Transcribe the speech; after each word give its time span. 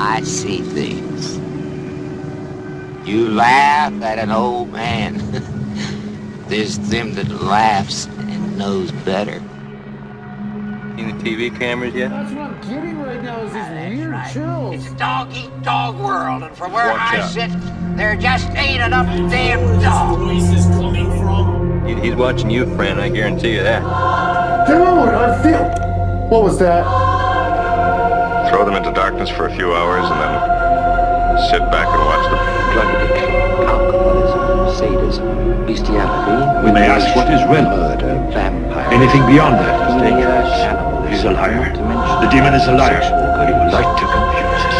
I 0.00 0.22
see 0.22 0.60
things. 0.62 1.38
You 3.06 3.30
laugh 3.30 3.92
at 4.00 4.20
an 4.20 4.30
old 4.30 4.70
man. 4.70 5.18
There's 6.48 6.78
them 6.78 7.14
that 7.14 7.28
laughs 7.28 8.06
and 8.06 8.56
knows 8.56 8.92
better. 8.92 9.40
Seen 10.96 11.18
the 11.18 11.24
TV 11.24 11.58
cameras 11.58 11.94
yet? 11.94 12.10
That's 12.10 12.32
what 12.32 12.42
I'm 12.42 12.60
getting 12.60 12.98
right 13.00 13.22
now 13.22 13.40
is 13.42 13.52
these 13.52 13.98
weird 13.98 14.32
chills. 14.32 14.74
It's 14.76 14.92
a 14.92 14.96
dog 14.96 15.34
eat 15.34 15.62
dog 15.62 15.98
world, 15.98 16.44
and 16.44 16.56
from 16.56 16.72
where 16.72 16.92
Watch 16.92 17.14
I 17.14 17.18
out. 17.18 17.30
sit, 17.30 17.50
there 17.96 18.14
just 18.16 18.48
ain't 18.50 18.80
enough 18.80 19.06
damn 19.28 19.80
dogs. 19.82 20.16
voice 20.22 20.58
is 20.60 20.66
coming 20.76 21.10
from. 21.18 21.84
He's 22.00 22.14
watching 22.14 22.50
you, 22.50 22.72
friend. 22.76 23.00
I 23.00 23.08
guarantee 23.08 23.54
you 23.54 23.64
that. 23.64 23.80
Dude, 24.68 24.78
I 24.78 25.42
feel. 25.42 26.28
What 26.28 26.44
was 26.44 26.58
that? 26.60 27.07
Throw 29.18 29.26
them 29.26 29.26
into 29.26 29.26
darkness 29.26 29.30
for 29.30 29.46
a 29.46 29.54
few 29.56 29.74
hours 29.74 30.04
and 30.10 30.18
then 30.20 30.34
sit 31.50 31.62
back 31.70 31.86
and 31.90 32.02
watch 32.06 32.24
them. 32.30 32.38
drug 32.72 32.88
addiction, 32.94 33.30
alcoholism, 33.66 34.76
sadism, 34.78 35.66
bestiality. 35.66 36.66
We 36.66 36.72
may 36.72 36.86
ask 36.86 37.14
what 37.16 37.26
is 37.32 37.42
real? 37.50 37.62
Murder, 37.64 38.14
vampire. 38.32 38.92
Anything 38.92 39.26
beyond 39.26 39.54
that 39.58 39.74
is 39.90 39.94
Yes, 39.94 40.02
dangerous. 40.02 40.50
cannibalism, 40.62 41.10
He's 41.10 41.24
a 41.24 41.30
liar. 41.32 41.72
The 42.22 42.28
demon 42.30 42.54
is 42.54 42.66
a 42.68 42.72
liar. 42.72 43.00
He 43.02 43.52
would 43.58 43.72
like 43.72 43.90
to 43.98 44.06
confuse 44.06 44.62
us. 44.68 44.78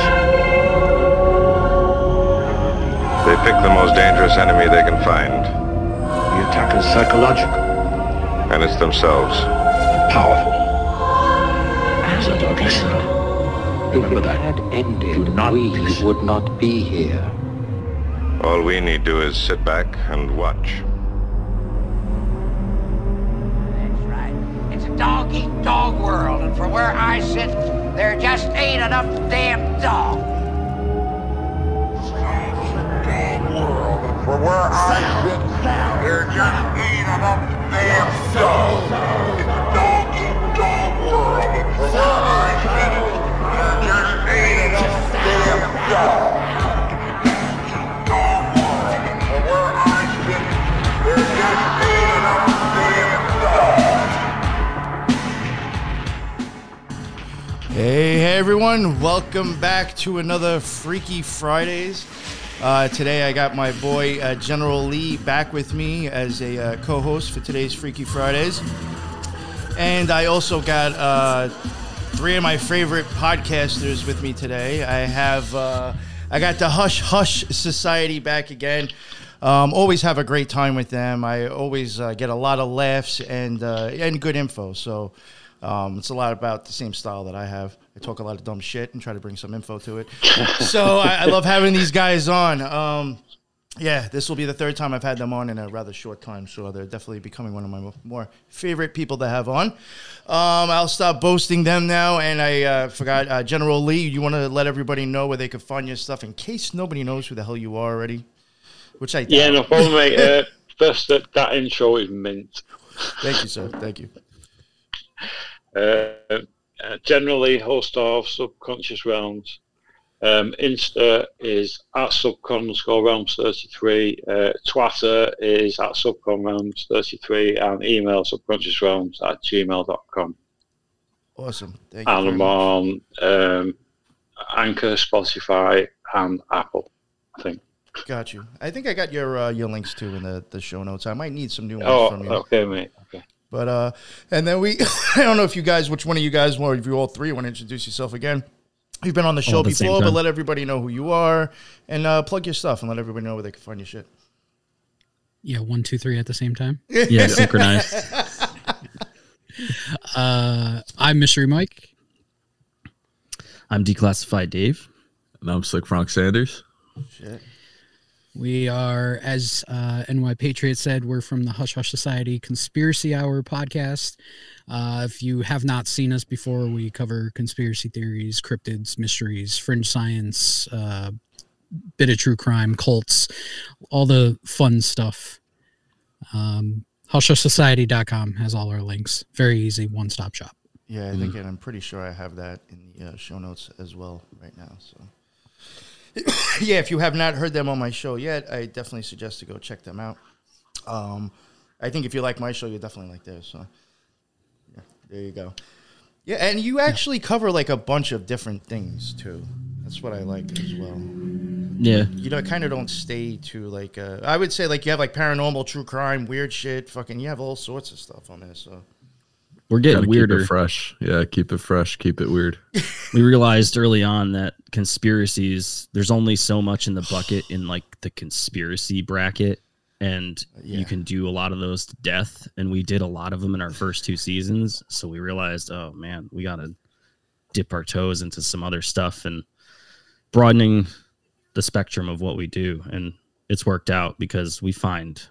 They 3.27 3.37
pick 3.45 3.57
the 3.63 3.71
most 3.75 3.95
dangerous 3.95 4.37
enemy 4.37 4.69
they 4.69 4.83
can 4.83 4.99
find, 5.05 5.45
The 5.45 6.49
attack 6.49 6.75
is 6.79 6.85
psychological, 6.85 7.59
and 8.53 8.63
it's 8.63 8.77
themselves. 8.77 9.41
powerful. 10.13 10.53
So 12.23 12.37
don't 12.39 12.57
listen. 12.61 12.89
If 12.89 13.18
Remember 13.95 14.19
it 14.19 14.25
that. 14.25 14.39
had 14.39 14.61
ended, 14.73 15.27
Do 15.27 15.33
not 15.35 15.53
we 15.53 15.69
listen. 15.69 16.07
would 16.07 16.23
not 16.23 16.59
be 16.59 16.81
here. 16.81 17.31
All 18.43 18.63
we 18.63 18.81
need 18.81 19.05
do 19.05 19.21
is 19.21 19.37
sit 19.37 19.65
back 19.65 19.87
and 20.09 20.37
watch. 20.37 20.83
That's 23.75 24.01
right. 24.03 24.35
It's 24.73 24.85
a 24.85 24.97
dog 24.97 25.35
eat 25.35 25.51
dog 25.63 26.01
world, 26.01 26.43
and 26.43 26.57
from 26.57 26.71
where 26.71 26.93
I 26.93 27.21
sit, 27.21 27.51
there 27.97 28.19
just 28.21 28.49
ain't 28.51 28.83
enough 28.83 29.07
damn 29.31 29.81
dogs. 29.81 30.25
For 34.25 34.37
where 34.37 34.69
I 34.71 35.01
sit, 35.25 35.41
there 36.05 36.25
just 36.37 36.65
ain't 36.77 37.09
enough 37.09 37.41
damn 37.73 38.11
dogs. 38.35 38.85
It's 39.41 39.49
a 39.49 39.53
dog 39.75 40.15
eat 40.15 40.39
dog 40.59 40.93
world, 41.11 41.45
and 41.45 41.77
for 41.77 41.89
where 41.97 42.28
Hey, 45.89 45.95
hey 58.19 58.37
everyone, 58.37 59.01
welcome 59.01 59.59
back 59.61 59.97
to 59.97 60.19
another 60.19 60.61
Freaky 60.61 61.23
Fridays. 61.23 62.05
Uh, 62.61 62.89
today 62.89 63.23
I 63.23 63.33
got 63.33 63.57
my 63.57 63.73
boy 63.73 64.21
uh, 64.21 64.35
General 64.35 64.85
Lee 64.85 65.17
back 65.17 65.55
with 65.55 65.73
me 65.73 66.09
as 66.09 66.43
a 66.43 66.59
uh, 66.59 66.77
co 66.85 67.01
host 67.01 67.33
for 67.33 67.41
today's 67.41 67.73
Freaky 67.73 68.05
Fridays. 68.05 68.61
And 69.79 70.11
I 70.11 70.27
also 70.27 70.61
got 70.61 70.93
uh, 70.93 71.49
three 72.19 72.35
of 72.35 72.43
my 72.43 72.57
favorite 72.57 73.07
podcasters 73.07 74.05
with 74.05 74.21
me 74.25 74.33
today. 74.33 74.83
I 74.83 75.07
have, 75.07 75.55
uh, 75.55 75.93
I 76.33 76.41
got 76.41 76.59
the 76.59 76.69
Hush 76.69 77.01
Hush 77.01 77.45
Society 77.47 78.19
back 78.19 78.51
again. 78.51 78.89
Um, 79.41 79.73
always 79.73 80.03
have 80.03 80.19
a 80.19 80.25
great 80.25 80.49
time 80.49 80.75
with 80.75 80.91
them. 80.91 81.25
I 81.25 81.47
always 81.47 82.01
uh, 82.01 82.15
get 82.15 82.29
a 82.29 82.35
lot 82.35 82.59
of 82.59 82.71
laughs 82.71 83.21
and 83.21 83.63
uh, 83.63 83.91
and 83.93 84.21
good 84.21 84.35
info. 84.35 84.73
So 84.73 85.13
um, 85.63 85.97
it's 85.99 86.09
a 86.09 86.15
lot 86.15 86.33
about 86.33 86.65
the 86.65 86.73
same 86.73 86.93
style 86.93 87.23
that 87.23 87.37
I 87.37 87.47
have. 87.47 87.77
I 87.95 88.01
talk 88.01 88.19
a 88.19 88.25
lot 88.25 88.37
of 88.37 88.43
dumb 88.43 88.59
shit 88.59 88.95
and 88.95 89.01
try 89.01 89.13
to 89.13 89.21
bring 89.21 89.37
some 89.37 89.55
info 89.55 89.79
to 89.79 89.99
it. 89.99 90.09
so 90.59 90.99
I, 90.99 91.19
I 91.21 91.25
love 91.27 91.45
having 91.45 91.73
these 91.73 91.93
guys 91.93 92.29
on. 92.29 92.61
Um, 92.61 93.19
yeah, 93.79 94.09
this 94.09 94.29
will 94.29 94.37
be 94.37 94.45
the 94.45 94.55
third 94.55 94.77
time 94.77 94.93
I've 94.93 95.03
had 95.03 95.19
them 95.19 95.33
on 95.33 95.51
in 95.51 95.59
a 95.59 95.69
rather 95.69 95.93
short 95.93 96.21
time, 96.21 96.47
so 96.47 96.71
they're 96.71 96.85
definitely 96.85 97.21
becoming 97.21 97.53
one 97.53 97.65
of 97.65 97.71
my 97.71 97.93
more 98.05 98.29
favorite 98.49 98.95
people 98.95 99.19
to 99.19 99.29
have 99.29 99.49
on. 99.49 99.69
Um, 100.27 100.71
I'll 100.71 100.89
stop 100.89 101.21
boasting 101.21 101.65
them 101.65 101.87
now, 101.87 102.19
and 102.19 102.41
I 102.41 102.63
uh, 102.63 102.89
forgot 102.89 103.29
uh, 103.29 103.43
General 103.43 103.83
Lee. 103.83 104.07
You 104.07 104.21
want 104.21 104.35
to 104.35 104.49
let 104.49 104.67
everybody 104.67 105.07
know 105.07 105.27
where 105.27 105.37
they 105.37 105.49
can 105.49 105.61
find 105.61 105.87
your 105.87 105.97
stuff 105.97 106.23
in 106.23 106.35
case 106.35 106.75
nobody 106.75 107.05
knows 107.05 107.27
who 107.27 107.35
the 107.35 107.45
hell 107.45 107.57
you 107.57 107.77
are 107.77 107.95
already, 107.95 108.25
which 108.99 109.15
I 109.15 109.25
do. 109.25 109.35
Yeah, 109.35 109.51
no 109.51 109.63
problem, 109.65 109.93
mate. 109.93 110.19
Uh, 110.29 110.45
first, 110.79 111.09
that, 111.09 111.33
that 111.35 111.55
intro 111.55 111.97
is 111.97 112.09
mint. 112.09 112.63
Thank 113.23 113.43
you, 113.43 113.49
sir. 113.49 113.69
Thank 113.69 114.01
you. 114.01 114.09
Uh, 115.75 116.13
uh, 116.83 116.99
General 117.05 117.41
Lee, 117.41 117.59
host 117.59 117.97
of 117.97 118.29
Subconscious 118.29 119.05
Realms. 119.05 119.61
Um, 120.21 120.53
Insta 120.61 121.27
is 121.39 121.81
at 121.95 122.11
subcon 122.11 122.59
underscore 122.63 123.05
realms 123.05 123.37
33. 123.37 124.19
Uh, 124.27 124.53
Twitter 124.67 125.33
is 125.39 125.79
at 125.79 125.93
subcon 125.93 126.45
realms 126.45 126.87
33. 126.91 127.57
And 127.57 127.85
email 127.85 128.25
subconscious 128.25 128.83
realms 128.83 129.21
at 129.23 129.43
gmail.com. 129.45 130.35
Awesome. 131.37 131.79
Thank 131.93 132.09
you. 132.09 132.15
And 132.15 132.29
I'm 132.29 132.41
on 132.43 133.01
um, 133.23 133.75
Anchor, 134.57 134.95
Spotify, 134.95 135.87
and 136.15 136.41
Apple, 136.53 136.91
I 137.39 137.43
think. 137.43 137.61
Got 138.07 138.33
you. 138.33 138.45
I 138.61 138.71
think 138.71 138.87
I 138.87 138.95
got 138.95 139.13
your 139.13 139.39
uh, 139.39 139.51
your 139.51 139.69
links 139.69 139.93
too 139.95 140.15
in 140.15 140.23
the, 140.23 140.45
the 140.51 140.61
show 140.61 140.83
notes. 140.85 141.07
I 141.07 141.15
might 141.15 141.33
need 141.33 141.51
some 141.51 141.67
new 141.67 141.79
ones 141.79 141.89
Oh, 141.89 142.11
from 142.11 142.25
you. 142.25 142.31
okay, 142.31 142.65
mate. 142.65 142.91
Okay. 143.03 143.25
But 143.51 143.67
uh, 143.69 143.93
and 144.31 144.47
then 144.47 144.61
we, 144.61 144.79
I 145.17 145.23
don't 145.23 145.37
know 145.37 145.43
if 145.45 145.57
you 145.57 145.63
guys, 145.63 145.91
which 145.91 146.07
one 146.07 146.17
of 146.17 146.23
you 146.23 146.31
guys, 146.31 146.59
or 146.59 146.75
if 146.75 146.87
you 146.87 146.93
all 146.95 147.09
three 147.09 147.33
want 147.33 147.45
to 147.45 147.49
introduce 147.49 147.87
yourself 147.87 148.13
again. 148.15 148.45
You've 149.05 149.15
been 149.15 149.27
on 149.27 149.35
the 149.37 149.43
show 149.43 149.61
at 149.61 149.65
the 149.65 149.71
before, 149.71 150.01
but 150.01 150.13
let 150.13 150.27
everybody 150.27 150.65
know 150.65 150.81
who 150.81 150.89
you 150.89 151.11
are 151.13 151.53
and 151.89 152.07
uh, 152.07 152.23
plug 152.23 152.47
your 152.47 152.55
stuff 152.55 152.83
and 152.83 152.89
let 152.89 152.99
everybody 152.99 153.25
know 153.25 153.35
where 153.35 153.43
they 153.45 153.53
can 153.53 153.61
find 153.61 153.79
your 153.79 153.87
shit. 153.87 154.07
Yeah, 155.43 155.61
one, 155.61 155.83
two, 155.85 155.99
three 155.99 156.19
at 156.19 156.27
the 156.27 156.35
same 156.35 156.55
time. 156.55 156.81
Yeah, 156.89 157.27
synchronized. 157.27 157.95
Uh, 160.15 160.83
I'm 160.99 161.19
Mystery 161.19 161.47
Mike. 161.47 161.89
I'm 163.71 163.83
declassified 163.85 164.51
Dave. 164.51 164.89
And 165.41 165.51
I'm 165.51 165.65
Slick 165.65 165.85
Frank 165.85 166.11
Sanders. 166.11 166.63
Shit. 167.11 167.43
We 168.39 168.69
are, 168.69 169.19
as 169.21 169.65
uh, 169.67 170.05
NY 170.09 170.35
Patriot 170.35 170.79
said, 170.79 171.05
we're 171.05 171.21
from 171.21 171.43
the 171.43 171.51
Hush 171.51 171.75
Hush 171.75 171.91
Society 171.91 172.39
Conspiracy 172.39 173.13
Hour 173.13 173.43
podcast. 173.43 174.17
Uh, 174.69 175.03
if 175.05 175.25
you 175.25 175.41
have 175.41 175.65
not 175.65 175.89
seen 175.89 176.13
us 176.13 176.23
before, 176.23 176.69
we 176.69 176.89
cover 176.89 177.33
conspiracy 177.35 177.89
theories, 177.89 178.41
cryptids, 178.41 178.97
mysteries, 178.97 179.59
fringe 179.59 179.91
science, 179.91 180.69
uh, 180.69 181.11
bit 181.97 182.11
of 182.11 182.19
true 182.19 182.37
crime, 182.37 182.77
cults, 182.77 183.27
all 183.91 184.07
the 184.07 184.39
fun 184.45 184.83
stuff. 184.83 185.41
Um, 186.33 186.85
HushHushSociety.com 187.13 188.35
has 188.35 188.55
all 188.55 188.71
our 188.71 188.83
links. 188.83 189.25
Very 189.35 189.59
easy, 189.59 189.89
one 189.89 190.11
stop 190.11 190.37
shop. 190.37 190.57
Yeah, 190.87 191.11
I 191.11 191.17
think, 191.17 191.35
and 191.35 191.45
I'm 191.45 191.57
pretty 191.57 191.81
sure 191.81 192.01
I 192.01 192.13
have 192.13 192.37
that 192.37 192.61
in 192.69 192.93
the 192.97 193.09
uh, 193.09 193.17
show 193.17 193.41
notes 193.41 193.69
as 193.81 193.97
well 193.97 194.23
right 194.41 194.57
now. 194.57 194.77
So, 194.79 194.97
yeah, 196.61 196.79
if 196.79 196.91
you 196.91 196.99
have 196.99 197.15
not 197.15 197.35
heard 197.35 197.53
them 197.53 197.69
on 197.69 197.79
my 197.79 197.91
show 197.91 198.17
yet, 198.17 198.53
I 198.53 198.67
definitely 198.67 199.03
suggest 199.03 199.41
to 199.41 199.47
go 199.47 199.59
check 199.59 199.83
them 199.83 200.01
out. 200.01 200.17
Um, 200.87 201.31
I 201.81 201.91
think 201.91 202.07
if 202.07 202.15
you 202.15 202.23
like 202.23 202.41
my 202.41 202.53
show, 202.53 202.67
you'll 202.67 202.79
definitely 202.79 203.13
like 203.13 203.25
theirs. 203.25 203.49
So, 203.51 203.67
yeah, 204.75 204.83
there 205.11 205.23
you 205.23 205.33
go. 205.33 205.55
Yeah, 206.25 206.37
and 206.37 206.61
you 206.61 206.81
actually 206.81 207.21
cover 207.21 207.51
like 207.51 207.71
a 207.71 207.77
bunch 207.77 208.13
of 208.13 208.27
different 208.27 208.63
things 208.65 209.15
too. 209.15 209.43
That's 209.83 210.03
what 210.03 210.13
I 210.13 210.21
like 210.21 210.51
as 210.59 210.75
well. 210.75 211.01
Yeah. 211.79 212.05
You 212.11 212.29
know, 212.29 212.43
kind 212.43 212.65
of 212.65 212.71
don't 212.71 212.91
stay 212.91 213.37
to 213.37 213.69
like. 213.69 213.97
Uh, 213.97 214.21
I 214.23 214.37
would 214.37 214.53
say 214.53 214.67
like 214.67 214.85
you 214.85 214.91
have 214.91 214.99
like 214.99 215.15
paranormal, 215.15 215.67
true 215.67 215.85
crime, 215.85 216.27
weird 216.27 216.53
shit. 216.53 216.91
Fucking, 216.91 217.19
you 217.19 217.29
have 217.29 217.41
all 217.41 217.57
sorts 217.57 217.93
of 217.93 217.99
stuff 217.99 218.31
on 218.31 218.41
there. 218.41 218.55
So. 218.55 218.83
We're 219.71 219.81
getting 219.81 219.99
Gotta 220.03 220.09
weirder. 220.09 220.37
Keep 220.39 220.45
it 220.45 220.47
fresh. 220.47 220.97
Yeah, 221.01 221.25
keep 221.25 221.53
it 221.53 221.59
fresh. 221.59 221.97
Keep 221.97 222.21
it 222.23 222.31
weird. 222.31 222.59
we 223.15 223.21
realized 223.23 223.77
early 223.77 224.03
on 224.03 224.33
that 224.33 224.55
conspiracies 224.73 225.89
there's 225.93 226.11
only 226.11 226.37
so 226.37 226.61
much 226.63 226.87
in 226.87 226.95
the 226.95 227.07
bucket 227.11 227.45
in 227.51 227.67
like 227.67 227.85
the 228.01 228.11
conspiracy 228.11 229.03
bracket 229.03 229.61
and 230.01 230.45
Yeah. 230.63 230.79
you 230.79 230.85
can 230.85 231.03
do 231.03 231.29
a 231.29 231.31
lot 231.31 231.53
of 231.53 231.59
those 231.61 231.87
to 231.87 231.97
death 232.03 232.47
and 232.57 232.71
we 232.71 232.83
did 232.83 233.01
a 233.01 233.07
lot 233.07 233.33
of 233.33 233.41
them 233.41 233.55
in 233.55 233.61
our 233.63 233.71
first 233.71 234.05
two 234.05 234.17
seasons 234.17 234.83
so 234.89 235.09
we 235.09 235.19
realized 235.21 235.71
oh 235.71 235.93
man 235.93 236.29
we 236.33 236.43
got 236.43 236.57
to 236.57 236.75
dip 237.53 237.73
our 237.73 237.83
toes 237.85 238.23
into 238.23 238.41
some 238.43 238.63
other 238.63 238.83
stuff 238.83 239.25
and 239.25 239.43
broadening 240.33 240.87
the 241.55 241.63
spectrum 241.63 242.09
of 242.09 242.21
what 242.21 242.37
we 242.37 242.47
do 242.47 242.83
and 242.91 243.13
it's 243.49 243.65
worked 243.67 243.91
out 243.91 244.19
because 244.19 244.61
we 244.63 244.71
find 244.73 245.27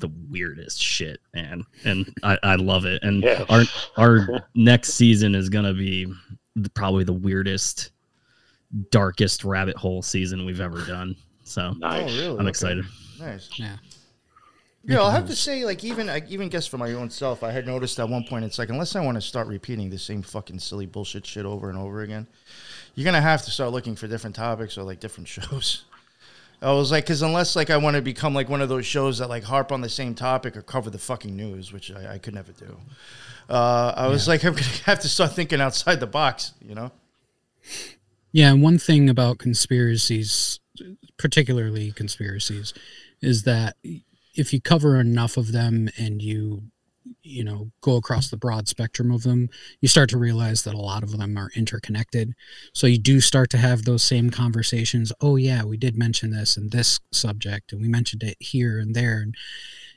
the 0.00 0.08
weirdest 0.30 0.80
shit 0.80 1.20
man 1.34 1.64
and 1.84 2.12
i, 2.22 2.36
I 2.42 2.54
love 2.56 2.84
it 2.84 3.02
and 3.02 3.22
Yes. 3.22 3.44
our 3.48 3.62
our 3.96 4.46
next 4.54 4.94
season 4.94 5.34
is 5.34 5.48
gonna 5.48 5.72
be 5.74 6.12
the- 6.56 6.70
probably 6.70 7.04
the 7.04 7.12
weirdest 7.12 7.90
darkest 8.90 9.44
rabbit 9.44 9.76
hole 9.76 10.02
season 10.02 10.44
we've 10.44 10.60
ever 10.60 10.84
done. 10.84 11.14
So 11.44 11.74
Oh, 11.82 12.04
really? 12.04 12.26
I'm 12.26 12.40
Okay. 12.40 12.48
excited. 12.48 12.84
Nice. 13.20 13.48
Yeah. 13.56 13.76
Yeah, 14.86 15.00
I'll 15.00 15.10
have 15.12 15.26
to 15.28 15.36
say, 15.36 15.64
like, 15.64 15.82
even 15.84 16.10
I 16.10 16.22
even 16.28 16.48
guess 16.48 16.66
for 16.66 16.76
my 16.76 16.92
own 16.92 17.08
self, 17.08 17.42
I 17.42 17.50
had 17.52 17.66
noticed 17.66 17.98
at 18.00 18.08
one 18.08 18.24
point 18.24 18.44
it's 18.44 18.58
like, 18.58 18.68
unless 18.68 18.96
I 18.96 19.00
want 19.00 19.14
to 19.16 19.20
start 19.20 19.46
repeating 19.46 19.88
the 19.90 19.98
same 19.98 20.22
fucking 20.22 20.58
silly 20.58 20.86
bullshit 20.86 21.24
shit 21.24 21.46
over 21.46 21.70
and 21.70 21.78
over 21.78 22.02
again, 22.02 22.26
you're 22.94 23.04
gonna 23.04 23.20
have 23.20 23.42
to 23.44 23.50
start 23.50 23.72
looking 23.72 23.94
for 23.96 24.08
different 24.08 24.36
topics 24.36 24.76
or 24.76 24.82
like 24.82 25.00
different 25.00 25.28
shows. 25.36 25.84
I 26.64 26.72
was 26.72 26.90
like, 26.90 27.04
because 27.04 27.20
unless 27.20 27.56
like 27.56 27.68
I 27.68 27.76
want 27.76 27.96
to 27.96 28.02
become 28.02 28.34
like 28.34 28.48
one 28.48 28.62
of 28.62 28.70
those 28.70 28.86
shows 28.86 29.18
that 29.18 29.28
like 29.28 29.44
harp 29.44 29.70
on 29.70 29.82
the 29.82 29.88
same 29.88 30.14
topic 30.14 30.56
or 30.56 30.62
cover 30.62 30.88
the 30.88 30.98
fucking 30.98 31.36
news, 31.36 31.72
which 31.72 31.92
I, 31.92 32.14
I 32.14 32.18
could 32.18 32.34
never 32.34 32.52
do. 32.52 32.78
Uh, 33.50 33.92
I 33.94 34.06
was 34.08 34.26
like, 34.26 34.44
I'm 34.44 34.54
gonna 34.54 34.66
have 34.86 35.00
to 35.00 35.08
start 35.08 35.32
thinking 35.32 35.60
outside 35.60 36.00
the 36.00 36.06
box, 36.06 36.54
you 36.66 36.74
know? 36.74 36.90
Yeah, 38.32 38.50
and 38.50 38.62
one 38.62 38.78
thing 38.78 39.10
about 39.10 39.38
conspiracies, 39.38 40.58
particularly 41.18 41.92
conspiracies, 41.92 42.72
is 43.20 43.42
that 43.42 43.76
if 44.34 44.52
you 44.52 44.60
cover 44.60 44.98
enough 44.98 45.36
of 45.36 45.52
them 45.52 45.90
and 45.98 46.22
you 46.22 46.62
you 47.22 47.44
know 47.44 47.70
go 47.80 47.96
across 47.96 48.28
the 48.28 48.36
broad 48.36 48.68
spectrum 48.68 49.10
of 49.10 49.22
them 49.22 49.48
you 49.80 49.88
start 49.88 50.08
to 50.10 50.18
realize 50.18 50.62
that 50.62 50.74
a 50.74 50.80
lot 50.80 51.02
of 51.02 51.16
them 51.16 51.36
are 51.36 51.50
interconnected. 51.54 52.34
So 52.72 52.86
you 52.86 52.98
do 52.98 53.20
start 53.20 53.50
to 53.50 53.58
have 53.58 53.84
those 53.84 54.02
same 54.02 54.30
conversations. 54.30 55.12
Oh 55.20 55.36
yeah 55.36 55.64
we 55.64 55.76
did 55.76 55.96
mention 55.96 56.30
this 56.30 56.56
and 56.56 56.70
this 56.70 57.00
subject 57.12 57.72
and 57.72 57.80
we 57.80 57.88
mentioned 57.88 58.22
it 58.22 58.36
here 58.40 58.78
and 58.78 58.94
there. 58.94 59.20
And 59.20 59.34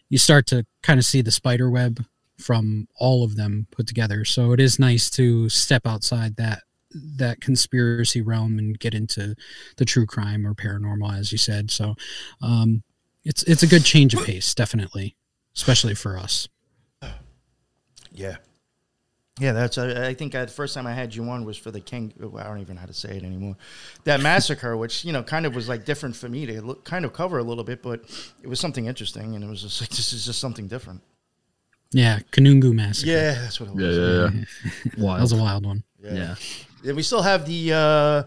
you 0.10 0.18
start 0.18 0.48
to 0.48 0.66
kind 0.84 1.00
of 1.00 1.06
see 1.06 1.22
the 1.22 1.32
spider 1.32 1.70
web 1.70 2.06
from 2.38 2.88
all 3.00 3.24
of 3.24 3.36
them 3.36 3.68
put 3.72 3.88
together. 3.88 4.24
So 4.24 4.52
it 4.52 4.60
is 4.60 4.80
nice 4.80 5.10
to 5.12 5.50
step 5.50 5.86
outside 5.86 6.36
that 6.38 6.60
that 7.18 7.42
conspiracy 7.42 8.22
realm 8.22 8.58
and 8.58 8.80
get 8.80 8.94
into 8.94 9.36
the 9.76 9.86
true 9.86 10.06
crime 10.06 10.48
or 10.48 10.54
paranormal 10.54 11.18
as 11.18 11.32
you 11.32 11.38
said. 11.38 11.72
So 11.72 11.96
um 12.42 12.84
it's 13.24 13.44
it's 13.44 13.64
a 13.64 13.68
good 13.68 13.84
change 13.84 14.14
of 14.14 14.24
pace 14.26 14.54
definitely 14.56 15.16
especially 15.56 15.96
for 15.96 16.18
us 16.18 16.48
Yeah. 18.18 18.38
Yeah, 19.40 19.52
that's. 19.52 19.78
I, 19.78 20.08
I 20.08 20.14
think 20.16 20.34
uh, 20.34 20.46
the 20.46 20.52
first 20.52 20.74
time 20.74 20.88
I 20.88 20.94
had 20.94 21.14
you 21.14 21.24
on 21.30 21.46
was 21.46 21.58
for 21.58 21.70
the 21.70 21.80
King. 21.80 22.12
I 22.20 22.44
don't 22.44 22.60
even 22.60 22.76
know 22.76 22.80
how 22.82 22.88
to 22.88 22.94
say 22.94 23.18
it 23.18 23.24
anymore. 23.24 23.56
That 24.04 24.20
massacre, 24.20 24.76
which 24.84 25.06
you 25.06 25.14
know, 25.14 25.22
kind 25.22 25.46
of 25.46 25.54
was 25.54 25.70
like 25.70 25.86
different 25.86 26.16
for 26.16 26.28
me 26.28 26.48
to 26.48 26.60
look, 26.62 26.84
kind 26.84 27.06
of 27.06 27.14
cover 27.14 27.38
a 27.38 27.44
little 27.44 27.64
bit, 27.64 27.84
but 27.84 28.02
it 28.42 28.48
was 28.48 28.60
something 28.60 28.88
interesting, 28.88 29.36
and 29.36 29.44
it 29.44 29.48
was 29.48 29.62
just 29.62 29.80
like 29.80 29.90
this 30.00 30.12
is 30.12 30.26
just 30.26 30.40
something 30.40 30.68
different. 30.68 31.02
yeah 31.92 32.20
kanungu 32.32 32.74
massacre 32.74 33.12
Yeah, 33.12 33.34
that's 33.34 33.60
what 33.60 33.70
it 33.70 33.76
was. 33.76 33.96
Yeah, 33.96 34.04
yeah, 34.04 34.30
yeah. 34.98 35.16
that 35.18 35.22
was 35.22 35.32
a 35.34 35.38
wild 35.38 35.66
one 35.66 35.84
Yeah. 36.02 36.36
And 36.84 36.96
we 36.96 37.04
still 37.04 37.22
have 37.22 37.46
the. 37.46 37.74
uh 37.74 38.24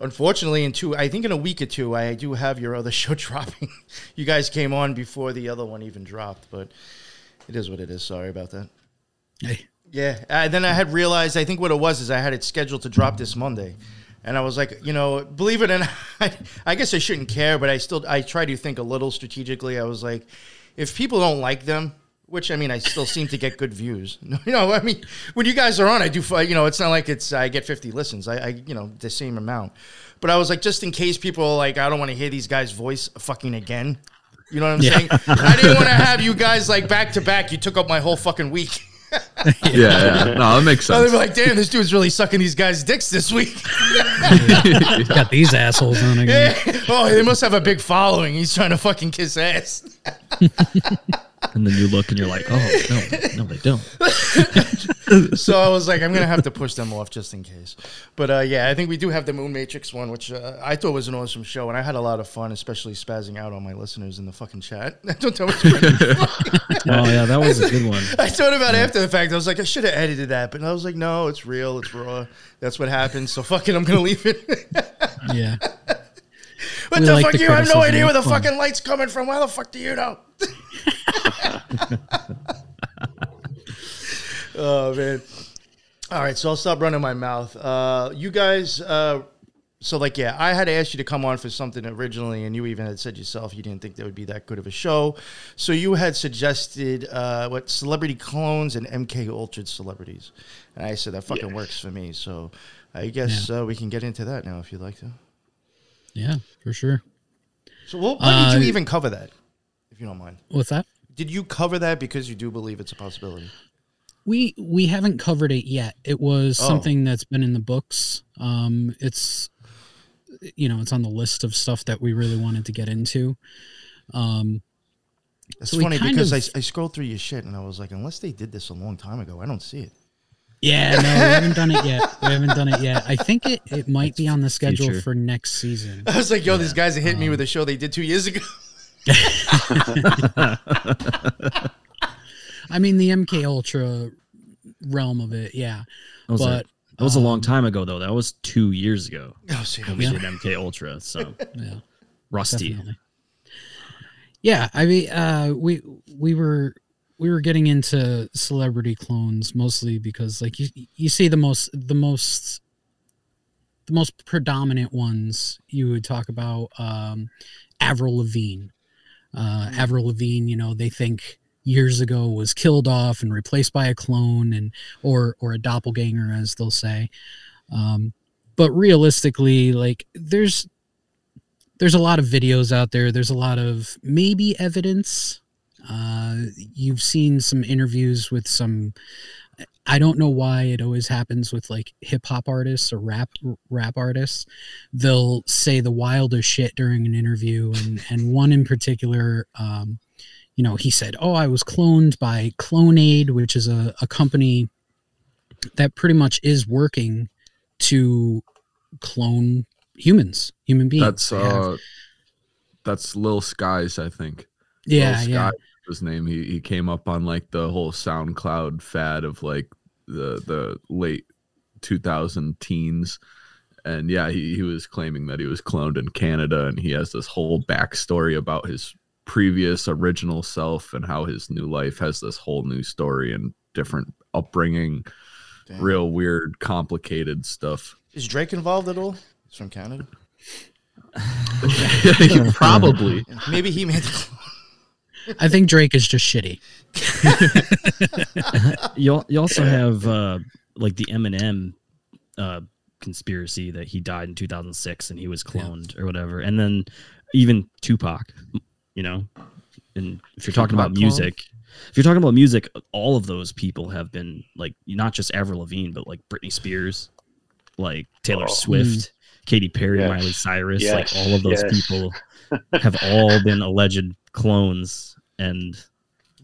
Unfortunately, 0.00 0.62
in 0.62 0.70
two, 0.70 0.94
I 0.96 1.08
think 1.08 1.24
in 1.24 1.32
a 1.32 1.36
week 1.36 1.60
or 1.60 1.66
two, 1.66 1.96
I 1.96 2.14
do 2.14 2.34
have 2.34 2.60
your 2.60 2.76
other 2.76 2.92
show 2.92 3.14
dropping. 3.14 3.68
you 4.14 4.24
guys 4.24 4.48
came 4.48 4.72
on 4.72 4.94
before 4.94 5.32
the 5.32 5.48
other 5.48 5.64
one 5.64 5.82
even 5.82 6.04
dropped, 6.04 6.48
but 6.52 6.70
it 7.48 7.56
is 7.56 7.68
what 7.68 7.80
it 7.80 7.90
is. 7.90 8.04
Sorry 8.04 8.28
about 8.28 8.50
that. 8.52 8.68
Hey. 9.40 9.66
Yeah. 9.90 10.48
Then 10.48 10.64
I 10.64 10.72
had 10.72 10.92
realized, 10.92 11.36
I 11.36 11.44
think 11.44 11.60
what 11.60 11.70
it 11.70 11.78
was 11.78 12.00
is 12.00 12.10
I 12.10 12.18
had 12.18 12.32
it 12.34 12.44
scheduled 12.44 12.82
to 12.82 12.88
drop 12.88 13.16
this 13.16 13.34
Monday. 13.36 13.74
And 14.24 14.36
I 14.36 14.40
was 14.42 14.56
like, 14.56 14.84
you 14.84 14.92
know, 14.92 15.24
believe 15.24 15.62
it 15.62 15.70
or 15.70 15.78
not, 16.20 16.36
I 16.66 16.74
guess 16.74 16.92
I 16.92 16.98
shouldn't 16.98 17.28
care, 17.28 17.58
but 17.58 17.70
I 17.70 17.78
still, 17.78 18.04
I 18.06 18.20
try 18.20 18.44
to 18.44 18.56
think 18.56 18.78
a 18.78 18.82
little 18.82 19.10
strategically. 19.10 19.78
I 19.78 19.84
was 19.84 20.02
like, 20.02 20.26
if 20.76 20.94
people 20.94 21.20
don't 21.20 21.40
like 21.40 21.64
them, 21.64 21.94
which 22.26 22.50
I 22.50 22.56
mean, 22.56 22.70
I 22.70 22.76
still 22.78 23.06
seem 23.06 23.26
to 23.28 23.38
get 23.38 23.56
good 23.56 23.72
views. 23.72 24.18
You 24.44 24.52
know, 24.52 24.70
I 24.72 24.82
mean, 24.82 25.02
when 25.32 25.46
you 25.46 25.54
guys 25.54 25.80
are 25.80 25.86
on, 25.88 26.02
I 26.02 26.08
do, 26.08 26.20
you 26.42 26.54
know, 26.54 26.66
it's 26.66 26.78
not 26.80 26.90
like 26.90 27.08
it's, 27.08 27.32
I 27.32 27.48
get 27.48 27.64
50 27.64 27.90
listens. 27.92 28.28
I, 28.28 28.36
I 28.36 28.48
you 28.66 28.74
know, 28.74 28.90
the 28.98 29.08
same 29.08 29.38
amount. 29.38 29.72
But 30.20 30.28
I 30.30 30.36
was 30.36 30.50
like, 30.50 30.60
just 30.60 30.82
in 30.82 30.90
case 30.90 31.16
people 31.16 31.44
are 31.44 31.56
like, 31.56 31.78
I 31.78 31.88
don't 31.88 31.98
want 31.98 32.10
to 32.10 32.16
hear 32.16 32.28
these 32.28 32.46
guys' 32.48 32.72
voice 32.72 33.08
fucking 33.18 33.54
again. 33.54 33.96
You 34.50 34.60
know 34.60 34.66
what 34.66 34.72
I'm 34.74 34.82
Yeah. 34.82 34.98
saying? 34.98 35.08
I 35.28 35.56
didn't 35.56 35.76
want 35.76 35.86
to 35.86 35.94
have 35.94 36.20
you 36.20 36.34
guys 36.34 36.68
like 36.68 36.86
back 36.88 37.12
to 37.12 37.22
back. 37.22 37.50
You 37.52 37.56
took 37.56 37.78
up 37.78 37.88
my 37.88 38.00
whole 38.00 38.16
fucking 38.16 38.50
week. 38.50 38.82
Yeah, 39.64 39.72
yeah. 39.72 40.24
No, 40.34 40.56
that 40.56 40.62
makes 40.64 40.84
So 40.86 40.94
they'd 41.00 41.10
sense. 41.10 41.12
be 41.12 41.16
like, 41.18 41.34
damn, 41.34 41.54
this 41.56 41.68
dude's 41.68 41.92
really 41.92 42.10
sucking 42.10 42.40
these 42.40 42.56
guys' 42.56 42.82
dicks 42.82 43.08
this 43.08 43.30
week. 43.30 43.48
He's 43.50 45.08
got 45.08 45.30
these 45.30 45.54
assholes 45.54 46.02
on 46.02 46.18
again 46.18 46.56
Yeah. 46.66 46.80
Oh, 46.88 47.08
they 47.08 47.22
must 47.22 47.40
have 47.42 47.54
a 47.54 47.60
big 47.60 47.80
following. 47.80 48.34
He's 48.34 48.52
trying 48.52 48.70
to 48.70 48.76
fucking 48.76 49.12
kiss 49.12 49.36
ass. 49.36 49.84
And 51.54 51.66
then 51.66 51.74
you 51.78 51.88
look 51.88 52.08
and 52.10 52.18
you're 52.18 52.26
like, 52.28 52.44
oh 52.50 52.82
no, 52.90 53.00
no, 53.36 53.44
they 53.44 53.56
don't. 53.58 53.80
so 55.38 55.58
I 55.60 55.68
was 55.68 55.86
like, 55.88 56.02
I'm 56.02 56.12
gonna 56.12 56.26
have 56.26 56.42
to 56.42 56.50
push 56.50 56.74
them 56.74 56.92
off 56.92 57.10
just 57.10 57.32
in 57.32 57.42
case. 57.42 57.76
But 58.16 58.30
uh, 58.30 58.40
yeah, 58.40 58.68
I 58.68 58.74
think 58.74 58.88
we 58.90 58.96
do 58.96 59.08
have 59.10 59.24
the 59.24 59.32
Moon 59.32 59.52
Matrix 59.52 59.94
one, 59.94 60.10
which 60.10 60.32
uh, 60.32 60.58
I 60.62 60.76
thought 60.76 60.92
was 60.92 61.08
an 61.08 61.14
awesome 61.14 61.42
show, 61.44 61.68
and 61.68 61.78
I 61.78 61.82
had 61.82 61.94
a 61.94 62.00
lot 62.00 62.18
of 62.20 62.28
fun, 62.28 62.52
especially 62.52 62.92
spazzing 62.94 63.38
out 63.38 63.52
on 63.52 63.62
my 63.62 63.72
listeners 63.72 64.18
in 64.18 64.26
the 64.26 64.32
fucking 64.32 64.60
chat. 64.60 65.00
Don't 65.20 65.34
tell 65.34 65.46
me. 65.46 65.54
Oh 66.90 67.04
yeah, 67.04 67.24
that 67.26 67.38
was 67.40 67.60
a 67.60 67.68
good 67.68 67.84
one. 67.86 68.02
I 68.18 68.28
thought 68.28 68.52
about 68.54 68.74
it 68.74 68.78
after 68.78 69.00
the 69.00 69.08
fact. 69.08 69.32
I 69.32 69.34
was 69.34 69.46
like, 69.46 69.58
I 69.60 69.64
should 69.64 69.84
have 69.84 69.94
edited 69.94 70.28
that, 70.30 70.50
but 70.50 70.62
I 70.62 70.72
was 70.72 70.84
like, 70.84 70.94
no, 70.94 71.26
it's 71.28 71.44
real, 71.44 71.78
it's 71.78 71.92
raw. 71.92 72.26
That's 72.60 72.78
what 72.78 72.88
happened. 72.88 73.28
So 73.28 73.42
fucking, 73.42 73.74
I'm 73.74 73.84
gonna 73.84 74.00
leave 74.00 74.24
it. 74.24 74.66
yeah 75.34 75.56
What 76.88 77.00
We 77.00 77.06
the 77.06 77.14
like 77.14 77.24
fuck? 77.24 77.32
the 77.32 77.38
you 77.40 77.48
have 77.48 77.68
no 77.72 77.80
idea 77.80 78.04
where 78.04 78.14
the 78.14 78.22
fun. 78.22 78.42
fucking 78.42 78.58
light's 78.58 78.80
coming 78.80 79.08
from. 79.08 79.26
Why 79.26 79.38
the 79.40 79.48
fuck 79.48 79.70
do 79.72 79.78
you 79.78 79.94
know? 79.96 80.18
oh 84.56 84.94
man. 84.94 85.22
All 86.10 86.20
right, 86.22 86.38
so 86.38 86.48
I'll 86.48 86.56
stop 86.56 86.80
running 86.80 87.00
my 87.02 87.12
mouth. 87.12 87.54
Uh, 87.54 88.10
you 88.14 88.30
guys, 88.30 88.80
uh, 88.80 89.22
so 89.80 89.98
like, 89.98 90.16
yeah, 90.16 90.34
I 90.38 90.54
had 90.54 90.66
asked 90.68 90.94
you 90.94 90.98
to 90.98 91.04
come 91.04 91.22
on 91.26 91.36
for 91.36 91.50
something 91.50 91.84
originally, 91.84 92.44
and 92.46 92.56
you 92.56 92.64
even 92.64 92.86
had 92.86 92.98
said 92.98 93.18
yourself 93.18 93.54
you 93.54 93.62
didn't 93.62 93.82
think 93.82 93.96
that 93.96 94.06
would 94.06 94.14
be 94.14 94.24
that 94.24 94.46
good 94.46 94.58
of 94.58 94.66
a 94.66 94.70
show. 94.70 95.16
So 95.56 95.72
you 95.72 95.94
had 95.94 96.16
suggested 96.16 97.06
uh, 97.10 97.48
what 97.50 97.68
celebrity 97.68 98.14
clones 98.14 98.74
and 98.74 98.86
MK 98.86 99.28
Ultra 99.28 99.66
celebrities, 99.66 100.32
and 100.76 100.86
I 100.86 100.94
said 100.94 101.12
that 101.12 101.22
fucking 101.22 101.52
works 101.54 101.78
for 101.78 101.90
me. 101.90 102.12
So 102.12 102.50
I 102.94 103.08
guess 103.08 103.50
uh, 103.50 103.66
we 103.66 103.76
can 103.76 103.90
get 103.90 104.02
into 104.02 104.24
that 104.24 104.46
now 104.46 104.60
if 104.60 104.72
you'd 104.72 104.80
like 104.80 104.96
to. 105.00 105.10
yeah 106.14 106.36
for 106.64 106.72
sure 106.72 107.02
So 107.86 107.98
well, 107.98 108.16
why 108.16 108.46
did 108.50 108.56
Uh, 108.56 108.60
you 108.60 108.66
even 108.68 108.86
cover 108.86 109.10
that, 109.10 109.30
if 109.98 110.02
you 110.02 110.06
don't 110.06 110.18
mind? 110.18 110.36
what's 110.48 110.70
that 110.70 110.86
Did 111.14 111.28
you 111.28 111.42
cover 111.42 111.76
that 111.80 111.98
because 111.98 112.28
you 112.28 112.36
do 112.36 112.50
believe 112.52 112.78
it's 112.78 112.92
a 112.92 112.96
possibility? 112.96 113.50
we 114.24 114.54
we 114.56 114.86
haven't 114.86 115.18
covered 115.18 115.50
it 115.50 115.66
yet 115.66 115.96
it 116.04 116.20
was 116.20 116.60
Oh. 116.60 116.68
something 116.68 117.02
that's 117.02 117.24
been 117.24 117.42
in 117.42 117.52
the 117.52 117.60
books 117.60 118.22
um 118.38 118.94
it's 119.00 119.50
you 120.54 120.68
know 120.68 120.78
it's 120.80 120.92
on 120.92 121.02
the 121.02 121.08
list 121.08 121.42
of 121.42 121.54
stuff 121.54 121.84
that 121.86 122.00
we 122.00 122.12
really 122.12 122.36
wanted 122.36 122.64
to 122.66 122.72
get 122.72 122.88
into 122.88 123.36
um 124.14 124.62
That's 125.58 125.72
so 125.72 125.78
we 125.78 125.82
funny 125.82 125.98
because 125.98 126.30
of- 126.32 126.42
I, 126.54 126.58
I 126.58 126.60
scrolled 126.60 126.94
through 126.94 127.06
your 127.06 127.18
shit 127.18 127.44
and 127.44 127.56
I 127.56 127.60
was 127.64 127.80
like, 127.80 127.90
unless 127.90 128.18
they 128.20 128.30
did 128.32 128.52
this 128.52 128.68
a 128.68 128.74
long 128.74 128.96
time 128.96 129.18
ago, 129.20 129.40
I 129.40 129.46
don't 129.46 129.62
see 129.62 129.80
it. 129.80 129.92
Yeah, 130.60 130.96
no, 130.96 131.02
we 131.02 131.04
haven't 131.06 131.54
done 131.56 131.70
it 131.70 131.84
yet. 131.84 132.16
We 132.20 132.28
haven't 132.28 132.48
done 132.56 132.66
it 132.68 132.80
yet. 132.80 133.04
I 133.06 133.14
think 133.14 133.46
it, 133.46 133.60
it 133.66 133.86
might 133.88 134.16
be 134.16 134.26
on 134.26 134.40
the 134.40 134.50
schedule 134.50 134.86
future. 134.86 135.02
for 135.02 135.14
next 135.14 135.52
season. 135.60 136.02
I 136.08 136.16
was 136.16 136.30
like, 136.32 136.44
yo, 136.44 136.56
these 136.56 136.72
guys 136.72 136.96
are 136.96 137.00
hitting 137.00 137.20
me 137.20 137.28
with 137.28 137.40
a 137.40 137.46
show 137.46 137.64
they 137.64 137.76
did 137.76 137.92
two 137.92 138.02
years 138.02 138.26
ago. 138.26 138.40
I 142.70 142.78
mean, 142.78 142.96
the 142.98 143.10
MK 143.10 143.44
Ultra 143.44 144.10
realm 144.86 145.20
of 145.20 145.32
it, 145.32 145.54
yeah. 145.54 145.82
That 146.26 146.32
was, 146.32 146.40
But 146.42 146.66
a, 146.66 146.68
that 146.98 147.04
was 147.04 147.16
a 147.16 147.20
long 147.20 147.36
um, 147.36 147.40
time 147.40 147.64
ago 147.64 147.84
though. 147.84 147.98
That 147.98 148.12
was 148.12 148.32
two 148.32 148.72
years 148.72 149.08
ago. 149.08 149.34
Oh, 149.50 149.62
see, 149.64 149.82
when 149.82 149.96
we 149.98 150.04
Yeah. 150.04 150.10
did 150.12 150.22
MK 150.22 150.56
Ultra. 150.56 151.00
So 151.00 151.34
Yeah, 151.54 151.74
rusty. 152.30 152.70
definitely. 152.70 152.98
Yeah, 154.42 154.68
I 154.72 154.86
mean, 154.86 155.10
uh, 155.10 155.52
we 155.56 155.80
we 156.16 156.34
were 156.34 156.74
we 157.18 157.30
were 157.30 157.40
getting 157.40 157.66
into 157.66 158.28
celebrity 158.34 158.94
clones 158.94 159.54
mostly 159.54 159.98
because, 159.98 160.40
like, 160.40 160.58
you 160.60 160.68
you 160.94 161.08
see 161.08 161.26
the 161.28 161.36
most 161.36 161.70
the 161.72 161.94
most 161.94 162.60
the 163.86 163.92
most 163.94 164.24
predominant 164.26 164.92
ones 164.92 165.58
you 165.68 165.88
would 165.90 166.04
talk 166.04 166.28
about 166.28 166.68
um, 166.78 167.28
Avril 167.80 168.18
Lavigne. 168.18 168.66
Uh, 169.34 169.70
Avril 169.76 170.06
Lavigne, 170.06 170.50
you 170.50 170.56
know, 170.56 170.74
they 170.74 170.88
think 170.88 171.38
years 171.64 172.00
ago 172.00 172.28
was 172.28 172.54
killed 172.54 172.88
off 172.88 173.22
and 173.22 173.32
replaced 173.32 173.72
by 173.72 173.86
a 173.86 173.94
clone 173.94 174.52
and 174.52 174.72
or 175.02 175.36
or 175.40 175.52
a 175.52 175.58
doppelganger, 175.58 176.32
as 176.32 176.54
they'll 176.54 176.70
say. 176.70 177.10
Um, 177.72 178.14
but 178.56 178.70
realistically, 178.72 179.72
like, 179.72 180.06
there's 180.14 180.66
there's 181.78 181.94
a 181.94 182.00
lot 182.00 182.18
of 182.18 182.24
videos 182.24 182.72
out 182.72 182.90
there. 182.90 183.12
There's 183.12 183.30
a 183.30 183.38
lot 183.38 183.58
of 183.58 183.96
maybe 184.02 184.58
evidence. 184.58 185.40
Uh, 185.88 186.36
you've 186.56 187.02
seen 187.02 187.40
some 187.40 187.62
interviews 187.62 188.30
with 188.30 188.48
some. 188.48 188.94
I 189.88 189.98
don't 189.98 190.18
know 190.18 190.28
why 190.28 190.64
it 190.64 190.82
always 190.82 191.08
happens 191.08 191.52
with 191.52 191.70
like 191.70 191.94
hip 192.02 192.26
hop 192.26 192.46
artists 192.46 192.92
or 192.92 192.98
rap 192.98 193.30
rap 193.70 193.94
artists. 193.96 194.44
They'll 194.92 195.42
say 195.46 195.80
the 195.80 195.90
wildest 195.90 196.48
shit 196.48 196.74
during 196.74 197.06
an 197.06 197.14
interview, 197.14 197.72
and 197.74 198.04
and 198.10 198.32
one 198.32 198.52
in 198.52 198.64
particular, 198.64 199.46
um, 199.58 199.98
you 200.56 200.62
know, 200.62 200.76
he 200.76 200.90
said, 200.90 201.16
"Oh, 201.18 201.32
I 201.32 201.46
was 201.46 201.64
cloned 201.64 202.18
by 202.18 202.52
Clonaid, 202.58 203.30
which 203.30 203.56
is 203.56 203.66
a, 203.66 203.94
a 204.02 204.06
company 204.06 204.68
that 205.76 205.94
pretty 205.94 206.14
much 206.14 206.38
is 206.42 206.68
working 206.68 207.30
to 207.78 208.42
clone 209.00 209.64
humans, 209.94 210.52
human 210.64 210.88
beings. 210.88 211.04
That's 211.04 211.32
uh, 211.32 211.76
that's 212.84 213.16
Lil 213.16 213.40
Skies, 213.40 213.98
I 213.98 214.10
think. 214.10 214.46
Yeah, 214.86 215.20
Lil 215.20 215.28
yeah. 215.28 215.48
Skies 215.48 215.60
was 215.88 215.98
His 215.98 216.02
name. 216.02 216.26
He 216.26 216.44
he 216.44 216.60
came 216.60 216.88
up 216.88 217.08
on 217.08 217.24
like 217.24 217.50
the 217.50 217.70
whole 217.70 217.92
SoundCloud 217.92 218.82
fad 218.82 219.24
of 219.24 219.42
like 219.42 219.68
the 220.08 220.42
the 220.46 220.76
late 220.88 221.26
2000 221.82 222.58
teens, 222.60 223.18
and 223.84 224.10
yeah, 224.10 224.30
he 224.30 224.56
he 224.56 224.62
was 224.62 224.86
claiming 224.86 225.26
that 225.26 225.40
he 225.40 225.46
was 225.46 225.60
cloned 225.60 225.96
in 225.96 226.08
Canada, 226.08 226.66
and 226.66 226.78
he 226.78 226.90
has 226.92 227.12
this 227.12 227.26
whole 227.26 227.62
backstory 227.62 228.36
about 228.36 228.66
his 228.66 228.94
previous 229.24 229.86
original 229.88 230.42
self 230.42 230.94
and 230.94 231.04
how 231.04 231.26
his 231.26 231.50
new 231.50 231.66
life 231.66 231.98
has 231.98 232.18
this 232.20 232.38
whole 232.38 232.64
new 232.64 232.82
story 232.82 233.32
and 233.32 233.54
different 233.74 234.12
upbringing. 234.34 235.04
Damn. 235.66 235.82
Real 235.82 236.10
weird, 236.10 236.58
complicated 236.60 237.44
stuff. 237.44 237.94
Is 238.14 238.26
Drake 238.26 238.54
involved 238.54 238.88
at 238.88 238.96
all? 238.96 239.16
He's 239.46 239.56
from 239.56 239.68
Canada. 239.68 240.06
Probably. 242.52 243.24
Maybe 243.50 243.70
he 243.70 243.84
made 243.84 244.02
the. 244.02 244.28
I 245.38 245.48
think 245.48 245.68
Drake 245.68 245.94
is 245.94 246.08
just 246.08 246.24
shitty. 246.24 246.60
you 248.96 249.22
you 249.28 249.40
also 249.40 249.64
have 249.64 250.06
uh, 250.06 250.38
like 250.76 250.96
the 250.96 251.06
Eminem 251.06 251.74
uh, 252.36 252.60
conspiracy 253.00 253.70
that 253.70 253.88
he 253.88 254.00
died 254.00 254.28
in 254.28 254.34
2006 254.34 255.10
and 255.10 255.18
he 255.18 255.28
was 255.28 255.42
cloned 255.44 255.98
or 255.98 256.06
whatever, 256.06 256.40
and 256.40 256.58
then 256.58 256.84
even 257.34 257.68
Tupac. 257.80 258.32
You 258.94 259.02
know, 259.04 259.24
and 259.94 260.20
if 260.36 260.46
you're 260.46 260.54
talking 260.54 260.74
about 260.74 260.88
Tupac 260.88 260.94
clone? 260.96 261.02
music, 261.02 261.40
if 261.90 261.96
you're 261.96 262.04
talking 262.04 262.16
about 262.22 262.34
music, 262.34 262.68
all 262.92 263.16
of 263.16 263.26
those 263.26 263.52
people 263.52 263.88
have 263.90 264.10
been 264.10 264.42
like 264.56 264.74
not 264.86 265.12
just 265.12 265.32
Avril 265.34 265.60
Lavigne, 265.60 265.92
but 265.92 266.06
like 266.08 266.20
Britney 266.28 266.52
Spears, 266.52 267.10
like 267.76 268.08
Taylor 268.24 268.46
Oh. 268.48 268.52
Swift, 268.52 269.12
Katy 269.46 269.68
Perry, 269.68 270.00
Yes. 270.00 270.08
Miley 270.10 270.32
Cyrus, 270.32 270.82
Yes. 270.82 271.14
like 271.14 271.26
all 271.26 271.34
of 271.34 271.42
those 271.44 271.62
Yes. 271.62 271.88
people 271.88 272.12
have 272.80 272.96
all 273.04 273.40
been 273.44 273.62
alleged 273.62 274.12
clones 274.32 275.14
and 275.38 275.76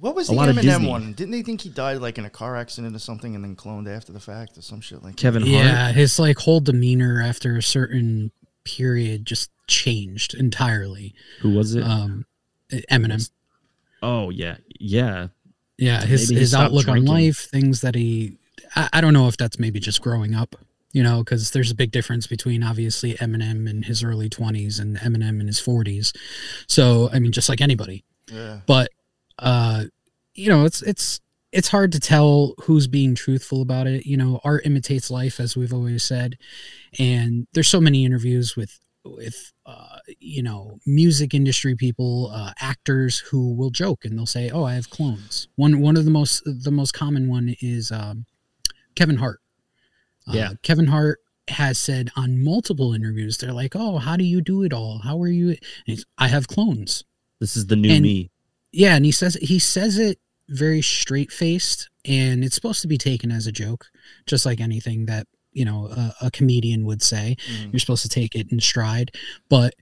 What 0.04 0.14
was 0.14 0.28
a 0.28 0.32
the 0.32 0.36
lot 0.36 0.50
of 0.50 0.56
Eminem 0.56 0.86
one? 0.86 1.14
Didn't 1.14 1.30
they 1.30 1.40
think 1.40 1.62
he 1.62 1.70
died 1.70 1.96
like 1.96 2.18
in 2.18 2.26
a 2.26 2.30
car 2.30 2.56
accident 2.56 2.94
or 2.94 2.98
something, 2.98 3.34
and 3.34 3.42
then 3.42 3.56
cloned 3.56 3.88
after 3.88 4.12
the 4.12 4.20
fact 4.20 4.58
or 4.58 4.60
some 4.60 4.82
shit 4.82 5.02
like 5.02 5.16
Kevin 5.16 5.40
that? 5.42 5.48
Hart. 5.48 5.64
Yeah, 5.64 5.92
his 5.92 6.18
like 6.18 6.36
whole 6.36 6.60
demeanor 6.60 7.22
after 7.22 7.56
a 7.56 7.62
certain 7.62 8.30
period 8.64 9.24
just 9.24 9.50
changed 9.66 10.34
entirely. 10.34 11.14
Who 11.40 11.54
was 11.54 11.74
it? 11.74 11.84
Um, 11.84 12.26
Eminem. 12.70 13.30
Oh 14.02 14.28
yeah, 14.28 14.58
yeah. 14.78 15.28
Yeah, 15.78 16.04
his 16.04 16.28
Maybe 16.28 16.40
his 16.40 16.54
outlook 16.54 16.84
drinking. 16.84 17.08
on 17.08 17.14
life, 17.14 17.38
things 17.38 17.80
that 17.80 17.94
he. 17.94 18.36
I, 18.76 18.90
I 18.92 19.00
don't 19.00 19.14
know 19.14 19.26
if 19.28 19.38
that's 19.38 19.58
maybe 19.58 19.80
just 19.80 20.02
growing 20.02 20.34
up, 20.34 20.54
you 20.92 21.02
know, 21.02 21.20
because 21.20 21.52
there's 21.52 21.70
a 21.70 21.74
big 21.74 21.92
difference 21.92 22.26
between 22.26 22.62
obviously 22.62 23.14
Eminem 23.14 23.66
in 23.66 23.84
his 23.84 24.04
early 24.04 24.28
20s 24.28 24.78
and 24.78 24.98
Eminem 24.98 25.40
in 25.40 25.46
his 25.46 25.62
40s. 25.62 26.14
So 26.68 27.08
I 27.10 27.20
mean, 27.20 27.32
just 27.32 27.48
like 27.48 27.62
anybody. 27.62 28.04
Yeah. 28.30 28.58
But 28.66 28.90
uh, 29.38 29.84
you 30.34 30.48
know, 30.48 30.64
it's 30.64 30.82
it's 30.82 31.20
it's 31.52 31.68
hard 31.68 31.92
to 31.92 32.00
tell 32.00 32.54
who's 32.62 32.86
being 32.88 33.14
truthful 33.14 33.62
about 33.62 33.86
it. 33.86 34.06
You 34.06 34.16
know, 34.16 34.40
art 34.44 34.66
imitates 34.66 35.10
life, 35.10 35.38
as 35.40 35.56
we've 35.56 35.72
always 35.72 36.02
said, 36.04 36.36
and 36.98 37.46
there's 37.52 37.68
so 37.68 37.80
many 37.80 38.04
interviews 38.04 38.56
with 38.56 38.78
with 39.04 39.52
uh, 39.66 39.98
you 40.18 40.42
know 40.42 40.78
music 40.86 41.34
industry 41.34 41.74
people, 41.76 42.30
uh, 42.34 42.52
actors 42.60 43.18
who 43.18 43.52
will 43.54 43.70
joke 43.70 44.04
and 44.04 44.18
they'll 44.18 44.26
say, 44.26 44.50
"Oh, 44.50 44.64
I 44.64 44.74
have 44.74 44.90
clones." 44.90 45.48
One 45.56 45.80
one 45.80 45.96
of 45.96 46.04
the 46.04 46.10
most 46.10 46.42
the 46.44 46.70
most 46.70 46.92
common 46.92 47.28
one 47.28 47.54
is 47.60 47.92
um, 47.92 48.26
Kevin 48.96 49.16
Hart. 49.16 49.40
Uh, 50.26 50.32
Yeah. 50.34 50.52
Kevin 50.62 50.86
Hart 50.86 51.20
has 51.48 51.78
said 51.78 52.10
on 52.16 52.42
multiple 52.42 52.94
interviews, 52.94 53.36
they're 53.38 53.52
like, 53.52 53.76
"Oh, 53.76 53.98
how 53.98 54.16
do 54.16 54.24
you 54.24 54.40
do 54.40 54.62
it 54.62 54.72
all? 54.72 54.98
How 55.04 55.20
are 55.22 55.28
you?" 55.28 55.56
I 56.18 56.28
have 56.28 56.48
clones. 56.48 57.04
This 57.40 57.56
is 57.56 57.66
the 57.66 57.76
new 57.76 57.90
And- 57.92 58.02
me. 58.02 58.30
Yeah, 58.72 58.96
and 58.96 59.04
he 59.04 59.12
says 59.12 59.34
he 59.40 59.58
says 59.60 59.98
it 59.98 60.18
very 60.48 60.82
straight 60.82 61.32
faced, 61.32 61.88
and 62.04 62.44
it's 62.44 62.54
supposed 62.54 62.82
to 62.82 62.88
be 62.88 62.98
taken 62.98 63.30
as 63.30 63.46
a 63.46 63.52
joke, 63.52 63.86
just 64.26 64.44
like 64.44 64.60
anything 64.60 65.06
that 65.06 65.26
you 65.52 65.64
know 65.64 65.86
a, 65.86 66.14
a 66.26 66.30
comedian 66.30 66.84
would 66.84 67.02
say. 67.02 67.36
Mhm. 67.48 67.72
You're 67.72 67.80
supposed 67.80 68.02
to 68.02 68.08
take 68.08 68.34
it 68.34 68.50
in 68.50 68.60
stride, 68.60 69.12
but 69.48 69.74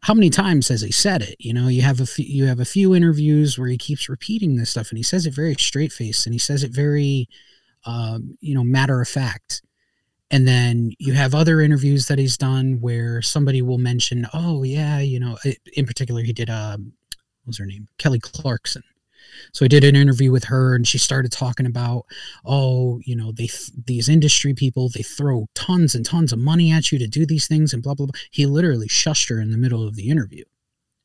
how 0.00 0.12
many 0.12 0.28
times 0.28 0.68
has 0.68 0.82
he 0.82 0.92
said 0.92 1.22
it? 1.22 1.36
You 1.38 1.54
know, 1.54 1.68
you 1.68 1.80
have 1.80 1.98
a 1.98 2.06
few, 2.06 2.26
you 2.26 2.44
have 2.44 2.60
a 2.60 2.66
few 2.66 2.94
interviews 2.94 3.58
where 3.58 3.68
he 3.68 3.78
keeps 3.78 4.08
repeating 4.08 4.56
this 4.56 4.70
stuff, 4.70 4.90
and 4.90 4.98
he 4.98 5.02
says 5.02 5.26
it 5.26 5.34
very 5.34 5.54
straight 5.54 5.92
faced, 5.92 6.26
and 6.26 6.34
he 6.34 6.38
says 6.38 6.62
it 6.62 6.72
very, 6.72 7.26
um, 7.86 8.36
you 8.40 8.54
know, 8.54 8.62
matter 8.64 9.00
of 9.00 9.08
fact. 9.08 9.62
And 10.30 10.46
then 10.48 10.92
you 10.98 11.12
have 11.14 11.34
other 11.34 11.60
interviews 11.60 12.06
that 12.06 12.18
he's 12.18 12.36
done 12.36 12.80
where 12.80 13.22
somebody 13.22 13.62
will 13.62 13.78
mention, 13.78 14.26
"Oh 14.34 14.62
yeah, 14.62 14.98
you 14.98 15.20
know." 15.20 15.38
In 15.74 15.86
particular, 15.86 16.22
he 16.22 16.32
did 16.32 16.50
um, 16.50 16.92
what 17.42 17.48
was 17.48 17.58
her 17.58 17.66
name? 17.66 17.88
Kelly 17.98 18.18
Clarkson. 18.20 18.82
So 19.52 19.64
I 19.64 19.68
did 19.68 19.84
an 19.84 19.96
interview 19.96 20.30
with 20.32 20.44
her, 20.44 20.74
and 20.74 20.86
she 20.86 20.98
started 20.98 21.30
talking 21.32 21.66
about, 21.66 22.06
oh, 22.44 23.00
you 23.04 23.14
know, 23.14 23.30
they 23.32 23.46
th- 23.46 23.70
these 23.86 24.08
industry 24.08 24.54
people 24.54 24.88
they 24.88 25.02
throw 25.02 25.48
tons 25.54 25.94
and 25.94 26.04
tons 26.04 26.32
of 26.32 26.38
money 26.38 26.72
at 26.72 26.90
you 26.90 26.98
to 26.98 27.06
do 27.06 27.24
these 27.26 27.46
things, 27.46 27.72
and 27.72 27.82
blah 27.82 27.94
blah 27.94 28.06
blah. 28.06 28.18
He 28.30 28.46
literally 28.46 28.88
shushed 28.88 29.28
her 29.30 29.40
in 29.40 29.50
the 29.50 29.58
middle 29.58 29.86
of 29.86 29.96
the 29.96 30.08
interview. 30.08 30.44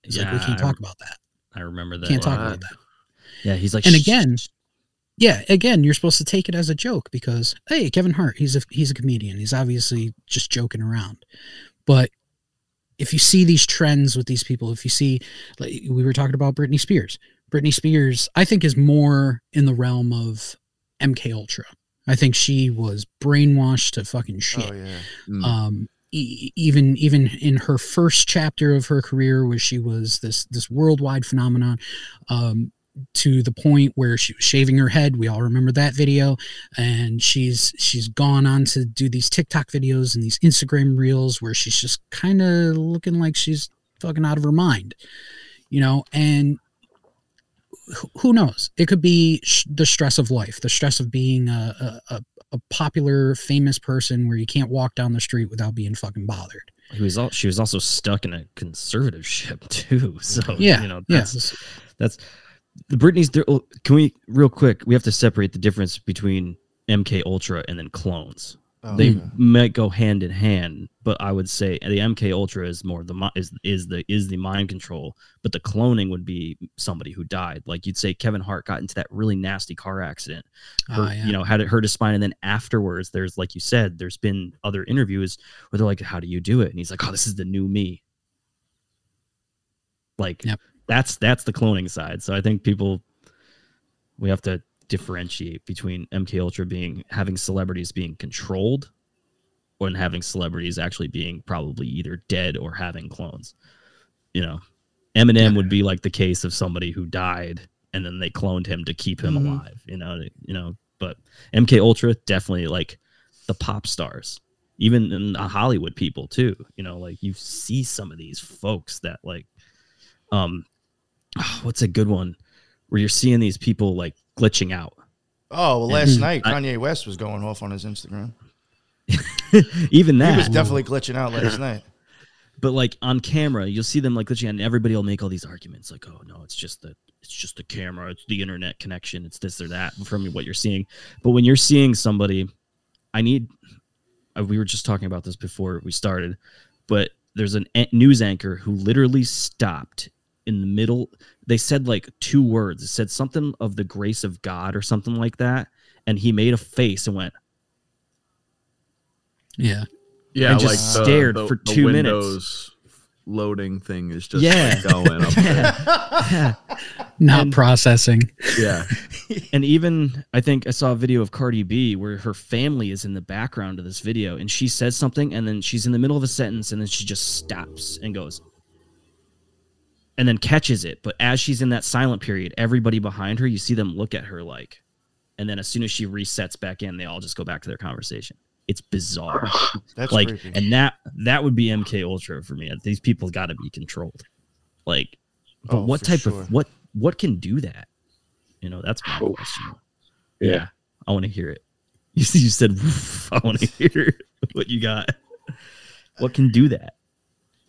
He's 0.04 0.18
like, 0.18 0.32
we 0.32 0.40
can't 0.40 0.60
I- 0.60 0.64
talk 0.64 0.80
about 0.80 0.98
that. 1.00 1.18
I 1.56 1.62
remember 1.62 1.98
that. 1.98 2.08
Can't 2.08 2.22
talk 2.24 2.40
about 2.40 2.62
that. 2.62 2.74
Yeah, 3.44 3.56
he's 3.56 3.74
like, 3.74 3.86
And 3.86 3.96
"Shh, 3.96 4.02
again, 4.02 4.38
shh, 4.38 4.44
shh." 4.44 4.48
yeah, 5.18 5.42
again, 5.50 5.84
you're 5.84 5.94
supposed 5.94 6.18
to 6.20 6.24
take 6.26 6.48
it 6.48 6.56
as 6.56 6.70
a 6.70 6.76
joke 6.76 7.10
because 7.12 7.56
hey, 7.68 7.90
Kevin 7.90 8.14
Hart, 8.14 8.38
he's 8.38 8.56
a 8.56 8.62
he's 8.70 8.92
a 8.92 8.94
comedian. 8.94 9.38
He's 9.38 9.54
obviously 9.54 10.14
just 10.28 10.52
joking 10.52 10.82
around. 10.82 11.26
But 11.86 12.10
if 12.98 13.14
you 13.14 13.20
see 13.20 13.46
these 13.46 13.66
trends 13.66 14.16
with 14.16 14.28
these 14.28 14.44
people, 14.44 14.72
if 14.72 14.84
you 14.86 14.90
see 14.90 15.20
like 15.60 15.82
we 15.90 16.04
were 16.04 16.14
talking 16.14 16.36
about 16.36 16.56
Britney 16.56 16.80
Spears. 16.80 17.18
Britney 17.50 17.74
Spears, 17.74 18.30
I 18.36 18.46
think 18.46 18.64
is 18.64 18.78
more 18.78 19.42
in 19.54 19.66
the 19.66 19.74
realm 19.74 20.14
of 20.14 20.56
MK 21.02 21.34
Ultra. 21.34 21.66
I 22.08 22.16
think 22.16 22.36
she 22.36 22.70
was 22.70 23.06
brainwashed 23.24 23.92
to 23.92 24.06
fucking 24.06 24.40
shit 24.40 24.72
Oh 24.72 24.74
yeah. 24.74 24.98
Mm. 25.28 25.44
um 25.46 25.88
e- 26.12 26.52
even 26.56 26.98
even 26.98 27.28
in 27.40 27.58
her 27.58 27.78
first 27.78 28.28
chapter 28.28 28.74
of 28.74 28.88
her 28.88 29.02
career 29.02 29.46
where 29.46 29.60
she 29.60 29.78
was 29.78 30.20
this 30.20 30.46
this 30.46 30.70
worldwide 30.72 31.24
phenomenon 31.26 31.78
um 32.30 32.72
to 33.14 33.44
the 33.44 33.52
point 33.52 33.92
where 33.96 34.18
she 34.18 34.34
was 34.34 34.44
shaving 34.44 34.78
her 34.80 34.90
head 34.90 35.18
we 35.18 35.28
all 35.28 35.42
remember 35.44 35.72
that 35.72 35.94
video 35.94 36.36
and 36.78 37.22
she's 37.22 37.74
she's 37.78 38.08
gone 38.08 38.48
on 38.48 38.66
to 38.66 38.84
do 38.86 39.08
these 39.08 39.30
TikTok 39.30 39.68
videos 39.68 40.16
and 40.16 40.24
these 40.24 40.40
Instagram 40.40 40.98
reels 40.98 41.42
where 41.42 41.54
she's 41.54 41.80
just 41.80 42.02
kind 42.10 42.42
of 42.42 42.76
looking 42.76 43.20
like 43.20 43.36
she's 43.36 43.70
fucking 44.02 44.26
out 44.26 44.38
of 44.38 44.44
her 44.44 44.52
mind 44.52 44.96
you 45.70 45.80
know 45.80 46.04
and 46.12 46.58
wh- 46.58 46.69
who 48.22 48.34
knows 48.34 48.70
it 48.78 48.88
could 48.88 49.02
be 49.02 49.40
sh- 49.44 49.66
the 49.70 49.86
stress 49.86 50.18
of 50.18 50.30
life 50.32 50.62
the 50.62 50.70
stress 50.70 51.00
of 51.00 51.10
being 51.12 51.50
a, 51.50 52.00
a, 52.10 52.22
a 52.52 52.60
popular 52.70 53.36
famous 53.36 53.78
person 53.80 54.28
where 54.28 54.38
you 54.38 54.46
can't 54.46 54.70
walk 54.70 54.96
down 54.96 55.14
the 55.14 55.22
street 55.22 55.50
without 55.50 55.76
being 55.76 55.94
fucking 55.96 56.26
bothered 56.26 56.72
He 56.92 57.02
was 57.04 57.18
all, 57.18 57.30
she 57.30 57.48
was 57.48 57.60
also 57.60 57.78
stuck 57.80 58.26
in 58.26 58.34
a 58.34 58.46
conservative 58.56 59.26
ship 59.38 59.68
too. 59.70 60.18
So 60.22 60.42
Yeah, 60.58 60.82
you 60.82 60.88
know 60.88 61.02
yeah. 61.08 61.18
that's 61.20 61.56
that's 61.98 62.18
the 62.88 62.96
Britney's. 62.98 63.30
oh, 63.48 63.66
Can 63.84 63.96
we 63.96 64.14
real 64.28 64.50
quick? 64.50 64.84
We 64.86 64.96
have 64.96 65.04
to 65.04 65.12
separate 65.12 65.52
the 65.54 65.60
difference 65.60 65.98
between 66.00 66.56
MK 66.88 67.24
Ultra 67.26 67.64
and 67.68 67.78
then 67.78 67.90
clones. 67.90 68.58
Oh, 68.82 68.96
they 68.96 69.10
okay. 69.12 69.22
might 69.36 69.74
go 69.74 69.90
hand 69.90 70.24
in 70.24 70.32
hand, 70.32 70.88
but 71.04 71.20
I 71.20 71.34
would 71.34 71.50
say 71.50 71.78
the 71.82 72.00
MK 72.00 72.32
Ultra 72.32 72.66
is 72.66 72.86
more 72.86 73.04
the 73.04 73.30
is 73.36 73.52
is 73.62 73.88
the 73.88 74.06
is 74.08 74.30
the 74.30 74.38
mind 74.38 74.70
control, 74.70 75.18
but 75.44 75.52
the 75.52 75.60
cloning 75.60 76.10
would 76.10 76.24
be 76.24 76.58
somebody 76.78 77.12
who 77.12 77.26
died. 77.26 77.62
Like 77.66 77.86
you'd 77.86 77.98
say 77.98 78.14
Kevin 78.14 78.40
Hart 78.40 78.66
got 78.66 78.80
into 78.80 78.96
that 78.96 79.08
really 79.10 79.36
nasty 79.36 79.76
car 79.76 80.02
accident, 80.02 80.46
hurt, 80.88 81.10
Ah, 81.10 81.12
yeah. 81.12 81.26
you 81.26 81.34
know, 81.34 81.44
had 81.44 81.60
it 81.60 81.68
hurt 81.68 81.84
his 81.84 81.92
spine, 81.92 82.14
and 82.14 82.24
then 82.24 82.34
afterwards, 82.42 83.10
there's 83.10 83.38
like 83.38 83.54
you 83.54 83.60
said, 83.60 83.98
there's 83.98 84.16
been 84.16 84.54
other 84.64 84.86
interviews 84.86 85.38
where 85.70 85.78
they're 85.78 85.86
like, 85.86 86.00
"How 86.00 86.22
do 86.22 86.28
you 86.28 86.40
do 86.40 86.62
it?" 86.62 86.70
And 86.70 86.80
he's 86.80 86.90
like, 86.90 87.06
"Oh, 87.06 87.12
this 87.12 87.28
is 87.28 87.36
the 87.36 87.44
new 87.46 87.68
me." 87.68 88.02
Like 90.18 90.44
Yep. 90.46 90.60
that's 90.88 91.18
that's 91.18 91.44
the 91.44 91.54
cloning 91.54 91.90
side. 91.90 92.24
So 92.24 92.34
I 92.34 92.40
think 92.42 92.64
people 92.64 93.02
we 94.18 94.30
have 94.30 94.42
to 94.44 94.62
differentiate 94.90 95.66
between 95.66 96.06
MK 96.12 96.40
Ultra 96.42 96.66
being 96.66 97.04
having 97.10 97.38
celebrities 97.38 97.92
being 97.92 98.16
controlled 98.18 98.92
or 99.80 99.90
having 99.92 100.22
celebrities 100.22 100.78
actually 100.78 101.08
being 101.08 101.42
probably 101.46 101.88
either 101.88 102.22
dead 102.28 102.58
or 102.58 102.74
having 102.74 103.08
clones. 103.08 103.56
You 104.34 104.42
know, 104.42 104.60
Eminem 105.16 105.56
would 105.56 105.70
be 105.70 105.82
like 105.84 106.02
the 106.02 106.10
case 106.10 106.44
of 106.44 106.54
somebody 106.54 106.92
who 106.92 107.06
died 107.06 107.62
and 107.94 108.06
then 108.06 108.20
they 108.20 108.30
cloned 108.30 108.68
him 108.68 108.84
to 108.86 108.94
keep 108.94 109.22
him 109.22 109.36
Mhm. 109.36 109.46
alive. 109.48 109.82
You 109.88 109.98
know, 109.98 110.22
you 110.46 110.54
know. 110.54 110.76
But 111.00 111.18
MK 111.54 111.80
Ultra 111.80 112.14
definitely 112.26 112.68
like 112.68 113.00
the 113.48 113.54
pop 113.54 113.88
stars, 113.88 114.42
even 114.80 115.12
in 115.14 115.32
the 115.34 115.48
Hollywood 115.48 115.96
people 115.96 116.28
too. 116.28 116.56
You 116.76 116.84
know, 116.84 117.00
like 117.00 117.24
you 117.24 117.34
see 117.34 117.84
some 117.84 118.12
of 118.12 118.18
these 118.18 118.38
folks 118.40 119.00
that 119.00 119.20
like, 119.24 119.48
um, 120.32 120.66
what's 121.64 121.82
a 121.82 121.88
good 121.88 122.08
one 122.10 122.36
where 122.90 123.00
you're 123.00 123.08
seeing 123.10 123.40
these 123.40 123.58
people 123.58 123.96
like 123.96 124.16
glitching 124.40 124.74
out. 124.74 124.94
Oh 125.52 125.80
well, 125.80 125.88
last 125.90 126.18
Mhm. 126.18 126.20
night 126.20 126.42
I- 126.46 126.54
Kanye 126.54 126.78
West 126.78 127.08
was 127.08 127.18
going 127.18 127.44
off 127.44 127.62
on 127.64 127.72
his 127.72 127.84
Instagram. 127.86 128.34
even 129.92 130.20
that 130.20 130.34
He 130.34 130.38
was 130.38 130.50
definitely 130.50 130.84
glitching 130.84 131.16
out 131.16 131.34
last 131.34 131.60
night. 131.68 131.82
but 132.62 132.72
like 132.72 132.96
on 133.02 133.20
camera, 133.20 133.66
you'll 133.66 133.84
see 133.84 134.00
them 134.00 134.14
like 134.16 134.30
literally, 134.30 134.50
and 134.50 134.62
everybody 134.62 134.96
will 134.96 135.04
make 135.04 135.24
all 135.24 135.30
these 135.30 135.46
arguments 135.46 135.92
like, 135.92 136.06
"Oh 136.08 136.22
no, 136.28 136.42
it's 136.44 136.56
just 136.56 136.82
the 136.82 136.96
it's 137.22 137.32
just 137.34 137.56
the 137.58 137.64
camera, 137.64 138.12
it's 138.12 138.24
the 138.28 138.42
internet 138.42 138.80
connection, 138.80 139.26
it's 139.26 139.40
this 139.40 139.60
or 139.60 139.68
that." 139.70 139.94
From 140.06 140.26
what 140.28 140.46
you're 140.46 140.54
seeing, 140.54 140.86
but 141.24 141.32
when 141.32 141.44
you're 141.46 141.56
seeing 141.56 141.96
somebody, 141.96 142.48
I 143.14 143.22
need. 143.22 143.48
uh, 144.38 144.44
We 144.44 144.58
were 144.60 144.66
just 144.66 144.86
talking 144.86 145.08
about 145.08 145.24
this 145.24 145.36
before 145.36 145.82
we 145.84 145.92
started, 145.92 146.38
but 146.88 147.10
there's 147.36 147.56
an 147.56 147.66
a- 147.76 147.90
news 147.92 148.22
anchor 148.22 148.56
who 148.58 148.72
literally 148.74 149.24
stopped 149.24 150.10
in 150.50 150.60
the 150.62 150.68
middle. 150.68 151.10
They 151.48 151.58
said 151.58 151.88
like 151.88 152.10
two 152.20 152.44
words. 152.44 152.84
It 152.84 152.88
said 152.88 153.10
something 153.10 153.54
of 153.62 153.76
the 153.78 153.84
grace 153.86 154.24
of 154.26 154.42
God 154.42 154.76
or 154.76 154.82
something 154.82 155.16
like 155.16 155.38
that, 155.38 155.70
and 156.06 156.20
he 156.20 156.32
made 156.34 156.54
a 156.54 156.58
face 156.58 157.08
and 157.08 157.16
went, 157.16 157.34
Yeah. 159.58 159.86
Yeah, 160.34 160.52
and 160.52 160.60
just 160.60 160.94
the- 160.96 161.04
stared 161.06 161.36
the- 161.36 161.48
for 161.48 161.56
the 161.66 161.72
two 161.74 161.88
minutes. 161.88 162.12
Windows 162.14 162.72
loading 163.26 163.80
thing 163.80 164.12
is 164.12 164.28
just 164.28 164.44
Yeah. 164.44 164.80
like, 164.84 164.92
going 164.94 165.24
up 165.24 165.34
there. 165.34 165.46
yeah. 166.32 166.56
Not 167.20 167.42
And- 167.44 167.54
processing. 167.54 168.22
Yeah. 168.58 168.86
and 169.54 169.64
even 169.66 170.26
I 170.34 170.42
think 170.42 170.66
I 170.66 170.72
saw 170.72 170.94
a 170.94 170.96
video 170.96 171.22
of 171.22 171.30
Cardi 171.32 171.62
B 171.64 171.96
where 171.96 172.18
her 172.18 172.34
family 172.34 172.90
is 172.92 173.06
in 173.06 173.14
the 173.14 173.22
background 173.22 173.78
of 173.78 173.86
this 173.86 174.00
video 174.00 174.38
and 174.38 174.50
she 174.50 174.68
says 174.68 174.96
something 174.96 175.34
and 175.34 175.48
then 175.48 175.62
she's 175.62 175.86
in 175.86 175.92
the 175.92 176.00
middle 176.00 176.18
of 176.18 176.24
a 176.24 176.28
sentence 176.28 176.72
and 176.72 176.82
then 176.82 176.88
she 176.88 177.06
just 177.06 177.36
stops 177.36 178.00
and 178.02 178.16
goes 178.16 178.42
and 180.20 180.28
then 180.28 180.38
catches 180.38 180.86
it. 180.86 181.02
But 181.02 181.16
as 181.20 181.40
she's 181.40 181.64
in 181.64 181.70
that 181.70 181.84
silent 181.84 182.22
period, 182.22 182.54
everybody 182.58 183.00
behind 183.00 183.40
her, 183.40 183.48
you 183.48 183.58
see 183.58 183.74
them 183.74 183.96
look 183.96 184.14
at 184.14 184.26
her 184.26 184.44
like 184.44 184.82
and 185.40 185.50
then 185.50 185.58
as 185.58 185.70
soon 185.70 185.84
as 185.84 185.90
she 185.90 186.06
resets 186.06 186.60
back 186.60 186.84
in, 186.84 186.98
they 186.98 187.06
all 187.06 187.22
just 187.22 187.38
go 187.38 187.46
back 187.46 187.62
to 187.62 187.70
their 187.70 187.78
conversation. 187.78 188.36
It's 188.68 188.82
bizarre. 188.82 189.48
That's 189.96 190.12
like 190.12 190.28
creepy. 190.28 190.52
and 190.54 190.74
that 190.74 190.96
that 191.24 191.44
would 191.44 191.56
be 191.56 191.68
MK 191.68 192.04
Ultra 192.04 192.44
for 192.44 192.56
me. 192.56 192.70
These 192.84 193.00
people 193.00 193.30
got 193.30 193.46
to 193.46 193.56
be 193.56 193.70
controlled. 193.70 194.22
Like 194.86 195.18
but 195.64 195.78
Oh, 195.78 195.86
what 195.86 196.04
type 196.04 196.20
sure. 196.20 196.42
of 196.42 196.52
what 196.52 196.68
what 196.94 197.18
can 197.18 197.38
do 197.40 197.62
that? 197.62 197.88
You 198.60 198.70
know, 198.70 198.82
that's 198.84 199.02
my 199.08 199.20
question. 199.20 199.76
Yeah. 200.42 200.68
I 201.08 201.14
want 201.14 201.24
to 201.24 201.32
hear 201.32 201.50
it. 201.50 201.64
You, 202.14 202.22
you 202.34 202.50
said, 202.50 202.78
I 203.32 203.40
want 203.42 203.60
to 203.62 203.66
hear 203.66 204.20
what 204.52 204.70
you 204.70 204.82
got. 204.82 205.10
What 206.18 206.34
can 206.34 206.50
do 206.50 206.68
that? 206.68 206.96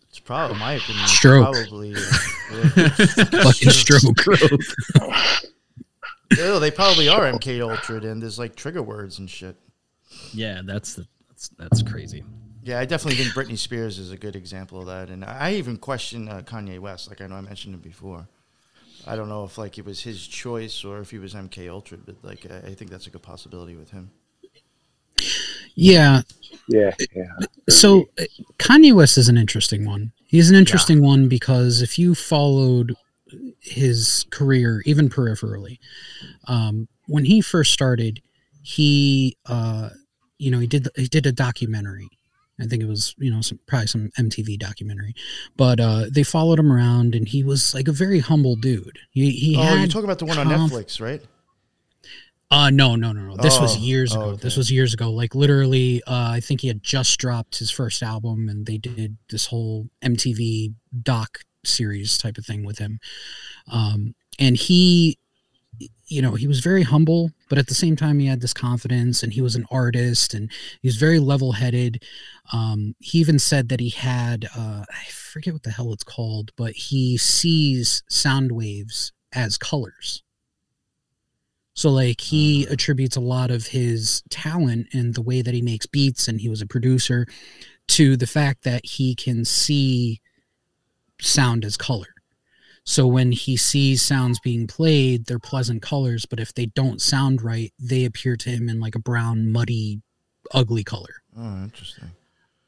It's 0.09 0.19
probably, 0.19 0.55
in 0.55 0.59
my 0.59 0.73
opinion, 0.73 1.07
Stroke. 1.07 1.53
Probably, 1.53 1.95
uh, 1.95 1.99
yeah. 1.99 2.17
Fucking 2.51 3.69
stroke. 3.69 4.25
Ew, 6.37 6.59
they 6.59 6.71
probably 6.71 7.09
are 7.09 7.31
MK 7.31 7.61
Ultra. 7.61 7.97
And 7.97 8.21
there's 8.21 8.39
like 8.39 8.55
trigger 8.55 8.83
words 8.83 9.19
and 9.19 9.29
shit. 9.29 9.55
Yeah, 10.33 10.61
that's 10.63 10.95
the, 10.95 11.07
that's 11.29 11.49
that's 11.57 11.83
crazy. 11.83 12.23
Yeah, 12.63 12.79
I 12.79 12.85
definitely 12.85 13.23
think 13.23 13.33
Britney 13.33 13.57
Spears 13.57 13.97
is 13.97 14.11
a 14.11 14.17
good 14.17 14.35
example 14.35 14.81
of 14.81 14.85
that, 14.85 15.09
and 15.09 15.25
I 15.25 15.53
even 15.53 15.77
question 15.77 16.29
uh, 16.29 16.41
Kanye 16.41 16.79
West. 16.79 17.09
Like 17.09 17.19
I 17.21 17.27
know 17.27 17.35
I 17.35 17.41
mentioned 17.41 17.73
it 17.73 17.81
before. 17.81 18.27
I 19.07 19.15
don't 19.15 19.29
know 19.29 19.43
if 19.43 19.57
like 19.57 19.77
it 19.79 19.85
was 19.85 20.01
his 20.01 20.27
choice 20.27 20.83
or 20.83 20.99
if 20.99 21.09
he 21.09 21.17
was 21.17 21.33
MK 21.33 21.69
Ultra, 21.69 21.97
but 21.97 22.17
like 22.23 22.45
I, 22.49 22.67
I 22.67 22.73
think 22.75 22.91
that's 22.91 23.07
a 23.07 23.09
good 23.09 23.23
possibility 23.23 23.75
with 23.75 23.89
him. 23.89 24.11
Yeah. 25.73 26.21
Yeah, 26.67 26.91
yeah. 27.15 27.31
So 27.69 28.09
uh, 28.19 28.25
Kanye 28.59 28.93
West 28.93 29.17
is 29.17 29.29
an 29.29 29.37
interesting 29.37 29.85
one. 29.85 30.11
He's 30.31 30.49
an 30.49 30.55
interesting 30.55 31.03
one 31.03 31.27
because 31.27 31.81
if 31.81 31.99
you 31.99 32.15
followed 32.15 32.95
his 33.59 34.25
career, 34.29 34.81
even 34.85 35.09
peripherally, 35.09 35.77
um, 36.47 36.87
when 37.07 37.25
he 37.25 37.41
first 37.41 37.73
started, 37.73 38.21
he, 38.61 39.35
uh, 39.45 39.89
you 40.37 40.49
know, 40.49 40.59
he 40.59 40.67
did 40.67 40.87
he 40.95 41.07
did 41.07 41.25
a 41.25 41.33
documentary. 41.33 42.07
I 42.61 42.65
think 42.65 42.81
it 42.81 42.87
was, 42.87 43.13
you 43.17 43.29
know, 43.29 43.41
some, 43.41 43.59
probably 43.65 43.87
some 43.87 44.09
MTV 44.17 44.57
documentary, 44.57 45.15
but 45.57 45.81
uh, 45.81 46.05
they 46.09 46.23
followed 46.23 46.59
him 46.59 46.71
around, 46.71 47.13
and 47.13 47.27
he 47.27 47.43
was 47.43 47.73
like 47.73 47.89
a 47.89 47.91
very 47.91 48.19
humble 48.19 48.55
dude. 48.55 48.99
He, 49.09 49.31
he 49.31 49.57
oh, 49.57 49.61
had 49.63 49.79
you're 49.79 49.87
talking 49.87 50.05
about 50.05 50.19
the 50.19 50.25
one 50.25 50.37
on 50.37 50.47
conf- 50.47 50.71
Netflix, 50.71 51.01
right? 51.01 51.21
Uh 52.51 52.69
no, 52.69 52.95
no, 52.95 53.13
no, 53.13 53.21
no. 53.21 53.35
This 53.37 53.59
was 53.59 53.77
Oh, 53.77 53.79
years 53.79 54.15
oh, 54.15 54.21
ago. 54.21 54.35
This 54.35 54.57
was 54.57 54.69
years 54.69 54.93
ago. 54.93 55.09
Like 55.09 55.33
literally, 55.33 56.03
uh, 56.05 56.31
I 56.33 56.39
think 56.41 56.61
he 56.61 56.67
had 56.67 56.83
just 56.83 57.17
dropped 57.17 57.57
his 57.59 57.71
first 57.71 58.03
album, 58.03 58.49
and 58.49 58.65
they 58.65 58.77
did 58.77 59.17
this 59.29 59.47
whole 59.47 59.87
MTV 60.03 60.73
doc 61.01 61.39
series 61.63 62.17
type 62.17 62.37
of 62.37 62.45
thing 62.45 62.65
with 62.65 62.77
him. 62.79 62.99
Um, 63.71 64.15
and 64.37 64.57
he, 64.57 65.17
you 66.07 66.21
know, 66.21 66.33
he 66.33 66.47
was 66.47 66.59
very 66.59 66.83
humble, 66.83 67.31
but 67.49 67.57
at 67.57 67.67
the 67.67 67.73
same 67.73 67.95
time, 67.95 68.19
he 68.19 68.27
had 68.27 68.41
this 68.41 68.53
confidence, 68.53 69.23
and 69.23 69.31
he 69.31 69.41
was 69.41 69.55
an 69.55 69.65
artist, 69.71 70.33
and 70.33 70.51
he 70.81 70.87
was 70.87 70.97
very 70.97 71.19
level-headed. 71.19 72.03
Um, 72.51 72.95
he 72.99 73.19
even 73.19 73.39
said 73.39 73.69
that 73.69 73.79
he 73.79 73.89
had, 73.89 74.45
uh, 74.57 74.83
I 74.89 75.03
forget 75.09 75.53
what 75.53 75.63
the 75.63 75.71
hell 75.71 75.93
it's 75.93 76.03
called, 76.03 76.51
but 76.57 76.73
he 76.73 77.17
sees 77.17 78.03
sound 78.09 78.51
waves 78.51 79.13
as 79.33 79.57
colors. 79.57 80.23
So 81.81 81.89
like 81.89 82.21
he 82.21 82.67
attributes 82.67 83.15
a 83.15 83.21
lot 83.21 83.49
of 83.49 83.65
his 83.65 84.21
talent 84.29 84.89
and 84.93 85.15
the 85.15 85.21
way 85.23 85.41
that 85.41 85.55
he 85.55 85.63
makes 85.63 85.87
beats 85.87 86.27
and 86.27 86.39
he 86.39 86.47
was 86.47 86.61
a 86.61 86.67
producer 86.67 87.25
to 87.87 88.15
the 88.15 88.27
fact 88.27 88.65
that 88.65 88.85
he 88.85 89.15
can 89.15 89.45
see 89.45 90.21
sound 91.19 91.65
as 91.65 91.77
color. 91.77 92.13
So 92.83 93.07
when 93.07 93.31
he 93.31 93.57
sees 93.57 94.03
sounds 94.03 94.39
being 94.39 94.67
played, 94.67 95.25
they're 95.25 95.39
pleasant 95.39 95.81
colors, 95.81 96.27
but 96.27 96.39
if 96.39 96.53
they 96.53 96.67
don't 96.67 97.01
sound 97.01 97.41
right, 97.41 97.73
they 97.79 98.05
appear 98.05 98.35
to 98.35 98.51
him 98.51 98.69
in 98.69 98.79
like 98.79 98.93
a 98.93 98.99
brown, 98.99 99.51
muddy, 99.51 100.03
ugly 100.53 100.83
color. 100.83 101.23
Oh, 101.35 101.63
interesting. 101.63 102.11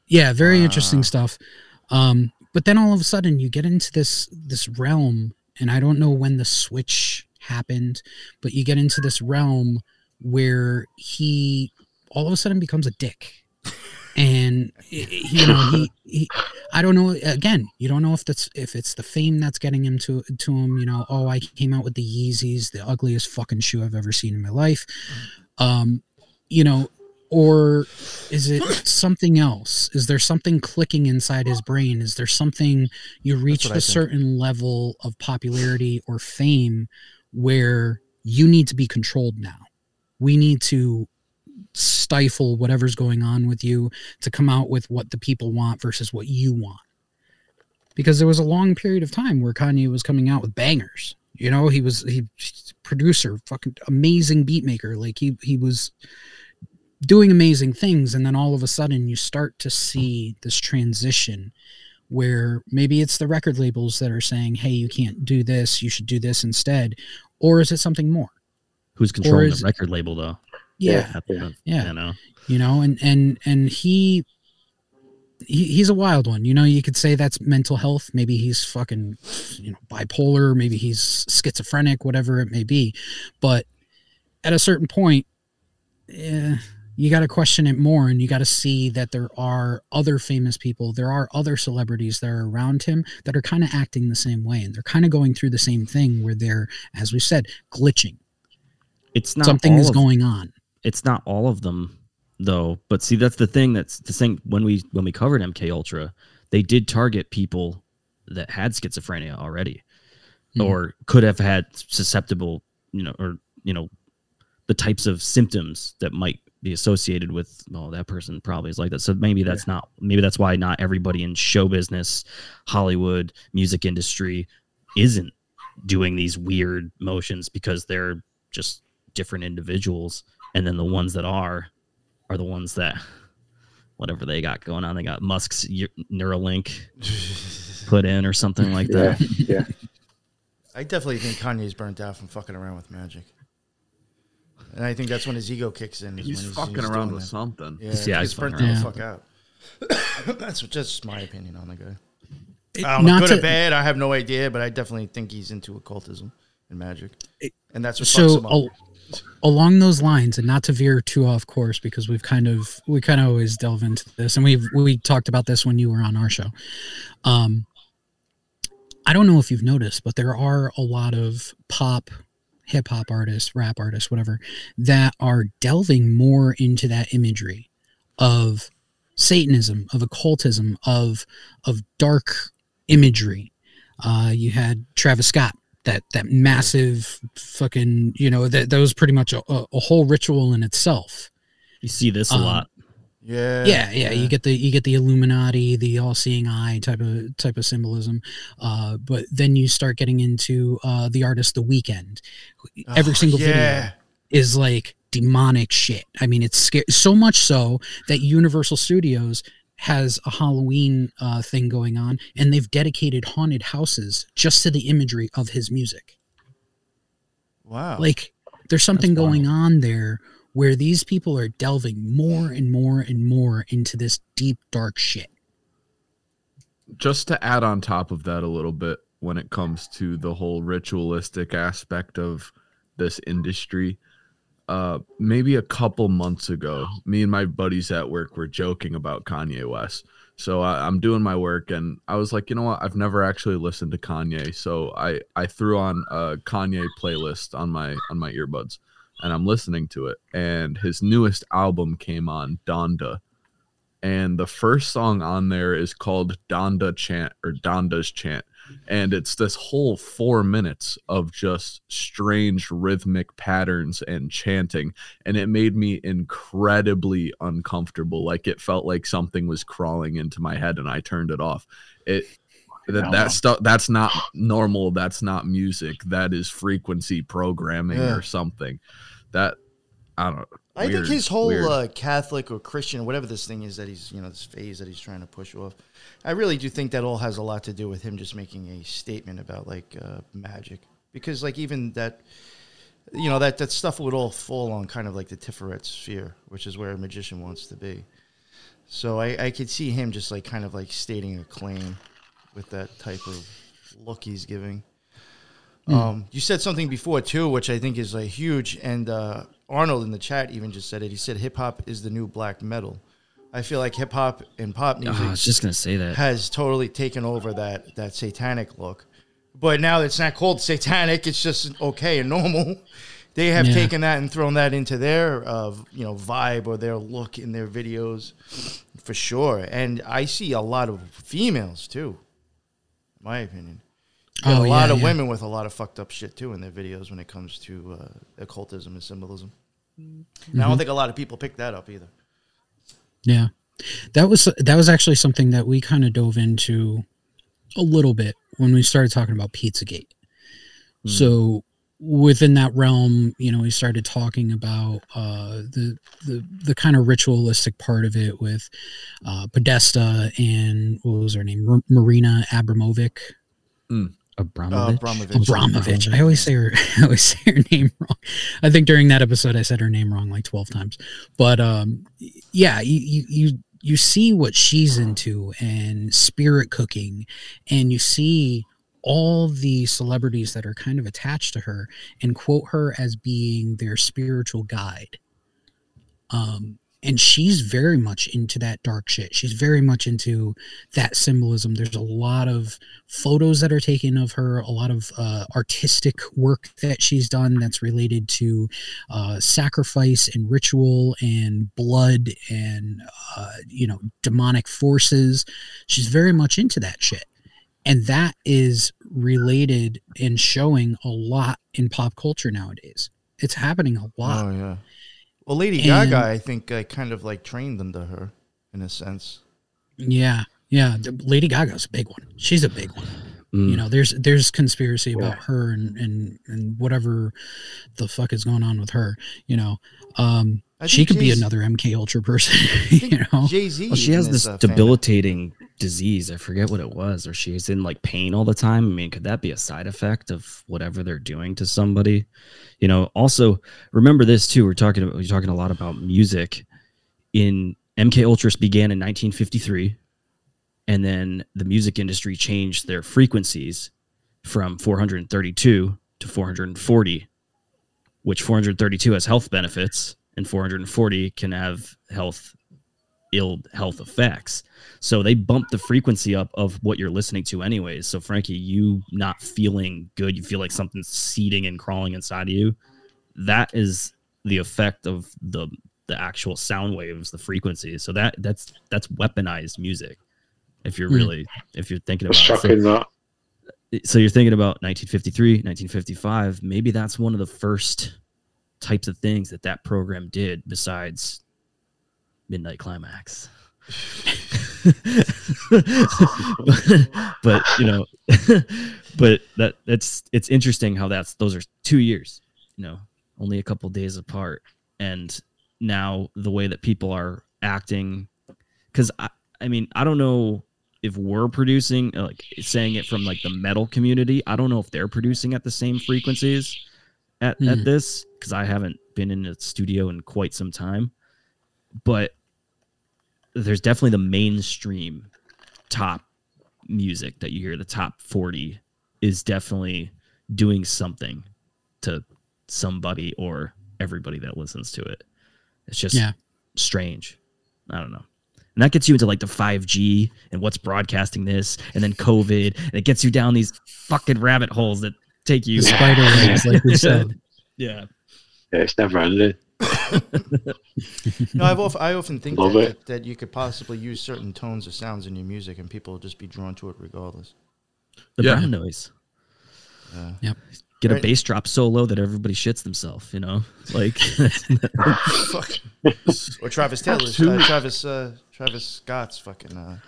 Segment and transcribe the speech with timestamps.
[0.08, 1.38] Yeah, very interesting stuff.
[1.88, 5.78] Um, but then all of a sudden you get into this this realm, and I
[5.78, 8.02] don't know when the switch happened,
[8.40, 9.80] but you get into this realm
[10.20, 11.72] where he
[12.10, 13.32] all of a sudden becomes a dick.
[14.16, 16.28] And you know he, he
[16.72, 19.84] I don't know again you don't know if that's if it's the fame that's getting
[19.84, 23.26] him to to him you know oh I came out with the Yeezys the ugliest
[23.26, 24.86] fucking shoe I've ever seen in my life.
[25.58, 26.04] Um
[26.48, 26.90] you know
[27.28, 27.86] or
[28.30, 29.90] is it something else?
[29.92, 32.00] Is there something clicking inside his brain?
[32.00, 32.88] Is there something
[33.22, 36.86] you reach a certain level of popularity or fame
[37.34, 39.58] where you need to be controlled now.
[40.18, 41.06] We need to
[41.74, 46.12] stifle whatever's going on with you to come out with what the people want versus
[46.12, 46.80] what you want.
[47.94, 51.16] Because there was a long period of time where Kanye was coming out with bangers.
[51.34, 52.28] You know he was he
[52.82, 54.96] producer fucking amazing beat maker.
[54.96, 55.92] Like he he was
[57.02, 58.14] doing amazing things.
[58.14, 61.52] And then all of a sudden you start to see this transition
[62.14, 65.90] where maybe it's the record labels that are saying hey you can't do this you
[65.90, 66.94] should do this instead
[67.40, 68.30] or is it something more?
[68.94, 70.38] Who's controlling is- the record label though?
[70.78, 71.10] yeah.
[71.12, 71.86] That's the- yeah.
[71.88, 72.12] You know.
[72.46, 74.24] you know and and and he,
[75.46, 76.44] he he's a wild one.
[76.44, 78.10] You know you could say that's mental health.
[78.14, 79.18] Maybe he's fucking
[79.58, 80.54] you know bipolar.
[80.54, 82.94] Maybe he's schizophrenic whatever it may be.
[83.40, 83.66] But
[84.42, 85.26] at a certain point
[86.08, 86.56] eh,
[86.96, 90.18] you got to question it more and you got to see that there are other
[90.18, 94.08] famous people there are other celebrities that are around him that are kind of acting
[94.08, 97.12] the same way and they're kind of going through the same thing where they're as
[97.12, 98.16] we said glitching
[99.14, 100.52] It's not something is of- going on
[100.84, 101.98] It's not all of them
[102.40, 102.78] though.
[102.88, 103.72] But see, that's the thing.
[103.72, 104.40] That's the thing.
[104.44, 106.12] When we when we covered MK Ultra,
[106.50, 107.82] they did target people
[108.26, 109.82] that had schizophrenia already,
[110.56, 110.64] Mhm.
[110.66, 113.88] or could have had susceptible, you know, or you know,
[114.66, 118.90] the types of symptoms that might be associated with oh that person probably is like
[118.90, 119.00] that.
[119.00, 122.24] So maybe that's not maybe that's why not everybody in show business
[122.66, 124.48] hollywood music industry
[124.96, 125.32] isn't
[125.86, 130.24] doing these weird motions because they're just different individuals.
[130.54, 131.66] And then the ones that are
[132.30, 132.96] are the ones that
[133.96, 134.96] whatever they got going on.
[134.96, 135.66] They got musk's
[136.10, 139.20] neuralink put in or something like that.
[139.20, 139.64] Yeah.
[140.74, 143.22] I definitely think Kanye's burnt out from fucking around with magic.
[144.74, 146.18] And I think that's when his ego kicks in.
[146.18, 147.28] He's when fucking he's around with that.
[147.28, 147.78] something.
[147.80, 149.22] Yeah, Yeah, he's he's burnt the fuck out.
[150.38, 151.96] that's just my opinion on the guy.
[152.74, 155.30] It- I don't good to- or bad, I have no idea, but I definitely think
[155.30, 156.32] he's into occultism
[156.70, 157.12] and magic.
[157.72, 158.52] And that's what fucks so him up.
[158.52, 158.70] al-
[159.44, 163.00] along those lines and not to veer too off course because we've kind of we
[163.00, 166.00] kind of always delve into this and we've we talked about this when you were
[166.02, 166.46] on our show
[167.24, 167.66] um
[169.06, 172.10] i don't know if you've noticed but there are a lot of pop
[172.66, 174.40] hip hop artists rap artists whatever
[174.78, 177.70] that are delving more into that imagery
[178.18, 178.70] of
[179.16, 181.26] satanism of occultism of
[181.64, 182.50] of dark
[182.88, 183.52] imagery.
[184.02, 189.12] Uh you had travis scott that that massive fucking you know that that was pretty
[189.12, 191.30] much a, a, whole ritual in itself.
[191.80, 192.70] You see this a Um, lot
[193.24, 197.36] yeah, yeah, yeah, You get the you get the Illuminati, the all-seeing eye type of
[197.38, 198.20] type of symbolism,
[198.60, 202.20] uh, but then you start getting into uh, the artist, The Weeknd.
[202.94, 203.90] Every Oh, single video
[204.30, 206.04] is like demonic shit.
[206.20, 209.42] I mean, it's scary so much so that Universal Studios
[209.76, 214.88] has a Halloween uh, thing going on, and they've dedicated haunted houses just to the
[214.88, 216.18] imagery of his music.
[217.64, 217.98] Wow.
[217.98, 218.32] Like
[218.68, 220.20] there's something going on there
[220.54, 225.30] where these people are delving more and more and more into this deep dark shit.
[226.96, 230.32] just to add on top of that a little bit when it comes to the
[230.34, 232.52] whole ritualistic aspect of
[232.96, 233.98] this industry
[234.68, 239.24] uh maybe a couple months ago me and my buddies at work were joking about
[239.24, 240.06] kanye west.
[240.36, 242.82] So I, i'm doing my work and i was like you know what?
[242.82, 244.54] I've never actually listened to kanye.
[244.54, 248.78] So i i threw on a kanye playlist on my on my earbuds
[249.24, 253.18] and i'm listening to it and his newest album came on donda
[254.04, 258.44] and the first song on there is called Donda Chant or Donda's Chant.
[258.86, 264.92] And it's this whole four minutes of just strange rhythmic patterns and chanting.
[265.24, 268.26] And it made me incredibly uncomfortable.
[268.26, 271.66] Like it felt like something was crawling into my head and I turned it off.
[272.06, 272.24] It
[272.88, 274.90] that, that stuff that's not normal.
[274.90, 276.02] That's not music.
[276.04, 278.14] That is frequency programming Yeah.
[278.16, 278.80] or something.
[279.34, 279.56] That
[280.16, 283.88] I don't I think his whole uh, Catholic or Christian, whatever this thing is that
[283.88, 285.74] he's, you know, this phase that he's trying to push off.
[286.24, 288.68] I really do think that all has a lot to do with him just making
[288.68, 290.80] a statement about like uh, magic,
[291.12, 292.20] because like even that,
[293.12, 296.34] you know, that that stuff would all fall on kind of like the Tiferet sphere,
[296.48, 298.04] which is where a magician wants to be.
[298.86, 301.96] So I, I could see him just like kind of like stating a claim
[302.54, 303.44] with that type of
[303.98, 304.82] look he's giving.
[305.86, 305.94] Hmm.
[305.94, 308.78] Um, you said something before too, which I think is like huge.
[308.82, 311.10] And uh, Arnold in the chat even just said it.
[311.10, 312.98] He said hip hop is the new black metal.
[313.52, 316.16] I feel like hip hop and pop music Oh, I was just gonna say that.
[316.16, 319.06] has totally taken over that that satanic look.
[319.60, 322.76] But now it's not called satanic; it's just okay and normal.
[323.34, 323.74] They have Yeah.
[323.74, 327.50] taken that and thrown that into their uh, you know vibe or their look in
[327.50, 328.32] their videos,
[329.02, 329.66] for sure.
[329.68, 332.16] And I see a lot of females too.
[333.18, 333.80] in My opinion.
[334.42, 335.04] Got Oh, a lot yeah, of yeah.
[335.04, 337.58] women with a lot of fucked up shit too in their videos when it comes
[337.60, 338.08] to uh,
[338.42, 339.52] occultism and symbolism.
[339.96, 340.26] And
[340.60, 342.08] I don't think a lot of people pick that up either.
[343.22, 343.48] Yeah.
[344.14, 347.04] That was that was actually something that we kind of dove into
[347.76, 350.08] a little bit when we started talking about Pizzagate.
[351.06, 351.64] So
[352.00, 357.06] within that realm, you know, we started talking about uh, the the the kind of
[357.08, 358.68] ritualistic part of it with
[359.26, 363.18] uh, Podesta and what was her name, Mar- Marina Abramovic.
[364.38, 364.96] Abramovich.
[364.96, 365.48] Abramovich.
[365.48, 366.08] Abramovich.
[366.08, 366.72] I always say her.
[366.98, 368.18] I always say her name wrong.
[368.62, 370.98] I think during that episode I said her name wrong like twelve times.
[371.36, 372.06] But um,
[372.52, 377.26] yeah, you you you you see what she's into and spirit cooking,
[377.70, 378.64] and you see
[379.02, 381.88] all the celebrities that are kind of attached to her
[382.22, 385.18] and quote her as being their spiritual guide.
[386.30, 389.34] Um, and she's very much into that dark shit.
[389.34, 390.54] She's very much into
[390.94, 391.74] that symbolism.
[391.74, 396.20] There's a lot of photos that are taken of her, a lot of uh, artistic
[396.34, 398.68] work that she's done that's related to
[399.10, 403.02] uh, sacrifice and ritual and blood and
[403.36, 405.44] uh, you know demonic forces.
[405.86, 407.26] She's very much into that shit,
[407.84, 413.10] and that is related and showing a lot in pop culture nowadays.
[413.38, 414.46] It's happening a lot.
[414.46, 414.76] Oh yeah.
[415.46, 418.32] Well, Lady And- Gaga, I think, uh, kind of like trained them to her,
[418.72, 419.40] in a sense.
[419.96, 420.96] Yeah, yeah.
[420.98, 422.26] the- Lady Gaga's a big one.
[422.36, 423.06] She's a big one.
[423.54, 423.70] Mm.
[423.70, 427.32] You know, there's there's conspiracy about her and and and whatever
[427.98, 429.16] the fuck is going on with her.
[429.46, 429.76] You know,
[430.16, 432.54] um, I she think could be Jay-Z- another MK Ultra person.
[432.90, 433.88] you know, Jay Z.
[433.88, 436.30] Well, she has this debilitating disease.
[436.30, 438.86] I forget what it was, or she's in like pain all the time.
[438.86, 442.26] I mean, could that be a side effect of whatever they're doing to somebody?
[442.78, 443.10] You know.
[443.14, 443.60] Also,
[443.92, 444.64] remember this too.
[444.64, 445.04] We're talking.
[445.12, 446.66] We're talking a lot about music.
[447.32, 449.96] In MK Ultras began in 1953,
[450.88, 453.90] and then the music industry changed their frequencies
[454.44, 457.28] from 432 to 440,
[458.22, 462.54] which 432 has health benefits, and 440 can have health
[463.32, 464.62] ill health effects.
[465.00, 468.06] So they bump the frequency up of what you're listening to anyways.
[468.06, 472.50] So Frankie, you not feeling good, you feel like something's seeding and crawling inside of
[472.54, 472.76] you.
[473.36, 474.12] That is
[474.44, 475.68] the effect of the
[476.06, 477.98] the actual sound waves, the frequency.
[477.98, 480.18] So that that's that's weaponized music.
[480.84, 481.14] If you're Hmm.
[481.16, 482.60] really if you're thinking It's about it.
[482.68, 483.06] shocking that.
[484.04, 488.18] so you're thinking about 1953 1955 maybe that's one of the first
[488.80, 491.42] types of things that that program did besides
[492.48, 493.48] midnight climax.
[495.70, 495.84] But,
[497.42, 498.06] but, you know
[499.18, 502.40] but that that's it's interesting how that's those are two years
[502.76, 502.98] you know
[503.38, 504.62] only a couple days apart.
[505.00, 505.38] And
[505.80, 508.28] now the way that people are acting
[508.92, 509.28] because I,
[509.60, 510.62] I mean i don't know
[511.02, 514.90] if we're producing like saying it from like the metal community i don't know if
[514.90, 516.78] they're producing at the same frequencies
[517.44, 517.68] at, Hmm.
[517.68, 521.10] at this because i haven't been in a studio in quite some time
[522.04, 522.32] but
[523.54, 525.26] there's definitely the mainstream
[525.90, 526.22] top
[526.88, 528.80] music that you hear the top 40
[529.20, 530.10] is definitely
[530.54, 531.42] doing something
[532.02, 532.22] to
[532.68, 535.22] somebody or everybody that listens to it
[535.86, 536.32] it's just Yeah.
[536.76, 537.38] strange
[537.90, 538.24] i don't know
[538.74, 542.76] and that gets you into like the 5g and what's broadcasting this and then covid
[542.76, 546.64] and it gets you down these fucking rabbit holes that take you The spider webs,
[546.64, 547.38] like we said.
[547.76, 548.04] yeah
[548.72, 549.56] Yeah, it's never ended.
[551.54, 554.86] No, I've often, I often think that, that, that you could possibly use certain tones
[554.86, 557.54] or sounds in your music and people will just be drawn to it regardless.
[558.36, 558.54] the Yeah.
[558.56, 559.10] brown noise
[560.14, 560.32] Yeah.
[560.40, 560.56] Yep.
[561.00, 564.16] get a bass drop so low that everybody shits themselves you know like
[565.50, 565.70] Fuck.
[566.62, 569.98] or Travis Taylor's, uh, Travis, uh, Travis Scott's fucking uh,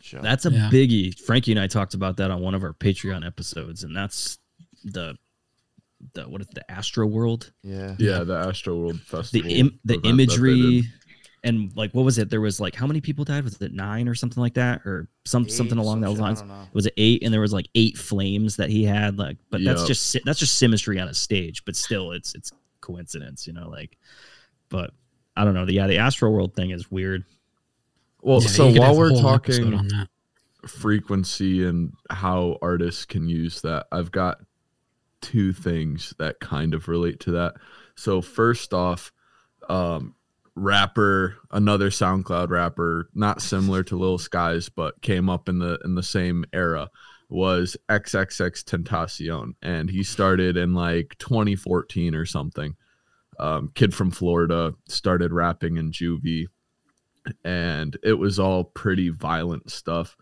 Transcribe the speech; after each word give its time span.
show. 0.00 0.20
That's 0.20 0.46
a 0.46 0.50
Yeah. 0.50 0.68
biggie. 0.70 1.18
Frankie 1.18 1.52
and 1.52 1.60
I 1.60 1.66
talked 1.68 1.94
about 1.94 2.16
that 2.18 2.30
on 2.30 2.40
one 2.40 2.54
of 2.54 2.62
our 2.64 2.72
Patreon 2.72 3.24
episodes, 3.26 3.82
and 3.84 3.96
that's 3.96 4.38
the 4.84 5.16
the 6.14 6.22
what 6.28 6.40
is 6.40 6.48
it, 6.48 6.54
the 6.54 6.70
Astro 6.70 7.06
World, 7.06 7.52
yeah. 7.62 7.94
Yeah, 7.98 8.24
the 8.24 8.34
Astro 8.38 8.76
World 8.76 9.00
the 9.10 9.40
Im- 9.40 9.42
the 9.42 9.48
event 9.50 9.80
that 9.84 10.02
they 10.02 10.08
imagery, 10.10 10.84
and 11.44 11.72
like 11.76 11.92
what 11.92 12.04
was 12.04 12.18
it? 12.18 12.30
There 12.30 12.40
was 12.40 12.60
like 12.60 12.74
how 12.74 12.86
many 12.86 13.00
people 13.00 13.24
died? 13.24 13.44
Was 13.44 13.60
it 13.60 13.72
nine 13.72 14.06
or 14.08 14.14
something 14.14 14.40
like 14.40 14.54
that, 14.54 14.82
or 14.86 15.08
some 15.24 15.44
Eight, 15.44 15.52
something 15.52 15.78
along 15.78 15.96
some 15.96 16.00
those 16.02 16.16
shit, 16.16 16.20
I 16.20 16.24
lines? 16.26 16.38
don't 16.40 16.48
know. 16.48 16.62
It 16.62 16.74
was 16.74 16.86
it 16.86 16.94
eight, 16.96 17.22
and 17.24 17.32
there 17.34 17.40
was 17.40 17.52
like 17.52 17.68
eight 17.74 17.98
flames 17.98 18.56
that 18.56 18.70
he 18.70 18.84
had. 18.84 19.18
Like, 19.18 19.38
but 19.50 19.62
that's 19.64 19.84
just 19.86 20.16
that's 20.24 20.38
just 20.38 20.58
symmetry 20.58 21.00
on 21.00 21.08
a 21.08 21.14
stage. 21.14 21.64
But 21.64 21.74
still, 21.76 22.12
it's 22.12 22.34
it's 22.34 22.52
coincidence, 22.80 23.46
you 23.46 23.52
know. 23.52 23.68
Like, 23.68 23.96
but 24.68 24.92
I 25.36 25.44
don't 25.44 25.54
know. 25.54 25.64
The, 25.66 25.72
yeah, 25.74 25.86
the 25.88 25.98
Astro 25.98 26.30
World 26.30 26.54
thing 26.54 26.70
is 26.70 26.90
weird. 26.90 27.24
Well, 28.22 28.40
Yeah, 28.42 28.48
so 28.48 28.70
while 28.72 28.96
we're 28.96 29.10
talking 29.20 29.74
on 29.74 29.86
that. 29.88 30.08
frequency 30.66 31.64
and 31.64 31.92
how 32.10 32.58
artists 32.62 33.04
can 33.04 33.28
use 33.28 33.60
that, 33.62 33.86
I've 33.92 34.10
got 34.10 34.40
two 35.20 35.52
things 35.52 36.14
that 36.18 36.40
kind 36.40 36.74
of 36.74 36.88
relate 36.88 37.20
to 37.20 37.32
that. 37.32 37.54
So 37.94 38.20
first 38.20 38.72
off, 38.72 39.12
um, 39.68 40.14
rapper, 40.54 41.36
another 41.50 41.90
SoundCloud 41.90 42.50
rapper, 42.50 43.08
not 43.14 43.42
similar 43.42 43.82
to 43.84 43.98
Lil 43.98 44.18
Skies, 44.18 44.68
but 44.68 45.00
came 45.02 45.28
up 45.28 45.48
in 45.48 45.58
the 45.58 45.78
in 45.84 45.94
the 45.94 46.02
same 46.02 46.44
era, 46.52 46.90
was 47.28 47.76
XXXTentacion, 47.88 49.54
and 49.62 49.90
he 49.90 50.02
started 50.02 50.56
in 50.56 50.74
like 50.74 51.16
2014 51.18 52.14
or 52.14 52.26
something. 52.26 52.74
Um, 53.38 53.70
kid 53.74 53.94
from 53.94 54.10
Florida 54.10 54.74
started 54.88 55.32
rapping 55.32 55.76
in 55.76 55.92
juvie, 55.92 56.46
and 57.44 57.96
it 58.02 58.14
was 58.14 58.38
all 58.38 58.64
pretty 58.64 59.10
violent 59.10 59.70
stuff. 59.70 60.16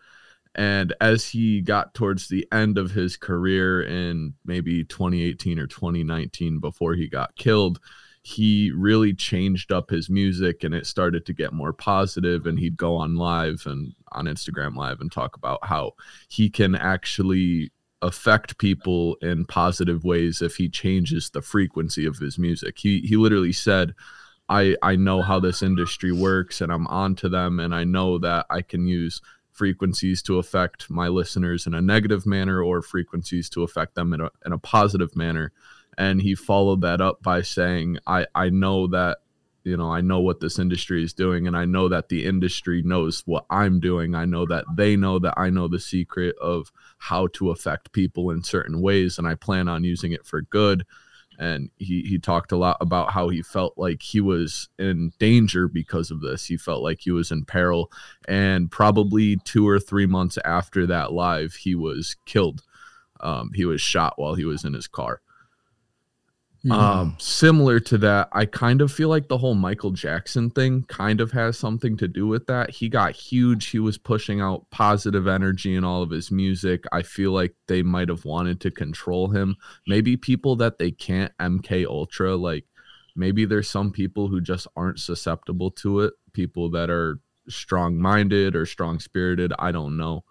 And 0.57 0.93
as 0.99 1.27
he 1.27 1.61
got 1.61 1.93
towards 1.93 2.27
the 2.27 2.47
end 2.51 2.79
of 2.79 2.91
his 2.91 3.15
career 3.15 3.83
in 3.83 4.33
maybe 4.43 4.83
2018 4.83 5.59
or 5.59 5.67
2019, 5.67 6.59
before 6.59 6.95
he 6.95 7.07
got 7.07 7.35
killed, 7.35 7.79
he 8.23 8.71
really 8.75 9.13
changed 9.13 9.71
up 9.71 9.89
his 9.89 10.09
music 10.09 10.63
and 10.63 10.73
it 10.73 10.85
started 10.85 11.25
to 11.25 11.33
get 11.33 11.53
more 11.53 11.71
positive 11.71 12.45
and 12.45 12.59
he'd 12.59 12.75
go 12.75 12.95
on 12.95 13.15
live 13.15 13.63
and 13.65 13.93
on 14.11 14.25
Instagram 14.25 14.75
live 14.75 14.99
and 14.99 15.11
talk 15.11 15.37
about 15.37 15.59
how 15.63 15.93
he 16.27 16.49
can 16.49 16.75
actually 16.75 17.71
affect 18.01 18.57
people 18.57 19.15
in 19.21 19.45
positive 19.45 20.03
ways 20.03 20.41
if 20.41 20.55
he 20.55 20.67
changes 20.67 21.29
the 21.29 21.41
frequency 21.41 22.05
of 22.05 22.17
his 22.17 22.37
music. 22.37 22.77
He 22.77 22.99
he 23.01 23.15
literally 23.15 23.53
said 23.53 23.93
I 24.49 24.75
I 24.81 24.95
know 24.95 25.21
how 25.21 25.39
this 25.39 25.61
industry 25.61 26.11
works 26.11 26.61
and 26.61 26.71
I'm 26.71 26.87
onto 26.87 27.29
them 27.29 27.59
and 27.59 27.73
I 27.73 27.85
know 27.85 28.17
that 28.19 28.45
I 28.49 28.61
can 28.61 28.87
use 28.87 29.21
frequencies 29.57 30.21
to 30.23 30.37
affect 30.37 30.89
my 30.89 31.07
listeners 31.07 31.65
in 31.65 31.73
a 31.73 31.81
negative 31.81 32.25
manner 32.25 32.61
or 32.61 32.81
frequencies 32.81 33.49
to 33.49 33.63
affect 33.63 33.95
them 33.95 34.13
in 34.13 34.21
a 34.21 34.29
in 34.45 34.53
a 34.53 34.57
positive 34.57 35.15
manner. 35.15 35.51
And 35.97 36.21
he 36.21 36.35
followed 36.35 36.81
that 36.81 37.01
up 37.01 37.23
by 37.23 37.41
saying 37.41 37.97
I 38.05 38.27
I 38.35 38.49
know 38.49 38.87
that 38.87 39.17
you 39.63 39.75
know 39.75 39.91
I 39.91 40.01
know 40.01 40.19
what 40.19 40.39
this 40.39 40.59
industry 40.59 41.03
is 41.03 41.13
doing 41.13 41.47
and 41.47 41.57
I 41.57 41.65
know 41.65 41.89
that 41.89 42.09
the 42.09 42.25
industry 42.25 42.83
knows 42.83 43.23
what 43.25 43.45
I'm 43.49 43.79
doing. 43.79 44.13
I 44.13 44.25
know 44.25 44.45
that 44.45 44.65
they 44.75 44.95
know 44.95 45.17
that 45.19 45.33
I 45.37 45.49
know 45.49 45.67
the 45.67 45.79
secret 45.79 46.35
of 46.39 46.71
how 46.99 47.27
to 47.33 47.49
affect 47.49 47.91
people 47.91 48.29
in 48.29 48.43
certain 48.43 48.79
ways 48.79 49.17
and 49.17 49.27
I 49.27 49.35
plan 49.35 49.67
on 49.67 49.83
using 49.83 50.11
it 50.11 50.25
for 50.25 50.41
good 50.41 50.85
and 51.37 51.69
he 51.77 52.01
he 52.01 52.17
talked 52.17 52.51
a 52.51 52.57
lot 52.57 52.77
about 52.81 53.11
how 53.11 53.29
he 53.29 53.41
felt 53.41 53.73
like 53.77 54.01
he 54.01 54.19
was 54.21 54.69
in 54.79 55.11
danger 55.19 55.67
because 55.67 56.11
of 56.11 56.21
this. 56.21 56.45
He 56.45 56.57
felt 56.57 56.83
like 56.83 57.01
he 57.01 57.11
was 57.11 57.31
in 57.31 57.45
peril 57.45 57.91
and 58.27 58.71
probably 58.71 59.37
2 59.37 59.67
or 59.67 59.79
3 59.79 60.05
months 60.07 60.37
after 60.43 60.85
that 60.87 61.13
live 61.13 61.53
he 61.55 61.75
was 61.75 62.15
killed. 62.25 62.63
Um, 63.19 63.51
he 63.53 63.65
was 63.65 63.81
shot 63.81 64.13
while 64.17 64.35
he 64.35 64.45
was 64.45 64.63
in 64.63 64.73
his 64.73 64.87
car 64.87 65.21
um, 66.71 67.15
similar 67.19 67.79
to 67.81 67.97
that, 67.99 68.29
I 68.31 68.45
kind 68.45 68.81
of 68.81 68.91
feel 68.91 69.09
like 69.09 69.27
the 69.27 69.37
whole 69.37 69.55
Michael 69.55 69.91
Jackson 69.91 70.49
thing 70.49 70.83
kind 70.83 71.21
of 71.21 71.31
has 71.31 71.57
something 71.57 71.97
to 71.97 72.07
do 72.07 72.27
with 72.27 72.47
that. 72.47 72.71
He 72.71 72.89
got 72.89 73.15
huge. 73.15 73.67
He 73.67 73.79
was 73.79 73.97
pushing 73.97 74.41
out 74.41 74.65
positive 74.69 75.27
energy 75.27 75.75
in 75.75 75.83
all 75.83 76.01
of 76.01 76.09
his 76.09 76.31
music. 76.31 76.83
I 76.91 77.03
feel 77.03 77.31
like 77.31 77.55
they 77.67 77.83
might 77.83 78.09
have 78.09 78.25
wanted 78.25 78.59
to 78.61 78.71
control 78.71 79.29
him. 79.29 79.55
Maybe 79.87 80.17
people 80.17 80.55
that 80.57 80.77
they 80.77 80.91
can't 80.91 81.31
MK 81.37 81.85
Ultra, 81.85 82.35
like 82.35 82.65
maybe 83.17 83.43
there's 83.45 83.69
some 83.69 83.91
people 83.91 84.29
who 84.29 84.39
just 84.39 84.67
aren't 84.75 84.99
susceptible 84.99 85.71
to 85.71 86.01
it 86.01 86.13
people 86.31 86.69
that 86.69 86.89
are 86.89 87.19
strong 87.49 87.97
minded 87.97 88.55
or 88.55 88.65
strong 88.65 88.99
spirited 88.99 89.51
i 89.57 89.71
don't 89.71 89.97
know 89.97 90.23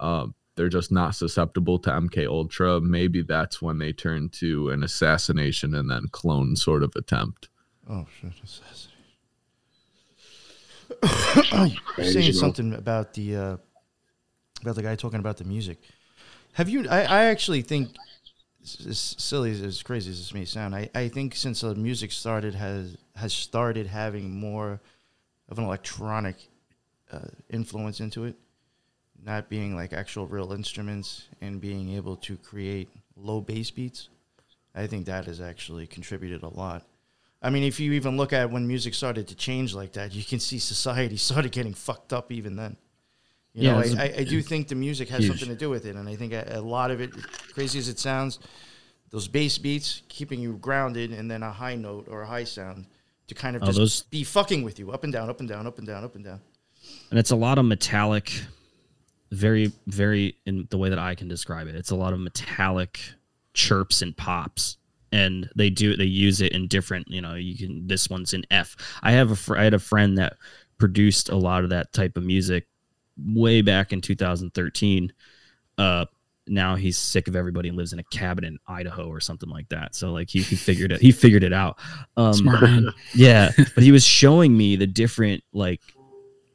um, 0.00 0.34
they're 0.56 0.68
just 0.68 0.90
not 0.90 1.14
susceptible 1.14 1.78
to 1.78 1.90
mk 1.90 2.26
ultra 2.26 2.80
maybe 2.80 3.22
that's 3.22 3.60
when 3.62 3.78
they 3.78 3.92
turn 3.92 4.28
to 4.28 4.70
an 4.70 4.82
assassination 4.82 5.74
and 5.74 5.90
then 5.90 6.08
clone 6.10 6.56
sort 6.56 6.82
of 6.82 6.92
attempt 6.96 7.48
Oh 7.88 8.04
shit! 8.20 8.32
assassination. 8.42 8.92
You're 11.96 12.06
saying 12.06 12.32
bro. 12.32 12.40
something 12.40 12.74
about 12.74 13.14
the 13.14 13.36
uh, 13.36 13.56
about 14.62 14.74
the 14.76 14.82
guy 14.82 14.96
talking 14.96 15.20
about 15.20 15.36
the 15.36 15.44
music. 15.44 15.78
Have 16.54 16.68
you? 16.68 16.88
I, 16.88 17.02
I 17.02 17.24
actually 17.26 17.62
think, 17.62 17.90
s- 18.62 18.84
as 18.88 18.98
silly 19.18 19.50
as, 19.52 19.60
as 19.62 19.82
crazy 19.82 20.10
as 20.10 20.18
this 20.18 20.34
may 20.34 20.44
sound, 20.44 20.74
I, 20.74 20.88
I 20.94 21.08
think 21.08 21.36
since 21.36 21.60
the 21.60 21.74
music 21.74 22.12
started 22.12 22.54
has 22.54 22.96
has 23.14 23.32
started 23.32 23.86
having 23.86 24.30
more 24.38 24.80
of 25.48 25.58
an 25.58 25.64
electronic 25.64 26.36
uh, 27.12 27.20
influence 27.50 28.00
into 28.00 28.24
it, 28.24 28.36
not 29.26 29.48
being 29.48 29.74
like 29.74 29.92
actual 29.92 30.26
real 30.26 30.52
instruments 30.52 31.24
and 31.40 31.60
being 31.60 31.90
able 31.96 32.16
to 32.16 32.36
create 32.36 32.88
low 33.16 33.40
bass 33.40 33.70
beats. 33.72 34.08
I 34.74 34.86
think 34.86 35.06
that 35.06 35.24
has 35.26 35.40
actually 35.40 35.86
contributed 35.88 36.42
a 36.44 36.48
lot. 36.48 36.84
I 37.42 37.50
mean, 37.50 37.64
if 37.64 37.80
you 37.80 37.92
even 37.92 38.16
look 38.16 38.32
at 38.32 38.50
when 38.50 38.66
music 38.66 38.94
started 38.94 39.26
to 39.28 39.34
change 39.34 39.74
like 39.74 39.92
that, 39.94 40.14
you 40.14 40.22
can 40.24 40.38
see 40.38 40.58
society 40.58 41.16
started 41.30 41.50
getting 41.52 41.74
fucked 41.74 42.12
up 42.12 42.30
even 42.30 42.54
then. 42.56 42.76
You 43.52 43.64
Yeah, 43.68 43.72
know, 43.72 44.00
I, 44.00 44.02
I, 44.04 44.14
I 44.18 44.24
do 44.24 44.40
think 44.42 44.68
the 44.68 44.74
music 44.74 45.08
has 45.08 45.20
Huge. 45.24 45.30
something 45.32 45.48
to 45.48 45.56
do 45.58 45.70
with 45.70 45.86
it, 45.86 45.96
and 45.96 46.08
I 46.08 46.14
think 46.14 46.32
a, 46.32 46.44
a 46.56 46.60
lot 46.60 46.90
of 46.90 47.00
it, 47.00 47.10
crazy 47.54 47.78
as 47.78 47.88
it 47.88 47.98
sounds, 47.98 48.38
those 49.10 49.28
bass 49.28 49.56
beats 49.58 50.02
keeping 50.08 50.38
you 50.40 50.58
grounded, 50.58 51.10
and 51.12 51.28
then 51.30 51.42
a 51.42 51.50
high 51.50 51.74
note 51.74 52.06
or 52.08 52.22
a 52.22 52.26
high 52.26 52.44
sound 52.44 52.86
to 53.28 53.34
kind 53.34 53.56
of 53.56 53.62
Oh, 53.62 53.66
just 53.66 53.78
those- 53.78 54.02
be 54.02 54.22
fucking 54.24 54.62
with 54.62 54.78
you, 54.78 54.92
up 54.92 55.02
and 55.04 55.12
down, 55.12 55.28
up 55.30 55.40
and 55.40 55.48
down, 55.48 55.66
up 55.66 55.78
and 55.78 55.86
down, 55.86 56.04
up 56.04 56.14
and 56.14 56.24
down. 56.24 56.40
and 57.10 57.18
it's 57.18 57.30
a 57.32 57.36
lot 57.36 57.56
of 57.58 57.64
metallic 57.64 58.30
very 59.32 59.72
very 59.86 60.36
in 60.46 60.66
the 60.70 60.78
way 60.78 60.88
that 60.88 60.98
i 60.98 61.14
can 61.14 61.28
describe 61.28 61.66
it 61.66 61.74
it's 61.74 61.90
a 61.90 61.96
lot 61.96 62.12
of 62.12 62.20
metallic 62.20 63.00
chirps 63.54 64.02
and 64.02 64.16
pops 64.16 64.76
and 65.12 65.48
they 65.56 65.70
do 65.70 65.96
they 65.96 66.04
use 66.04 66.40
it 66.40 66.52
in 66.52 66.68
different 66.68 67.08
you 67.08 67.20
know 67.20 67.34
you 67.34 67.56
can 67.56 67.86
this 67.86 68.08
one's 68.08 68.34
in 68.34 68.44
f 68.50 68.76
i 69.02 69.12
have 69.12 69.30
a 69.30 69.36
fr- 69.36 69.56
i 69.56 69.64
had 69.64 69.74
a 69.74 69.78
friend 69.78 70.18
that 70.18 70.36
produced 70.78 71.28
a 71.28 71.36
lot 71.36 71.64
of 71.64 71.70
that 71.70 71.92
type 71.92 72.16
of 72.16 72.22
music 72.22 72.66
way 73.18 73.62
back 73.62 73.92
in 73.92 74.00
2013 74.00 75.12
uh 75.78 76.04
now 76.48 76.76
he's 76.76 76.96
sick 76.96 77.28
of 77.28 77.34
everybody 77.34 77.68
and 77.68 77.76
lives 77.76 77.92
in 77.92 77.98
a 77.98 78.04
cabin 78.04 78.44
in 78.44 78.58
Idaho 78.68 79.08
or 79.08 79.18
something 79.18 79.48
like 79.48 79.68
that. 79.70 79.96
So 79.96 80.12
like 80.12 80.30
he, 80.30 80.42
he 80.42 80.54
figured 80.54 80.92
it 80.92 81.00
he 81.00 81.10
figured 81.10 81.42
it 81.42 81.52
out. 81.52 81.78
Um 82.16 82.34
Smart 82.34 82.62
man. 82.62 82.90
yeah, 83.14 83.50
but 83.74 83.82
he 83.82 83.90
was 83.90 84.04
showing 84.04 84.56
me 84.56 84.76
the 84.76 84.86
different 84.86 85.42
like 85.52 85.80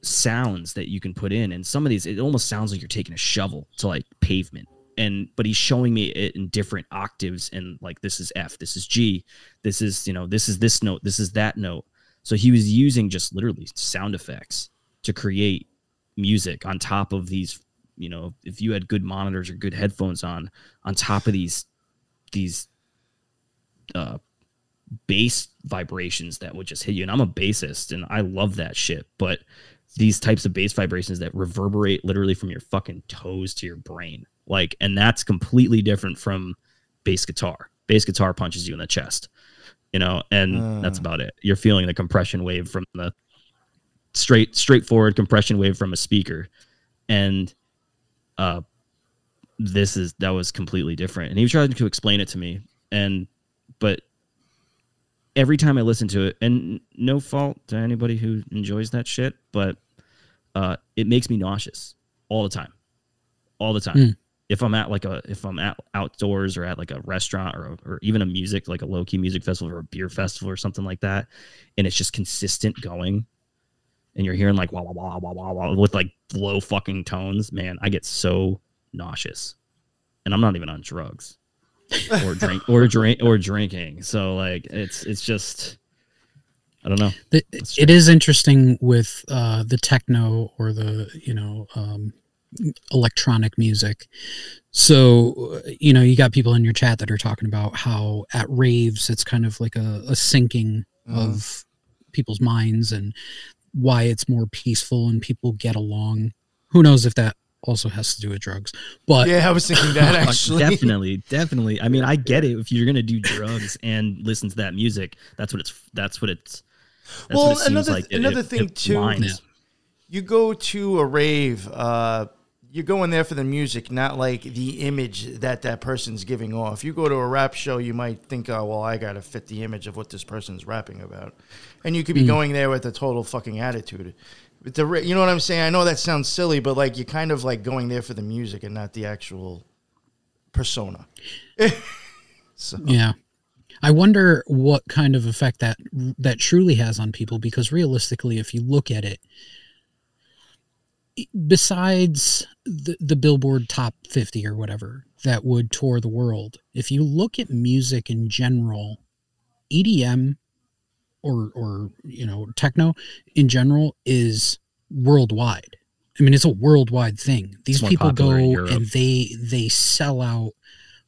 sounds 0.04 0.74
that 0.74 0.90
you 0.90 1.00
can 1.00 1.14
put 1.14 1.32
in 1.32 1.52
and 1.52 1.66
some 1.66 1.86
of 1.86 1.90
these 1.90 2.06
it 2.06 2.20
almost 2.20 2.48
sounds 2.48 2.72
like 2.72 2.82
you're 2.82 2.88
taking 2.88 3.14
a 3.14 3.18
shovel 3.18 3.68
to 3.78 3.88
like 3.88 4.06
pavement. 4.20 4.68
And 4.98 5.30
but 5.36 5.46
he's 5.46 5.58
showing 5.58 5.94
me 5.94 6.08
it 6.08 6.36
in 6.36 6.50
different 6.50 6.86
octaves 6.92 7.50
and 7.54 7.78
like 7.82 8.02
this 8.02 8.20
is 8.20 8.32
f 8.36 8.58
this 8.58 8.76
is 8.76 8.86
g 8.86 9.24
this 9.64 9.82
is 9.82 10.08
you 10.08 10.14
know 10.14 10.28
this 10.28 10.50
is 10.50 10.60
this 10.60 10.84
note 10.84 11.04
this 11.04 11.20
is 11.20 11.32
that 11.34 11.58
note. 11.58 11.86
So 12.24 12.36
he 12.36 12.52
was 12.52 12.72
using 12.72 13.10
just 13.10 13.34
literally 13.34 13.68
sound 13.76 14.16
effects 14.16 14.70
to 15.04 15.14
create 15.14 15.68
music 16.18 16.66
on 16.66 16.78
top 16.78 17.14
of 17.14 17.28
these 17.28 17.60
you 17.96 18.10
know 18.10 18.34
if 18.44 18.62
you 18.62 18.74
had 18.74 18.88
good 18.88 19.04
monitors 19.04 19.50
or 19.50 19.54
good 19.54 19.74
headphones 19.74 20.24
on 20.24 20.52
on 20.84 20.94
top 20.94 21.28
of 21.28 21.34
these 21.34 21.66
these 22.32 22.68
uh 23.96 24.18
bass 25.08 25.48
vibrations 25.64 26.40
that 26.40 26.54
would 26.54 26.68
just 26.68 26.84
hit 26.84 26.96
you. 26.96 27.04
And 27.04 27.12
i'm 27.12 27.22
a 27.22 27.28
bassist 27.28 27.94
and 27.94 28.06
i 28.10 28.22
love 28.22 28.58
that 28.58 28.76
shit 28.76 29.08
but 29.18 29.40
these 29.98 30.20
types 30.20 30.46
of 30.46 30.54
bass 30.54 30.74
vibrations 30.74 31.20
that 31.20 31.34
reverberate 31.36 32.04
literally 32.06 32.34
from 32.34 32.50
your 32.50 32.62
fucking 32.62 33.04
toes 33.08 33.54
to 33.56 33.66
your 33.66 33.76
brain. 33.76 34.26
Like 34.48 34.76
and 34.82 34.98
that's 34.98 35.24
completely 35.24 35.82
different 35.82 36.18
from 36.18 36.56
bass 37.04 37.26
guitar. 37.26 37.70
Bass 37.88 38.06
guitar 38.06 38.34
punches 38.34 38.68
you 38.68 38.74
in 38.74 38.80
the 38.80 38.88
chest 38.88 39.30
you 39.94 40.00
know 40.00 40.24
and 40.32 40.82
that's 40.84 41.00
Uh. 41.00 41.02
about 41.02 41.20
it. 41.20 41.34
You're 41.42 41.58
feeling 41.58 41.86
the 41.86 41.94
compression 41.94 42.44
wave 42.46 42.70
from 42.70 42.86
the 42.94 43.14
straight 44.14 44.56
straightforward 44.56 45.16
compression 45.18 45.58
wave 45.58 45.78
from 45.78 45.92
a 45.94 45.98
speaker. 45.98 46.48
And 47.10 47.54
uh 48.38 48.62
this 49.60 49.98
is 49.98 50.14
that 50.20 50.30
was 50.30 50.52
completely 50.52 50.96
different. 50.96 51.32
And 51.32 51.40
he 51.40 51.48
tried 51.48 51.76
to 51.76 51.86
explain 51.86 52.20
it 52.22 52.30
to 52.30 52.38
me. 52.38 52.62
And 52.92 53.28
but 53.80 54.02
every 55.36 55.58
time 55.58 55.78
i 55.78 55.82
listen 55.82 56.08
to 56.08 56.24
it 56.26 56.38
and 56.42 56.80
no 56.96 57.20
fault 57.20 57.58
to 57.68 57.76
anybody 57.76 58.18
who 58.18 58.44
enjoys 58.52 58.90
that 58.92 59.08
shit 59.08 59.34
but 59.52 59.78
uh 60.56 60.76
it 60.96 61.08
makes 61.08 61.30
me 61.30 61.38
nauseous 61.38 61.96
all 62.30 62.44
the 62.44 62.50
time 62.50 62.74
all 63.60 63.74
the 63.74 63.80
time 63.80 63.96
Mm. 63.96 64.16
if 64.50 64.62
i'm 64.64 64.74
at 64.76 64.90
like 64.92 65.06
a 65.06 65.22
if 65.26 65.46
i'm 65.46 65.60
at 65.60 65.78
outdoors 65.94 66.58
or 66.58 66.66
at 66.66 66.78
like 66.78 66.92
a 66.92 67.00
restaurant 67.06 67.56
or, 67.56 67.78
or 67.86 68.00
even 68.02 68.22
a 68.22 68.26
music 68.26 68.68
like 68.68 68.82
a 68.82 68.86
low-key 68.86 69.18
music 69.18 69.44
festival 69.44 69.74
or 69.74 69.80
a 69.80 69.84
beer 69.84 70.10
festival 70.10 70.50
or 70.50 70.58
something 70.58 70.84
like 70.84 71.00
that 71.02 71.28
and 71.78 71.88
it's 71.88 71.96
just 71.96 72.12
consistent 72.14 72.80
going 72.82 73.26
and 74.16 74.26
you're 74.26 74.36
hearing 74.36 74.56
like 74.56 74.72
wah 74.74 74.82
wah 74.82 74.92
wah 74.92 75.18
wah 75.20 75.32
wah 75.32 75.52
wah 75.54 75.74
with 75.76 75.94
like 75.94 76.12
low 76.34 76.60
fucking 76.60 77.04
tones, 77.06 77.52
man, 77.54 77.78
I 77.82 77.88
get 77.90 78.04
so 78.06 78.60
nauseous. 78.94 79.56
And 80.26 80.34
I'm 80.34 80.42
not 80.42 80.56
even 80.58 80.68
on 80.70 80.82
drugs 80.82 81.38
or 82.26 82.36
drink 82.36 82.68
or 82.70 82.88
drink 82.88 83.20
or 83.24 83.38
drinking. 83.38 84.04
So 84.04 84.36
like 84.36 84.66
it's 84.66 85.04
it's 85.04 85.22
just 85.22 85.78
I 86.84 86.90
don't 86.90 87.00
know. 87.00 87.12
The- 87.30 87.46
it 87.78 87.90
is 87.90 88.08
interesting 88.08 88.78
with 88.82 89.24
uh, 89.30 89.64
the 89.64 89.78
techno 89.78 90.52
or 90.58 90.74
the 90.74 91.10
you 91.14 91.34
know 91.34 91.68
um, 91.76 92.14
electronic 92.92 93.58
music. 93.58 94.08
So 94.72 95.62
uh, 95.66 95.70
you 95.80 95.94
know 95.94 96.02
you 96.02 96.16
got 96.16 96.32
people 96.32 96.54
in 96.54 96.64
your 96.64 96.74
chat 96.74 97.00
that 97.00 97.12
are 97.12 97.18
talking 97.18 97.48
about 97.48 97.76
how 97.76 98.26
at 98.34 98.46
raves 98.50 99.10
it's 99.10 99.24
kind 99.24 99.46
of 99.46 99.60
like 99.60 99.76
a, 99.76 100.04
a 100.08 100.14
syncing 100.14 100.86
of 101.08 101.66
people's 102.14 102.40
minds 102.40 102.92
and 102.92 103.14
why 103.74 104.04
it's 104.04 104.30
more 104.30 104.46
peaceful 104.48 105.10
and 105.10 105.22
people 105.22 105.54
get 105.54 105.76
along. 105.76 106.32
Who 106.70 106.84
knows 106.84 107.06
if 107.06 107.16
that 107.16 107.36
also 107.64 107.90
has 107.90 108.16
to 108.16 108.22
do 108.22 108.30
with 108.30 108.40
drugs? 108.40 108.72
But 109.08 109.28
yeah, 109.28 109.48
I 109.48 109.52
was 109.52 109.68
thinking 109.68 109.94
that 109.94 110.16
actually. 110.28 110.60
definitely, 110.60 111.18
definitely. 111.30 111.82
I 111.82 111.88
mean, 111.90 112.04
I 112.04 112.16
get 112.16 112.44
it. 112.44 112.58
If 112.60 112.72
you're 112.72 112.86
gonna 112.86 113.04
do 113.04 113.20
drugs 113.22 113.78
and 113.84 114.18
listen 114.26 114.50
to 114.50 114.56
that 114.58 114.74
music, 114.74 115.16
that's 115.38 115.54
what 115.54 115.60
it's. 115.60 115.74
That's 115.94 116.22
what 116.22 116.30
it's. 116.30 116.64
That's 117.28 117.38
well, 117.38 117.48
what 117.50 117.52
it 117.54 117.60
seems 117.60 117.68
another 117.72 117.92
like. 117.94 118.06
Another 118.12 118.40
it- 118.40 118.46
thing 118.48 118.66
it 118.66 118.76
too. 118.76 119.00
lines. 119.00 119.42
You 120.08 120.22
go 120.22 120.54
to 120.54 121.00
a 121.00 121.06
rave. 121.06 121.68
Uh, 121.72 122.28
you're 122.74 122.86
going 122.86 123.10
there 123.10 123.26
for 123.26 123.34
the 123.36 123.44
music, 123.44 123.92
not 123.92 124.18
like 124.18 124.44
the 124.44 124.82
image 124.82 125.26
that 125.40 125.62
that 125.64 125.82
person's 125.82 126.24
giving 126.24 126.54
off. 126.54 126.86
You 126.86 126.94
go 126.94 127.10
to 127.10 127.16
a 127.16 127.28
rap 127.28 127.54
show, 127.54 127.80
you 127.80 127.94
might 127.94 128.22
think, 128.24 128.50
"Oh, 128.50 128.64
well, 128.66 128.82
I 128.82 128.98
got 128.98 129.14
to 129.14 129.22
fit 129.22 129.48
the 129.48 129.64
image 129.64 129.88
of 129.88 129.98
what 129.98 130.10
this 130.10 130.24
person's 130.24 130.66
rapping 130.66 131.02
about," 131.02 131.36
and 131.84 131.96
you 131.98 132.04
could 132.06 132.16
be 132.16 132.24
Mm. 132.24 132.28
going 132.28 132.54
there 132.54 132.70
with 132.70 132.86
a 132.86 132.92
total 132.92 133.26
fucking 133.26 133.60
attitude. 133.60 134.14
You 134.64 135.16
know 135.16 135.22
what 135.22 135.30
I'm 135.30 135.40
saying? 135.40 135.62
I 135.62 135.70
know 135.70 135.86
that 135.86 135.98
sounds 135.98 136.28
silly, 136.30 136.60
but 136.60 136.78
like 136.78 136.98
you're 136.98 137.06
kind 137.06 137.32
of 137.32 137.44
like 137.44 137.64
going 137.64 137.88
there 137.88 138.02
for 138.02 138.14
the 138.14 138.22
music 138.22 138.64
and 138.64 138.74
not 138.76 138.94
the 138.94 139.06
actual 139.06 139.66
persona. 140.52 141.08
so, 142.56 142.78
Yeah. 142.86 143.14
I 143.84 143.90
wonder 143.90 144.44
what 144.46 144.84
kind 144.88 145.16
of 145.16 145.26
effect 145.26 145.60
that 145.60 145.78
that 145.92 146.40
truly 146.40 146.76
has 146.76 147.00
on 147.00 147.12
people 147.12 147.40
because 147.40 147.72
realistically 147.72 148.38
if 148.38 148.54
you 148.54 148.62
look 148.62 148.92
at 148.92 149.04
it 149.04 149.20
besides 151.48 152.46
the, 152.64 152.96
the 153.00 153.16
Billboard 153.16 153.68
top 153.68 153.96
50 154.10 154.46
or 154.46 154.56
whatever 154.56 155.06
that 155.24 155.44
would 155.44 155.72
tour 155.72 156.00
the 156.00 156.08
world 156.08 156.58
if 156.74 156.92
you 156.92 157.04
look 157.04 157.40
at 157.40 157.50
music 157.50 158.10
in 158.10 158.30
general 158.30 159.02
EDM 159.74 160.36
or 161.24 161.52
or 161.56 161.90
you 162.04 162.26
know 162.26 162.48
techno 162.56 162.94
in 163.36 163.48
general 163.48 163.96
is 164.06 164.60
worldwide 164.90 165.78
I 166.20 166.24
mean 166.24 166.34
it's 166.34 166.46
a 166.46 166.50
worldwide 166.50 167.20
thing 167.20 167.56
these 167.66 167.82
people 167.82 168.12
go 168.12 168.26
popular 168.26 168.40
in 168.40 168.52
Europe. 168.52 168.72
and 168.72 168.86
they 168.88 169.30
they 169.40 169.70
sell 169.70 170.22
out 170.22 170.52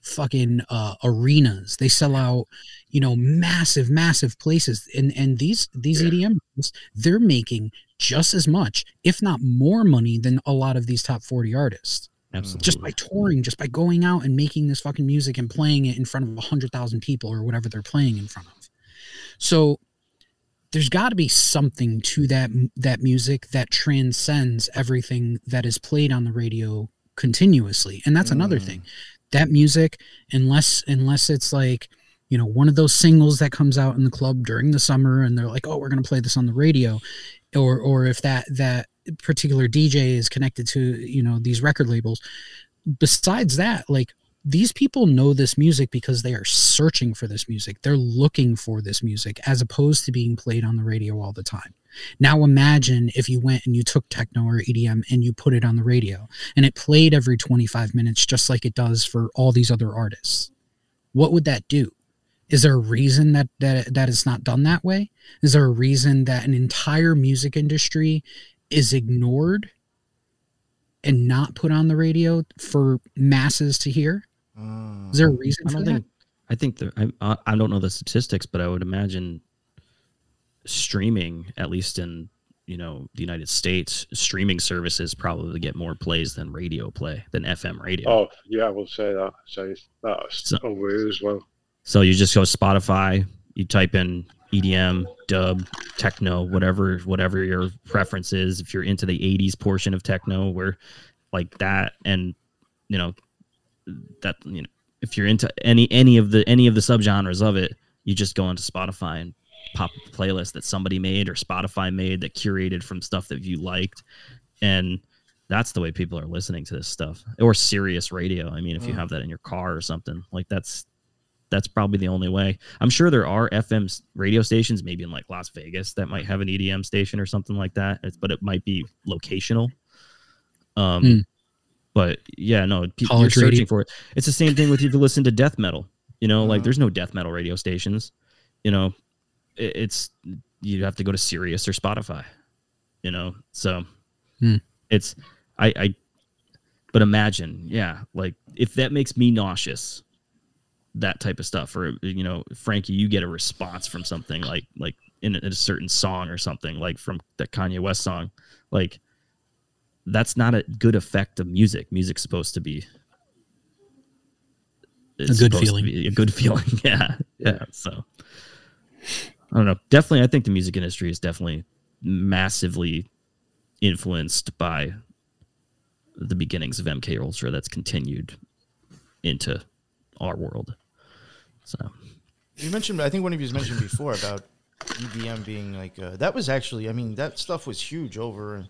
fucking 0.03 0.61
uh, 0.70 0.95
arenas. 1.03 1.78
They 1.78 1.88
sell 1.88 2.16
out, 2.16 2.47
you 2.89 2.99
know, 2.99 3.16
massive, 3.16 3.89
massive 3.89 4.38
places. 4.38 4.88
And 4.95 5.14
and 5.18 5.39
these 5.39 5.70
these 5.74 6.01
EDM 6.01 6.38
artists, 6.51 6.78
they're 6.93 7.20
making 7.20 7.72
just 7.97 8.34
as 8.34 8.47
much, 8.47 8.86
if 9.03 9.22
not 9.22 9.39
more 9.41 9.84
money 9.84 10.20
than 10.20 10.39
a 10.45 10.51
lot 10.51 10.76
of 10.76 10.86
these 10.86 11.01
top 11.01 11.24
40 11.24 11.55
artists. 11.55 12.09
Absolutely. 12.34 12.64
Just 12.64 12.82
by 12.82 12.91
touring, 12.91 13.43
just 13.43 13.57
by 13.57 13.68
going 13.68 14.03
out 14.03 14.26
and 14.26 14.36
making 14.36 14.68
this 14.68 14.82
fucking 14.82 15.05
music 15.05 15.38
and 15.38 15.49
playing 15.49 15.86
it 15.86 15.97
in 15.97 16.05
front 16.05 16.28
of 16.28 16.34
100,000 16.36 16.99
people 16.99 17.30
or 17.32 17.43
whatever 17.43 17.70
they're 17.70 17.84
playing 17.84 18.18
in 18.18 18.28
front 18.28 18.47
of. 18.47 18.70
So 19.38 19.80
there's 20.74 20.89
got 20.89 21.09
to 21.09 21.15
be 21.15 21.28
something 21.30 22.01
to 22.01 22.28
that 22.28 22.49
that 22.76 23.01
music 23.01 23.47
that 23.51 23.71
transcends 23.71 24.69
everything 24.76 25.38
that 25.47 25.65
is 25.65 25.78
played 25.78 26.11
on 26.11 26.26
the 26.26 26.34
radio 26.34 26.89
continuously. 27.15 28.01
And 28.05 28.15
that's 28.17 28.32
another 28.32 28.59
Mm. 28.59 28.65
thing 28.65 28.82
that 29.32 29.49
music 29.49 29.99
unless 30.32 30.84
unless 30.88 31.30
it's 31.30 31.53
like 31.53 31.88
you 32.30 32.38
know 32.38 32.45
one 32.45 32.67
of 32.67 32.76
those 32.76 32.93
singles 32.93 33.39
that 33.39 33.51
comes 33.51 33.78
out 33.78 33.95
in 33.95 34.03
the 34.03 34.11
club 34.11 34.45
during 34.45 34.71
the 34.71 34.80
summer 34.80 35.24
and 35.24 35.38
they're 35.38 35.47
like 35.47 35.67
oh 35.67 35.78
we're 35.78 35.89
going 35.89 36.01
to 36.01 36.07
play 36.07 36.19
this 36.19 36.38
on 36.38 36.45
the 36.47 36.53
radio 36.53 36.99
or 37.55 37.80
or 37.80 38.05
if 38.05 38.21
that 38.21 38.45
that 38.55 38.88
particular 39.24 39.67
DJ 39.67 40.15
is 40.17 40.30
connected 40.30 40.67
to 40.67 40.80
you 40.80 41.21
know 41.24 41.38
these 41.39 41.61
record 41.61 41.88
labels 41.88 42.19
besides 42.99 43.57
that 43.57 43.86
like 43.89 44.13
these 44.46 44.72
people 44.74 45.06
know 45.06 45.34
this 45.34 45.58
music 45.58 45.89
because 45.89 46.22
they 46.22 46.34
are 46.34 46.46
searching 46.46 47.14
for 47.14 47.28
this 47.28 47.48
music 47.48 47.82
they're 47.82 47.98
looking 47.98 48.56
for 48.56 48.82
this 48.82 49.02
music 49.02 49.39
as 49.46 49.62
opposed 49.62 50.06
to 50.06 50.12
being 50.12 50.36
played 50.36 50.66
on 50.66 50.76
the 50.78 50.84
radio 50.84 51.20
all 51.22 51.32
the 51.32 51.44
time 51.44 51.74
now 52.20 52.44
imagine 52.44 53.10
if 53.16 53.30
you 53.30 53.39
went 53.39 53.66
and 53.66 53.76
you 53.76 53.84
took 53.84 54.08
techno 54.10 54.44
or 54.44 54.60
EDM 54.60 55.04
and 55.10 55.24
you 55.24 55.34
put 55.34 55.54
it 55.54 55.66
on 55.66 55.76
the 55.76 55.84
radio 55.84 56.28
and 56.56 56.66
it 56.66 56.76
played 56.76 57.14
every 57.14 57.38
25 57.38 57.94
minutes 57.94 58.26
just 58.26 58.50
like 58.50 58.66
it 58.66 58.76
does 58.76 59.06
for 59.06 59.30
all 59.36 59.52
these 59.52 59.72
other 59.72 59.94
artists. 59.94 60.52
What 61.12 61.32
would 61.32 61.46
that 61.46 61.68
do? 61.68 61.91
Is 62.50 62.62
there 62.62 62.74
a 62.74 62.78
reason 62.78 63.34
that 63.34 63.48
that 63.60 63.94
that 63.94 64.10
it's 64.10 64.26
not 64.26 64.44
done 64.44 64.64
that 64.64 64.84
way? 64.84 65.10
Is 65.41 65.54
there 65.54 65.66
a 65.66 65.70
reason 65.70 66.26
that 66.26 66.46
an 66.46 66.54
entire 66.54 67.16
music 67.16 67.56
industry 67.56 68.24
is 68.70 68.94
ignored 68.94 69.72
and 71.04 71.28
not 71.28 71.56
put 71.56 71.72
on 71.72 71.88
the 71.88 71.96
radio 71.96 72.44
for 72.60 73.00
masses 73.16 73.78
to 73.80 73.91
hear? 73.91 74.26
Mm. 74.60 75.12
Is 75.12 75.18
there 75.18 75.28
a 75.30 75.32
reason 75.32 75.66
I 75.68 75.72
for 75.72 75.76
don't 75.78 75.86
that? 75.86 75.91
think. 75.93 76.06
I 76.49 76.56
think 76.56 76.78
there. 76.78 76.91
I, 76.97 77.12
I 77.22 77.38
I 77.47 77.56
don't 77.56 77.70
know 77.70 77.80
the 77.80 77.89
statistics, 77.89 78.45
but 78.45 78.62
I 78.62 78.68
would 78.68 78.82
imagine 78.82 79.41
streaming, 80.66 81.51
at 81.58 81.70
least 81.70 81.99
in 81.99 82.30
you 82.66 82.78
know 82.78 83.08
the 83.16 83.22
United 83.22 83.49
States, 83.49 84.06
streaming 84.14 84.60
services 84.60 85.14
probably 85.14 85.60
get 85.60 85.76
more 85.76 85.95
plays 85.95 86.34
than 86.36 86.51
radio 86.51 86.89
play 86.91 87.24
than 87.32 87.43
FM 87.43 87.80
radio. 87.82 88.10
Oh, 88.10 88.28
yeah, 88.47 88.64
I 88.66 88.70
will 88.70 88.88
say 88.88 89.14
that. 89.14 89.34
Say 89.47 89.76
that's 90.01 90.49
So- 90.49 90.58
over 90.64 90.89
here 90.89 91.08
as 91.08 91.22
well. 91.22 91.45
So 91.86 91.99
you 92.01 92.14
just 92.14 92.34
go 92.34 92.41
Spotify, 92.43 93.26
you 93.56 93.66
type 93.66 93.93
in 93.95 94.26
EDM, 94.54 95.06
dub, 95.28 95.68
techno, 95.97 96.43
whatever 96.43 96.99
whatever 96.99 97.43
your 97.43 97.70
preference 97.86 98.32
is. 98.32 98.62
If 98.62 98.74
you're 98.74 98.84
into 98.84 99.06
the 99.06 99.20
80s 99.20 99.60
portion 99.60 99.93
of 99.93 100.01
techno 100.04 100.49
where 100.49 100.78
like 101.34 101.58
that 101.58 101.93
and 102.06 102.34
you 102.88 102.97
know 102.97 103.14
that 104.22 104.36
you 104.46 104.62
know 104.62 104.70
if 105.02 105.18
you're 105.18 105.28
into 105.28 105.50
any 105.66 105.92
any 105.92 106.18
of 106.18 106.32
the 106.32 106.48
any 106.48 106.68
of 106.68 106.76
the 106.76 106.82
subgenres 106.82 107.42
of 107.42 107.56
it, 107.56 107.74
you 108.04 108.14
just 108.16 108.36
go 108.36 108.46
onto 108.46 108.64
Spotify 108.64 109.22
and 109.22 109.34
pop 109.76 109.92
up 109.92 110.08
a 110.14 110.16
playlist 110.16 110.54
that 110.54 110.64
somebody 110.64 111.00
made 111.00 111.28
or 111.30 111.34
Spotify 111.34 111.94
made 111.94 112.22
that 112.22 112.36
curated 112.36 112.84
from 112.84 113.02
stuff 113.02 113.28
that 113.30 113.44
you 113.44 113.62
liked 113.62 114.04
and 114.62 115.00
that's 115.50 115.72
the 115.74 115.82
way 115.82 115.92
people 115.92 116.18
are 116.18 116.26
listening 116.26 116.64
to 116.66 116.74
this 116.76 116.88
stuff 116.88 117.24
or 117.40 117.54
Sirius 117.54 118.12
radio. 118.12 118.50
I 118.50 118.62
mean, 118.62 118.76
if 118.76 118.88
you 118.88 118.94
Mm. 118.94 118.98
have 118.98 119.10
that 119.10 119.22
in 119.22 119.30
your 119.30 119.40
car 119.40 119.76
or 119.76 119.82
something, 119.82 120.24
like 120.32 120.48
that's 120.50 120.86
that's 121.50 121.68
probably 121.68 122.00
the 122.00 122.08
only 122.08 122.30
way. 122.30 122.58
I'm 122.82 122.90
sure 122.90 123.12
there 123.12 123.28
are 123.28 123.48
FM 123.52 123.88
radio 124.16 124.42
stations, 124.42 124.84
maybe 124.84 125.04
in 125.04 125.12
like 125.12 125.26
Las 125.30 125.50
Vegas, 125.50 125.94
that 125.94 126.08
might 126.08 126.26
have 126.26 126.42
an 126.42 126.48
EDM 126.50 126.84
station 126.84 127.20
or 127.20 127.26
something 127.28 127.56
like 127.56 127.74
that. 127.76 128.00
It's, 128.04 128.18
but 128.18 128.32
it 128.32 128.42
might 128.42 128.64
be 128.66 128.84
locational. 129.08 129.70
Um, 130.76 131.04
Mm. 131.04 131.24
But 131.94 132.20
yeah, 132.38 132.66
no, 132.66 132.88
people 132.98 133.18
are 133.24 133.30
searching 133.30 133.50
radio. 133.50 133.66
for 133.66 133.82
it. 133.82 133.91
It's 134.16 134.26
the 134.26 134.32
same 134.32 134.56
thing 134.56 134.70
with 134.70 134.82
if 134.82 134.94
you 134.94 135.00
listen 135.00 135.24
to 135.26 135.32
death 135.32 135.58
metal. 135.60 135.88
You 136.22 136.28
know, 136.28 136.46
like 136.46 136.62
Mhm. 136.62 136.64
there's 136.66 136.80
no 136.80 136.89
death 136.89 137.14
metal 137.14 137.32
radio 137.32 137.56
stations. 137.56 138.12
You 138.64 138.72
know, 138.72 138.94
it, 139.58 139.76
it's 139.76 140.10
you 140.62 140.84
have 140.86 140.96
to 140.96 141.04
go 141.04 141.12
to 141.12 141.18
Sirius 141.18 141.68
or 141.68 141.74
Spotify. 141.74 142.24
You 143.04 143.12
know, 143.12 143.36
so 143.52 143.86
Hmm. 144.39 144.58
it's 144.89 145.16
I 145.58 145.74
I. 145.76 145.96
But 146.94 147.02
imagine, 147.02 147.64
yeah, 147.66 148.04
like 148.14 148.36
if 148.56 148.76
that 148.76 148.91
makes 148.91 149.18
me 149.18 149.32
nauseous, 149.32 150.04
that 150.96 151.20
type 151.20 151.39
of 151.39 151.46
stuff 151.48 151.76
or 151.76 151.94
you 152.04 152.24
know 152.24 152.44
frankie 152.56 152.94
you 152.94 153.08
get 153.08 153.24
a 153.24 153.28
response 153.28 153.88
from 153.88 154.04
something 154.04 154.44
like 154.44 154.64
like 154.78 154.96
in 155.24 155.34
a, 155.36 155.39
in 155.39 155.46
a 155.48 155.52
certain 155.56 155.89
song 155.89 156.30
or 156.30 156.38
something 156.38 156.78
like 156.78 157.00
from 157.00 157.20
that 157.38 157.50
kanye 157.52 157.80
west 157.80 158.02
song 158.02 158.30
like 158.70 159.00
that's 160.06 160.36
not 160.36 160.54
a 160.54 160.64
good 160.64 160.95
effect 160.95 161.39
of 161.39 161.47
music. 161.47 161.91
Music's 161.91 162.22
supposed 162.22 162.54
to 162.54 162.60
be 162.60 162.86
it's 165.18 165.39
good 165.39 165.56
feeling. 165.56 165.88
a 165.88 166.10
good 166.10 166.34
feeling 166.34 166.66
yeah 166.84 167.16
yeah 167.38 167.60
so. 167.72 168.04
I 169.51 169.56
don't 169.58 169.66
know 169.66 169.76
definitely 169.91 170.24
i 170.24 170.28
think 170.28 170.45
the 170.45 170.49
music 170.49 170.76
industry 170.76 171.12
is 171.12 171.20
definitely 171.20 171.66
massively 172.01 173.06
influenced 173.80 174.58
by 174.58 174.93
the 176.18 176.34
beginnings 176.34 176.80
of 176.80 176.88
mk 176.88 177.22
ultra 177.22 177.51
that's 177.51 177.68
continued 177.68 178.34
into 179.22 179.62
our 180.20 180.36
world 180.36 180.76
so. 181.64 181.78
You 182.58 182.70
mentioned, 182.70 183.01
I 183.01 183.10
think 183.10 183.24
one 183.24 183.34
of 183.34 183.41
you 183.41 183.51
mentioned 183.51 183.80
before 183.80 184.14
about 184.14 184.43
EDM 184.80 185.45
being 185.45 185.74
like 185.74 185.97
uh, 185.97 186.18
that 186.18 186.36
was 186.36 186.49
actually, 186.49 186.89
I 186.89 186.93
mean, 186.93 187.16
that 187.16 187.39
stuff 187.39 187.66
was 187.66 187.82
huge 187.82 188.18
over 188.18 188.66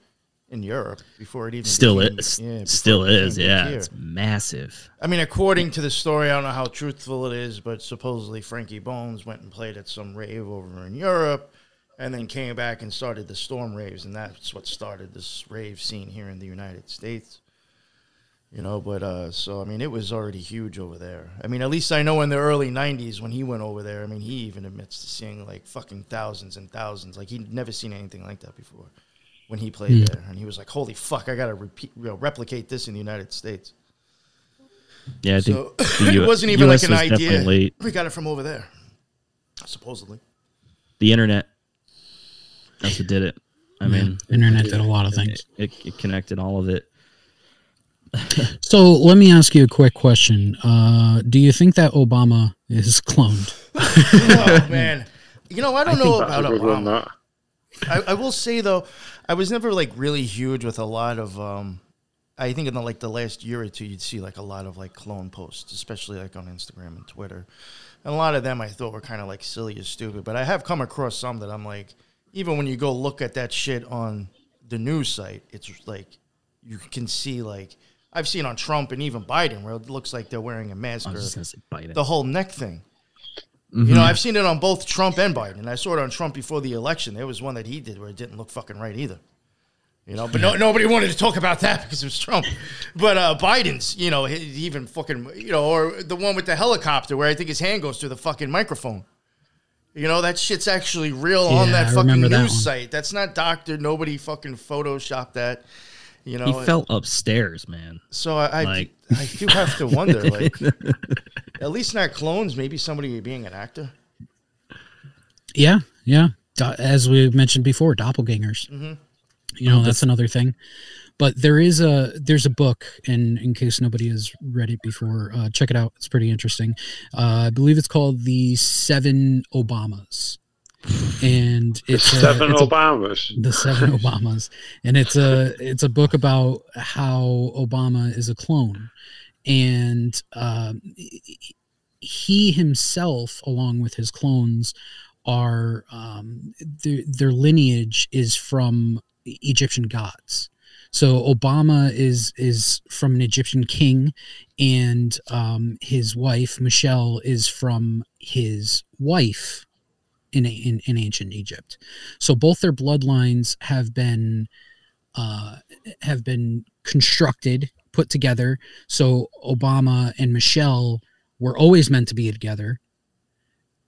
in 0.53 0.63
Europe 0.63 1.01
before 1.17 1.47
it 1.47 1.55
even 1.55 1.65
still 1.65 1.99
became, 1.99 2.19
is 2.19 2.39
yeah, 2.39 2.63
still 2.65 3.03
is 3.03 3.37
yeah 3.37 3.67
it's 3.67 3.89
massive 3.91 4.89
I 5.03 5.07
mean, 5.07 5.19
according 5.19 5.71
to 5.71 5.81
the 5.81 5.91
story, 5.91 6.29
I 6.29 6.33
don't 6.35 6.43
know 6.43 6.51
how 6.51 6.67
truthful 6.67 7.29
it 7.29 7.35
is, 7.37 7.59
but 7.59 7.81
supposedly 7.81 8.39
Frankie 8.39 8.79
Bones 8.79 9.25
went 9.25 9.41
and 9.41 9.51
played 9.51 9.75
at 9.75 9.89
some 9.89 10.15
rave 10.15 10.47
over 10.47 10.87
in 10.87 10.95
Europe, 10.95 11.53
and 11.99 12.13
then 12.13 12.25
came 12.25 12.55
back 12.55 12.81
and 12.81 12.93
started 12.93 13.27
the 13.27 13.35
Storm 13.35 13.75
raves, 13.75 14.05
and 14.05 14.15
that's 14.15 14.53
what 14.53 14.65
started 14.65 15.13
this 15.13 15.43
rave 15.49 15.81
scene 15.81 16.07
here 16.07 16.29
in 16.29 16.39
the 16.39 16.45
United 16.45 16.89
States. 16.89 17.41
You 18.49 18.61
know, 18.61 18.79
but 18.79 19.03
uh, 19.03 19.31
so 19.31 19.61
I 19.61 19.65
mean, 19.65 19.81
it 19.81 19.91
was 19.91 20.13
already 20.13 20.39
huge 20.39 20.79
over 20.79 20.97
there. 20.97 21.31
I 21.43 21.47
mean, 21.47 21.61
at 21.61 21.69
least 21.69 21.91
I 21.91 22.01
know 22.01 22.21
in 22.21 22.29
the 22.29 22.37
early 22.37 22.71
'90s 22.71 23.19
when 23.19 23.31
he 23.31 23.43
went 23.43 23.61
over 23.61 23.83
there. 23.83 24.03
I 24.03 24.07
mean, 24.07 24.21
he 24.21 24.35
even 24.45 24.63
admits 24.63 25.01
to 25.01 25.07
seeing 25.07 25.45
like 25.45 25.67
fucking 25.67 26.05
thousands 26.09 26.55
and 26.55 26.71
thousands. 26.71 27.17
Like 27.17 27.27
he'd 27.27 27.53
never 27.53 27.73
seen 27.73 27.91
anything 27.91 28.23
like 28.23 28.39
that 28.39 28.55
before 28.55 28.85
when 29.47 29.59
he 29.59 29.69
played 29.71 29.91
Hmm. 29.99 30.05
there, 30.05 30.23
and 30.29 30.37
he 30.37 30.45
was 30.45 30.57
like, 30.57 30.69
"Holy 30.69 30.93
fuck, 30.93 31.29
I 31.29 31.35
gotta 31.35 31.53
repeat, 31.53 31.91
you 31.95 32.03
know, 32.03 32.15
replicate 32.15 32.69
this 32.69 32.87
in 32.87 32.93
the 32.93 32.99
United 32.99 33.31
States." 33.33 33.73
yeah 35.21 35.35
i 35.37 35.41
think 35.41 35.57
So 35.57 35.75
the 36.05 36.13
it 36.23 36.27
wasn't 36.27 36.51
even 36.53 36.69
US 36.69 36.83
like 36.89 36.89
an 36.89 37.13
idea. 37.13 37.41
late. 37.43 37.75
We 37.81 37.91
got 37.91 38.05
it 38.05 38.11
from 38.11 38.25
over 38.25 38.41
there, 38.41 38.65
supposedly. 39.65 40.19
the 40.99 41.11
internet 41.11 41.47
that's 42.79 42.99
what 42.99 43.07
did 43.07 43.23
it 43.23 43.37
i 43.81 43.85
Yeah, 43.87 44.03
mean 44.03 44.17
internet 44.31 44.63
did 44.65 44.75
a 44.79 44.83
lot 44.83 45.05
of 45.05 45.13
things. 45.13 45.45
it, 45.57 45.71
it, 45.75 45.87
it 45.87 45.97
connected 45.97 46.39
all 46.39 46.57
of 46.59 46.69
it 46.69 46.85
So 48.61 48.91
let 48.93 49.17
me 49.17 49.31
ask 49.31 49.53
you 49.55 49.63
a 49.63 49.67
quick 49.67 49.93
question. 49.93 50.55
Uh, 50.63 51.21
do 51.27 51.39
you 51.39 51.51
think 51.51 51.75
that 51.75 51.91
Obama 51.93 52.53
is 52.69 53.01
cloned? 53.01 53.53
oh 53.75 54.67
man, 54.69 55.05
you 55.49 55.61
know 55.61 55.75
I 55.75 55.83
don't 55.83 55.97
know 55.99 56.17
about 56.17 56.45
a 56.45 56.49
Obama. 56.49 57.09
I, 57.89 58.01
I 58.09 58.13
will 58.13 58.31
say 58.31 58.61
though, 58.61 58.85
I 59.27 59.33
was 59.35 59.51
never 59.51 59.73
like 59.73 59.91
really 59.95 60.23
huge 60.23 60.65
with 60.65 60.79
a 60.79 60.85
lot 60.85 61.19
of. 61.19 61.39
um 61.39 61.79
I 62.35 62.51
think 62.53 62.67
in 62.67 62.73
the 62.73 62.81
like 62.81 62.99
the 62.99 63.09
last 63.09 63.45
year 63.45 63.61
or 63.61 63.69
two, 63.69 63.85
you'd 63.85 64.01
see 64.01 64.19
like 64.19 64.37
a 64.37 64.41
lot 64.41 64.65
of 64.65 64.75
like 64.75 64.93
clone 64.93 65.29
posts, 65.29 65.71
especially 65.71 66.17
like 66.17 66.35
on 66.35 66.47
Instagram 66.47 66.95
and 66.97 67.07
Twitter, 67.07 67.45
and 68.03 68.13
a 68.13 68.17
lot 68.17 68.33
of 68.33 68.43
them 68.43 68.59
I 68.59 68.67
thought 68.69 68.91
were 68.91 69.01
kind 69.01 69.21
of 69.21 69.27
like 69.27 69.43
silly 69.43 69.79
or 69.79 69.83
stupid. 69.83 70.23
But 70.23 70.35
I 70.35 70.43
have 70.43 70.63
come 70.63 70.81
across 70.81 71.15
some 71.15 71.39
that 71.39 71.51
I'm 71.51 71.63
like, 71.63 71.93
even 72.33 72.57
when 72.57 72.65
you 72.65 72.75
go 72.75 72.91
look 72.91 73.21
at 73.21 73.35
that 73.35 73.53
shit 73.53 73.85
on 73.85 74.29
the 74.67 74.79
news 74.79 75.09
site, 75.09 75.43
it's 75.51 75.69
like 75.87 76.07
you 76.63 76.79
can 76.79 77.07
see 77.07 77.43
like 77.43 77.75
I've 78.11 78.27
seen 78.27 78.45
on 78.47 78.55
Trump 78.55 78.91
and 78.91 79.01
even 79.03 79.23
Biden 79.23 79.61
where 79.61 79.75
it 79.75 79.89
looks 79.89 80.11
like 80.11 80.29
they're 80.29 80.41
wearing 80.41 80.71
a 80.71 80.75
mask 80.75 81.07
or 81.07 81.13
gonna 81.35 81.45
say 81.45 81.59
the 81.93 82.03
whole 82.03 82.23
neck 82.23 82.51
thing. 82.51 82.81
Mm-hmm. 83.73 83.89
You 83.89 83.95
know, 83.95 84.01
I've 84.01 84.19
seen 84.19 84.35
it 84.35 84.45
on 84.45 84.59
both 84.59 84.85
Trump 84.85 85.17
and 85.17 85.33
Biden. 85.35 85.67
I 85.67 85.75
saw 85.75 85.93
it 85.93 85.99
on 85.99 86.09
Trump 86.11 86.35
before 86.35 86.61
the 86.61 86.73
election. 86.73 87.15
There 87.15 87.25
was 87.25 87.41
one 87.41 87.55
that 87.55 87.65
he 87.65 87.79
did 87.79 87.97
where 87.97 88.09
it 88.09 88.15
didn't 88.15 88.37
look 88.37 88.51
fucking 88.51 88.79
right 88.79 88.95
either. 88.95 89.19
You 90.05 90.15
know, 90.15 90.27
but 90.27 90.41
no, 90.41 90.55
nobody 90.55 90.85
wanted 90.85 91.09
to 91.11 91.17
talk 91.17 91.37
about 91.37 91.61
that 91.61 91.81
because 91.83 92.03
it 92.03 92.05
was 92.05 92.19
Trump. 92.19 92.45
But 92.95 93.17
uh, 93.17 93.37
Biden's, 93.39 93.95
you 93.97 94.11
know, 94.11 94.25
he 94.25 94.35
even 94.65 94.85
fucking, 94.85 95.31
you 95.35 95.51
know, 95.51 95.65
or 95.65 96.03
the 96.03 96.15
one 96.15 96.35
with 96.35 96.45
the 96.45 96.55
helicopter 96.55 97.15
where 97.17 97.27
I 97.27 97.33
think 97.33 97.47
his 97.49 97.59
hand 97.59 97.81
goes 97.81 97.99
through 97.99 98.09
the 98.09 98.17
fucking 98.17 98.51
microphone. 98.51 99.05
You 99.95 100.07
know, 100.07 100.21
that 100.21 100.37
shit's 100.37 100.67
actually 100.67 101.11
real 101.11 101.43
on 101.43 101.71
that 101.71 101.87
I 101.87 101.91
fucking 101.91 102.21
news 102.21 102.29
that 102.31 102.49
site. 102.49 102.91
That's 102.91 103.13
not 103.13 103.33
doctored. 103.35 103.81
Nobody 103.81 104.17
fucking 104.17 104.55
photoshopped 104.55 105.33
that. 105.33 105.63
You 106.25 106.37
know, 106.37 106.45
he 106.59 106.65
fell 106.65 106.85
upstairs 106.89 107.67
man 107.67 107.99
so 108.09 108.37
I, 108.37 108.45
I, 108.45 108.63
Like- 108.63 108.91
I 109.17 109.25
do 109.37 109.47
have 109.47 109.77
to 109.77 109.87
wonder, 109.87 110.21
like, 110.29 110.55
at 111.61 111.71
least 111.71 111.93
not 111.93 112.13
clones. 112.13 112.55
Maybe 112.55 112.77
somebody 112.77 113.19
being 113.19 113.45
an 113.45 113.53
actor. 113.53 113.89
Yeah, 115.55 115.79
yeah. 116.05 116.29
Do- 116.55 116.73
As 116.77 117.09
we 117.09 117.29
mentioned 117.29 117.63
before, 117.63 117.95
doppelgangers. 117.95 118.69
Mhm. 118.69 118.97
You 119.55 119.69
know, 119.69 119.83
that's 119.83 120.01
another 120.01 120.27
thing. 120.27 120.55
But 121.19 121.39
there 121.39 121.59
is 121.59 121.79
a 121.79 122.11
there's 122.19 122.45
a 122.47 122.49
book, 122.49 122.85
and 123.07 123.37
in 123.37 123.53
case 123.53 123.79
nobody 123.79 124.09
has 124.09 124.31
read 124.41 124.71
it 124.71 124.79
before, 124.81 125.31
uh, 125.35 125.49
check 125.49 125.69
it 125.69 125.77
out. 125.77 125.93
It's 125.97 126.07
pretty 126.07 126.31
interesting. 126.31 126.73
Uh, 127.13 127.45
I 127.47 127.49
believe 127.51 127.77
it's 127.77 127.87
called 127.87 128.23
the 128.23 128.55
Seven 128.55 129.43
Obamas, 129.53 130.39
and 131.21 131.79
it's 131.87 132.11
a- 132.13 132.19
Seven 132.19 132.51
it's 132.53 132.61
a- 132.61 132.65
Obamas. 132.65 133.41
the 133.43 133.53
seven 133.53 133.91
Obamas, 133.99 134.49
and 134.83 134.97
it's 134.97 135.15
a 135.15 135.53
it's 135.59 135.83
a 135.83 135.89
book 135.89 136.15
about 136.15 136.61
how 136.75 137.51
Obama 137.55 138.15
is 138.17 138.27
a 138.29 138.35
clone, 138.35 138.89
and 139.45 140.21
um, 140.33 140.81
he 141.99 142.51
himself, 142.51 143.41
along 143.45 143.79
with 143.79 143.95
his 143.95 144.11
clones, 144.11 144.73
are 145.25 145.85
um, 145.91 146.53
their, 146.59 146.99
their 147.07 147.31
lineage 147.31 148.07
is 148.11 148.35
from 148.35 148.99
Egyptian 149.25 149.87
gods. 149.87 150.49
So 150.91 151.21
Obama 151.23 151.91
is 151.91 152.33
is 152.37 152.81
from 152.89 153.15
an 153.15 153.21
Egyptian 153.21 153.63
king, 153.63 154.13
and 154.59 155.17
um, 155.31 155.77
his 155.81 156.15
wife 156.15 156.61
Michelle 156.61 157.19
is 157.23 157.47
from 157.47 158.03
his 158.19 158.83
wife 158.99 159.65
in, 160.31 160.45
in 160.45 160.81
in 160.85 160.97
ancient 160.97 161.33
Egypt. 161.33 161.79
So 162.19 162.35
both 162.35 162.59
their 162.59 162.73
bloodlines 162.73 163.57
have 163.61 163.93
been 163.93 164.47
uh, 165.15 165.57
have 166.01 166.23
been 166.23 166.65
constructed, 166.83 167.71
put 167.93 168.09
together. 168.09 168.59
So 168.87 169.27
Obama 169.45 170.13
and 170.19 170.33
Michelle 170.33 170.99
were 171.39 171.57
always 171.57 171.89
meant 171.89 172.07
to 172.09 172.15
be 172.15 172.31
together, 172.31 172.79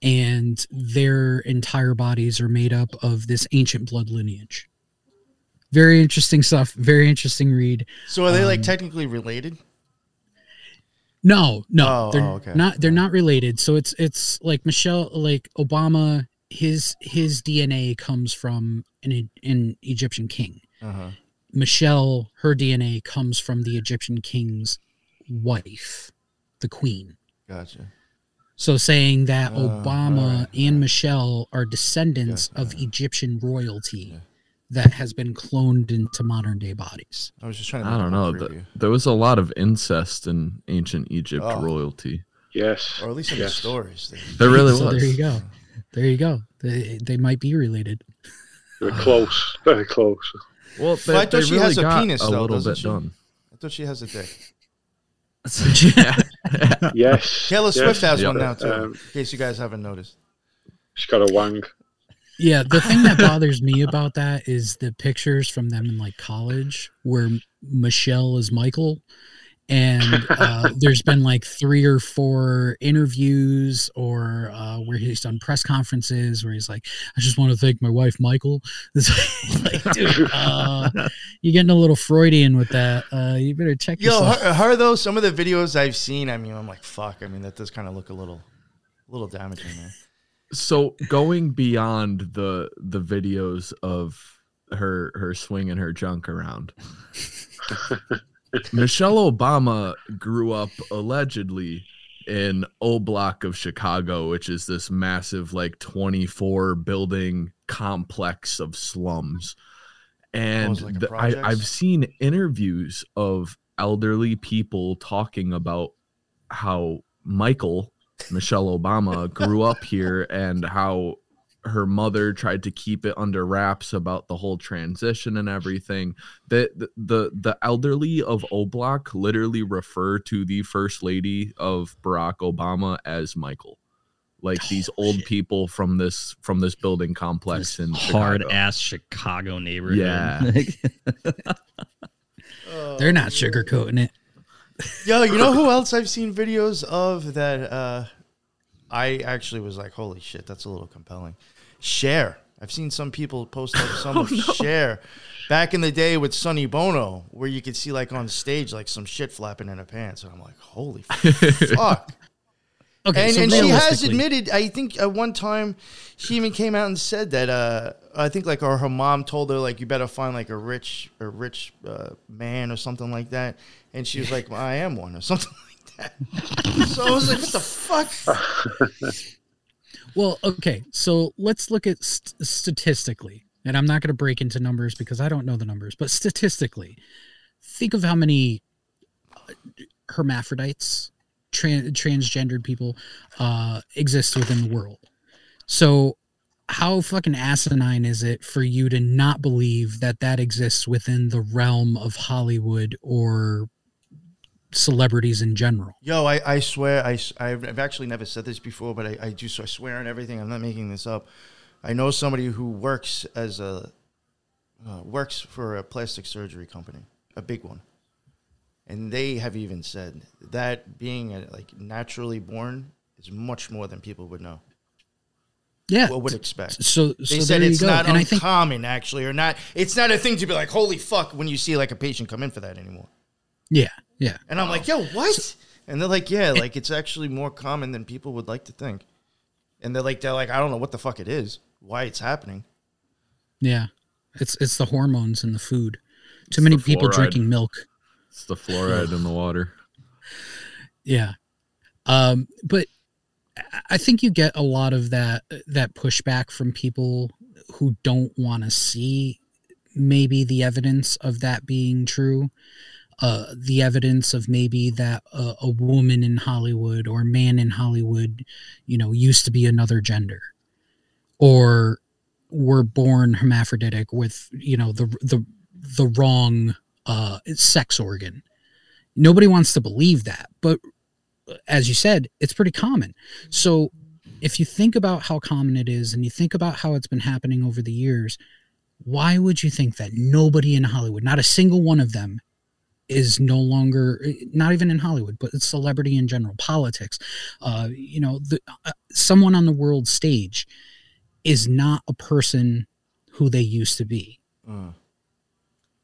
and 0.02 0.64
their 0.70 1.40
entire 1.40 1.94
bodies 1.94 2.40
are 2.40 2.48
made 2.48 2.72
up 2.72 2.90
of 3.02 3.26
this 3.26 3.46
ancient 3.52 3.90
blood 3.90 4.08
lineage. 4.10 4.68
Very 5.72 6.00
interesting 6.00 6.42
stuff. 6.42 6.72
Very 6.72 7.08
interesting 7.10 7.52
read. 7.52 7.86
So 8.08 8.24
are 8.24 8.32
they 8.32 8.44
like 8.44 8.60
Um, 8.60 8.64
technically 8.64 9.06
related? 9.06 9.58
No, 11.22 11.64
no, 11.68 11.86
Oh, 11.88 12.10
they're 12.12 12.22
oh, 12.22 12.34
okay. 12.34 12.52
not. 12.54 12.80
They're 12.80 12.90
not 12.92 13.10
related. 13.10 13.58
So 13.58 13.74
it's 13.74 13.94
it's 13.98 14.40
like 14.42 14.64
Michelle, 14.64 15.10
like 15.12 15.48
Obama. 15.58 16.26
His 16.50 16.94
his 17.00 17.42
DNA 17.42 17.98
comes 17.98 18.32
from 18.32 18.84
an 19.02 19.28
an 19.42 19.76
Egyptian 19.82 20.28
king. 20.28 20.60
Uh-huh. 20.80 21.10
Michelle, 21.56 22.30
her 22.42 22.54
DNA 22.54 23.02
comes 23.02 23.38
from 23.38 23.62
the 23.62 23.76
Egyptian 23.76 24.20
king's 24.20 24.78
wife, 25.28 26.10
the 26.60 26.68
queen. 26.68 27.16
Gotcha. 27.48 27.92
So 28.56 28.76
saying 28.76 29.24
that 29.26 29.52
Oh, 29.54 29.68
Obama 29.82 30.32
alright, 30.32 30.48
and 30.54 30.78
Michelle 30.80 31.48
are 31.52 31.64
descendants 31.64 32.50
of 32.56 32.74
Egyptian 32.74 33.38
royalty 33.42 34.20
that 34.70 34.92
has 34.94 35.12
been 35.12 35.32
cloned 35.34 35.90
into 35.90 36.22
modern 36.22 36.58
day 36.58 36.72
bodies. 36.72 37.32
I 37.42 37.46
was 37.46 37.56
just 37.58 37.70
trying 37.70 37.84
to. 37.84 37.88
I 37.90 37.98
don't 37.98 38.10
know. 38.12 38.32
creepy. 38.32 38.54
th- 38.54 38.64
there 38.74 38.90
was 38.90 39.06
a 39.06 39.12
lot 39.12 39.38
of 39.38 39.52
incest 39.56 40.26
in 40.26 40.62
ancient 40.68 41.08
Egypt 41.10 41.44
Oh. 41.46 41.62
royalty. 41.62 42.22
Yes. 42.52 43.00
or 43.02 43.10
at 43.10 43.16
least 43.16 43.32
in 43.32 43.38
yes. 43.38 43.50
the 43.54 43.60
stories. 43.60 44.14
There 44.38 44.48
really 44.50 44.74
so 44.76 44.86
was. 44.86 44.94
there 45.00 45.04
you 45.10 45.16
go. 45.18 45.42
There 45.92 46.06
you 46.06 46.16
go. 46.16 46.40
They, 46.60 46.98
they 47.02 47.16
might 47.18 47.38
be 47.40 47.54
related. 47.54 48.02
Very 48.80 48.92
close. 48.92 49.56
Very 49.64 49.84
close. 49.84 50.18
Well, 50.78 50.98
Well, 51.06 51.16
I 51.18 51.26
thought 51.26 51.44
she 51.44 51.56
has 51.56 51.78
a 51.78 51.82
penis, 51.88 52.22
a 52.22 52.26
though, 52.26 52.42
little 52.42 52.48
doesn't 52.56 52.70
bit 52.72 52.78
she? 52.78 52.84
done. 52.84 53.12
I 53.52 53.56
thought 53.56 53.72
she 53.72 53.84
has 53.86 54.02
a 54.02 54.06
dick. 54.06 54.28
yeah. 55.96 56.16
Yes. 56.94 57.46
Taylor 57.48 57.66
yes, 57.66 57.76
Swift 57.76 58.00
has 58.00 58.20
Yep. 58.20 58.28
one 58.28 58.38
now 58.38 58.54
too. 58.54 58.72
Um, 58.72 58.82
in 58.92 58.98
case 59.12 59.32
you 59.32 59.38
guys 59.38 59.58
haven't 59.58 59.82
noticed. 59.82 60.16
she's 60.94 61.06
got 61.06 61.22
a 61.28 61.32
wang. 61.32 61.62
Yeah, 62.38 62.64
the 62.68 62.80
thing 62.80 63.02
that 63.04 63.18
bothers 63.28 63.62
me 63.62 63.82
about 63.82 64.14
that 64.14 64.48
is 64.48 64.76
the 64.76 64.92
pictures 64.92 65.48
from 65.48 65.68
them 65.70 65.86
in 65.86 65.98
like 65.98 66.16
college 66.16 66.90
where 67.02 67.30
Michelle 67.62 68.36
is 68.38 68.50
Michael. 68.52 69.00
And 69.68 70.26
uh, 70.30 70.70
there's 70.76 71.02
been 71.02 71.22
like 71.22 71.44
three 71.44 71.84
or 71.84 71.98
four 71.98 72.76
interviews 72.80 73.90
or 73.94 74.50
uh, 74.52 74.78
where 74.78 74.98
he's 74.98 75.20
done 75.20 75.38
press 75.40 75.62
conferences 75.62 76.44
where 76.44 76.54
he's 76.54 76.68
like, 76.68 76.86
I 77.16 77.20
just 77.20 77.38
want 77.38 77.50
to 77.52 77.56
thank 77.56 77.82
my 77.82 77.90
wife, 77.90 78.16
Michael. 78.20 78.62
It's 78.94 79.64
like, 79.64 79.94
dude, 79.94 80.30
uh, 80.32 80.90
you're 81.42 81.52
getting 81.52 81.70
a 81.70 81.74
little 81.74 81.96
Freudian 81.96 82.56
with 82.56 82.68
that. 82.70 83.04
Uh, 83.12 83.36
you 83.36 83.54
better 83.54 83.74
check 83.74 84.00
Yo, 84.00 84.12
yourself. 84.12 84.40
her, 84.40 84.52
her 84.54 84.76
though. 84.76 84.94
Some 84.94 85.16
of 85.16 85.22
the 85.22 85.32
videos 85.32 85.76
I've 85.76 85.96
seen, 85.96 86.30
I 86.30 86.36
mean, 86.36 86.52
I'm 86.52 86.66
like, 86.66 86.82
fuck. 86.82 87.18
I 87.22 87.26
mean, 87.26 87.42
that 87.42 87.56
does 87.56 87.70
kind 87.70 87.88
of 87.88 87.94
look 87.94 88.08
a 88.08 88.14
little, 88.14 88.40
a 89.08 89.12
little 89.12 89.28
damaging, 89.28 89.76
man. 89.76 89.90
So 90.52 90.94
going 91.08 91.50
beyond 91.50 92.20
the 92.32 92.70
the 92.76 93.00
videos 93.00 93.72
of 93.82 94.40
her 94.72 95.12
her 95.14 95.34
swinging 95.34 95.76
her 95.76 95.92
junk 95.92 96.28
around, 96.28 96.72
Michelle 98.72 99.30
Obama 99.30 99.94
grew 100.18 100.52
up 100.52 100.70
allegedly 100.90 101.84
in 102.26 102.64
O 102.80 102.98
Block 102.98 103.44
of 103.44 103.56
Chicago, 103.56 104.28
which 104.30 104.48
is 104.48 104.66
this 104.66 104.90
massive 104.90 105.52
like 105.52 105.78
24 105.78 106.74
building 106.74 107.52
complex 107.66 108.60
of 108.60 108.76
slums. 108.76 109.56
And 110.32 110.68
oh, 110.68 110.72
it's 110.72 110.82
like 110.82 110.98
the- 110.98 111.14
I. 111.14 111.50
I've 111.50 111.66
seen 111.66 112.06
interviews 112.20 113.04
of 113.16 113.56
elderly 113.78 114.36
people 114.36 114.96
talking 114.96 115.52
about 115.52 115.92
how 116.50 117.00
Michael, 117.24 117.92
Michelle 118.30 118.78
Obama, 118.78 119.32
grew 119.32 119.62
up 119.62 119.82
here 119.84 120.26
and 120.30 120.64
how 120.64 121.16
her 121.68 121.86
mother 121.86 122.32
tried 122.32 122.62
to 122.64 122.70
keep 122.70 123.04
it 123.06 123.14
under 123.16 123.44
wraps 123.46 123.92
about 123.92 124.28
the 124.28 124.36
whole 124.36 124.58
transition 124.58 125.36
and 125.36 125.48
everything. 125.48 126.14
The 126.48 126.70
the 126.74 126.88
the, 126.96 127.30
the 127.34 127.58
elderly 127.62 128.22
of 128.22 128.44
O 128.50 128.66
Block 128.66 129.14
literally 129.14 129.62
refer 129.62 130.18
to 130.20 130.44
the 130.44 130.62
first 130.62 131.02
lady 131.02 131.52
of 131.56 131.96
Barack 132.02 132.36
Obama 132.38 132.98
as 133.04 133.36
Michael. 133.36 133.78
Like 134.42 134.66
these 134.68 134.90
old 134.96 135.24
people 135.24 135.66
from 135.66 135.96
this 135.98 136.36
from 136.42 136.60
this 136.60 136.74
building 136.74 137.14
complex 137.14 137.78
in 137.78 137.92
hard 137.92 138.42
Chicago. 138.42 138.54
ass 138.54 138.76
Chicago 138.76 139.58
neighborhood. 139.58 139.98
Yeah. 139.98 140.40
They're 142.98 143.12
not 143.12 143.30
sugarcoating 143.30 143.98
it. 144.00 144.10
Yo, 145.06 145.22
you 145.22 145.38
know 145.38 145.52
who 145.52 145.70
else 145.70 145.92
I've 145.92 146.08
seen 146.08 146.34
videos 146.34 146.84
of 146.84 147.34
that? 147.34 147.72
Uh, 147.72 148.04
I 148.90 149.18
actually 149.18 149.60
was 149.62 149.76
like, 149.76 149.92
holy 149.92 150.20
shit, 150.20 150.46
that's 150.46 150.64
a 150.64 150.70
little 150.70 150.86
compelling. 150.86 151.36
Cher. 151.78 152.38
I've 152.60 152.72
seen 152.72 152.90
some 152.90 153.10
people 153.10 153.46
post 153.46 153.76
up 153.76 153.88
some 154.02 154.16
of 154.16 154.30
Cher 154.30 155.00
back 155.48 155.74
in 155.74 155.80
the 155.80 155.92
day 155.92 156.16
with 156.16 156.34
Sonny 156.34 156.66
Bono, 156.66 157.24
where 157.30 157.48
you 157.48 157.62
could 157.62 157.76
see 157.76 157.92
like 157.92 158.12
on 158.12 158.28
stage 158.28 158.72
like 158.72 158.88
some 158.88 159.04
shit 159.04 159.32
flapping 159.32 159.68
in 159.68 159.78
her 159.78 159.84
pants, 159.84 160.22
and 160.22 160.32
I'm 160.32 160.40
like, 160.40 160.58
holy 160.58 161.02
fuck. 161.74 162.12
Okay, 163.06 163.26
and 163.26 163.34
so 163.34 163.42
and 163.42 163.52
she 163.52 163.68
has 163.68 164.02
admitted, 164.02 164.50
I 164.50 164.66
think 164.66 164.98
at 164.98 165.12
one 165.12 165.32
time 165.32 165.76
she 166.16 166.34
even 166.34 166.50
came 166.50 166.74
out 166.74 166.88
and 166.88 166.98
said 166.98 167.30
that 167.30 167.48
uh, 167.48 167.92
I 168.16 168.28
think 168.28 168.46
like 168.46 168.64
or 168.64 168.78
her 168.78 168.88
mom 168.88 169.22
told 169.22 169.50
her 169.50 169.58
like 169.58 169.78
you 169.78 169.86
better 169.86 170.08
find 170.08 170.34
like 170.34 170.50
a 170.50 170.56
rich 170.56 171.08
a 171.20 171.28
rich 171.28 171.72
uh, 171.86 172.10
man 172.28 172.72
or 172.72 172.76
something 172.76 173.12
like 173.12 173.30
that, 173.30 173.58
and 173.94 174.06
she 174.06 174.18
was 174.18 174.32
like, 174.32 174.50
well, 174.50 174.60
I 174.60 174.76
am 174.76 174.96
one 174.96 175.14
or 175.14 175.20
something 175.20 175.52
like 175.98 176.14
that. 176.24 176.88
so 176.88 177.06
I 177.06 177.10
was 177.10 177.28
like, 177.28 177.38
what 177.38 177.52
the 177.52 177.60
fuck? 177.60 178.10
Well, 180.16 180.38
okay, 180.42 180.82
so 180.92 181.34
let's 181.36 181.70
look 181.70 181.86
at 181.86 182.02
st- 182.02 182.46
statistically, 182.46 183.44
and 183.66 183.76
I'm 183.76 183.84
not 183.84 184.00
going 184.00 184.08
to 184.08 184.14
break 184.14 184.40
into 184.40 184.58
numbers 184.58 184.94
because 184.94 185.20
I 185.20 185.28
don't 185.28 185.44
know 185.44 185.56
the 185.56 185.66
numbers, 185.66 185.94
but 185.94 186.10
statistically, 186.10 186.96
think 187.62 187.92
of 187.92 188.02
how 188.02 188.14
many 188.14 188.62
uh, 189.36 189.52
hermaphrodites, 190.08 191.12
tran- 191.52 191.90
transgendered 191.90 192.64
people, 192.64 192.96
uh, 193.38 193.82
exist 193.94 194.36
within 194.36 194.66
the 194.66 194.74
world. 194.74 195.00
So, 195.66 196.16
how 196.70 197.02
fucking 197.02 197.34
asinine 197.34 198.06
is 198.06 198.22
it 198.22 198.42
for 198.42 198.62
you 198.62 198.88
to 198.88 198.98
not 198.98 199.42
believe 199.42 200.00
that 200.00 200.20
that 200.20 200.40
exists 200.40 200.88
within 200.88 201.28
the 201.28 201.42
realm 201.42 201.96
of 201.98 202.16
Hollywood 202.16 202.96
or 203.02 203.68
celebrities 204.76 205.42
in 205.42 205.56
general? 205.56 205.92
Yo, 206.00 206.24
I, 206.26 206.40
I 206.54 206.60
swear, 206.60 207.04
I, 207.04 207.18
I've, 207.38 207.78
actually 207.78 208.06
never 208.06 208.24
said 208.24 208.44
this 208.44 208.58
before, 208.58 208.94
but 208.94 209.06
I, 209.06 209.18
I 209.20 209.30
do, 209.30 209.48
so 209.48 209.62
I 209.62 209.66
swear 209.66 209.98
on 209.98 210.06
everything. 210.06 210.40
I'm 210.40 210.48
not 210.48 210.60
making 210.60 210.90
this 210.90 211.06
up. 211.06 211.26
I 211.82 211.92
know 211.92 212.10
somebody 212.10 212.46
who 212.46 212.70
works 212.70 213.24
as 213.34 213.60
a, 213.60 213.90
uh, 214.86 215.02
works 215.04 215.40
for 215.40 215.76
a 215.76 215.82
plastic 215.82 216.26
surgery 216.26 216.66
company, 216.66 217.00
a 217.36 217.42
big 217.42 217.64
one. 217.64 217.80
And 218.86 219.12
they 219.12 219.36
have 219.38 219.56
even 219.56 219.82
said 219.82 220.22
that 220.40 220.98
being 220.98 221.34
a, 221.34 221.46
like 221.50 221.78
naturally 221.78 222.38
born 222.38 222.92
is 223.18 223.30
much 223.30 223.70
more 223.70 223.88
than 223.88 224.00
people 224.00 224.28
would 224.28 224.40
know. 224.40 224.60
Yeah, 225.88 226.10
What 226.10 226.22
would 226.22 226.34
expect. 226.34 226.82
So, 226.84 227.12
They 227.12 227.24
so 227.24 227.40
said 227.40 227.62
it's 227.62 227.80
not 227.80 228.06
and 228.06 228.16
I 228.16 228.24
think 228.24 228.42
uncommon, 228.42 228.84
actually, 228.84 229.24
or 229.24 229.32
not. 229.32 229.56
It's 229.74 229.96
not 229.96 230.10
a 230.10 230.18
thing 230.18 230.36
to 230.38 230.46
be 230.46 230.52
like, 230.52 230.68
holy 230.68 230.98
fuck, 230.98 231.32
when 231.32 231.46
you 231.46 231.56
see 231.56 231.76
like 231.76 231.92
a 231.92 231.96
patient 231.96 232.28
come 232.28 232.42
in 232.42 232.50
for 232.50 232.58
that 232.60 232.76
anymore. 232.76 233.08
Yeah, 233.70 233.88
yeah. 234.18 234.36
And 234.48 234.60
I'm 234.60 234.68
like, 234.68 234.86
yo, 234.88 235.04
what? 235.06 235.56
And 235.86 236.00
they're 236.00 236.08
like, 236.08 236.30
yeah, 236.30 236.52
like 236.52 236.76
it's 236.76 236.90
actually 236.90 237.28
more 237.28 237.50
common 237.50 237.92
than 237.92 238.04
people 238.04 238.32
would 238.34 238.48
like 238.48 238.64
to 238.64 238.72
think. 238.72 239.02
And 239.80 239.94
they're 239.94 240.02
like, 240.02 240.20
they're 240.20 240.32
like, 240.32 240.50
I 240.50 240.58
don't 240.58 240.70
know 240.70 240.76
what 240.78 240.92
the 240.92 240.98
fuck 240.98 241.20
it 241.20 241.28
is, 241.28 241.58
why 241.80 242.04
it's 242.04 242.18
happening. 242.20 242.64
Yeah, 243.60 243.86
it's 244.34 244.56
it's 244.60 244.76
the 244.76 244.86
hormones 244.86 245.44
in 245.44 245.52
the 245.52 245.58
food. 245.58 245.98
Too 246.50 246.62
many 246.62 246.76
people 246.78 247.08
drinking 247.08 247.48
milk. 247.48 247.72
It's 248.30 248.44
the 248.46 248.54
fluoride 248.56 249.12
in 249.12 249.22
the 249.24 249.30
water. 249.30 249.72
Yeah, 251.04 251.32
um, 252.06 252.48
but 252.62 252.86
I- 253.56 253.62
I 253.90 253.98
think 253.98 254.22
you 254.22 254.30
get 254.30 254.52
a 254.54 254.62
lot 254.62 254.92
of 254.92 255.10
that 255.10 255.44
that 255.66 255.94
pushback 255.94 256.50
from 256.50 256.72
people 256.72 257.30
who 257.74 257.96
don't 258.02 258.32
want 258.38 258.64
to 258.64 258.70
see 258.70 259.40
maybe 259.94 260.44
the 260.44 260.62
evidence 260.62 261.16
of 261.16 261.40
that 261.40 261.64
being 261.64 262.04
true. 262.06 262.50
Uh, 263.20 263.46
the 263.56 263.80
evidence 263.80 264.34
of 264.34 264.48
maybe 264.48 264.90
that 264.90 265.22
a 265.32 265.70
woman 265.70 266.22
in 266.22 266.36
Hollywood 266.36 267.08
or 267.08 267.22
a 267.22 267.24
man 267.24 267.58
in 267.58 267.70
Hollywood, 267.70 268.44
you 268.86 268.98
know, 268.98 269.12
used 269.12 269.44
to 269.46 269.50
be 269.50 269.64
another 269.64 270.00
gender, 270.00 270.40
or 271.38 271.98
were 272.50 272.82
born 272.82 273.34
hermaphroditic 273.34 274.12
with 274.12 274.48
you 274.52 274.76
know 274.76 274.92
the 274.92 275.06
the 275.22 275.44
the 275.96 276.08
wrong 276.18 276.76
uh, 277.06 277.38
sex 277.54 277.98
organ. 277.98 278.42
Nobody 279.14 279.46
wants 279.46 279.72
to 279.72 279.80
believe 279.80 280.24
that, 280.24 280.50
but 280.60 280.78
as 281.66 281.88
you 281.88 281.94
said, 281.94 282.28
it's 282.40 282.52
pretty 282.52 282.70
common. 282.70 283.14
So 283.48 283.90
if 284.40 284.58
you 284.60 284.66
think 284.66 284.94
about 284.94 285.22
how 285.22 285.38
common 285.38 285.76
it 285.76 285.88
is 285.88 286.12
and 286.12 286.24
you 286.24 286.30
think 286.30 286.54
about 286.54 286.76
how 286.76 286.94
it's 286.94 287.06
been 287.06 287.20
happening 287.20 287.64
over 287.64 287.80
the 287.80 287.92
years, 287.92 288.36
why 289.04 289.38
would 289.38 289.62
you 289.62 289.70
think 289.70 289.96
that 289.96 290.10
nobody 290.12 290.74
in 290.74 290.84
Hollywood, 290.84 291.22
not 291.22 291.38
a 291.38 291.44
single 291.44 291.82
one 291.82 292.00
of 292.00 292.12
them, 292.12 292.40
is 293.08 293.38
no 293.38 293.58
longer 293.58 294.24
not 294.52 294.72
even 294.72 294.90
in 294.90 294.98
Hollywood, 294.98 295.38
but 295.38 295.50
it's 295.54 295.66
celebrity 295.66 296.16
in 296.16 296.28
general, 296.28 296.54
politics. 296.58 297.18
Uh, 297.60 297.88
you 297.92 298.20
know, 298.20 298.40
the, 298.40 298.58
uh, 298.84 298.92
someone 299.12 299.54
on 299.54 299.66
the 299.66 299.72
world 299.72 300.08
stage 300.08 300.66
is 301.44 301.68
not 301.68 302.02
a 302.08 302.12
person 302.12 302.86
who 303.32 303.48
they 303.48 303.60
used 303.60 303.98
to 303.98 304.04
be. 304.04 304.40
Uh. 304.68 304.90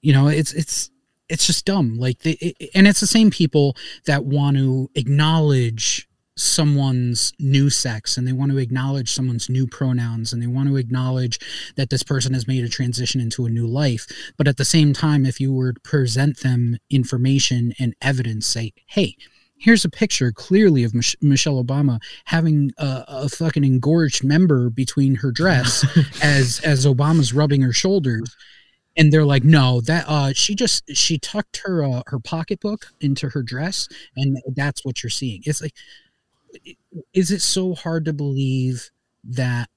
You 0.00 0.12
know, 0.12 0.28
it's 0.28 0.52
it's 0.52 0.90
it's 1.28 1.46
just 1.46 1.64
dumb. 1.64 1.96
Like, 1.96 2.20
they, 2.20 2.32
it, 2.32 2.70
and 2.74 2.86
it's 2.86 3.00
the 3.00 3.06
same 3.06 3.30
people 3.30 3.76
that 4.06 4.24
want 4.24 4.56
to 4.58 4.90
acknowledge 4.94 6.08
someone's 6.36 7.32
new 7.38 7.68
sex 7.68 8.16
and 8.16 8.26
they 8.26 8.32
want 8.32 8.50
to 8.50 8.58
acknowledge 8.58 9.12
someone's 9.12 9.50
new 9.50 9.66
pronouns 9.66 10.32
and 10.32 10.42
they 10.42 10.46
want 10.46 10.68
to 10.68 10.76
acknowledge 10.76 11.38
that 11.76 11.90
this 11.90 12.02
person 12.02 12.32
has 12.32 12.48
made 12.48 12.64
a 12.64 12.68
transition 12.68 13.20
into 13.20 13.44
a 13.44 13.50
new 13.50 13.66
life. 13.66 14.06
But 14.38 14.48
at 14.48 14.56
the 14.56 14.64
same 14.64 14.92
time 14.92 15.26
if 15.26 15.40
you 15.40 15.52
were 15.52 15.74
to 15.74 15.80
present 15.80 16.40
them 16.40 16.78
information 16.90 17.74
and 17.78 17.94
evidence 18.00 18.46
say 18.46 18.72
hey 18.86 19.16
here's 19.62 19.84
a 19.84 19.90
picture 19.90 20.32
clearly 20.32 20.82
of 20.84 20.94
Mich- 20.94 21.16
Michelle 21.20 21.62
Obama 21.62 22.00
having 22.24 22.72
a, 22.78 23.04
a 23.06 23.28
fucking 23.28 23.64
engorged 23.64 24.24
member 24.24 24.70
between 24.70 25.16
her 25.16 25.30
dress 25.30 25.84
as 26.22 26.60
as 26.60 26.86
Obama's 26.86 27.32
rubbing 27.32 27.62
her 27.62 27.72
shoulders 27.72 28.36
and 28.96 29.12
they're 29.12 29.24
like 29.24 29.44
no 29.44 29.80
that 29.82 30.04
uh 30.08 30.32
she 30.34 30.54
just 30.54 30.82
she 30.94 31.18
tucked 31.18 31.62
her 31.64 31.84
uh, 31.84 32.02
her 32.06 32.18
pocketbook 32.18 32.86
into 33.00 33.28
her 33.30 33.42
dress 33.42 33.88
and 34.16 34.38
that's 34.54 34.84
what 34.84 35.02
you're 35.02 35.10
seeing. 35.10 35.42
It's 35.44 35.62
like 35.62 35.74
is 37.14 37.30
it 37.30 37.40
so 37.42 37.74
hard 37.74 38.04
to 38.04 38.12
believe 38.12 38.90
that 39.24 39.68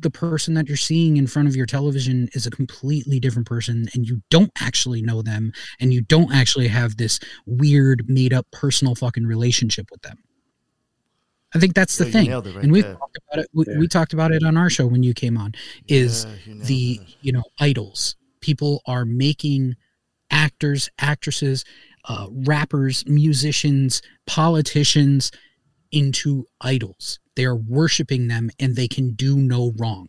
the 0.00 0.10
person 0.10 0.54
that 0.54 0.66
you're 0.66 0.76
seeing 0.76 1.16
in 1.16 1.26
front 1.26 1.46
of 1.46 1.54
your 1.54 1.66
television 1.66 2.28
is 2.32 2.46
a 2.46 2.50
completely 2.50 3.20
different 3.20 3.46
person 3.46 3.88
and 3.94 4.06
you 4.06 4.20
don't 4.30 4.50
actually 4.60 5.00
know 5.02 5.22
them 5.22 5.52
and 5.80 5.92
you 5.94 6.00
don't 6.00 6.32
actually 6.34 6.66
have 6.68 6.96
this 6.96 7.20
weird 7.46 8.08
made 8.08 8.32
up 8.32 8.46
personal 8.50 8.94
fucking 8.94 9.26
relationship 9.26 9.86
with 9.90 10.02
them? 10.02 10.18
I 11.54 11.58
think 11.58 11.74
that's 11.74 11.96
the 11.98 12.06
Yeah, 12.06 12.12
thing. 12.12 12.30
right 12.30 12.64
and 12.64 12.72
we 12.72 12.82
talked 12.82 13.18
about 13.28 13.44
it 13.44 13.50
we, 13.52 13.64
Yeah. 13.68 13.78
we 13.78 13.88
talked 13.88 14.12
about 14.12 14.32
it 14.32 14.42
on 14.42 14.56
our 14.56 14.70
show 14.70 14.86
when 14.86 15.02
you 15.02 15.14
came 15.14 15.36
on 15.36 15.52
is 15.88 16.24
Yeah, 16.24 16.34
you 16.46 16.54
nailed 16.54 16.66
the 16.66 17.00
you 17.22 17.32
know 17.32 17.42
idols. 17.58 18.16
People 18.40 18.82
are 18.86 19.04
making 19.04 19.76
actors 20.30 20.88
actresses 20.98 21.64
uh, 22.06 22.26
rappers 22.30 23.04
musicians 23.06 24.00
politicians 24.26 25.30
into 25.92 26.46
idols 26.60 27.18
they 27.36 27.44
are 27.44 27.56
worshiping 27.56 28.28
them 28.28 28.50
and 28.58 28.76
they 28.76 28.88
can 28.88 29.12
do 29.12 29.36
no 29.36 29.72
wrong 29.78 30.08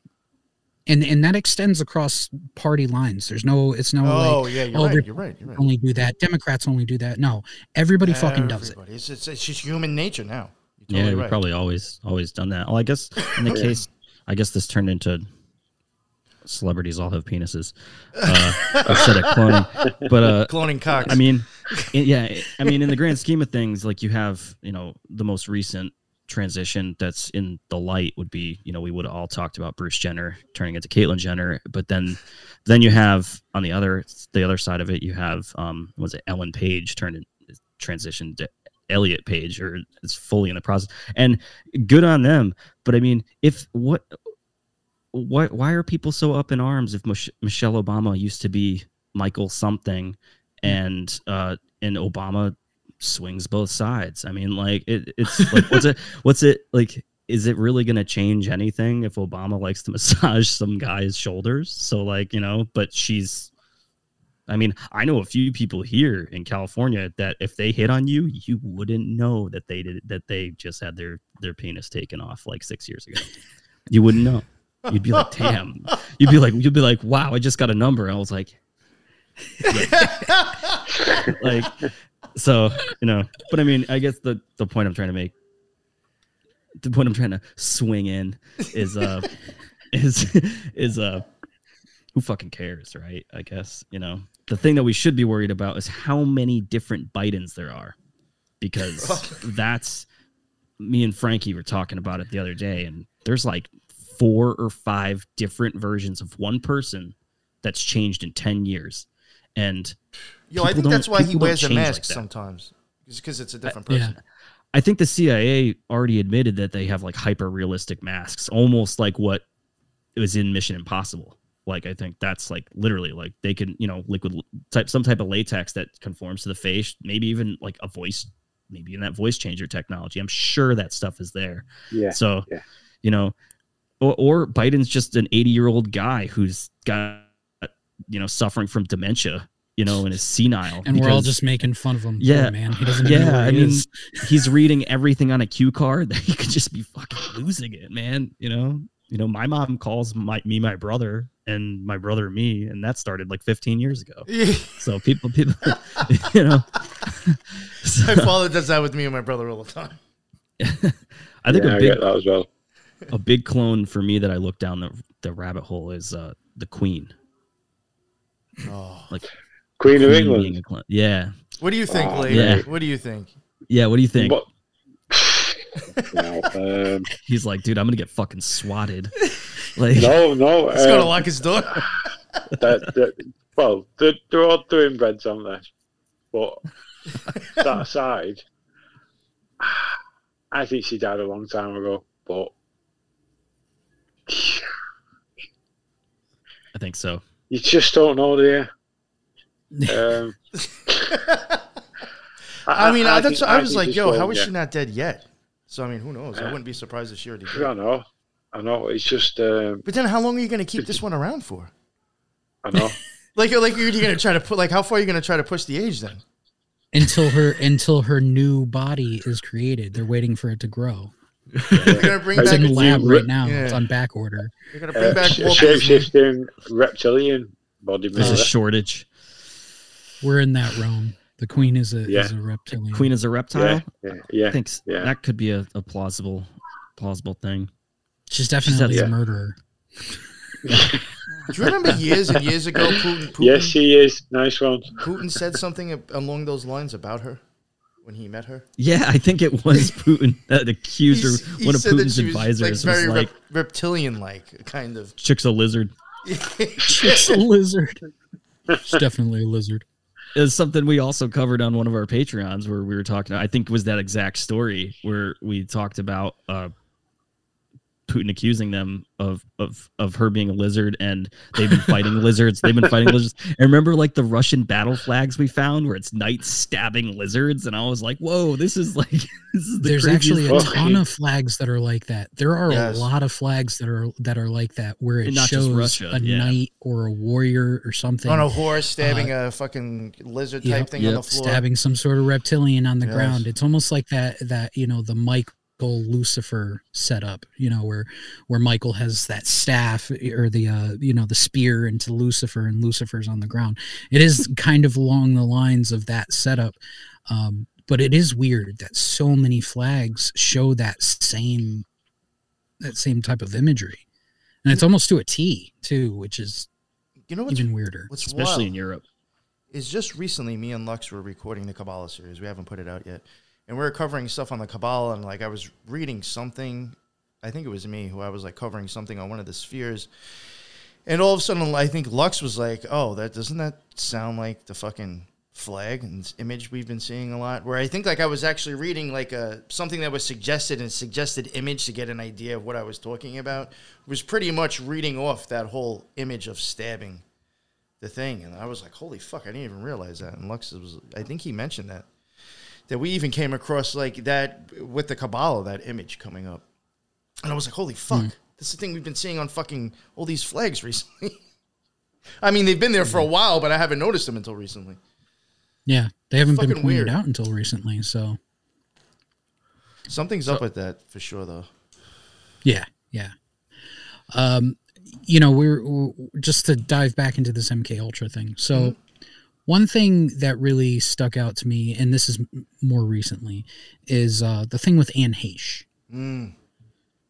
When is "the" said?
13.45-13.51, 22.89-22.95, 25.09-25.23, 27.69-27.77, 33.63-33.71, 34.31-34.43, 40.55-40.61, 84.19-84.41, 84.57-84.67, 86.81-86.89, 94.47-94.57, 102.29-102.39, 114.99-115.05, 126.49-126.55, 159.63-159.71, 164.79-164.91, 165.21-165.33, 166.57-166.65, 215.63-215.81, 222.67-222.73, 231.37-231.47, 274.15-274.23, 279.81-279.89, 291.15-291.23, 292.99-293.05, 295.01-295.15, 300.49-300.67, 301.25-301.33, 303.39-303.47, 305.33-305.43, 321.65-321.73, 324.59-324.67, 329.45-329.53, 334.65-334.75, 348.01-348.09, 355.07-355.15, 358.73-358.77, 384.69-384.79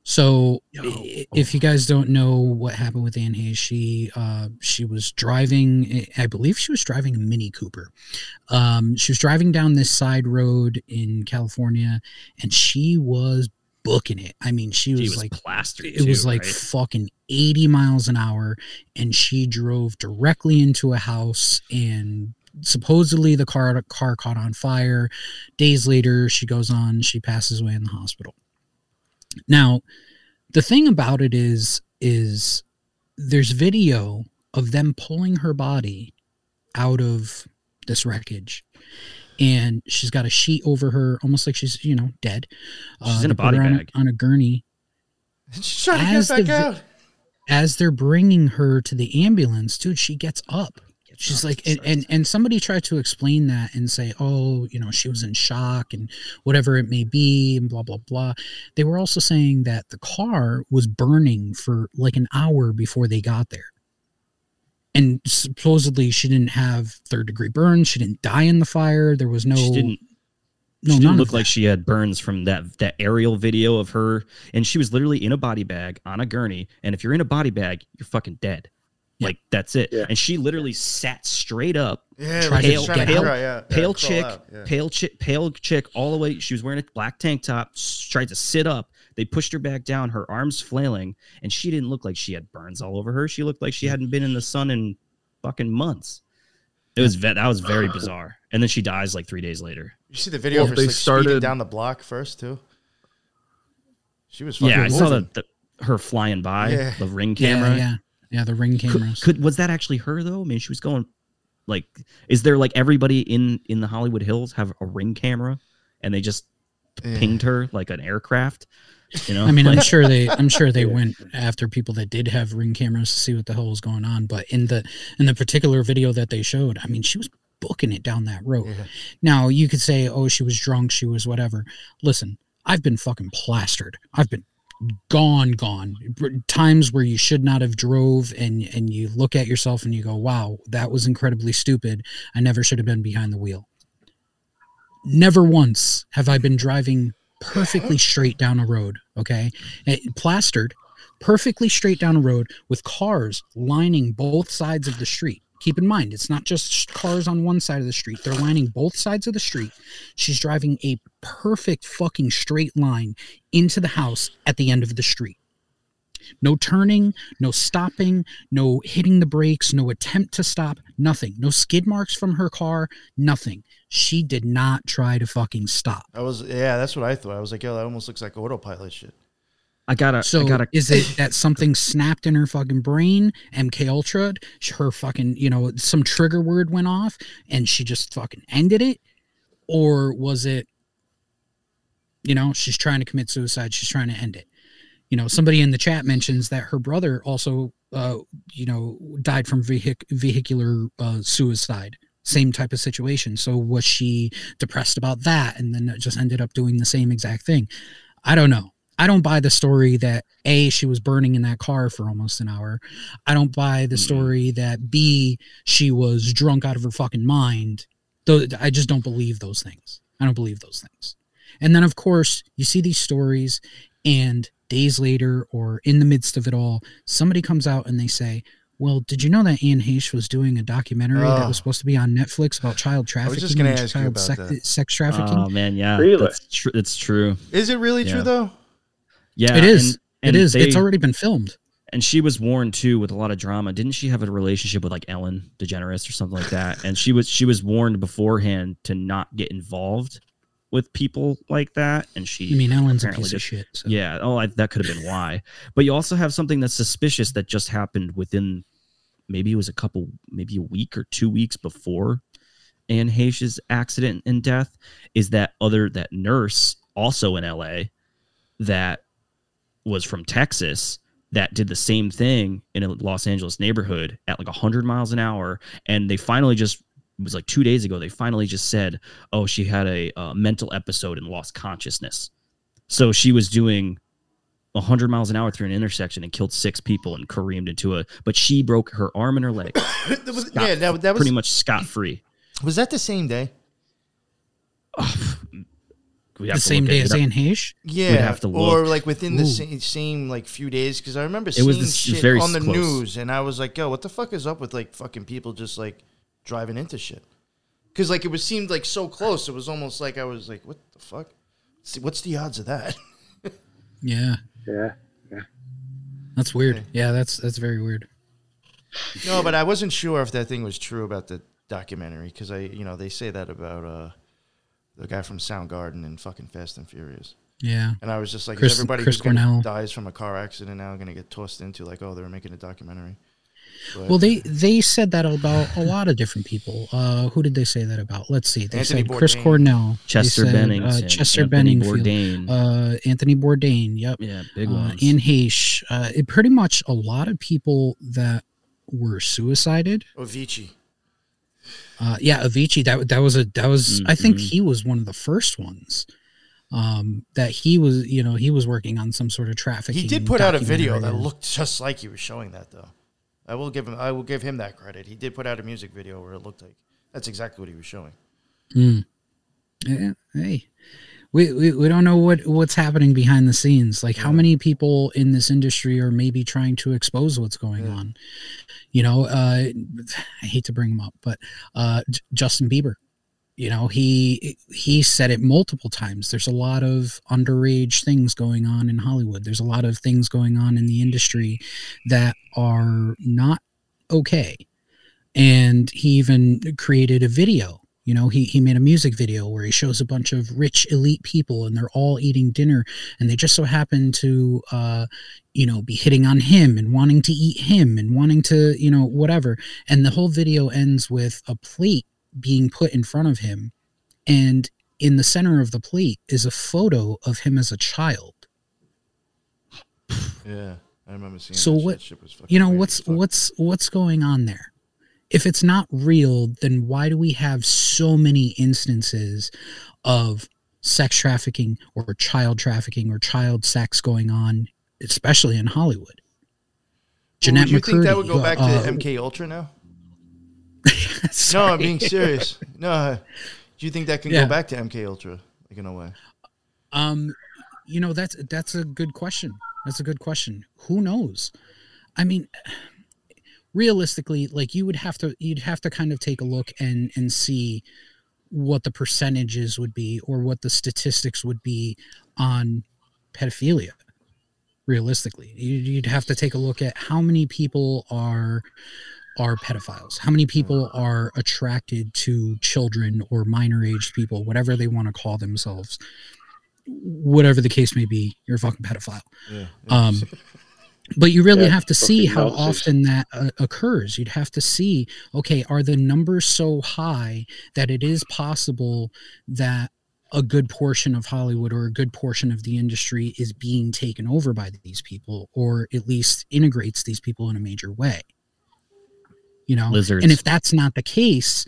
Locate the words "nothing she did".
173.18-174.46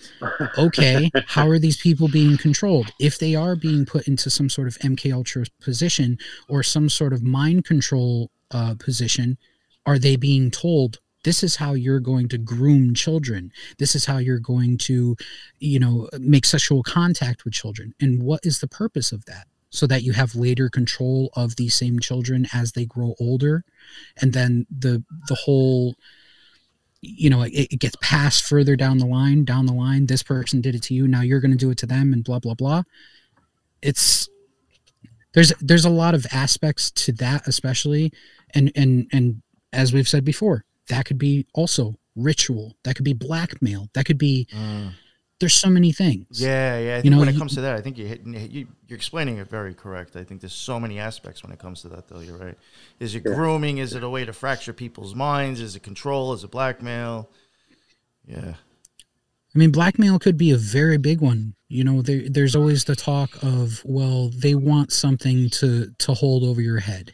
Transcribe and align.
okay, 0.58 1.10
how 1.28 1.48
are 1.48 1.60
these 1.60 1.78
people 1.78 2.08
being 2.10 2.38
controlled? 2.38 2.92
If 3.00 3.18
they 3.18 3.34
are 3.36 3.56
being 3.56 3.86
put 3.86 4.08
into 4.08 4.30
some 4.30 4.50
sort 4.50 4.68
of 4.68 4.78
MK 4.80 5.14
Ultra 5.14 5.46
position 5.62 6.18
or 6.50 6.64
some 6.64 6.90
sort 6.90 7.14
of 7.14 7.24
mind 7.24 7.66
control 7.66 8.30
uh, 8.52 8.76
position, 8.78 9.38
are 9.86 10.00
they 10.00 10.16
being 10.16 10.52
told 10.52 11.00
this 11.24 11.44
is 11.44 11.56
how 11.56 11.74
you're 11.74 12.00
going 12.00 12.28
to 12.30 12.38
groom 12.38 12.94
children? 12.94 13.52
This 13.80 13.96
is 13.96 14.06
how 14.06 14.18
you're 14.18 14.40
going 14.40 14.78
to, 14.80 15.16
you 15.60 15.80
know, 15.80 16.10
make 16.20 16.46
sexual 16.46 16.84
contact 16.84 17.46
with 17.46 17.54
children? 17.54 17.94
And 18.00 18.22
what 18.22 18.42
is 18.44 18.60
the 18.60 18.68
purpose 18.68 19.12
of 19.12 19.26
that? 19.26 19.48
So 19.70 19.88
that 19.88 20.04
you 20.04 20.12
have 20.14 20.36
later 20.36 20.70
control 20.70 21.32
of 21.36 21.56
these 21.56 21.74
same 21.74 22.00
children 22.00 22.48
as 22.54 22.74
they 22.74 22.86
grow 22.86 23.16
older, 23.20 23.64
and 24.22 24.32
then 24.32 24.68
the 24.70 25.04
the 25.28 25.34
whole 25.34 25.96
you 27.04 27.30
know 27.30 27.42
it, 27.44 27.52
it 27.52 27.80
gets 27.80 27.98
passed 28.02 28.44
further 28.44 28.76
down 28.76 28.98
the 28.98 29.06
line 29.06 29.44
down 29.44 29.66
the 29.66 29.74
line 29.74 30.06
this 30.06 30.24
person 30.24 30.62
did 30.62 30.74
it 30.74 30.82
to 30.82 30.94
you 30.94 31.06
now 31.06 31.22
you're 31.22 31.42
going 31.42 31.52
to 31.52 31.58
do 31.58 31.70
it 31.70 31.78
to 31.78 31.86
them 31.86 32.14
and 32.14 32.24
blah 32.24 32.40
blah 32.40 32.54
blah. 32.54 32.84
It's 33.82 34.30
there's 35.34 35.52
there's 35.60 35.86
a 35.86 35.90
lot 35.90 36.16
of 36.16 36.26
aspects 36.32 36.90
to 36.92 37.12
that 37.14 37.46
especially 37.48 38.14
and 38.56 38.72
and 38.76 39.08
and 39.12 39.42
as 39.74 39.92
we've 39.92 40.08
said 40.08 40.24
before 40.24 40.64
that 40.88 41.06
could 41.06 41.18
be 41.18 41.46
also 41.54 41.96
ritual 42.16 42.78
that 42.84 42.96
could 42.96 43.06
be 43.06 43.14
blackmail 43.14 43.90
that 43.94 44.06
could 44.06 44.18
be 44.18 44.48
mm. 44.54 44.94
There's 45.44 45.56
so 45.56 45.70
many 45.70 45.92
things 45.92 46.42
Yeah, 46.42 46.80
yeah. 46.80 46.96
I 46.98 47.02
You 47.02 47.10
know, 47.12 47.20
when 47.20 47.30
it 47.30 47.34
you- 47.34 47.40
comes 47.40 47.54
to 47.56 47.62
that, 47.62 47.76
I 47.76 47.82
think 47.82 47.98
you're 47.98 48.08
you, 48.26 48.68
you're 48.88 48.96
explaining 48.98 49.38
it 49.38 49.50
very 49.50 49.74
correct. 49.74 50.16
I 50.16 50.24
think 50.24 50.42
there's 50.42 50.54
so 50.54 50.80
many 50.80 51.00
aspects 51.00 51.44
when 51.44 51.52
it 51.52 51.60
comes 51.60 51.82
to 51.82 51.90
that, 51.90 52.08
though. 52.08 52.20
You're 52.22 52.38
right. 52.38 52.58
Is 53.00 53.16
it 53.16 53.24
Yeah. 53.26 53.34
grooming? 53.36 53.78
Is 53.80 53.94
it 53.94 54.04
a 54.04 54.10
way 54.10 54.26
to 54.26 54.34
fracture 54.34 54.74
people's 54.74 55.14
minds? 55.16 55.60
Is 55.62 55.76
it 55.76 55.84
control? 55.84 56.34
Is 56.34 56.44
it 56.44 56.52
blackmail? 56.52 57.30
Yeah. 58.28 58.56
I 59.56 59.60
mean, 59.60 59.72
blackmail 59.72 60.18
could 60.20 60.38
be 60.38 60.52
a 60.52 60.58
very 60.58 60.98
big 60.98 61.22
one. 61.22 61.54
You 61.68 61.84
know, 61.84 62.02
there, 62.02 62.28
there's 62.28 62.56
always 62.56 62.86
the 62.86 62.96
talk 62.96 63.32
of, 63.44 63.82
well, 63.86 64.30
they 64.30 64.56
want 64.56 64.92
something 64.92 65.50
to 65.52 65.92
to 66.00 66.14
hold 66.14 66.44
over 66.44 66.62
your 66.62 66.80
head. 66.80 67.14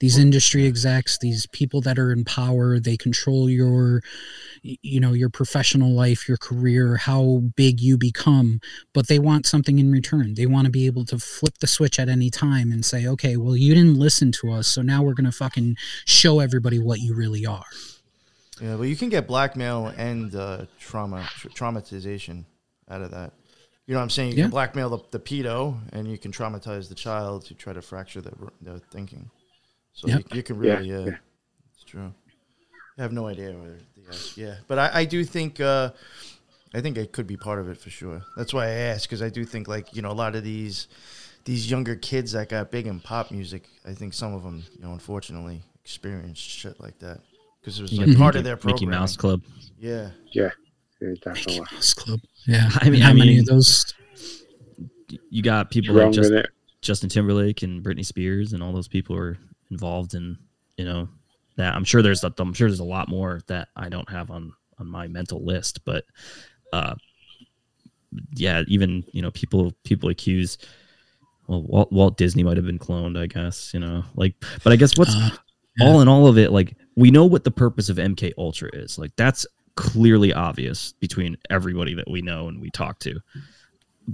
These 0.00 0.16
industry 0.16 0.64
execs, 0.66 1.18
these 1.18 1.46
people 1.46 1.80
that 1.80 1.98
are 1.98 2.12
in 2.12 2.24
power, 2.24 2.78
they 2.78 2.96
control 2.96 3.50
your, 3.50 4.02
you 4.62 5.00
know, 5.00 5.12
your 5.12 5.28
professional 5.28 5.90
life, 5.90 6.28
your 6.28 6.36
career, 6.36 6.96
how 6.98 7.42
big 7.56 7.80
you 7.80 7.98
become, 7.98 8.60
but 8.94 9.08
they 9.08 9.18
want 9.18 9.44
something 9.46 9.78
in 9.80 9.90
return. 9.90 10.34
They 10.34 10.46
want 10.46 10.66
to 10.66 10.70
be 10.70 10.86
able 10.86 11.04
to 11.06 11.18
flip 11.18 11.58
the 11.58 11.66
switch 11.66 11.98
at 11.98 12.08
any 12.08 12.30
time 12.30 12.70
and 12.70 12.84
say, 12.84 13.06
okay, 13.08 13.36
well, 13.36 13.56
you 13.56 13.74
didn't 13.74 13.98
listen 13.98 14.30
to 14.32 14.52
us, 14.52 14.68
so 14.68 14.82
now 14.82 15.02
we're 15.02 15.14
gonna 15.14 15.32
fucking 15.32 15.76
show 16.04 16.38
everybody 16.38 16.78
what 16.78 17.00
you 17.00 17.14
really 17.14 17.44
are. 17.44 17.66
Yeah, 18.60 18.76
but 18.76 18.84
you 18.84 18.94
can 18.96 19.08
get 19.08 19.26
blackmail 19.26 19.92
and 19.96 20.34
uh, 20.34 20.66
trauma, 20.78 21.28
tra- 21.38 21.50
traumatization 21.50 22.44
out 22.88 23.02
of 23.02 23.10
that. 23.10 23.32
You 23.86 23.94
know 23.94 24.00
what 24.00 24.04
I'm 24.04 24.10
saying? 24.10 24.30
You 24.32 24.36
Yeah. 24.38 24.44
can 24.44 24.50
blackmail 24.50 24.90
the, 24.90 24.98
the 25.12 25.18
pedo 25.18 25.78
and 25.92 26.08
you 26.10 26.18
can 26.18 26.30
traumatize 26.30 26.88
the 26.88 26.94
child 26.94 27.46
to 27.46 27.54
try 27.54 27.72
to 27.72 27.80
fracture 27.80 28.20
their, 28.20 28.34
their 28.60 28.78
thinking. 28.92 29.30
So 29.98 30.06
Yep. 30.08 30.18
you, 30.30 30.36
you 30.36 30.42
can 30.44 30.58
really, 30.58 30.88
yeah, 30.88 30.98
yeah. 31.06 31.16
it's 31.74 31.82
true. 31.84 32.12
I 32.98 33.02
have 33.02 33.12
no 33.12 33.26
idea 33.26 33.50
whether, 33.50 33.78
the, 33.96 34.12
uh, 34.12 34.16
yeah, 34.36 34.54
but 34.68 34.78
I, 34.78 35.00
I 35.00 35.04
do 35.04 35.24
think, 35.24 35.60
uh, 35.60 35.90
I 36.72 36.80
think 36.80 36.96
it 36.96 37.10
could 37.12 37.26
be 37.26 37.36
part 37.36 37.58
of 37.58 37.68
it 37.68 37.78
for 37.78 37.90
sure. 37.90 38.22
That's 38.36 38.54
why 38.54 38.66
I 38.66 38.70
asked 38.90 39.08
because 39.08 39.22
I 39.22 39.28
do 39.28 39.44
think 39.44 39.66
like 39.66 39.96
you 39.96 40.02
know 40.02 40.10
a 40.10 40.12
lot 40.12 40.36
of 40.36 40.44
these 40.44 40.86
these 41.44 41.68
younger 41.68 41.96
kids 41.96 42.32
that 42.32 42.48
got 42.48 42.70
big 42.70 42.86
in 42.86 43.00
pop 43.00 43.30
music. 43.32 43.64
I 43.86 43.92
think 43.92 44.14
some 44.14 44.34
of 44.34 44.42
them, 44.44 44.62
you 44.76 44.82
know, 44.84 44.92
unfortunately 44.92 45.62
experienced 45.82 46.42
shit 46.42 46.78
like 46.78 46.98
that 47.00 47.18
because 47.60 47.78
it 47.80 47.82
was 47.82 47.92
You 47.92 48.00
like 48.00 48.08
got 48.08 48.16
part 48.18 48.34
Mickey- 48.34 48.38
of 48.38 48.44
their 48.62 48.72
Mickey. 48.72 48.86
Mouse 48.86 49.16
Club. 49.16 49.42
Yeah. 49.78 50.10
Yeah, 50.32 50.50
yeah 51.00 51.14
definitely. 51.22 51.60
Mouse 51.72 51.94
Club. 51.94 52.20
Yeah. 52.46 52.68
I 52.82 52.90
mean, 52.90 53.00
how 53.00 53.10
I 53.10 53.14
many 53.14 53.38
of 53.38 53.46
those? 53.46 53.92
You 55.30 55.42
got 55.42 55.70
people 55.70 55.94
like 55.94 56.12
Justin. 56.12 56.44
Justin 56.82 57.08
Timberlake 57.08 57.62
and 57.62 57.82
Britney 57.82 58.04
Spears 58.06 58.52
and 58.52 58.62
all 58.62 58.72
those 58.72 58.86
people 58.88 59.16
are 59.16 59.36
involved 59.70 60.14
in 60.14 60.38
you 60.76 60.84
know 60.84 61.08
that. 61.56 61.74
I'm 61.74 61.84
sure 61.84 62.02
there's 62.02 62.24
a, 62.24 62.32
I'm 62.38 62.54
sure 62.54 62.68
there's 62.68 62.80
a 62.80 62.84
lot 62.84 63.08
more 63.08 63.40
that 63.46 63.68
I 63.76 63.88
don't 63.88 64.08
have 64.10 64.30
on 64.30 64.52
on 64.78 64.86
my 64.86 65.08
mental 65.08 65.44
list, 65.44 65.84
but 65.84 66.04
uh, 66.72 66.94
yeah, 68.34 68.62
even 68.68 69.04
you 69.12 69.22
know 69.22 69.30
people 69.30 69.72
people 69.84 70.08
accuse. 70.08 70.58
Well, 71.46 71.62
Walt, 71.62 71.92
Walt 71.92 72.18
Disney 72.18 72.42
might 72.42 72.58
have 72.58 72.66
been 72.66 72.78
cloned, 72.78 73.18
I 73.18 73.26
guess. 73.26 73.72
You 73.72 73.80
know, 73.80 74.04
like, 74.14 74.34
but 74.62 74.72
I 74.72 74.76
guess 74.76 74.96
what's 74.96 75.14
Uh, 75.14 75.30
all 75.80 76.00
in 76.00 76.08
all 76.08 76.26
of 76.26 76.38
it, 76.38 76.52
like 76.52 76.76
we 76.96 77.10
know 77.10 77.24
what 77.24 77.44
the 77.44 77.50
purpose 77.50 77.88
of 77.88 77.96
MK 77.96 78.32
Ultra 78.36 78.70
is. 78.72 78.98
Like 78.98 79.12
that's 79.16 79.46
clearly 79.76 80.32
obvious 80.32 80.92
between 80.94 81.36
everybody 81.50 81.94
that 81.94 82.10
we 82.10 82.20
know 82.20 82.48
and 82.48 82.60
we 82.60 82.70
talk 82.70 82.98
to. 83.00 83.20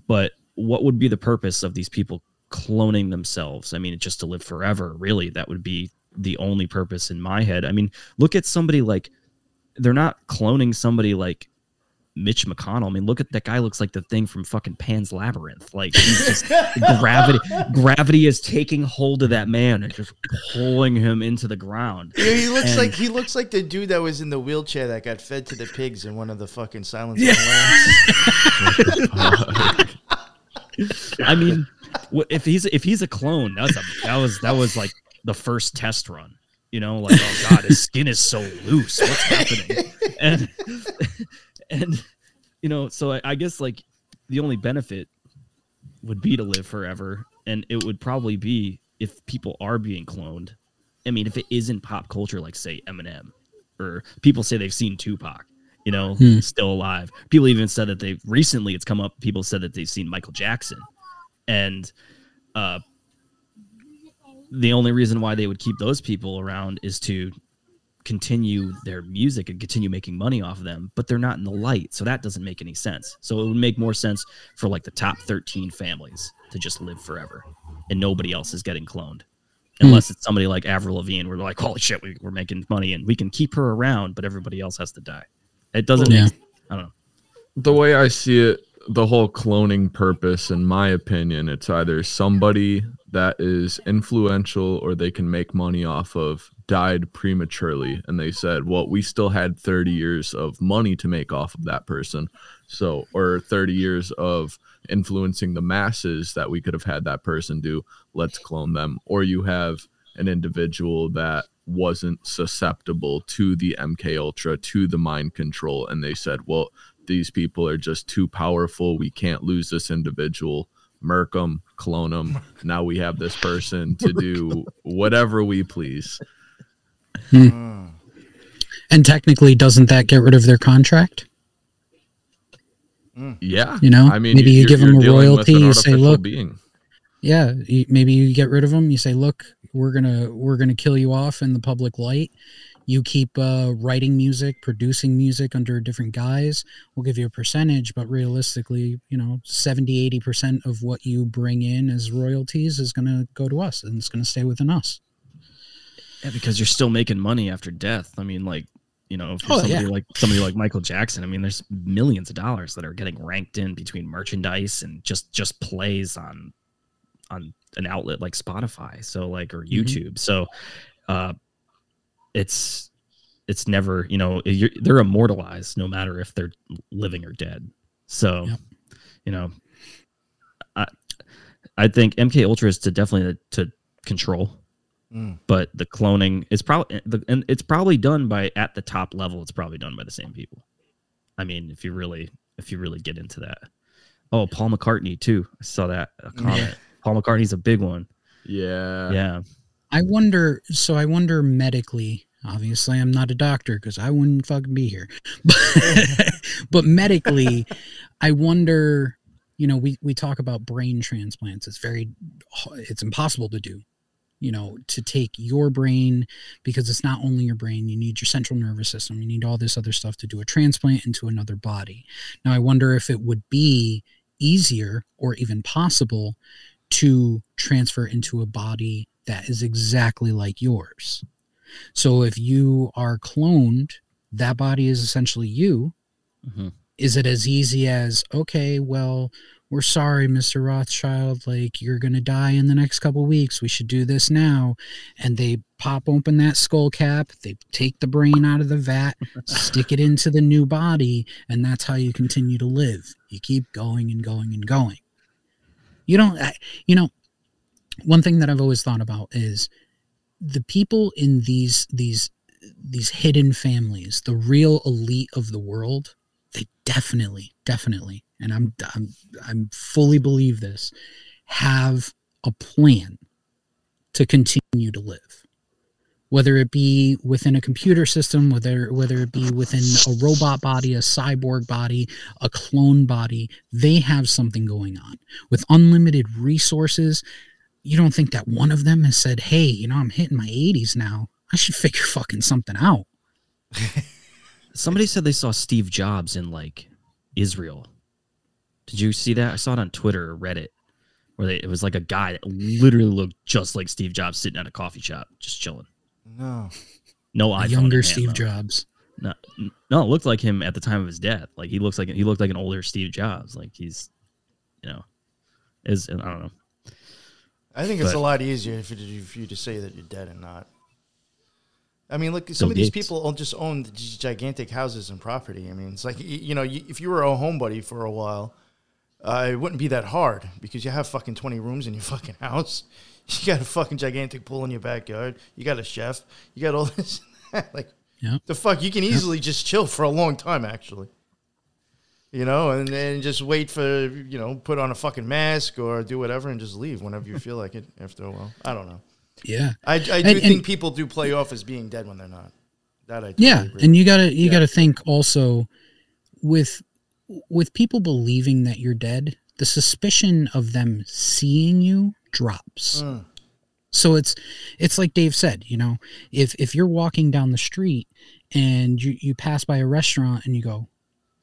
But 0.07 0.33
what 0.57 0.85
would 0.85 0.99
be 0.99 1.09
the 1.09 1.17
purpose 1.17 1.63
of 1.63 1.75
these 1.75 1.89
people 1.89 2.23
cloning 2.55 3.11
themselves? 3.11 3.75
I 3.75 3.79
mean, 3.79 3.99
just 3.99 4.21
to 4.21 4.27
live 4.27 4.43
forever, 4.43 4.95
really, 4.99 5.29
that 5.31 5.49
would 5.49 5.63
be 5.65 5.91
the 6.17 6.37
only 6.39 6.67
purpose 6.69 7.11
in 7.11 7.21
my 7.21 7.43
head. 7.43 7.65
I 7.65 7.73
mean, 7.73 7.91
look 8.19 8.35
at 8.37 8.47
somebody 8.47 8.81
like 8.83 9.11
they're 9.77 9.93
not 9.93 10.25
cloning 10.29 10.73
somebody 10.75 11.15
like 11.15 11.49
Mitch 12.17 12.47
McConnell. 12.47 12.87
I 12.87 12.91
mean, 12.91 13.07
look 13.07 13.19
at 13.19 13.33
that 13.33 13.43
guy 13.43 13.59
looks 13.59 13.81
like 13.81 13.91
the 13.91 14.03
thing 14.03 14.25
from 14.29 14.45
fucking 14.45 14.77
Pan's 14.77 15.13
Labyrinth. 15.13 15.75
Like 15.75 15.97
he's 15.97 16.25
just 16.25 16.47
gravity 17.01 17.41
gravity 17.73 18.29
is 18.29 18.41
taking 18.41 18.85
hold 18.85 19.25
of 19.25 19.31
that 19.31 19.49
man 19.49 19.83
and 19.83 19.93
just 19.93 20.13
pulling 20.53 20.95
him 20.95 21.23
into 21.23 21.49
the 21.49 21.57
ground. 21.57 22.13
Yeah, 22.17 22.31
he 22.35 22.49
looks 22.49 22.71
And- 22.71 22.79
like 22.79 22.93
he 22.95 23.09
looks 23.09 23.35
like 23.35 23.51
the 23.51 23.63
dude 23.63 23.89
that 23.89 24.01
was 24.01 24.21
in 24.21 24.31
the 24.31 24.39
wheelchair 24.39 24.87
that 24.87 25.03
got 25.03 25.21
fed 25.21 25.45
to 25.47 25.57
the 25.57 25.67
pigs 25.67 26.05
in 26.05 26.15
one 26.15 26.31
of 26.31 26.39
the 26.39 26.47
fucking 26.47 26.85
Silence 26.85 27.21
Yeah. 27.21 27.33
of 27.33 28.77
the 28.77 29.09
Lambs. 29.17 29.97
I 31.25 31.35
mean, 31.35 31.67
if 32.31 32.45
he's 32.45 32.65
if 32.67 32.85
he's 32.85 33.03
a 33.03 33.07
clone, 33.09 33.55
that's 33.55 33.77
a 33.77 33.83
that 34.05 34.17
was 34.17 34.41
that 34.41 34.53
was 34.53 34.77
like 34.77 34.93
the 35.25 35.35
first 35.35 35.75
test 35.77 36.09
run. 36.09 36.35
You 36.73 36.81
know, 36.81 36.99
like 36.99 37.19
oh 37.21 37.47
god, 37.51 37.65
his 37.65 37.83
skin 37.83 38.09
is 38.09 38.19
so 38.19 38.41
loose. 38.65 39.01
What's 39.01 39.23
happening? 39.23 39.93
And 40.21 40.49
and 41.71 42.05
you 42.63 42.69
know, 42.69 42.89
so 42.89 43.13
I, 43.13 43.21
I 43.25 43.35
guess 43.35 43.61
like 43.61 43.83
the 44.29 44.41
only 44.41 44.57
benefit 44.57 45.09
would 46.03 46.21
be 46.21 46.37
to 46.37 46.43
live 46.43 46.67
forever, 46.67 47.27
and 47.47 47.65
it 47.69 47.85
would 47.85 48.01
probably 48.01 48.37
be 48.37 48.81
if 49.01 49.25
people 49.27 49.57
are 49.61 49.79
being 49.79 50.05
cloned. 50.07 50.51
I 51.07 51.11
mean, 51.11 51.27
if 51.27 51.37
it 51.37 51.45
isn't 51.51 51.83
pop 51.83 52.09
culture, 52.09 52.41
like 52.41 52.55
say 52.55 52.81
Eminem, 52.87 53.33
or 53.79 54.03
people 54.23 54.43
say 54.43 54.57
they've 54.57 54.73
seen 54.73 54.97
Tupac, 54.97 55.45
you 55.85 55.93
know, 55.93 56.15
Hmm. 56.15 56.41
still 56.41 56.73
alive. 56.73 57.11
People 57.29 57.49
even 57.49 57.69
said 57.69 57.89
that 57.89 58.01
they've 58.01 58.21
recently 58.27 58.75
it's 58.75 58.85
come 58.85 59.01
up. 59.01 59.21
People 59.21 59.43
said 59.43 59.61
that 59.61 59.75
they've 59.75 59.89
seen 59.89 60.09
Michael 60.09 60.33
Jackson, 60.33 60.79
and 61.49 61.91
uh, 62.55 62.79
the 64.51 64.73
only 64.73 64.93
reason 64.93 65.21
why 65.21 65.35
they 65.35 65.47
would 65.47 65.59
keep 65.59 65.77
those 65.79 66.01
people 66.01 66.39
around 66.39 66.79
is 66.83 67.01
to 67.01 67.33
continue 68.05 68.71
their 68.85 69.01
music 69.03 69.49
and 69.49 69.59
continue 69.59 69.89
making 69.89 70.17
money 70.17 70.43
off 70.43 70.59
of 70.59 70.65
them, 70.65 70.93
but 70.95 71.07
they're 71.09 71.19
not 71.19 71.39
in 71.39 71.45
the 71.45 71.51
light, 71.51 71.95
so 71.95 72.05
that 72.05 72.23
doesn't 72.23 72.45
make 72.45 72.61
any 72.61 72.75
sense. 72.75 73.17
So 73.21 73.41
it 73.41 73.47
would 73.49 73.57
make 73.57 73.79
more 73.79 73.95
sense 73.95 74.25
for 74.57 74.69
like 74.69 74.83
the 74.85 74.91
top 74.91 75.19
13 75.21 75.71
families 75.71 76.31
to 76.51 76.59
just 76.59 76.81
live 76.83 77.01
forever 77.01 77.43
and 77.91 77.99
nobody 77.99 78.33
else 78.33 78.53
is 78.55 78.63
getting 78.63 78.85
cloned. 78.85 79.23
Unless 79.81 80.11
it's 80.11 80.23
somebody 80.23 80.47
like 80.47 80.67
Avril 80.67 80.97
Lavigne, 80.97 81.27
where 81.29 81.37
we're 81.37 81.43
like, 81.43 81.59
holy 81.59 81.81
shit, 81.81 82.01
we, 82.03 82.17
we're 82.21 82.31
making 82.31 82.65
money 82.71 82.93
and 82.93 83.05
we 83.07 83.17
can 83.17 83.29
keep 83.29 83.55
her 83.55 83.71
around, 83.73 84.15
but 84.15 84.25
everybody 84.25 84.61
else 84.61 84.77
has 84.77 84.93
to 84.93 85.01
die. 85.01 85.25
It 85.73 85.87
doesn't 85.87 86.11
Yeah. 86.13 86.25
make, 86.25 86.33
I 86.71 86.77
don't 86.77 86.85
know. 86.85 86.93
the 87.57 87.73
way 87.73 87.95
I 87.95 88.07
see 88.09 88.39
it, 88.51 88.61
the 88.89 89.07
whole 89.07 89.29
cloning 89.29 89.93
purpose, 89.93 90.51
in 90.51 90.65
my 90.67 90.89
opinion, 90.89 91.49
it's 91.49 91.71
either 91.71 92.03
somebody 92.03 92.83
that 93.11 93.37
is 93.39 93.81
influential 93.87 94.79
or 94.79 94.95
they 94.95 95.11
can 95.11 95.31
make 95.31 95.55
money 95.55 95.85
off 95.85 96.17
of 96.17 96.51
died 96.67 97.13
prematurely. 97.13 98.03
And 98.09 98.19
they 98.19 98.33
said, 98.33 98.67
well, 98.67 98.89
we 98.89 99.03
still 99.03 99.29
had 99.29 99.59
30 99.59 99.91
years 99.91 100.35
of 100.35 100.61
money 100.61 100.97
to 100.97 101.09
make 101.09 101.33
off 101.33 101.55
of 101.55 101.65
that 101.65 101.87
person. 101.87 102.29
So, 102.67 103.05
or 103.15 103.41
30 103.41 103.73
years 103.73 104.11
of 104.13 104.59
influencing 104.89 105.55
the 105.55 105.63
masses 105.63 106.35
that 106.35 106.51
we 106.51 106.61
could 106.61 106.75
have 106.75 106.85
had 106.85 107.05
that 107.05 107.23
person 107.23 107.61
do. 107.61 107.85
Let's 108.15 108.39
clone 108.39 108.73
them. 108.73 108.99
Or 109.07 109.23
you 109.23 109.43
have 109.43 109.87
an 110.17 110.29
individual 110.29 111.09
that 111.11 111.45
wasn't 111.67 112.27
susceptible 112.27 113.23
to 113.23 113.57
the 113.57 113.77
MK 113.79 114.19
Ultra, 114.19 114.57
to 114.57 114.87
the 114.87 114.99
mind 114.99 115.35
control, 115.35 115.87
and 115.87 116.05
they 116.05 116.15
said, 116.15 116.41
"Well, 116.47 116.71
these 117.07 117.31
people 117.31 117.67
are 117.69 117.77
just 117.77 118.09
too 118.09 118.27
powerful. 118.29 118.99
We 118.99 119.11
can't 119.11 119.43
lose 119.43 119.71
this 119.71 119.91
individual. 119.91 120.69
Murk 121.01 121.33
them, 121.33 121.63
clone 121.77 122.11
them. 122.11 122.39
Now 122.65 122.83
we 122.83 122.99
have 122.99 123.19
this 123.19 123.37
person 123.37 123.95
to 123.97 124.13
do 124.13 124.65
whatever 124.83 125.45
we 125.45 125.63
please." 125.63 126.21
Hmm. 127.31 127.87
And 128.91 129.05
technically, 129.05 129.55
doesn't 129.55 129.89
that 129.89 130.07
get 130.07 130.23
rid 130.23 130.35
of 130.35 130.45
their 130.45 130.59
contract? 130.59 131.27
Yeah, 133.41 133.79
You 133.81 133.91
know, 133.91 134.09
I 134.09 134.19
mean, 134.19 134.37
maybe 134.37 134.51
you 134.51 134.67
give 134.67 134.81
them 134.81 134.97
a 134.97 135.07
royalty. 135.07 135.53
You 135.53 135.73
say, 135.73 135.95
"Look, 135.95 136.21
being. 136.23 136.59
yeah, 137.21 137.53
maybe 137.89 138.13
you 138.13 138.35
get 138.35 138.51
rid 138.51 138.65
of 138.65 138.71
them. 138.71 138.91
You 138.91 138.99
say, 138.99 139.15
"Look, 139.15 139.45
we're 139.73 139.93
gonna 139.93 140.33
we're 140.33 140.57
gonna 140.57 140.75
kill 140.75 140.99
you 140.99 141.13
off 141.13 141.41
in 141.41 141.53
the 141.53 141.61
public 141.61 141.99
light. 142.01 142.33
You 142.87 143.03
keep 143.03 143.37
uh, 143.39 143.73
writing 143.77 144.17
music, 144.17 144.61
producing 144.63 145.17
music 145.17 145.55
under 145.57 145.77
a 145.77 145.83
different 145.85 146.13
guise. 146.13 146.65
We'll 146.95 147.05
give 147.05 147.17
you 147.17 147.27
a 147.27 147.31
percentage, 147.31 147.95
but 147.95 148.09
realistically, 148.11 149.01
you 149.09 149.17
know, 149.19 149.41
70, 149.45 150.07
80 150.07 150.21
percent 150.21 150.67
of 150.67 150.83
what 150.83 151.05
you 151.07 151.25
bring 151.25 151.63
in 151.63 151.89
as 151.89 152.11
royalties 152.13 152.79
is 152.79 152.93
gonna 152.93 153.27
go 153.35 153.49
to 153.49 153.61
us, 153.61 153.83
and 153.83 153.97
it's 153.97 154.09
gonna 154.09 154.25
stay 154.25 154.45
within 154.45 154.69
us." 154.71 155.01
Yeah, 156.23 156.31
because 156.31 156.59
you're 156.59 156.67
still 156.67 156.91
making 156.91 157.19
money 157.19 157.51
after 157.51 157.71
death. 157.71 158.13
I 158.19 158.23
mean, 158.23 158.45
like, 158.45 158.67
you 159.11 159.17
know, 159.17 159.37
for 159.39 159.55
Oh, 159.55 159.59
somebody 159.61 159.85
yeah. 159.85 159.89
like 159.91 160.05
somebody 160.17 160.41
like 160.41 160.55
Michael 160.57 160.81
Jackson, 160.81 161.23
I 161.23 161.27
mean, 161.27 161.43
there's 161.43 161.63
millions 161.71 162.29
of 162.31 162.37
dollars 162.37 162.75
that 162.75 162.85
are 162.85 162.95
getting 162.95 163.23
ranked 163.23 163.59
in 163.59 163.75
between 163.75 164.07
merchandise 164.07 164.83
and 164.83 165.03
just 165.05 165.33
just 165.33 165.61
plays 165.61 166.17
on 166.17 166.53
on 167.31 167.55
an 167.77 167.87
outlet 167.87 168.21
like 168.21 168.35
Spotify, 168.35 169.03
so 169.05 169.29
like 169.29 169.53
or 169.55 169.63
Mhm. 169.65 169.71
YouTube. 169.71 170.19
So 170.19 170.47
uh 171.09 171.33
it's 172.35 172.91
it's 173.47 173.69
never, 173.69 174.07
you 174.09 174.19
know, 174.19 174.43
you're, 174.45 174.71
they're 174.81 174.99
immortalized 174.99 175.77
no 175.77 175.87
matter 175.87 176.19
if 176.19 176.35
they're 176.35 176.53
living 176.91 177.25
or 177.25 177.33
dead. 177.33 177.71
So, 178.07 178.49
you 179.25 179.33
know, 179.33 179.51
I 180.77 180.87
I 181.77 181.89
think 181.89 182.17
MK 182.17 182.47
Ultra 182.47 182.69
is 182.69 182.79
to 182.81 182.91
definitely 182.91 183.39
to 183.53 183.73
control. 184.05 184.61
Mm. 185.13 185.39
but 185.47 185.71
the 185.75 185.87
cloning 185.87 186.45
is 186.51 186.61
probably 186.61 187.01
and 187.29 187.45
it's 187.47 187.63
probably 187.63 187.97
done 187.97 188.27
by 188.27 188.51
at 188.57 188.75
the 188.75 188.83
top 188.83 189.15
level 189.15 189.43
it's 189.43 189.53
probably 189.53 189.79
done 189.79 189.95
by 189.97 190.03
the 190.03 190.11
same 190.11 190.33
people. 190.33 190.67
I 191.39 191.45
mean 191.45 191.71
if 191.71 191.85
you 191.85 191.93
really 191.93 192.31
if 192.59 192.73
you 192.73 192.79
really 192.79 192.99
get 192.99 193.17
into 193.17 193.39
that. 193.41 193.59
Oh 194.33 194.49
paul 194.49 194.71
mccartney 194.71 195.21
too. 195.21 195.47
I 195.61 195.65
saw 195.65 195.87
that 195.87 196.09
a 196.19 196.33
comment. 196.33 196.77
Paul 197.05 197.23
mccartney's 197.23 197.53
a 197.53 197.59
big 197.59 197.81
one. 197.81 198.09
Yeah, 198.45 199.11
yeah 199.13 199.43
I 199.95 200.03
wonder. 200.03 200.61
So 200.71 200.97
I 200.97 201.05
wonder 201.05 201.41
medically. 201.41 202.27
Obviously, 202.45 203.01
I'm 203.01 203.13
not 203.13 203.31
a 203.31 203.35
doctor 203.35 203.77
because 203.77 203.97
I 203.97 204.11
wouldn't 204.11 204.45
fucking 204.45 204.75
be 204.75 204.89
here. 204.89 205.09
but 206.71 206.85
medically, 206.85 207.65
I 208.21 208.33
wonder. 208.33 209.19
You 209.57 209.69
know, 209.69 209.77
we 209.77 209.97
we 210.03 210.13
talk 210.15 210.41
about 210.41 210.67
brain 210.67 211.01
transplants. 211.01 211.69
It's 211.69 211.79
very, 211.79 212.09
it's 212.75 213.05
impossible 213.05 213.49
to 213.51 213.61
do. 213.61 213.83
You 214.41 214.51
know, 214.51 214.79
to 214.89 215.01
take 215.01 215.31
your 215.37 215.71
brain 215.71 216.27
because 216.65 216.91
it's 216.91 217.05
not 217.05 217.21
only 217.25 217.45
your 217.45 217.55
brain. 217.55 217.89
You 217.89 217.97
need 217.97 218.21
your 218.21 218.27
central 218.27 218.59
nervous 218.59 218.89
system. 218.89 219.23
You 219.23 219.29
need 219.29 219.45
all 219.45 219.59
this 219.59 219.79
other 219.79 219.93
stuff 219.93 220.17
to 220.17 220.27
do 220.27 220.41
a 220.41 220.45
transplant 220.45 221.07
into 221.07 221.29
another 221.29 221.55
body. 221.55 222.05
Now, 222.45 222.53
I 222.53 222.59
wonder 222.59 222.97
if 222.97 223.09
it 223.09 223.21
would 223.21 223.45
be 223.49 224.03
easier 224.41 225.05
or 225.17 225.35
even 225.35 225.63
possible 225.63 226.35
to 226.91 227.43
transfer 227.57 228.07
into 228.07 228.43
a 228.43 228.47
body 228.47 229.07
that 229.27 229.49
is 229.49 229.63
exactly 229.63 230.33
like 230.33 230.61
yours. 230.61 231.25
So 231.93 232.23
if 232.23 232.39
you 232.39 232.91
are 232.95 233.19
cloned, 233.19 233.95
that 234.33 234.57
body 234.57 234.89
is 234.89 235.03
essentially 235.03 235.49
you. 235.49 235.95
Mhm. 236.47 236.73
Is 236.97 237.17
it 237.17 237.27
as 237.27 237.49
easy 237.49 237.89
as, 237.89 238.23
okay, 238.33 238.79
well, 238.79 239.33
we're 239.71 239.83
sorry, 239.83 240.29
Mr. 240.29 240.65
Rothschild, 240.65 241.47
like 241.49 241.83
you're 241.83 241.99
going 241.99 242.13
to 242.13 242.21
die 242.21 242.53
in 242.53 242.69
the 242.69 242.75
next 242.77 243.01
couple 243.01 243.27
weeks. 243.27 243.61
We 243.61 243.67
should 243.67 243.89
do 243.89 244.05
this 244.05 244.31
now. 244.31 244.77
And 245.19 245.37
they 245.37 245.59
pop 245.79 246.09
open 246.09 246.37
that 246.37 246.57
skull 246.57 246.91
cap, 246.91 247.33
they 247.43 247.57
take 247.73 247.99
the 247.99 248.07
brain 248.07 248.45
out 248.45 248.61
of 248.61 248.69
the 248.69 248.77
vat, 248.77 249.15
stick 249.47 249.91
it 249.91 249.99
into 249.99 250.31
the 250.31 250.41
new 250.41 250.65
body, 250.65 251.27
and 251.49 251.65
that's 251.65 251.85
how 251.85 251.95
you 251.95 252.13
continue 252.13 252.59
to 252.59 252.67
live. 252.67 253.15
You 253.29 253.41
keep 253.41 253.73
going 253.73 254.13
and 254.13 254.23
going 254.23 254.55
and 254.55 254.65
going. 254.65 254.99
You 256.07 256.19
don't, 256.19 256.39
I, 256.39 256.55
you 256.87 256.95
know, 256.95 257.09
one 258.05 258.23
thing 258.23 258.39
that 258.39 258.51
I've 258.51 258.61
always 258.61 258.83
thought 258.83 259.01
about 259.01 259.29
is 259.33 259.69
the 260.41 260.63
people 260.63 261.13
in 261.17 261.43
these 261.43 261.87
these 261.91 262.31
these 262.83 263.11
hidden 263.11 263.53
families, 263.53 264.23
the 264.25 264.35
real 264.35 264.81
elite 264.85 265.31
of 265.35 265.53
the 265.53 265.59
world, 265.59 266.15
they 266.55 266.67
definitely, 266.85 267.53
definitely, 267.65 268.25
and 268.41 268.53
I'm 268.53 268.75
I'm 268.95 269.09
I'm 269.47 269.71
fully 269.73 270.19
believe 270.19 270.61
this, 270.61 270.93
have 271.47 272.13
a 272.45 272.53
plan 272.53 273.19
to 274.15 274.27
continue 274.27 274.93
to 274.93 275.01
live. 275.01 275.43
Whether 276.31 276.57
it 276.57 276.71
be 276.71 277.17
within 277.23 277.55
a 277.55 277.61
computer 277.61 278.07
system, 278.07 278.51
whether 278.51 278.93
whether 278.93 279.19
it 279.19 279.33
be 279.33 279.51
within 279.51 279.83
a 280.07 280.19
robot 280.25 280.61
body, 280.61 280.95
a 280.95 280.99
cyborg 280.99 281.67
body, 281.67 282.09
a 282.41 282.49
clone 282.49 283.07
body, 283.07 283.49
they 283.73 284.01
have 284.01 284.29
something 284.29 284.67
going 284.67 284.99
on. 284.99 285.19
With 285.51 285.65
unlimited 285.69 286.37
resources, 286.37 287.23
you 287.85 287.97
don't 287.97 288.13
think 288.15 288.33
that 288.33 288.49
one 288.49 288.73
of 288.73 288.85
them 288.85 289.05
has 289.05 289.17
said, 289.17 289.39
"Hey, 289.41 289.65
you 289.67 289.87
know, 289.87 289.97
I'm 289.97 290.11
hitting 290.11 290.37
my 290.37 290.47
80s 290.49 290.97
now. 290.97 291.29
I 291.53 291.57
should 291.57 291.75
figure 291.77 292.03
fucking 292.07 292.41
something 292.41 292.77
out." 292.77 293.07
somebody 294.75 295.07
said 295.07 295.25
they 295.25 295.33
saw 295.33 295.51
steve 295.51 295.91
jobs 295.91 296.37
in 296.37 296.51
like 296.51 296.89
israel 297.37 297.87
did 298.87 299.01
you 299.01 299.13
see 299.13 299.35
that 299.35 299.53
i 299.53 299.57
saw 299.57 299.73
it 299.73 299.79
on 299.79 299.91
twitter 299.91 300.31
or 300.31 300.37
reddit 300.37 300.69
where 301.37 301.47
they, 301.49 301.57
it 301.57 301.69
was 301.69 301.83
like 301.83 301.97
a 301.97 302.01
guy 302.01 302.33
that 302.33 302.45
literally 302.47 303.05
looked 303.07 303.35
just 303.45 303.75
like 303.75 303.89
steve 303.89 304.13
jobs 304.13 304.39
sitting 304.39 304.59
at 304.61 304.67
a 304.67 304.71
coffee 304.71 305.01
shop 305.01 305.27
just 305.41 305.61
chilling 305.61 305.87
No. 306.39 306.71
no 307.35 307.53
A 307.53 307.59
iPhone 307.63 307.71
younger 307.71 307.97
hand, 307.97 308.05
Steve 308.07 308.27
though. 308.29 308.33
Jobs. 308.35 308.87
No, 309.19 309.33
no, 309.91 310.03
it 310.03 310.07
looked 310.07 310.27
like 310.27 310.41
him 310.41 310.63
at 310.63 310.75
the 310.75 310.81
time 310.81 311.01
of 311.01 311.07
his 311.07 311.19
death. 311.21 311.47
Like 311.57 311.71
he 311.71 311.79
looks 311.79 311.99
like 311.99 312.09
he 312.09 312.25
looked 312.25 312.41
like 312.41 312.51
an 312.51 312.57
older 312.57 312.83
Steve 312.83 313.13
Jobs. 313.13 313.55
Like 313.55 313.71
he's, 313.73 314.11
you 314.83 314.91
know, 314.91 315.05
is 315.85 316.09
I 316.09 316.15
don't 316.15 316.41
know. 316.41 316.51
I 317.75 317.87
think 317.87 318.01
it's 318.01 318.13
But- 318.13 318.19
a 318.19 318.23
lot 318.23 318.41
easier 318.43 318.83
for 318.83 318.95
you, 318.95 319.23
for 319.23 319.39
you 319.41 319.47
to 319.49 319.57
say 319.57 319.79
that 319.81 319.95
you're 319.95 320.05
dead 320.05 320.29
and 320.29 320.41
not. 320.41 320.69
I 322.09 322.19
mean, 322.19 322.33
look, 322.33 322.49
some 322.51 322.71
of 322.71 322.77
these 322.77 322.91
Gates. 322.91 323.09
people 323.09 323.23
all 323.23 323.33
just 323.33 323.55
own 323.57 323.83
these 323.83 324.17
gigantic 324.19 324.71
houses 324.71 325.11
and 325.11 325.21
property. 325.21 325.69
I 325.71 325.73
mean, 325.73 325.89
it's 325.95 326.05
like 326.05 326.17
you 326.19 326.55
know, 326.55 326.63
if 326.63 327.01
you 327.01 327.11
were 327.11 327.23
a 327.23 327.29
homebody 327.29 327.83
for 327.83 328.05
a 328.05 328.11
while, 328.11 328.55
uh, 329.23 329.49
it 329.51 329.57
wouldn't 329.57 329.79
be 329.79 329.89
that 329.89 330.05
hard 330.05 330.49
because 330.61 330.85
you 330.85 330.91
have 330.91 331.09
fucking 331.09 331.35
20 331.35 331.59
rooms 331.61 331.87
in 331.87 331.95
your 331.95 332.03
fucking 332.15 332.37
house. 332.41 332.85
You 333.27 333.47
got 333.47 333.63
a 333.63 333.65
fucking 333.65 333.97
gigantic 333.99 334.45
pool 334.45 334.65
in 334.67 334.71
your 334.71 334.81
backyard. 334.81 335.37
You 335.57 335.65
got 335.65 335.79
a 335.79 335.83
chef. 335.83 336.21
You 336.55 336.63
got 336.63 336.75
all 336.75 336.85
this. 336.85 337.23
like, 337.73 337.89
Yeah. 338.21 338.37
the 338.45 338.55
fuck? 338.55 338.83
You 338.83 338.91
can 338.91 339.03
easily 339.03 339.41
just 339.41 339.65
chill 339.65 339.87
for 339.87 340.03
a 340.03 340.11
long 340.11 340.37
time, 340.37 340.65
actually. 340.67 341.09
You 342.35 342.45
know, 342.45 342.71
and 342.71 342.89
then 342.89 343.23
just 343.23 343.43
wait 343.43 343.71
for, 343.71 344.07
you 344.09 344.39
know, 344.39 344.57
put 344.57 344.79
on 344.81 344.91
a 344.91 344.95
fucking 344.95 345.27
mask 345.29 345.79
or 345.79 346.03
do 346.03 346.19
whatever 346.19 346.49
and 346.51 346.59
just 346.59 346.75
leave 346.75 347.01
whenever 347.01 347.29
you 347.29 347.39
feel 347.39 347.57
like 347.57 347.77
it 347.77 347.85
after 348.01 348.25
a 348.25 348.31
while. 348.31 348.53
I 348.65 348.75
don't 348.75 348.89
know. 348.89 349.01
Yeah. 349.45 349.71
I, 349.87 349.95
I 349.95 349.99
do 349.99 350.11
And- 350.13 350.27
and- 350.27 350.41
think 350.43 350.65
people 350.67 350.91
do 350.91 351.07
play 351.07 351.31
off 351.33 351.53
as 351.53 351.63
being 351.63 351.89
dead 351.89 352.09
when 352.09 352.19
they're 352.19 352.27
not. 352.29 352.53
That 353.07 353.23
I 353.23 353.29
totally 353.33 353.47
yeah 353.49 353.63
agree 353.65 353.83
and 353.85 353.95
you 353.95 354.05
gotta 354.05 354.33
you 354.35 354.51
gotta 354.51 354.67
think 354.67 354.99
also 355.07 355.69
with 356.43 356.83
with 357.51 357.73
people 357.75 358.01
believing 358.01 358.65
that 358.65 358.79
you're 358.79 358.95
dead 358.95 359.37
the 359.59 359.67
suspicion 359.67 360.49
of 360.55 360.73
them 360.73 361.05
seeing 361.07 361.83
you 361.83 362.15
drops 362.33 363.03
Mm. 363.03 363.27
so 363.91 364.15
it's 364.15 364.35
it's 364.79 364.97
like 364.97 365.13
dave 365.13 365.35
said 365.35 365.65
you 365.67 365.77
know 365.77 365.99
if 366.33 366.55
if 366.59 366.75
you're 366.75 366.89
walking 366.89 367.31
down 367.31 367.51
the 367.53 367.59
street 367.59 368.09
and 368.55 369.03
you 369.03 369.17
you 369.21 369.35
pass 369.35 369.65
by 369.67 369.77
a 369.77 369.87
restaurant 369.87 370.47
and 370.47 370.57
you 370.57 370.63
go 370.63 370.89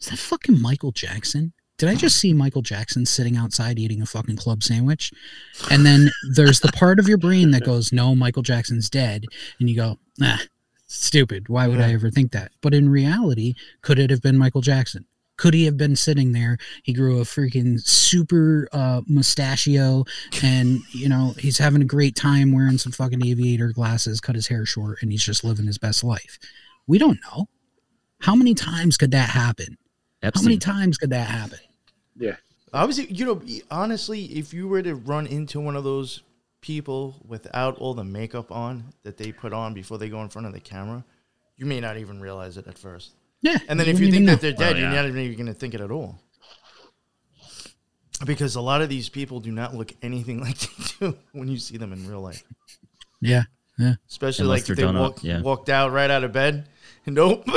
is 0.01 0.07
that 0.07 0.19
fucking 0.19 0.59
michael 0.61 0.91
jackson 0.91 1.53
did 1.81 1.89
I 1.89 1.95
just 1.95 2.17
see 2.17 2.31
Michael 2.31 2.61
Jackson 2.61 3.07
sitting 3.07 3.35
outside 3.35 3.79
eating 3.79 4.03
a 4.03 4.05
fucking 4.05 4.35
club 4.35 4.61
sandwich? 4.61 5.11
And 5.71 5.83
then 5.83 6.11
there's 6.35 6.59
the 6.59 6.71
part 6.71 6.99
of 6.99 7.07
your 7.07 7.17
brain 7.17 7.49
that 7.51 7.65
goes, 7.65 7.91
No, 7.91 8.13
Michael 8.13 8.43
Jackson's 8.43 8.87
dead. 8.87 9.25
And 9.59 9.67
you 9.67 9.75
go, 9.75 9.97
Nah, 10.19 10.37
stupid. 10.85 11.49
Why 11.49 11.67
would 11.67 11.81
I 11.81 11.91
ever 11.93 12.11
think 12.11 12.33
that? 12.33 12.51
But 12.61 12.75
in 12.75 12.87
reality, 12.87 13.55
could 13.81 13.97
it 13.97 14.11
have 14.11 14.21
been 14.21 14.37
Michael 14.37 14.61
Jackson? 14.61 15.07
Could 15.37 15.55
he 15.55 15.65
have 15.65 15.75
been 15.75 15.95
sitting 15.95 16.33
there? 16.33 16.59
He 16.83 16.93
grew 16.93 17.19
a 17.19 17.23
freaking 17.23 17.81
super 17.81 18.69
uh, 18.71 19.01
mustachio, 19.07 20.05
and 20.43 20.81
you 20.91 21.09
know 21.09 21.33
he's 21.39 21.57
having 21.57 21.81
a 21.81 21.85
great 21.85 22.15
time 22.15 22.51
wearing 22.51 22.77
some 22.77 22.91
fucking 22.91 23.25
aviator 23.25 23.71
glasses, 23.73 24.21
cut 24.21 24.35
his 24.35 24.49
hair 24.49 24.67
short, 24.67 24.99
and 25.01 25.11
he's 25.11 25.23
just 25.23 25.43
living 25.43 25.65
his 25.65 25.79
best 25.79 26.03
life. 26.03 26.37
We 26.85 26.99
don't 26.99 27.19
know. 27.31 27.47
How 28.19 28.35
many 28.35 28.53
times 28.53 28.97
could 28.97 29.09
that 29.11 29.29
happen? 29.31 29.79
How 30.23 30.41
many 30.41 30.57
times 30.57 30.97
could 30.97 31.09
that 31.09 31.27
happen? 31.27 31.59
Yeah. 32.15 32.35
I 32.73 32.85
was, 32.85 32.99
you 32.99 33.25
know, 33.25 33.41
honestly, 33.69 34.25
if 34.25 34.53
you 34.53 34.67
were 34.67 34.81
to 34.81 34.95
run 34.95 35.27
into 35.27 35.59
one 35.59 35.75
of 35.75 35.83
those 35.83 36.21
people 36.61 37.15
without 37.27 37.77
all 37.79 37.93
the 37.93 38.03
makeup 38.03 38.51
on 38.51 38.93
that 39.03 39.17
they 39.17 39.31
put 39.31 39.51
on 39.51 39.73
before 39.73 39.97
they 39.97 40.09
go 40.09 40.21
in 40.21 40.29
front 40.29 40.47
of 40.47 40.53
the 40.53 40.59
camera, 40.59 41.03
you 41.57 41.65
may 41.65 41.79
not 41.79 41.97
even 41.97 42.21
realize 42.21 42.57
it 42.57 42.67
at 42.67 42.77
first. 42.77 43.11
Yeah. 43.41 43.57
And 43.67 43.79
then 43.79 43.87
you 43.87 43.93
if 43.93 43.99
you 43.99 44.11
think 44.11 44.25
that 44.27 44.33
know. 44.33 44.35
they're 44.37 44.51
dead, 44.51 44.75
Well, 44.75 44.79
you're 44.79 44.89
not 44.91 45.05
even 45.05 45.33
going 45.33 45.47
to 45.47 45.53
think 45.53 45.73
it 45.73 45.81
at 45.81 45.91
all. 45.91 46.19
Because 48.25 48.55
a 48.55 48.61
lot 48.61 48.81
of 48.81 48.89
these 48.89 49.09
people 49.09 49.39
do 49.39 49.51
not 49.51 49.73
look 49.75 49.93
anything 50.01 50.39
like 50.41 50.57
they 50.57 50.83
do 50.99 51.17
when 51.33 51.47
you 51.47 51.57
see 51.57 51.77
them 51.77 51.91
in 51.91 52.07
real 52.07 52.21
life. 52.21 52.43
Yeah. 53.19 53.43
Yeah. 53.77 53.95
Especially 54.07 54.43
Unless 54.43 54.61
like 54.61 54.69
if 54.69 54.77
they're 54.77 54.87
up, 54.87 54.95
walk, 54.95 55.23
yeah. 55.23 55.41
walked 55.41 55.69
out 55.69 55.91
right 55.91 56.09
out 56.09 56.23
of 56.23 56.31
bed. 56.31 56.67
Nope. 57.07 57.47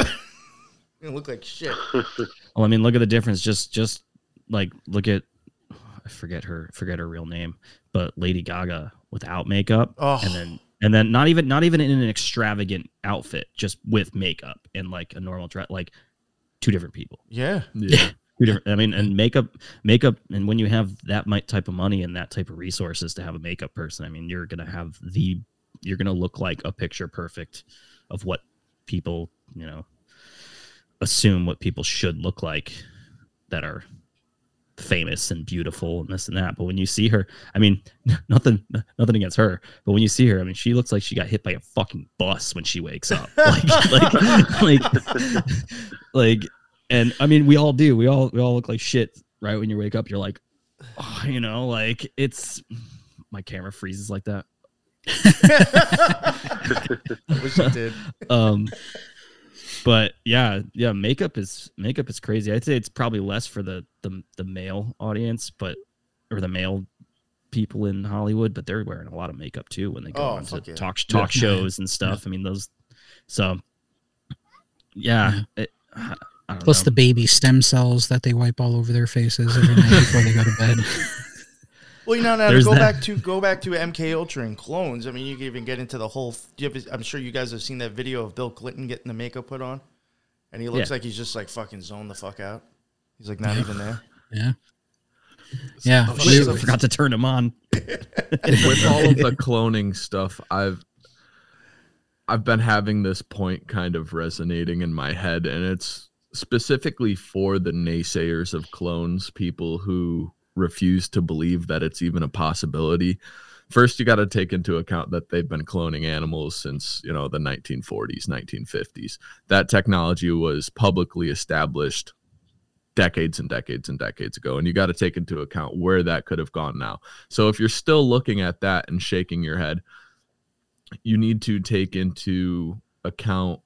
They 1.04 1.10
look 1.10 1.28
like 1.28 1.44
shit. 1.44 1.74
Well, 1.92 2.04
oh, 2.56 2.64
I 2.64 2.66
mean, 2.68 2.82
look 2.82 2.94
at 2.94 2.98
the 2.98 3.06
difference. 3.06 3.40
Just, 3.40 3.72
just 3.72 4.02
like 4.48 4.72
look 4.86 5.06
at, 5.08 5.22
I 5.70 6.08
forget 6.08 6.44
her, 6.44 6.70
forget 6.72 6.98
her 6.98 7.08
real 7.08 7.26
name, 7.26 7.56
but 7.92 8.16
Lady 8.16 8.42
Gaga 8.42 8.92
without 9.10 9.46
makeup, 9.46 9.94
Oh. 9.98 10.20
and 10.22 10.34
then, 10.34 10.60
and 10.82 10.92
then 10.92 11.12
not 11.12 11.28
even, 11.28 11.46
not 11.48 11.64
even 11.64 11.80
in 11.80 11.90
an 11.90 12.08
extravagant 12.08 12.90
outfit, 13.04 13.46
just 13.56 13.78
with 13.88 14.14
makeup 14.14 14.60
and 14.74 14.90
like 14.90 15.14
a 15.14 15.20
normal 15.20 15.46
dress, 15.48 15.68
like 15.70 15.92
two 16.60 16.70
different 16.70 16.94
people. 16.94 17.20
Yeah. 17.28 17.62
Yeah. 17.74 18.10
Two 18.38 18.46
different. 18.46 18.66
I 18.68 18.74
mean, 18.74 18.92
and 18.92 19.16
makeup, 19.16 19.46
makeup, 19.84 20.16
and 20.30 20.48
when 20.48 20.58
you 20.58 20.66
have 20.66 20.90
that 21.06 21.26
mi- 21.26 21.40
type 21.42 21.68
of 21.68 21.74
money 21.74 22.02
and 22.02 22.16
that 22.16 22.30
type 22.30 22.50
of 22.50 22.58
resources 22.58 23.14
to 23.14 23.22
have 23.22 23.34
a 23.34 23.38
makeup 23.38 23.72
person, 23.74 24.04
I 24.04 24.08
mean, 24.08 24.28
you're 24.28 24.46
gonna 24.46 24.68
have 24.68 24.98
the, 25.02 25.40
you're 25.82 25.96
gonna 25.96 26.12
look 26.12 26.40
like 26.40 26.60
a 26.64 26.72
picture 26.72 27.06
perfect 27.06 27.62
of 28.10 28.24
what 28.24 28.40
people, 28.86 29.30
you 29.54 29.64
know, 29.66 29.86
assume 31.00 31.46
what 31.46 31.60
people 31.60 31.84
should 31.84 32.18
look 32.18 32.42
like 32.42 32.72
that 33.48 33.64
are 33.64 33.84
famous 34.76 35.30
and 35.30 35.46
beautiful 35.46 36.00
and 36.00 36.08
this 36.08 36.28
and 36.28 36.36
that. 36.36 36.56
But 36.56 36.64
when 36.64 36.76
you 36.76 36.86
see 36.86 37.08
her, 37.08 37.26
I 37.54 37.58
mean, 37.58 37.82
nothing, 38.28 38.64
nothing 38.98 39.16
against 39.16 39.36
her, 39.36 39.60
but 39.84 39.92
when 39.92 40.02
you 40.02 40.08
see 40.08 40.28
her, 40.28 40.40
I 40.40 40.44
mean, 40.44 40.54
she 40.54 40.74
looks 40.74 40.92
like 40.92 41.02
she 41.02 41.14
got 41.14 41.26
hit 41.26 41.42
by 41.42 41.52
a 41.52 41.60
fucking 41.60 42.08
bus 42.18 42.54
when 42.54 42.64
she 42.64 42.80
wakes 42.80 43.10
up. 43.10 43.30
Like, 43.36 43.64
like, 43.90 44.62
like, 44.62 44.82
like, 46.14 46.42
and 46.90 47.14
I 47.20 47.26
mean, 47.26 47.46
we 47.46 47.56
all 47.56 47.72
do. 47.72 47.96
We 47.96 48.06
all, 48.06 48.30
we 48.32 48.40
all 48.40 48.54
look 48.54 48.68
like 48.68 48.80
shit, 48.80 49.18
right? 49.40 49.56
When 49.56 49.70
you 49.70 49.78
wake 49.78 49.94
up, 49.94 50.10
you're 50.10 50.18
like, 50.18 50.40
oh, 50.98 51.22
you 51.26 51.40
know, 51.40 51.66
like 51.68 52.10
it's 52.16 52.62
my 53.30 53.42
camera 53.42 53.72
freezes 53.72 54.10
like 54.10 54.24
that. 54.24 54.46
I 55.06 56.34
wish 57.42 57.58
it 57.58 57.72
did. 57.72 57.92
um 58.30 58.66
but 59.84 60.12
yeah 60.24 60.60
yeah 60.72 60.92
makeup 60.92 61.36
is 61.38 61.70
makeup 61.76 62.08
is 62.10 62.18
crazy 62.20 62.50
i'd 62.52 62.64
say 62.64 62.76
it's 62.76 62.88
probably 62.88 63.20
less 63.20 63.46
for 63.46 63.62
the 63.62 63.84
the, 64.02 64.22
the 64.36 64.44
male 64.44 64.94
audience 64.98 65.50
but 65.50 65.76
or 66.30 66.40
the 66.40 66.48
male 66.48 66.84
people 67.50 67.86
in 67.86 68.02
hollywood 68.04 68.52
but 68.54 68.66
they're 68.66 68.82
wearing 68.84 69.06
a 69.08 69.14
lot 69.14 69.30
of 69.30 69.36
makeup 69.36 69.68
too 69.68 69.90
when 69.90 70.02
they 70.04 70.10
go 70.10 70.22
Oh, 70.22 70.36
on 70.36 70.44
to 70.46 70.62
yeah. 70.64 70.74
talk 70.74 70.98
talk 71.08 71.34
Yeah. 71.34 71.40
shows 71.40 71.78
and 71.78 71.88
stuff 71.88 72.26
i 72.26 72.30
mean 72.30 72.42
those 72.42 72.68
so 73.26 73.58
yeah, 74.94 75.40
it, 75.56 75.72
I 75.96 76.14
don't 76.48 76.60
Plus 76.62 76.80
know. 76.80 76.84
the 76.84 76.90
baby 76.92 77.26
stem 77.26 77.62
cells 77.62 78.06
that 78.08 78.22
they 78.22 78.32
wipe 78.32 78.60
all 78.60 78.76
over 78.76 78.92
their 78.92 79.06
faces 79.08 79.56
every 79.56 79.74
night 79.74 79.90
before 79.90 80.22
they 80.22 80.32
go 80.32 80.44
to 80.44 80.54
bed. 80.58 80.76
Well, 82.06 82.16
you 82.16 82.22
know, 82.22 82.36
now 82.36 82.50
to 82.50 82.62
go 82.62 82.74
that. 82.74 82.94
back 82.94 83.02
to 83.04 83.16
go 83.16 83.40
back 83.40 83.60
to 83.62 83.70
MK 83.70 84.14
Ultra 84.14 84.44
and 84.44 84.56
clones. 84.58 85.06
I 85.06 85.10
mean, 85.10 85.26
you 85.26 85.36
can 85.36 85.46
even 85.46 85.64
get 85.64 85.78
into 85.78 85.96
the 85.98 86.08
whole. 86.08 86.32
Do 86.56 86.64
you 86.64 86.70
ever, 86.70 86.78
I'm 86.92 87.02
sure 87.02 87.20
you 87.20 87.30
guys 87.32 87.50
have 87.52 87.62
seen 87.62 87.78
that 87.78 87.92
video 87.92 88.24
of 88.24 88.34
Bill 88.34 88.50
Clinton 88.50 88.86
getting 88.86 89.08
the 89.08 89.14
makeup 89.14 89.46
put 89.46 89.62
on, 89.62 89.80
and 90.52 90.60
he 90.60 90.68
looks 90.68 90.90
Yeah. 90.90 90.94
like 90.96 91.02
he's 91.04 91.16
just 91.16 91.34
like 91.34 91.48
fucking 91.48 91.80
zoned 91.80 92.10
the 92.10 92.14
fuck 92.14 92.40
out. 92.40 92.62
He's 93.18 93.28
like 93.28 93.40
not 93.40 93.56
even 93.56 93.78
there. 93.78 94.00
Yeah. 94.32 94.52
Yeah. 95.84 96.06
Oh, 96.08 96.14
I 96.14 96.18
shit. 96.18 96.46
we- 96.48 96.56
forgot 96.56 96.80
to 96.80 96.88
turn 96.88 97.12
him 97.12 97.24
on 97.24 97.52
with 97.72 98.86
all 98.88 99.08
of 99.08 99.16
the 99.16 99.36
cloning 99.38 99.94
stuff, 99.94 100.40
I've 100.50 100.84
I've 102.26 102.42
been 102.42 102.58
having 102.58 103.02
this 103.02 103.22
point 103.22 103.68
kind 103.68 103.94
of 103.94 104.12
resonating 104.14 104.80
in 104.82 104.92
my 104.92 105.12
head, 105.12 105.46
and 105.46 105.64
it's 105.64 106.08
specifically 106.32 107.14
for 107.14 107.58
the 107.60 107.70
naysayers 107.70 108.54
of 108.54 108.70
clones, 108.72 109.30
people 109.30 109.78
who 109.78 110.32
refuse 110.54 111.08
to 111.10 111.22
believe 111.22 111.66
that 111.66 111.82
it's 111.82 112.02
even 112.02 112.22
a 112.22 112.28
possibility. 112.28 113.18
First, 113.70 113.98
you 113.98 114.04
got 114.04 114.16
to 114.16 114.26
take 114.26 114.52
into 114.52 114.76
account 114.76 115.10
that 115.10 115.30
they've 115.30 115.48
been 115.48 115.64
cloning 115.64 116.04
animals 116.04 116.56
since 116.56 117.00
you 117.04 117.12
know 117.12 117.28
the 117.28 117.38
1940s, 117.38 118.28
1950s. 118.28 119.18
That 119.48 119.68
technology 119.68 120.30
was 120.30 120.68
publicly 120.70 121.30
established 121.30 122.12
decades 122.94 123.40
and 123.40 123.48
decades 123.48 123.88
and 123.88 123.98
decades 123.98 124.36
ago 124.36 124.56
and 124.56 124.66
you 124.66 124.72
got 124.72 124.86
to 124.86 124.94
take 124.94 125.16
into 125.16 125.40
account 125.40 125.76
where 125.76 126.02
that 126.02 126.26
could 126.26 126.38
have 126.38 126.52
gone 126.52 126.78
now 126.78 127.00
so 127.28 127.48
if 127.48 127.58
you're 127.58 127.68
still 127.68 128.08
looking 128.08 128.40
at 128.40 128.60
that 128.60 128.84
and 128.88 129.02
shaking 129.02 129.42
your 129.42 129.58
head 129.58 129.82
you 131.02 131.16
need 131.16 131.42
to 131.42 131.58
take 131.58 131.96
into 131.96 132.80
account 133.04 133.60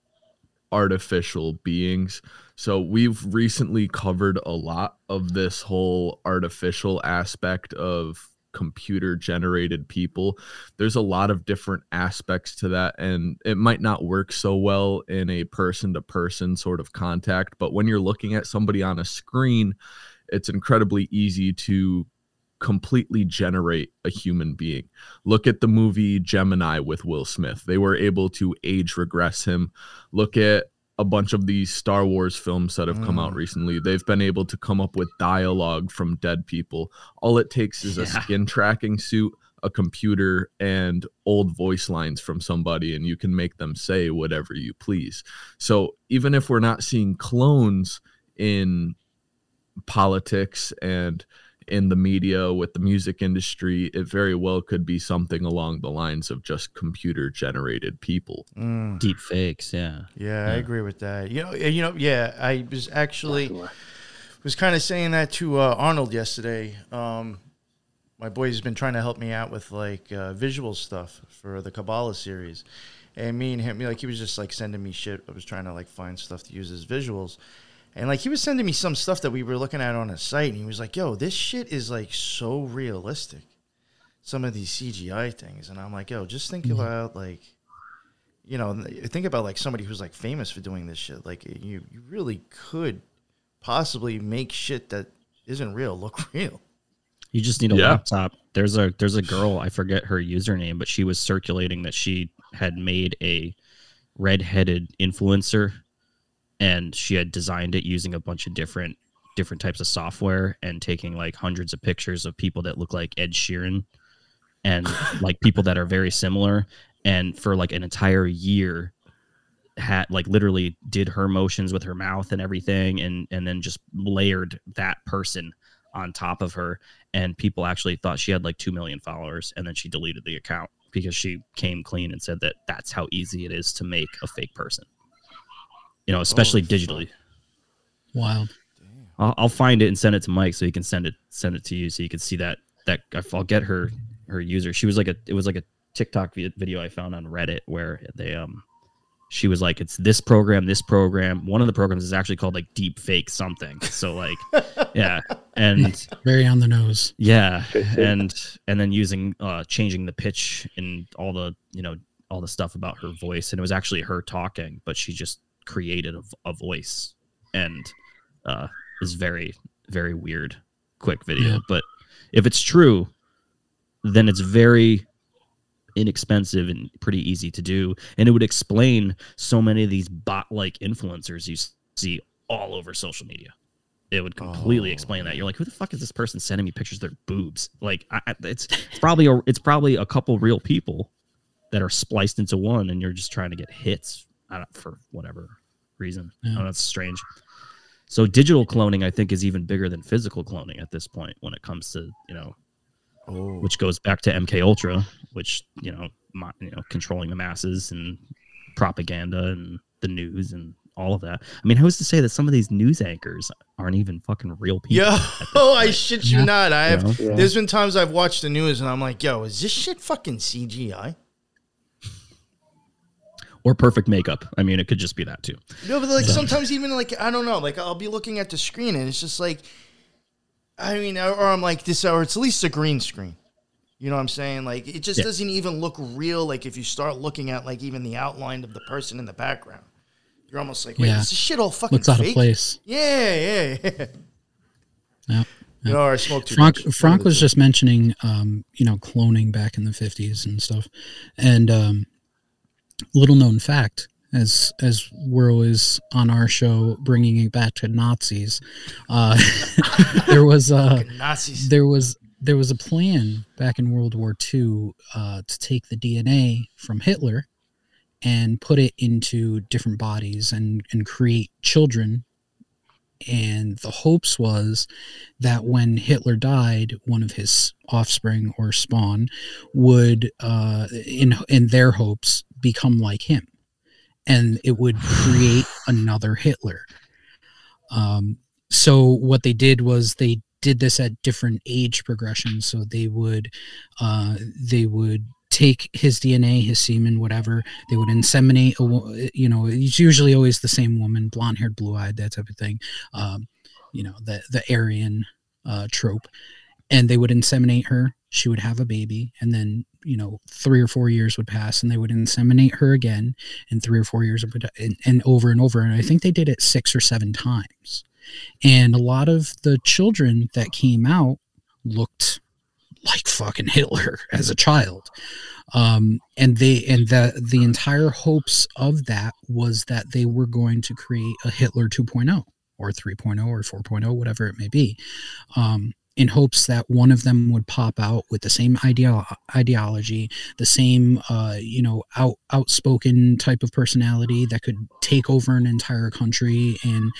artificial 0.72 1.54
beings 1.64 2.22
so 2.58 2.80
we've 2.80 3.24
recently 3.32 3.86
covered 3.86 4.36
a 4.44 4.50
lot 4.50 4.96
of 5.08 5.32
this 5.32 5.62
whole 5.62 6.20
artificial 6.24 7.00
aspect 7.04 7.72
of 7.74 8.30
computer 8.52 9.14
generated 9.14 9.88
people. 9.88 10.36
There's 10.76 10.96
a 10.96 11.00
lot 11.00 11.30
of 11.30 11.44
different 11.44 11.84
aspects 11.92 12.56
to 12.56 12.70
that 12.70 12.96
and 12.98 13.36
it 13.44 13.56
might 13.56 13.80
not 13.80 14.02
work 14.02 14.32
so 14.32 14.56
well 14.56 15.02
in 15.06 15.30
a 15.30 15.44
person 15.44 15.94
to 15.94 16.02
person 16.02 16.56
sort 16.56 16.80
of 16.80 16.92
contact 16.92 17.54
but 17.60 17.72
when 17.72 17.86
you're 17.86 18.00
looking 18.00 18.34
at 18.34 18.44
somebody 18.44 18.82
on 18.82 18.98
a 18.98 19.04
screen 19.04 19.76
it's 20.28 20.48
incredibly 20.48 21.06
easy 21.12 21.52
to 21.52 22.08
completely 22.58 23.24
generate 23.24 23.92
a 24.04 24.10
human 24.10 24.54
being. 24.54 24.88
Look 25.24 25.46
at 25.46 25.60
the 25.60 25.68
movie 25.68 26.18
gemini 26.18 26.80
with 26.80 27.04
will 27.04 27.24
smith. 27.24 27.62
They 27.66 27.78
were 27.78 27.94
able 27.94 28.28
to 28.30 28.56
age 28.64 28.96
regress 28.96 29.44
him. 29.44 29.70
Look 30.10 30.36
at 30.36 30.64
a 30.98 31.04
bunch 31.04 31.32
of 31.32 31.46
these 31.46 31.72
Star 31.72 32.04
Wars 32.04 32.34
films 32.36 32.74
that 32.76 32.88
have 32.88 33.00
come 33.02 33.18
out 33.18 33.32
Mm. 33.32 33.36
recently. 33.36 33.78
They've 33.78 34.04
been 34.04 34.20
able 34.20 34.44
to 34.46 34.56
come 34.56 34.80
up 34.80 34.96
with 34.96 35.08
dialogue 35.20 35.92
from 35.92 36.16
dead 36.16 36.46
people. 36.46 36.90
All 37.22 37.38
it 37.38 37.50
takes 37.50 37.84
is 37.84 37.98
a 37.98 38.06
skin 38.06 38.46
tracking 38.46 38.98
suit, 38.98 39.32
a 39.62 39.70
computer, 39.70 40.50
and 40.58 41.06
old 41.24 41.56
voice 41.56 41.88
lines 41.88 42.20
from 42.20 42.40
somebody, 42.40 42.96
and 42.96 43.06
you 43.06 43.16
can 43.16 43.34
make 43.34 43.58
them 43.58 43.76
say 43.76 44.10
whatever 44.10 44.54
you 44.54 44.74
please. 44.74 45.22
So 45.58 45.94
even 46.08 46.34
if 46.34 46.50
we're 46.50 46.58
not 46.58 46.82
seeing 46.82 47.14
clones 47.14 48.00
in 48.36 48.96
politics 49.86 50.72
and 50.82 51.24
in 51.68 51.88
the 51.88 51.96
media 51.96 52.52
with 52.52 52.72
the 52.72 52.80
music 52.80 53.22
industry, 53.22 53.86
it 53.94 54.08
very 54.08 54.34
well 54.34 54.60
could 54.62 54.84
be 54.84 54.98
something 54.98 55.44
along 55.44 55.80
the 55.80 55.90
lines 55.90 56.30
of 56.30 56.42
just 56.42 56.74
computer 56.74 57.30
generated 57.30 58.00
people. 58.00 58.46
Mm. 58.56 58.98
deep 58.98 59.18
fakes 59.18 59.72
yeah 59.72 60.02
Yeah, 60.16 60.46
I 60.46 60.54
agree 60.54 60.82
with 60.82 60.98
that. 61.00 61.30
You 61.30 61.42
know, 61.44 61.54
you 61.54 61.82
know, 61.82 61.94
yeah. 61.96 62.34
I 62.38 62.66
was 62.70 62.88
actually 62.92 63.50
was 64.42 64.54
kind 64.54 64.74
of 64.74 64.82
saying 64.82 65.10
that 65.12 65.32
to 65.32 65.58
uh, 65.58 65.74
Arnold 65.76 66.12
yesterday. 66.12 66.76
Um, 66.92 67.38
my 68.18 68.28
boy's 68.28 68.60
been 68.60 68.74
trying 68.74 68.94
to 68.94 69.00
help 69.00 69.18
me 69.18 69.32
out 69.32 69.50
with 69.50 69.70
like 69.70 70.10
uh, 70.12 70.32
visual 70.32 70.74
stuff 70.74 71.20
for 71.28 71.62
the 71.62 71.70
Kabbalah 71.70 72.14
series, 72.14 72.64
and 73.16 73.38
me 73.38 73.52
and 73.52 73.62
him, 73.62 73.78
like 73.78 74.00
he 74.00 74.06
was 74.06 74.18
just 74.18 74.38
like 74.38 74.52
sending 74.52 74.82
me 74.82 74.92
shit. 74.92 75.22
I 75.28 75.32
was 75.32 75.44
trying 75.44 75.64
to 75.64 75.72
like 75.72 75.88
find 75.88 76.18
stuff 76.18 76.42
to 76.44 76.52
use 76.52 76.70
as 76.70 76.86
visuals, 76.86 77.38
and 77.98 78.06
like 78.06 78.20
he 78.20 78.28
was 78.28 78.40
sending 78.40 78.64
me 78.64 78.72
some 78.72 78.94
stuff 78.94 79.22
that 79.22 79.32
we 79.32 79.42
were 79.42 79.58
looking 79.58 79.80
at 79.80 79.96
on 79.96 80.08
a 80.08 80.16
site, 80.16 80.50
and 80.50 80.58
he 80.58 80.64
was 80.64 80.78
like, 80.78 80.94
"Yo, 80.96 81.16
this 81.16 81.34
shit 81.34 81.72
is 81.72 81.90
like 81.90 82.14
so 82.14 82.62
realistic." 82.62 83.42
Some 84.22 84.44
of 84.44 84.54
these 84.54 84.70
CGI 84.70 85.34
things, 85.34 85.68
and 85.68 85.80
I'm 85.80 85.92
like, 85.92 86.10
"Yo, 86.10 86.24
just 86.24 86.50
think 86.50 86.66
mm-hmm. 86.66 86.80
about 86.80 87.16
like." 87.16 87.40
You 88.44 88.56
know, 88.56 88.82
think 89.08 89.26
about 89.26 89.44
like 89.44 89.58
somebody 89.58 89.84
who's 89.84 90.00
like 90.00 90.14
famous 90.14 90.50
for 90.50 90.60
doing 90.60 90.86
this 90.86 90.96
shit. 90.96 91.26
Like 91.26 91.44
you, 91.44 91.84
you 91.90 92.02
really 92.08 92.40
could 92.48 93.02
possibly 93.60 94.18
make 94.18 94.52
shit 94.52 94.88
that 94.88 95.08
isn't 95.44 95.74
real 95.74 95.98
look 95.98 96.18
real. 96.32 96.62
You 97.32 97.42
just 97.42 97.60
need 97.60 97.72
a 97.72 97.76
Yeah. 97.76 97.90
laptop. 97.90 98.32
There's 98.54 98.78
a 98.78 98.94
there's 98.98 99.16
a 99.16 99.22
girl 99.22 99.58
I 99.58 99.68
forget 99.68 100.06
her 100.06 100.16
username, 100.18 100.78
but 100.78 100.88
she 100.88 101.04
was 101.04 101.18
circulating 101.18 101.82
that 101.82 101.92
she 101.92 102.30
had 102.54 102.78
made 102.78 103.16
a 103.20 103.54
redheaded 104.16 104.96
influencer, 104.98 105.72
and 106.60 106.94
she 106.94 107.14
had 107.14 107.30
designed 107.30 107.74
it 107.74 107.84
using 107.84 108.14
a 108.14 108.20
bunch 108.20 108.46
of 108.46 108.54
different 108.54 108.96
different 109.36 109.60
types 109.60 109.78
of 109.78 109.86
software 109.86 110.58
and 110.62 110.82
taking 110.82 111.16
like 111.16 111.36
hundreds 111.36 111.72
of 111.72 111.80
pictures 111.80 112.26
of 112.26 112.36
people 112.36 112.62
that 112.62 112.76
look 112.76 112.92
like 112.92 113.14
Ed 113.16 113.32
Sheeran 113.32 113.84
and 114.64 114.88
like 115.20 115.38
people 115.40 115.62
that 115.62 115.78
are 115.78 115.84
very 115.84 116.10
similar. 116.10 116.66
And 117.04 117.38
for 117.38 117.54
like 117.54 117.70
an 117.70 117.84
entire 117.84 118.26
year, 118.26 118.92
had 119.78 120.10
like 120.10 120.26
literally 120.26 120.76
did 120.88 121.08
her 121.08 121.28
motions 121.28 121.72
with 121.72 121.84
her 121.84 121.94
mouth 121.94 122.32
and 122.32 122.42
everything 122.42 123.00
and 123.00 123.28
and 123.30 123.46
then 123.46 123.62
just 123.62 123.78
layered 123.94 124.58
that 124.74 124.98
person 125.06 125.52
on 125.94 126.12
top 126.12 126.42
of 126.42 126.52
her 126.54 126.80
and 127.14 127.38
people 127.38 127.64
actually 127.64 127.96
thought 127.96 128.18
she 128.18 128.32
had 128.32 128.44
like 128.44 128.58
2 128.58 128.72
million 128.72 128.98
followers 129.00 129.52
and 129.56 129.66
then 129.66 129.74
she 129.74 129.88
deleted 129.88 130.24
the 130.24 130.36
account 130.36 130.68
because 130.90 131.14
she 131.14 131.38
came 131.54 131.82
clean 131.82 132.10
and 132.10 132.20
said 132.20 132.40
that 132.40 132.56
that's 132.66 132.90
how 132.90 133.06
easy 133.12 133.46
it 133.46 133.52
is 133.52 133.72
to 133.72 133.84
make 133.84 134.08
a 134.22 134.26
fake 134.26 134.52
person 134.54 134.84
you 136.08 136.14
know 136.14 136.22
especially 136.22 136.62
digitally. 136.62 137.08
Wild. 138.14 138.48
I'll, 139.18 139.34
I'll 139.36 139.48
find 139.50 139.82
it 139.82 139.88
and 139.88 139.98
send 139.98 140.16
it 140.16 140.22
to 140.22 140.30
Mike 140.30 140.54
so 140.54 140.64
he 140.64 140.72
can 140.72 140.82
send 140.82 141.06
it 141.06 141.14
send 141.28 141.54
it 141.54 141.64
to 141.64 141.76
you 141.76 141.90
so 141.90 142.02
you 142.02 142.08
can 142.08 142.18
see 142.18 142.36
that 142.36 142.58
that 142.86 143.00
I'll 143.34 143.44
get 143.44 143.62
her 143.64 143.90
her 144.26 144.40
user. 144.40 144.72
She 144.72 144.86
was 144.86 144.96
like 144.96 145.06
a 145.06 145.16
it 145.26 145.34
was 145.34 145.44
like 145.44 145.56
a 145.56 145.62
TikTok 145.92 146.34
video 146.34 146.82
I 146.82 146.88
found 146.88 147.14
on 147.14 147.26
Reddit 147.26 147.60
where 147.66 148.00
they 148.14 148.34
um 148.34 148.62
she 149.30 149.48
was 149.48 149.60
like 149.60 149.82
it's 149.82 149.98
this 149.98 150.22
program 150.22 150.64
this 150.64 150.80
program. 150.80 151.44
One 151.44 151.60
of 151.60 151.66
the 151.66 151.74
programs 151.74 152.04
is 152.04 152.14
actually 152.14 152.36
called 152.36 152.54
like 152.54 152.72
deep 152.72 152.98
fake 152.98 153.28
something. 153.28 153.78
So 153.82 154.14
like 154.14 154.38
yeah. 154.94 155.20
And 155.58 156.06
Very 156.24 156.46
on 156.46 156.58
the 156.58 156.68
nose. 156.68 157.12
yeah. 157.18 157.64
And 157.98 158.34
and 158.66 158.80
then 158.80 158.92
using 158.92 159.36
uh 159.40 159.64
changing 159.64 160.06
the 160.06 160.12
pitch 160.14 160.66
and 160.78 161.06
all 161.16 161.34
the 161.34 161.54
you 161.72 161.82
know 161.82 161.96
all 162.30 162.40
the 162.40 162.48
stuff 162.48 162.76
about 162.76 162.96
her 163.02 163.12
voice. 163.20 163.52
And 163.52 163.58
it 163.58 163.62
was 163.62 163.72
actually 163.72 164.00
her 164.00 164.22
talking 164.22 164.80
but 164.86 164.96
she 164.96 165.12
just 165.12 165.40
created 165.68 166.14
a, 166.16 166.22
a 166.44 166.52
voice 166.52 167.14
and 167.54 167.92
uh 168.44 168.66
is 169.02 169.14
very 169.14 169.54
very 169.90 170.14
weird 170.14 170.56
quick 170.98 171.24
video. 171.24 171.48
Yeah. 171.52 171.58
but 171.68 171.84
if 172.32 172.44
it's 172.46 172.60
true 172.60 173.08
then 174.04 174.28
it's 174.28 174.40
very 174.40 175.06
inexpensive 175.96 176.68
and 176.68 176.88
pretty 177.00 177.18
easy 177.28 177.50
to 177.50 177.60
do. 177.62 177.94
And 178.16 178.28
it 178.28 178.32
would 178.32 178.42
explain 178.42 179.16
so 179.36 179.60
many 179.60 179.82
of 179.84 179.90
these 179.90 180.08
bot 180.08 180.46
like 180.50 180.78
influencers 180.78 181.48
you 181.48 181.56
see 181.96 182.20
all 182.48 182.74
over 182.74 182.94
social 182.94 183.26
media. 183.26 183.48
It 184.10 184.22
would 184.22 184.36
completely 184.36 184.90
explain 184.92 185.24
that. 185.24 185.36
You're 185.36 185.44
like 185.44 185.56
who 185.56 185.64
the 185.64 185.70
fuck 185.70 185.92
is 185.92 186.00
this 186.00 186.12
person 186.12 186.40
sending 186.40 186.64
me 186.64 186.70
pictures 186.70 186.98
of 186.98 187.10
their 187.10 187.18
boobs? 187.26 187.68
Like 187.80 188.06
I, 188.10 188.20
I- 188.28 188.34
it's, 188.44 188.66
it's 188.66 188.98
probably 189.00 189.26
a, 189.26 189.40
it's 189.46 189.58
probably 189.58 189.96
a 189.96 190.06
couple 190.06 190.38
real 190.38 190.60
people 190.60 191.10
that 191.72 191.82
are 191.82 191.90
spliced 191.90 192.38
into 192.38 192.56
one 192.56 192.88
and 192.90 193.02
you're 193.02 193.12
just 193.12 193.32
trying 193.32 193.50
to 193.50 193.56
get 193.56 193.70
hits 193.70 194.26
I 194.50 194.56
don't, 194.56 194.74
for 194.74 194.98
whatever 195.10 195.48
reason 195.98 196.30
I 196.44 196.48
don't 196.48 196.58
know, 196.58 196.64
that's 196.64 196.80
strange 196.80 197.20
so 198.06 198.26
digital 198.26 198.64
cloning 198.64 199.04
i 199.04 199.10
think 199.10 199.32
is 199.32 199.44
even 199.44 199.64
bigger 199.64 199.88
than 199.88 200.02
physical 200.02 200.44
cloning 200.44 200.80
at 200.80 200.90
this 200.90 201.06
point 201.06 201.36
when 201.40 201.52
it 201.54 201.62
comes 201.62 201.90
to 201.92 202.08
you 202.28 202.34
know 202.34 202.54
oh. 203.26 203.58
which 203.58 203.78
goes 203.78 203.98
back 203.98 204.20
to 204.22 204.32
mk 204.32 204.62
ultra 204.62 205.04
which 205.32 205.64
you 205.82 205.92
know 205.92 206.08
mo- 206.34 206.52
you 206.60 206.70
know 206.70 206.82
controlling 206.88 207.30
the 207.30 207.36
masses 207.36 207.90
and 207.90 208.16
propaganda 208.76 209.48
and 209.48 209.78
the 210.00 210.08
news 210.08 210.52
and 210.52 210.72
all 210.96 211.14
of 211.14 211.20
that 211.20 211.40
i 211.42 211.66
mean 211.66 211.76
who's 211.76 211.98
to 211.98 212.04
say 212.04 212.20
that 212.20 212.28
some 212.30 212.46
of 212.46 212.52
these 212.52 212.70
news 212.70 213.00
anchors 213.02 213.50
aren't 213.78 213.96
even 213.96 214.20
fucking 214.20 214.56
real 214.58 214.80
people 214.80 215.04
Yo, 215.04 215.16
I 215.74 215.90
shit 215.90 216.24
you 216.24 216.38
Yeah. 216.38 216.44
not. 216.44 216.72
I 216.72 216.86
have. 216.88 217.20
Yeah. 217.20 217.34
There's 217.36 217.54
been 217.54 217.68
times 217.68 217.94
I've 217.94 218.10
watched 218.10 218.42
the 218.42 218.48
news 218.48 218.80
and 218.80 218.90
I'm 218.90 219.00
like, 219.00 219.22
yo, 219.22 219.44
is 219.44 219.60
this 219.60 219.70
shit 219.70 220.00
fucking 220.00 220.38
CGI? 220.38 221.14
Or 223.68 223.74
perfect 223.74 224.08
makeup 224.08 224.44
i 224.56 224.62
mean 224.62 224.80
it 224.80 224.88
could 224.88 224.98
just 224.98 225.14
be 225.16 225.24
that 225.24 225.42
too 225.42 225.54
No, 225.86 226.00
but 226.00 226.08
like 226.08 226.24
So- 226.24 226.32
sometimes 226.32 226.72
even 226.72 226.90
like 226.92 227.12
I 227.20 227.30
don't 227.30 227.44
know, 227.44 227.58
like 227.58 227.76
I'll 227.78 227.94
be 227.94 228.08
looking 228.08 228.38
at 228.38 228.48
the 228.50 228.56
screen 228.58 228.96
and 228.96 229.06
it's 229.08 229.20
just 229.20 229.38
like, 229.40 229.58
I 230.78 230.94
mean, 230.98 231.18
or, 231.18 231.46
I'm 231.46 231.60
like 231.60 231.82
this, 231.84 232.04
or 232.04 232.22
it's 232.22 232.36
at 232.36 232.40
least 232.40 232.62
a 232.64 232.68
green 232.68 233.00
screen. 233.00 233.36
You 233.98 234.10
know 234.10 234.16
what 234.16 234.22
I'm 234.22 234.28
saying? 234.28 234.64
Like 234.64 234.86
it 234.88 235.00
just 235.00 235.18
Yeah. 235.18 235.24
doesn't 235.24 235.50
even 235.50 235.80
look 235.80 235.96
real. 235.98 236.46
Like 236.46 236.66
if 236.66 236.76
you 236.76 236.84
start 236.84 237.16
looking 237.18 237.50
at 237.50 237.66
like 237.66 237.82
even 237.82 238.02
the 238.04 238.16
outline 238.16 238.62
of 238.64 238.72
the 238.72 238.80
person 238.88 239.18
in 239.18 239.24
the 239.26 239.32
background, 239.32 239.82
you're 240.48 240.60
almost 240.60 240.86
like, 240.86 240.98
wait, 240.98 241.08
Yeah. 241.08 241.20
is 241.20 241.30
this 241.30 241.38
shit 241.38 241.58
all 241.58 241.70
fucking 241.70 241.96
Looks 241.98 242.08
out 242.08 242.20
of 242.20 242.32
place. 242.32 242.78
Yeah, 242.84 243.34
yeah, 243.34 243.76
yeah. 243.82 244.06
Yeah. 245.28 245.44
Know, 245.84 246.00
or 246.00 246.12
I 246.12 246.16
smoke 246.16 246.44
too 246.46 246.54
Frank, 246.56 246.84
much. 246.84 246.94
Frank 246.96 247.24
was 247.24 247.38
just 247.38 247.56
mentioning, 247.56 248.14
um, 248.22 248.64
you 248.74 248.84
know, 248.84 248.96
cloning 248.96 249.52
back 249.52 249.78
in 249.78 249.84
the 249.84 249.90
50s 249.92 250.44
and 250.46 250.60
stuff. 250.62 250.88
And 251.36 251.70
um, 251.70 252.06
little 253.14 253.36
known 253.36 253.58
fact, 253.58 254.08
as 254.32 254.72
as 254.82 255.10
we're 255.12 255.52
always 255.52 256.00
on 256.12 256.30
our 256.30 256.48
show 256.48 256.96
bringing 257.00 257.36
it 257.38 257.52
back 257.52 257.74
to 257.74 257.88
Nazis, 257.88 258.60
uh, 259.08 259.38
there 260.26 260.44
was 260.44 260.70
uh, 260.70 261.02
Nazis. 261.16 261.68
there 261.68 261.86
was 261.86 262.16
there 262.40 262.56
was 262.56 262.70
a 262.70 262.76
plan 262.76 263.44
back 263.56 263.78
in 263.78 263.90
World 263.90 264.14
War 264.14 264.34
II 264.52 264.92
uh, 265.14 265.42
to 265.46 265.58
take 265.58 265.88
the 265.88 265.96
DNA 265.96 266.66
from 266.76 267.00
Hitler 267.00 267.46
and 268.22 268.60
put 268.60 268.78
it 268.78 268.94
into 268.98 269.60
different 269.60 269.98
bodies 269.98 270.52
and 270.52 270.82
and 270.92 271.06
create 271.06 271.50
children 271.62 272.24
and 273.26 273.78
the 273.78 273.90
hopes 273.90 274.38
was 274.38 274.86
that 275.40 275.64
when 275.64 275.96
Hitler 275.96 276.36
died, 276.36 276.94
one 277.04 277.22
of 277.22 277.32
his 277.32 277.74
offspring 277.88 278.54
or 278.58 278.70
spawn 278.70 279.28
would, 279.74 280.30
uh, 280.40 280.86
in 281.06 281.34
in 281.48 281.68
their 281.68 281.92
hopes, 281.92 282.44
become 282.60 282.98
like 282.98 283.22
him, 283.22 283.46
and 284.26 284.60
it 284.64 284.78
would 284.78 284.96
create 284.98 285.66
another 285.86 286.34
Hitler. 286.34 286.84
Um, 287.90 288.38
so 288.70 289.06
what 289.06 289.42
they 289.42 289.52
did 289.54 289.80
was 289.80 290.14
they 290.14 290.40
did 290.60 290.80
this 290.80 290.98
at 291.00 291.20
different 291.22 291.62
age 291.66 292.04
progressions. 292.04 292.66
So 292.66 292.84
they 292.84 293.06
would, 293.06 293.48
uh, 294.00 294.36
they 294.60 294.86
would 294.86 295.26
take 295.50 295.88
his 295.92 296.20
DNA, 296.20 296.64
his 296.64 296.80
semen, 296.80 297.20
whatever. 297.20 297.62
They 297.90 297.96
would 297.96 298.08
inseminate 298.08 298.78
a, 298.80 299.30
you 299.34 299.48
know, 299.48 299.66
it's 299.66 299.98
usually 299.98 300.34
always 300.34 300.60
the 300.60 300.68
same 300.68 301.00
woman, 301.00 301.28
blonde 301.28 301.58
haired, 301.58 301.76
blue 301.76 301.96
eyed, 301.96 302.16
that 302.16 302.32
type 302.32 302.48
of 302.48 302.56
thing. 302.56 302.80
Um, 303.14 303.46
you 303.92 304.02
know, 304.02 304.14
the 304.22 304.42
the 304.50 304.62
Aryan 304.72 305.24
uh, 305.64 305.88
trope, 305.90 306.26
and 306.90 307.08
they 307.08 307.16
would 307.16 307.30
inseminate 307.30 307.86
her. 307.86 308.14
She 308.28 308.48
would 308.48 308.60
have 308.60 308.80
a 308.80 308.84
baby, 308.84 309.32
and 309.40 309.54
then 309.54 309.86
you 310.08 310.16
know, 310.16 310.40
three 310.50 310.80
or 310.80 310.88
four 310.88 311.10
years 311.10 311.36
would 311.36 311.46
pass, 311.46 311.82
and 311.82 311.92
they 311.92 311.98
would 311.98 312.10
inseminate 312.10 312.76
her 312.76 312.92
again, 312.92 313.36
and 313.70 313.82
three 313.82 313.98
or 313.98 314.04
four 314.04 314.24
years 314.24 314.44
would, 314.52 314.68
and, 314.78 314.96
and 315.04 315.22
over 315.26 315.50
and 315.50 315.60
over. 315.60 315.80
And 315.80 315.92
I 315.92 316.00
think 316.00 316.22
they 316.22 316.30
did 316.30 316.48
it 316.48 316.62
six 316.62 316.96
or 316.96 317.00
seven 317.00 317.32
times. 317.34 318.04
And 318.64 318.94
a 318.94 318.98
lot 318.98 319.28
of 319.28 319.52
the 319.62 319.78
children 319.84 320.48
that 320.54 320.72
came 320.72 321.04
out 321.04 321.36
looked 321.84 322.40
like 323.04 323.28
fucking 323.28 323.68
Hitler 323.68 324.18
as 324.32 324.48
a 324.48 324.54
child. 324.54 325.08
Um, 325.74 326.20
and 326.38 326.56
they 326.56 326.84
and 326.86 327.08
the 327.08 327.40
the 327.50 327.62
entire 327.62 328.08
hopes 328.08 328.66
of 328.76 329.04
that 329.04 329.34
was 329.48 329.84
that 329.88 330.12
they 330.12 330.24
were 330.24 330.46
going 330.46 330.80
to 330.82 330.94
create 330.94 331.36
a 331.44 331.50
Hitler 331.50 331.90
2.0 331.90 332.44
or 332.78 332.90
3.0 332.90 333.46
or 333.46 333.60
4.0, 333.60 334.16
whatever 334.16 334.46
it 334.46 334.58
may 334.58 334.68
be, 334.68 334.96
um, 335.56 335.92
in 336.18 336.26
hopes 336.26 336.66
that 336.66 336.90
one 336.90 337.12
of 337.12 337.22
them 337.22 337.52
would 337.52 337.68
pop 337.68 338.00
out 338.00 338.24
with 338.28 338.42
the 338.42 338.50
same 338.50 338.76
ideo- 338.78 339.36
ideology, 339.54 340.28
the 340.58 340.66
same 340.66 341.22
uh, 341.30 341.56
you 341.58 341.80
know 341.80 342.02
out 342.16 342.34
outspoken 342.52 343.38
type 343.38 343.62
of 343.62 343.70
personality 343.70 344.44
that 344.44 344.62
could 344.62 344.88
take 345.00 345.30
over 345.30 345.56
an 345.56 345.64
entire 345.64 346.10
country. 346.10 346.76
And 346.82 347.12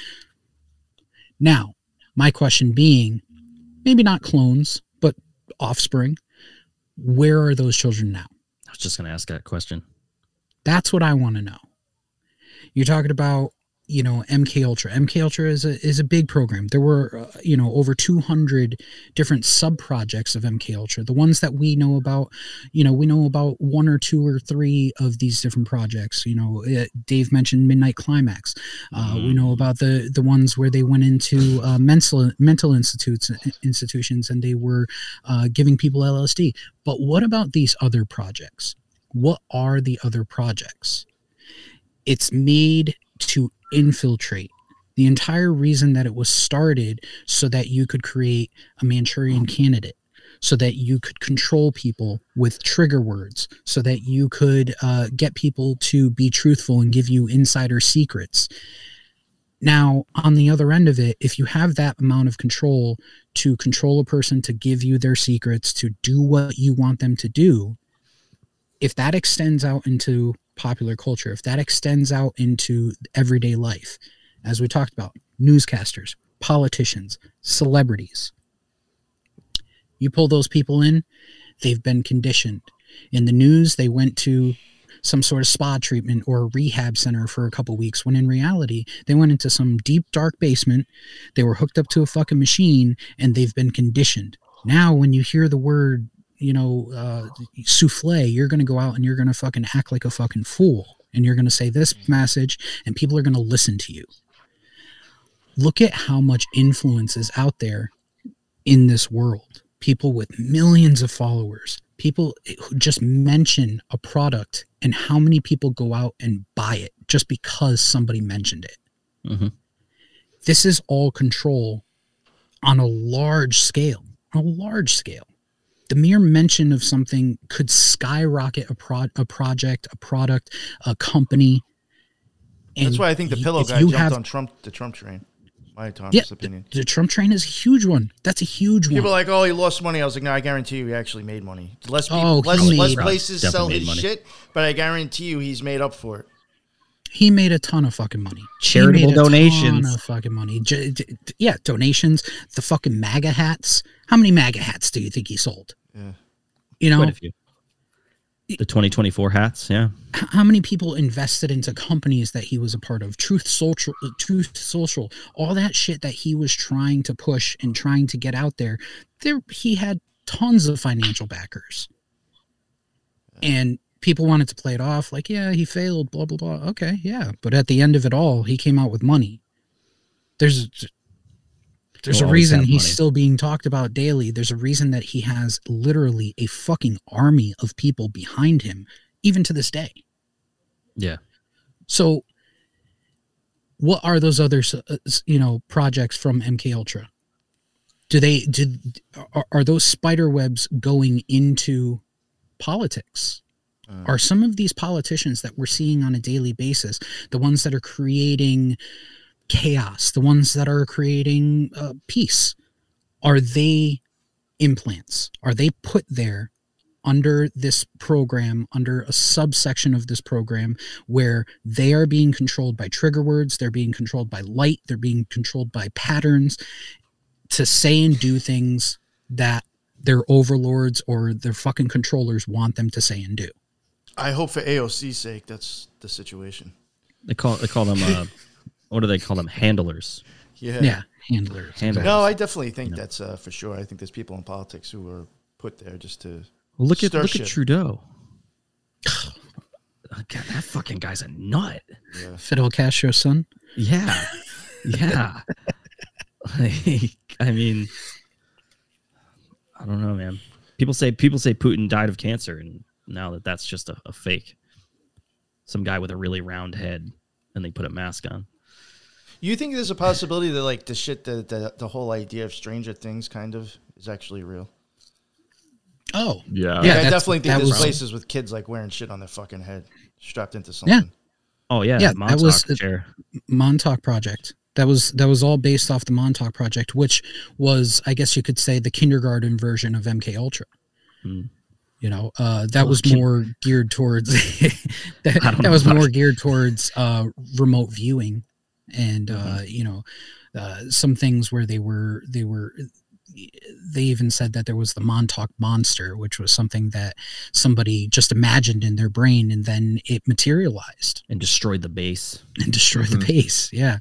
now, 1.38 1.74
my 2.16 2.32
question 2.32 2.72
being, 2.72 3.22
maybe 3.84 4.02
not 4.02 4.22
clones, 4.22 4.82
but 5.00 5.14
offspring. 5.60 6.16
Where 6.96 7.40
are 7.44 7.54
those 7.54 7.76
children 7.76 8.10
now? 8.10 8.26
I 8.66 8.72
was 8.72 8.78
just 8.78 8.98
going 8.98 9.06
to 9.06 9.14
ask 9.14 9.28
that 9.28 9.44
question. 9.44 9.84
That's 10.64 10.92
what 10.92 11.04
I 11.04 11.14
want 11.14 11.36
to 11.36 11.42
know. 11.42 11.58
You're 12.74 12.84
talking 12.84 13.12
about 13.12 13.52
you 13.88 14.02
know 14.02 14.24
mk 14.28 14.64
ultra. 14.64 14.90
Mk 14.92 15.22
ultra 15.22 15.48
is 15.48 15.64
a 15.64 15.80
is 15.86 15.98
a 15.98 16.04
big 16.04 16.28
program. 16.28 16.68
There 16.68 16.80
were 16.80 17.26
uh, 17.34 17.38
you 17.42 17.56
know 17.56 17.72
over 17.74 17.94
200 17.94 18.80
different 19.14 19.44
sub 19.44 19.78
projects 19.78 20.34
of 20.34 20.42
mk 20.42 20.76
ultra. 20.76 21.04
The 21.04 21.12
ones 21.12 21.40
that 21.40 21.54
we 21.54 21.74
know 21.76 21.96
about 21.96 22.30
you 22.72 22.84
know 22.84 22.92
we 22.92 23.06
know 23.06 23.24
about 23.24 23.60
one 23.60 23.88
or 23.88 23.98
two 23.98 24.24
or 24.26 24.38
three 24.38 24.92
of 25.00 25.18
these 25.18 25.40
different 25.40 25.66
projects. 25.66 26.24
You 26.26 26.36
know 26.36 26.64
uh, 26.64 26.84
dave 27.06 27.32
mentioned 27.32 27.66
midnight 27.66 27.96
climax. 27.96 28.54
Uh, 28.92 29.14
we 29.16 29.34
know 29.34 29.52
about 29.52 29.78
the 29.78 30.10
the 30.14 30.22
ones 30.22 30.56
where 30.56 30.70
they 30.70 30.82
went 30.82 31.04
into 31.04 31.60
uh, 31.62 31.78
mental 31.78 32.30
mental 32.38 32.74
institutes 32.74 33.30
institutions 33.64 34.30
and 34.30 34.42
they 34.42 34.54
were 34.54 34.86
uh, 35.24 35.48
giving 35.52 35.76
people 35.76 36.02
lsd 36.02 36.52
but 36.88 37.02
what 37.02 37.22
about 37.22 37.52
these 37.52 37.76
other 37.82 38.06
projects? 38.06 38.74
What 39.08 39.42
are 39.50 39.78
the 39.78 40.00
other 40.02 40.24
projects? 40.24 41.04
It's 42.06 42.32
made 42.32 42.94
to 43.18 43.52
infiltrate 43.72 44.50
the 44.98 45.06
entire 45.06 45.52
reason 45.52 45.92
that 45.92 46.06
it 46.06 46.14
was 46.16 46.28
started 46.28 47.04
so 47.24 47.48
that 47.48 47.68
you 47.68 47.86
could 47.86 48.02
create 48.02 48.50
a 48.82 48.84
manchurian 48.84 49.46
candidate 49.46 49.94
so 50.40 50.56
that 50.56 50.74
you 50.74 50.98
could 50.98 51.20
control 51.20 51.70
people 51.70 52.20
with 52.34 52.60
trigger 52.64 53.00
words 53.00 53.46
so 53.64 53.80
that 53.80 54.00
you 54.00 54.28
could 54.28 54.74
uh, 54.82 55.06
get 55.14 55.36
people 55.36 55.76
to 55.78 56.10
be 56.10 56.30
truthful 56.30 56.80
and 56.80 56.92
give 56.92 57.08
you 57.08 57.28
insider 57.28 57.78
secrets. 57.78 58.48
Now 59.60 60.04
on 60.16 60.34
the 60.34 60.50
other 60.50 60.72
end 60.72 60.88
of 60.88 60.98
it 60.98 61.16
if 61.20 61.38
you 61.38 61.44
have 61.44 61.76
that 61.76 62.00
amount 62.00 62.26
of 62.26 62.38
control 62.38 62.96
to 63.34 63.56
control 63.56 64.00
a 64.00 64.04
person 64.04 64.42
to 64.42 64.52
give 64.52 64.82
you 64.82 64.98
their 64.98 65.14
secrets 65.14 65.72
to 65.74 65.90
do 66.02 66.20
what 66.20 66.58
you 66.58 66.74
want 66.74 66.98
them 66.98 67.14
to 67.18 67.28
do 67.28 67.76
if 68.80 68.94
that 68.96 69.14
extends 69.14 69.64
out 69.64 69.86
into 69.86 70.34
popular 70.58 70.96
culture, 70.96 71.32
if 71.32 71.42
that 71.42 71.58
extends 71.58 72.12
out 72.12 72.34
into 72.36 72.92
everyday 73.14 73.54
life, 73.54 73.98
as 74.44 74.60
we 74.60 74.68
talked 74.68 74.92
about, 74.92 75.12
newscasters, 75.40 76.16
politicians, 76.40 77.18
celebrities, 77.40 78.32
you 79.98 80.10
pull 80.10 80.28
those 80.28 80.48
people 80.48 80.82
in, 80.82 81.04
they've 81.62 81.82
been 81.82 82.02
conditioned. 82.02 82.62
In 83.12 83.24
the 83.24 83.32
news, 83.32 83.76
they 83.76 83.88
went 83.88 84.16
to 84.18 84.54
some 85.02 85.22
sort 85.22 85.42
of 85.42 85.46
spa 85.46 85.78
treatment 85.80 86.24
or 86.26 86.42
a 86.42 86.50
rehab 86.54 86.96
center 86.96 87.26
for 87.26 87.46
a 87.46 87.50
couple 87.50 87.76
weeks 87.76 88.04
when 88.04 88.16
in 88.16 88.26
reality 88.26 88.84
they 89.06 89.14
went 89.14 89.30
into 89.32 89.48
some 89.48 89.76
deep 89.78 90.04
dark 90.10 90.34
basement 90.40 90.86
they 91.36 91.44
were 91.44 91.54
hooked 91.54 91.78
up 91.78 91.86
to 91.88 92.02
a 92.02 92.06
fucking 92.06 92.38
machine 92.38 92.96
and 93.16 93.34
they've 93.34 93.54
been 93.54 93.70
conditioned 93.70 94.36
now 94.64 94.92
when 94.92 95.12
you 95.12 95.22
hear 95.22 95.48
the 95.48 95.56
word 95.56 96.08
you 96.38 96.52
know, 96.52 96.90
uh, 96.94 97.28
souffle, 97.64 98.26
you're 98.26 98.48
going 98.48 98.60
to 98.60 98.64
go 98.64 98.78
out 98.78 98.94
and 98.94 99.04
you're 99.04 99.16
going 99.16 99.28
to 99.28 99.34
fucking 99.34 99.66
act 99.74 99.92
like 99.92 100.04
a 100.04 100.10
fucking 100.10 100.44
fool. 100.44 100.96
And 101.14 101.24
you're 101.24 101.34
going 101.34 101.46
to 101.46 101.50
say 101.50 101.70
this 101.70 101.94
message 102.08 102.58
and 102.86 102.94
people 102.94 103.18
are 103.18 103.22
going 103.22 103.34
to 103.34 103.40
listen 103.40 103.78
to 103.78 103.92
you. 103.92 104.04
Look 105.56 105.80
at 105.80 105.92
how 105.92 106.20
much 106.20 106.44
influence 106.54 107.16
is 107.16 107.30
out 107.36 107.58
there 107.58 107.90
in 108.64 108.86
this 108.86 109.10
world. 109.10 109.62
People 109.80 110.12
with 110.12 110.38
millions 110.38 111.02
of 111.02 111.10
followers, 111.10 111.80
people 111.96 112.34
who 112.46 112.76
just 112.76 113.00
mention 113.00 113.80
a 113.90 113.98
product 113.98 114.66
and 114.82 114.94
how 114.94 115.18
many 115.18 115.40
people 115.40 115.70
go 115.70 115.94
out 115.94 116.14
and 116.20 116.44
buy 116.54 116.76
it 116.76 116.92
just 117.06 117.26
because 117.28 117.80
somebody 117.80 118.20
mentioned 118.20 118.64
it. 118.64 118.76
Mm-hmm. 119.26 119.48
This 120.44 120.64
is 120.64 120.80
all 120.88 121.10
control 121.10 121.84
on 122.62 122.78
a 122.78 122.86
large 122.86 123.58
scale, 123.58 124.04
on 124.34 124.44
a 124.44 124.48
large 124.48 124.94
scale 124.94 125.27
the 125.88 125.96
mere 125.96 126.18
mention 126.18 126.72
of 126.72 126.82
something 126.84 127.38
could 127.48 127.70
skyrocket 127.70 128.68
a, 128.70 128.74
pro- 128.74 129.06
a 129.16 129.24
project, 129.24 129.86
a 129.90 129.96
product, 129.96 130.54
a 130.86 130.94
company. 130.96 131.62
That's 132.76 132.98
why 132.98 133.08
I 133.10 133.14
think 133.14 133.30
the 133.30 133.36
pillow 133.36 133.64
guy 133.64 133.80
you 133.80 133.86
jumped 133.86 133.98
have- 133.98 134.12
on 134.12 134.22
Trump, 134.22 134.50
the 134.62 134.70
Trump 134.70 134.94
train. 134.94 135.24
My 135.76 135.90
Tom's 135.92 136.12
Yeah, 136.12 136.22
opinion. 136.30 136.64
the 136.72 136.82
Trump 136.82 137.08
train 137.08 137.30
is 137.30 137.44
a 137.44 137.48
huge 137.48 137.84
one. 137.84 138.10
That's 138.24 138.42
a 138.42 138.44
huge 138.44 138.88
one. 138.88 138.96
People 138.96 139.10
are 139.10 139.12
like, 139.12 139.28
"Oh, 139.28 139.44
he 139.44 139.52
lost 139.52 139.80
money." 139.80 140.02
I 140.02 140.04
was 140.04 140.16
like, 140.16 140.24
"No, 140.24 140.32
I 140.32 140.40
guarantee 140.40 140.78
you, 140.78 140.86
he 140.88 140.92
actually 140.92 141.22
made 141.22 141.44
money. 141.44 141.78
Less 141.86 142.10
oh, 142.10 142.14
people, 142.16 142.28
Oh, 142.30 142.38
less, 142.40 142.68
made- 142.68 142.78
less 142.78 142.94
places 142.96 143.42
sell 143.42 143.68
his 143.68 143.86
money. 143.86 144.00
shit, 144.00 144.26
but 144.52 144.64
I 144.64 144.72
guarantee 144.72 145.26
you, 145.26 145.38
he's 145.38 145.62
made 145.62 145.80
up 145.80 145.94
for 145.94 146.18
it." 146.18 146.26
He 147.12 147.30
made 147.30 147.52
a 147.52 147.60
ton 147.60 147.84
of 147.84 147.94
fucking 147.94 148.20
money. 148.22 148.40
He 148.60 148.66
Charitable 148.66 149.06
made 149.06 149.12
a 149.12 149.22
donations. 149.22 149.86
Ton 149.86 149.94
of 149.94 150.02
fucking 150.02 150.32
money. 150.34 150.60
J- 150.60 150.90
j- 150.90 151.04
yeah, 151.38 151.56
donations. 151.62 152.24
The 152.56 152.62
fucking 152.62 152.98
MAGA 152.98 153.30
hats. 153.30 153.84
How 154.08 154.16
many 154.16 154.32
MAGA 154.32 154.58
hats 154.60 154.90
do 154.90 155.00
you 155.00 155.10
think 155.10 155.28
he 155.28 155.36
sold? 155.36 155.74
Yeah. 155.94 156.12
You 156.80 156.90
know, 156.90 156.98
Quite 156.98 157.10
a 157.10 157.14
few. 157.14 157.30
The 158.48 158.64
2024 158.64 159.28
hats, 159.30 159.68
yeah. 159.68 159.88
how 160.14 160.42
many 160.42 160.62
people 160.62 160.94
invested 160.94 161.50
into 161.50 161.74
companies 161.74 162.32
that 162.32 162.44
he 162.44 162.56
was 162.56 162.72
a 162.72 162.78
part 162.78 163.02
of 163.02 163.18
truth 163.18 163.46
social 163.46 163.92
truth 164.18 164.56
social 164.56 165.12
all 165.34 165.52
that 165.54 165.74
shit 165.74 166.00
that 166.00 166.12
he 166.12 166.34
was 166.34 166.54
trying 166.54 167.02
to 167.02 167.14
push 167.14 167.58
and 167.60 167.76
trying 167.76 168.06
to 168.06 168.16
get 168.16 168.34
out 168.34 168.56
there 168.56 168.78
there 169.20 169.42
he 169.50 169.74
had 169.74 170.00
tons 170.24 170.66
of 170.66 170.80
financial 170.80 171.26
backers 171.26 171.90
and 173.42 173.78
people 174.00 174.26
wanted 174.26 174.48
to 174.48 174.54
play 174.54 174.72
it 174.72 174.80
off 174.80 175.12
like 175.12 175.28
yeah 175.28 175.52
he 175.52 175.66
failed 175.66 176.10
blah 176.10 176.24
blah 176.24 176.38
blah 176.38 176.66
okay 176.66 176.98
yeah 177.02 177.32
but 177.42 177.52
at 177.52 177.66
the 177.66 177.82
end 177.82 177.94
of 177.94 178.06
it 178.06 178.14
all 178.14 178.44
he 178.44 178.56
came 178.56 178.78
out 178.78 178.90
with 178.90 179.02
money 179.02 179.42
there's 180.38 180.68
there's 182.04 182.20
He'll 182.20 182.28
a 182.28 182.32
reason 182.32 182.60
he's 182.64 182.82
money. 182.82 182.92
still 182.92 183.10
being 183.10 183.36
talked 183.36 183.66
about 183.66 183.92
daily 183.94 184.30
there's 184.30 184.50
a 184.50 184.56
reason 184.56 184.90
that 184.92 185.02
he 185.04 185.20
has 185.22 185.58
literally 185.68 186.34
a 186.38 186.46
fucking 186.46 186.98
army 187.10 187.54
of 187.62 187.74
people 187.76 188.08
behind 188.08 188.62
him 188.62 188.86
even 189.22 189.42
to 189.44 189.52
this 189.52 189.70
day 189.70 189.92
Yeah. 190.96 191.16
so, 191.86 192.24
what 193.78 194.00
are 194.04 194.18
those 194.18 194.40
other, 194.40 194.58
s- 194.58 194.74
uh, 194.74 194.96
s- 195.06 195.22
you 195.26 195.38
know, 195.38 195.62
projects 195.68 196.16
from 196.16 196.40
MK 196.42 196.74
Ultra? 196.74 197.10
Do 198.08 198.18
they 198.20 198.40
do 198.40 198.74
are, 199.34 199.44
are 199.52 199.64
those 199.64 199.84
spider 199.84 200.28
webs 200.30 200.66
going 200.80 201.22
into 201.28 202.00
politics? 202.58 203.42
Are 204.04 204.18
some 204.18 204.42
of 204.42 204.56
these 204.56 204.74
politicians 204.74 205.40
that 205.40 205.56
we're 205.56 205.64
seeing 205.64 206.02
on 206.02 206.14
a 206.14 206.18
daily 206.18 206.52
basis 206.52 206.98
the 207.30 207.38
ones 207.38 207.62
that 207.62 207.72
are 207.74 207.80
creating 207.80 208.76
chaos, 209.48 210.10
the 210.10 210.20
ones 210.20 210.52
that 210.52 210.68
are 210.68 210.84
creating 210.86 211.70
uh, 211.76 211.94
peace? 212.06 212.54
Are 213.22 213.40
they 213.40 214.00
implants? 214.58 215.30
Are 215.42 215.54
they 215.54 215.70
put 215.82 216.04
there 216.08 216.50
under 217.04 217.48
this 217.54 217.86
program, 217.98 218.66
under 218.72 219.02
a 219.02 219.12
subsection 219.12 219.94
of 219.94 220.08
this 220.08 220.20
program, 220.20 220.76
where 221.06 221.46
they 221.64 221.92
are 221.92 222.06
being 222.06 222.32
controlled 222.32 222.76
by 222.76 222.88
trigger 222.88 223.22
words, 223.22 223.56
they're 223.56 223.70
being 223.70 223.92
controlled 223.92 224.28
by 224.28 224.40
light, 224.42 224.80
they're 224.86 224.96
being 224.96 225.26
controlled 225.30 225.72
by 225.72 225.88
patterns 225.94 226.58
to 227.50 227.64
say 227.64 228.04
and 228.04 228.18
do 228.20 228.38
things 228.38 228.98
that 229.30 229.64
their 229.98 230.22
overlords 230.28 231.02
or 231.06 231.32
their 231.32 231.52
fucking 231.52 231.88
controllers 231.88 232.46
want 232.46 232.76
them 232.76 232.90
to 232.90 233.00
say 233.00 233.22
and 233.22 233.36
do. 233.36 233.48
I 234.16 234.32
hope 234.32 234.50
for 234.50 234.60
AOC's 234.60 235.16
sake, 235.16 235.46
that's 235.46 235.88
the 236.00 236.08
situation. 236.08 236.72
They 237.24 237.34
call 237.34 237.56
they 237.56 237.66
call 237.66 237.84
them 237.84 238.02
uh, 238.02 238.26
what 238.88 239.00
do 239.00 239.06
they 239.06 239.18
call 239.18 239.36
them? 239.36 239.46
Handlers. 239.46 240.24
Yeah. 240.56 240.80
Yeah, 240.82 241.02
handlers. 241.28 241.78
Handlers. 241.80 242.04
No, 242.04 242.20
I 242.20 242.32
definitely 242.32 242.70
think 242.70 242.96
that's 242.96 243.20
uh, 243.20 243.36
for 243.36 243.50
sure. 243.50 243.74
I 243.76 243.84
think 243.84 244.00
there's 244.00 244.10
people 244.10 244.36
in 244.36 244.42
politics 244.42 244.90
who 244.90 245.08
are 245.08 245.26
put 245.58 245.78
there 245.78 245.96
just 245.96 246.20
to 246.22 246.42
Well, 246.78 246.88
look 246.88 247.02
at 247.04 247.10
stir 247.10 247.22
look 247.22 247.30
shit. 247.30 247.42
at 247.42 247.46
Trudeau. 247.48 248.00
God, 249.06 250.24
that 250.52 250.64
fucking 250.64 250.98
guy's 250.98 251.22
a 251.22 251.28
nut. 251.28 251.82
Fidel 252.38 252.70
Castro's 252.70 253.16
son. 253.16 253.46
Yeah, 253.76 254.24
yeah. 254.84 255.40
Like, 256.58 257.16
I 257.40 257.50
mean, 257.50 257.88
I 259.78 259.84
don't 259.84 260.00
know, 260.00 260.14
man. 260.14 260.40
People 260.78 260.94
say 260.94 261.12
people 261.12 261.38
say 261.38 261.52
Putin 261.52 261.88
died 261.88 262.08
of 262.08 262.16
cancer, 262.16 262.56
and 262.56 262.84
now 263.06 263.32
that 263.32 263.44
that's 263.44 263.66
just 263.66 263.90
a, 263.90 263.96
a 264.06 264.12
fake. 264.14 264.56
Some 265.66 265.84
guy 265.84 265.98
with 265.98 266.10
a 266.10 266.16
really 266.16 266.40
round 266.40 266.74
head, 266.74 267.12
and 267.54 267.62
they 267.64 267.70
put 267.70 267.84
a 267.84 267.90
mask 267.90 268.24
on. 268.30 268.46
You 269.40 269.54
think 269.56 269.74
there's 269.74 269.90
a 269.90 269.94
possibility 269.94 270.50
that 270.50 270.62
like 270.62 270.84
the 270.86 270.94
shit 270.94 271.24
that 271.24 271.48
the, 271.48 271.72
the 271.78 271.88
whole 271.88 272.10
idea 272.10 272.44
of 272.44 272.52
Stranger 272.52 272.92
Things 272.92 273.28
kind 273.28 273.54
of 273.54 273.74
is 273.96 274.08
actually 274.08 274.42
real? 274.42 274.68
Oh, 276.14 276.42
Yeah. 276.50 276.76
Like, 276.76 276.84
Yeah, 276.86 276.92
I 277.00 277.02
definitely 277.10 277.40
think 277.40 277.56
there's 277.58 277.68
was- 277.70 277.78
places 277.80 278.12
with 278.12 278.28
kids 278.28 278.50
like 278.52 278.68
wearing 278.68 278.90
shit 278.90 279.10
on 279.10 279.20
their 279.20 279.28
fucking 279.28 279.60
head, 279.60 279.84
strapped 280.20 280.54
into 280.54 280.72
something. 280.72 280.94
Yeah. 280.98 281.02
Oh 281.70 281.82
yeah, 281.82 281.98
Yeah, 282.00 282.12
Montauk 282.16 282.38
that 282.38 282.44
was 282.44 282.78
chair. 282.78 283.06
Montauk 283.46 284.02
Project. 284.02 284.54
That 284.74 284.86
was 284.86 285.12
that 285.12 285.28
was 285.28 285.42
all 285.42 285.58
based 285.58 285.90
off 285.90 286.04
the 286.04 286.12
Montauk 286.12 286.54
Project, 286.54 286.94
which 286.94 287.22
was, 287.58 288.00
I 288.06 288.14
guess 288.14 288.36
you 288.36 288.42
could 288.42 288.58
say, 288.58 288.78
the 288.78 288.90
kindergarten 288.90 289.58
version 289.58 289.94
of 289.94 290.04
MK 290.04 290.36
Ultra. 290.36 290.66
Hmm. 291.22 291.42
You 292.00 292.08
know, 292.10 292.30
uh, 292.38 292.62
that 292.72 292.82
Well, 292.82 292.88
was 292.88 293.02
kin- 293.02 293.18
more 293.18 293.44
geared 293.60 293.90
towards 293.90 294.30
that, 295.24 295.58
that 295.62 295.68
was 295.70 295.82
about 295.84 295.96
more 295.96 296.08
geared 296.08 296.38
towards 296.38 296.90
uh, 296.96 297.24
remote 297.58 297.90
viewing, 297.92 298.44
and 298.96 299.28
Mm-hmm. 299.28 299.58
uh, 299.58 299.62
you 299.62 299.84
know, 299.84 300.02
uh, 300.54 300.82
some 300.88 301.14
things 301.14 301.52
where 301.52 301.66
they 301.66 301.78
were 301.78 302.22
they 302.28 302.44
were 302.44 302.72
they 303.94 304.02
even 304.02 304.30
said 304.30 304.52
that 304.54 304.66
there 304.66 304.76
was 304.76 304.94
the 304.94 305.00
Montauk 305.00 305.50
monster, 305.58 306.16
which 306.16 306.38
was 306.38 306.50
something 306.50 306.90
that 306.90 307.14
somebody 307.52 308.08
just 308.08 308.32
imagined 308.32 308.82
in 308.82 308.96
their 308.96 309.10
brain 309.10 309.50
and 309.50 309.64
then 309.64 310.00
it 310.06 310.26
materialized 310.26 311.24
and 311.28 311.38
destroyed 311.38 311.82
the 311.82 311.88
base 311.88 312.42
and 312.58 312.72
destroyed 312.72 313.08
the 313.08 313.24
base. 313.24 313.70
Yeah. 313.72 313.98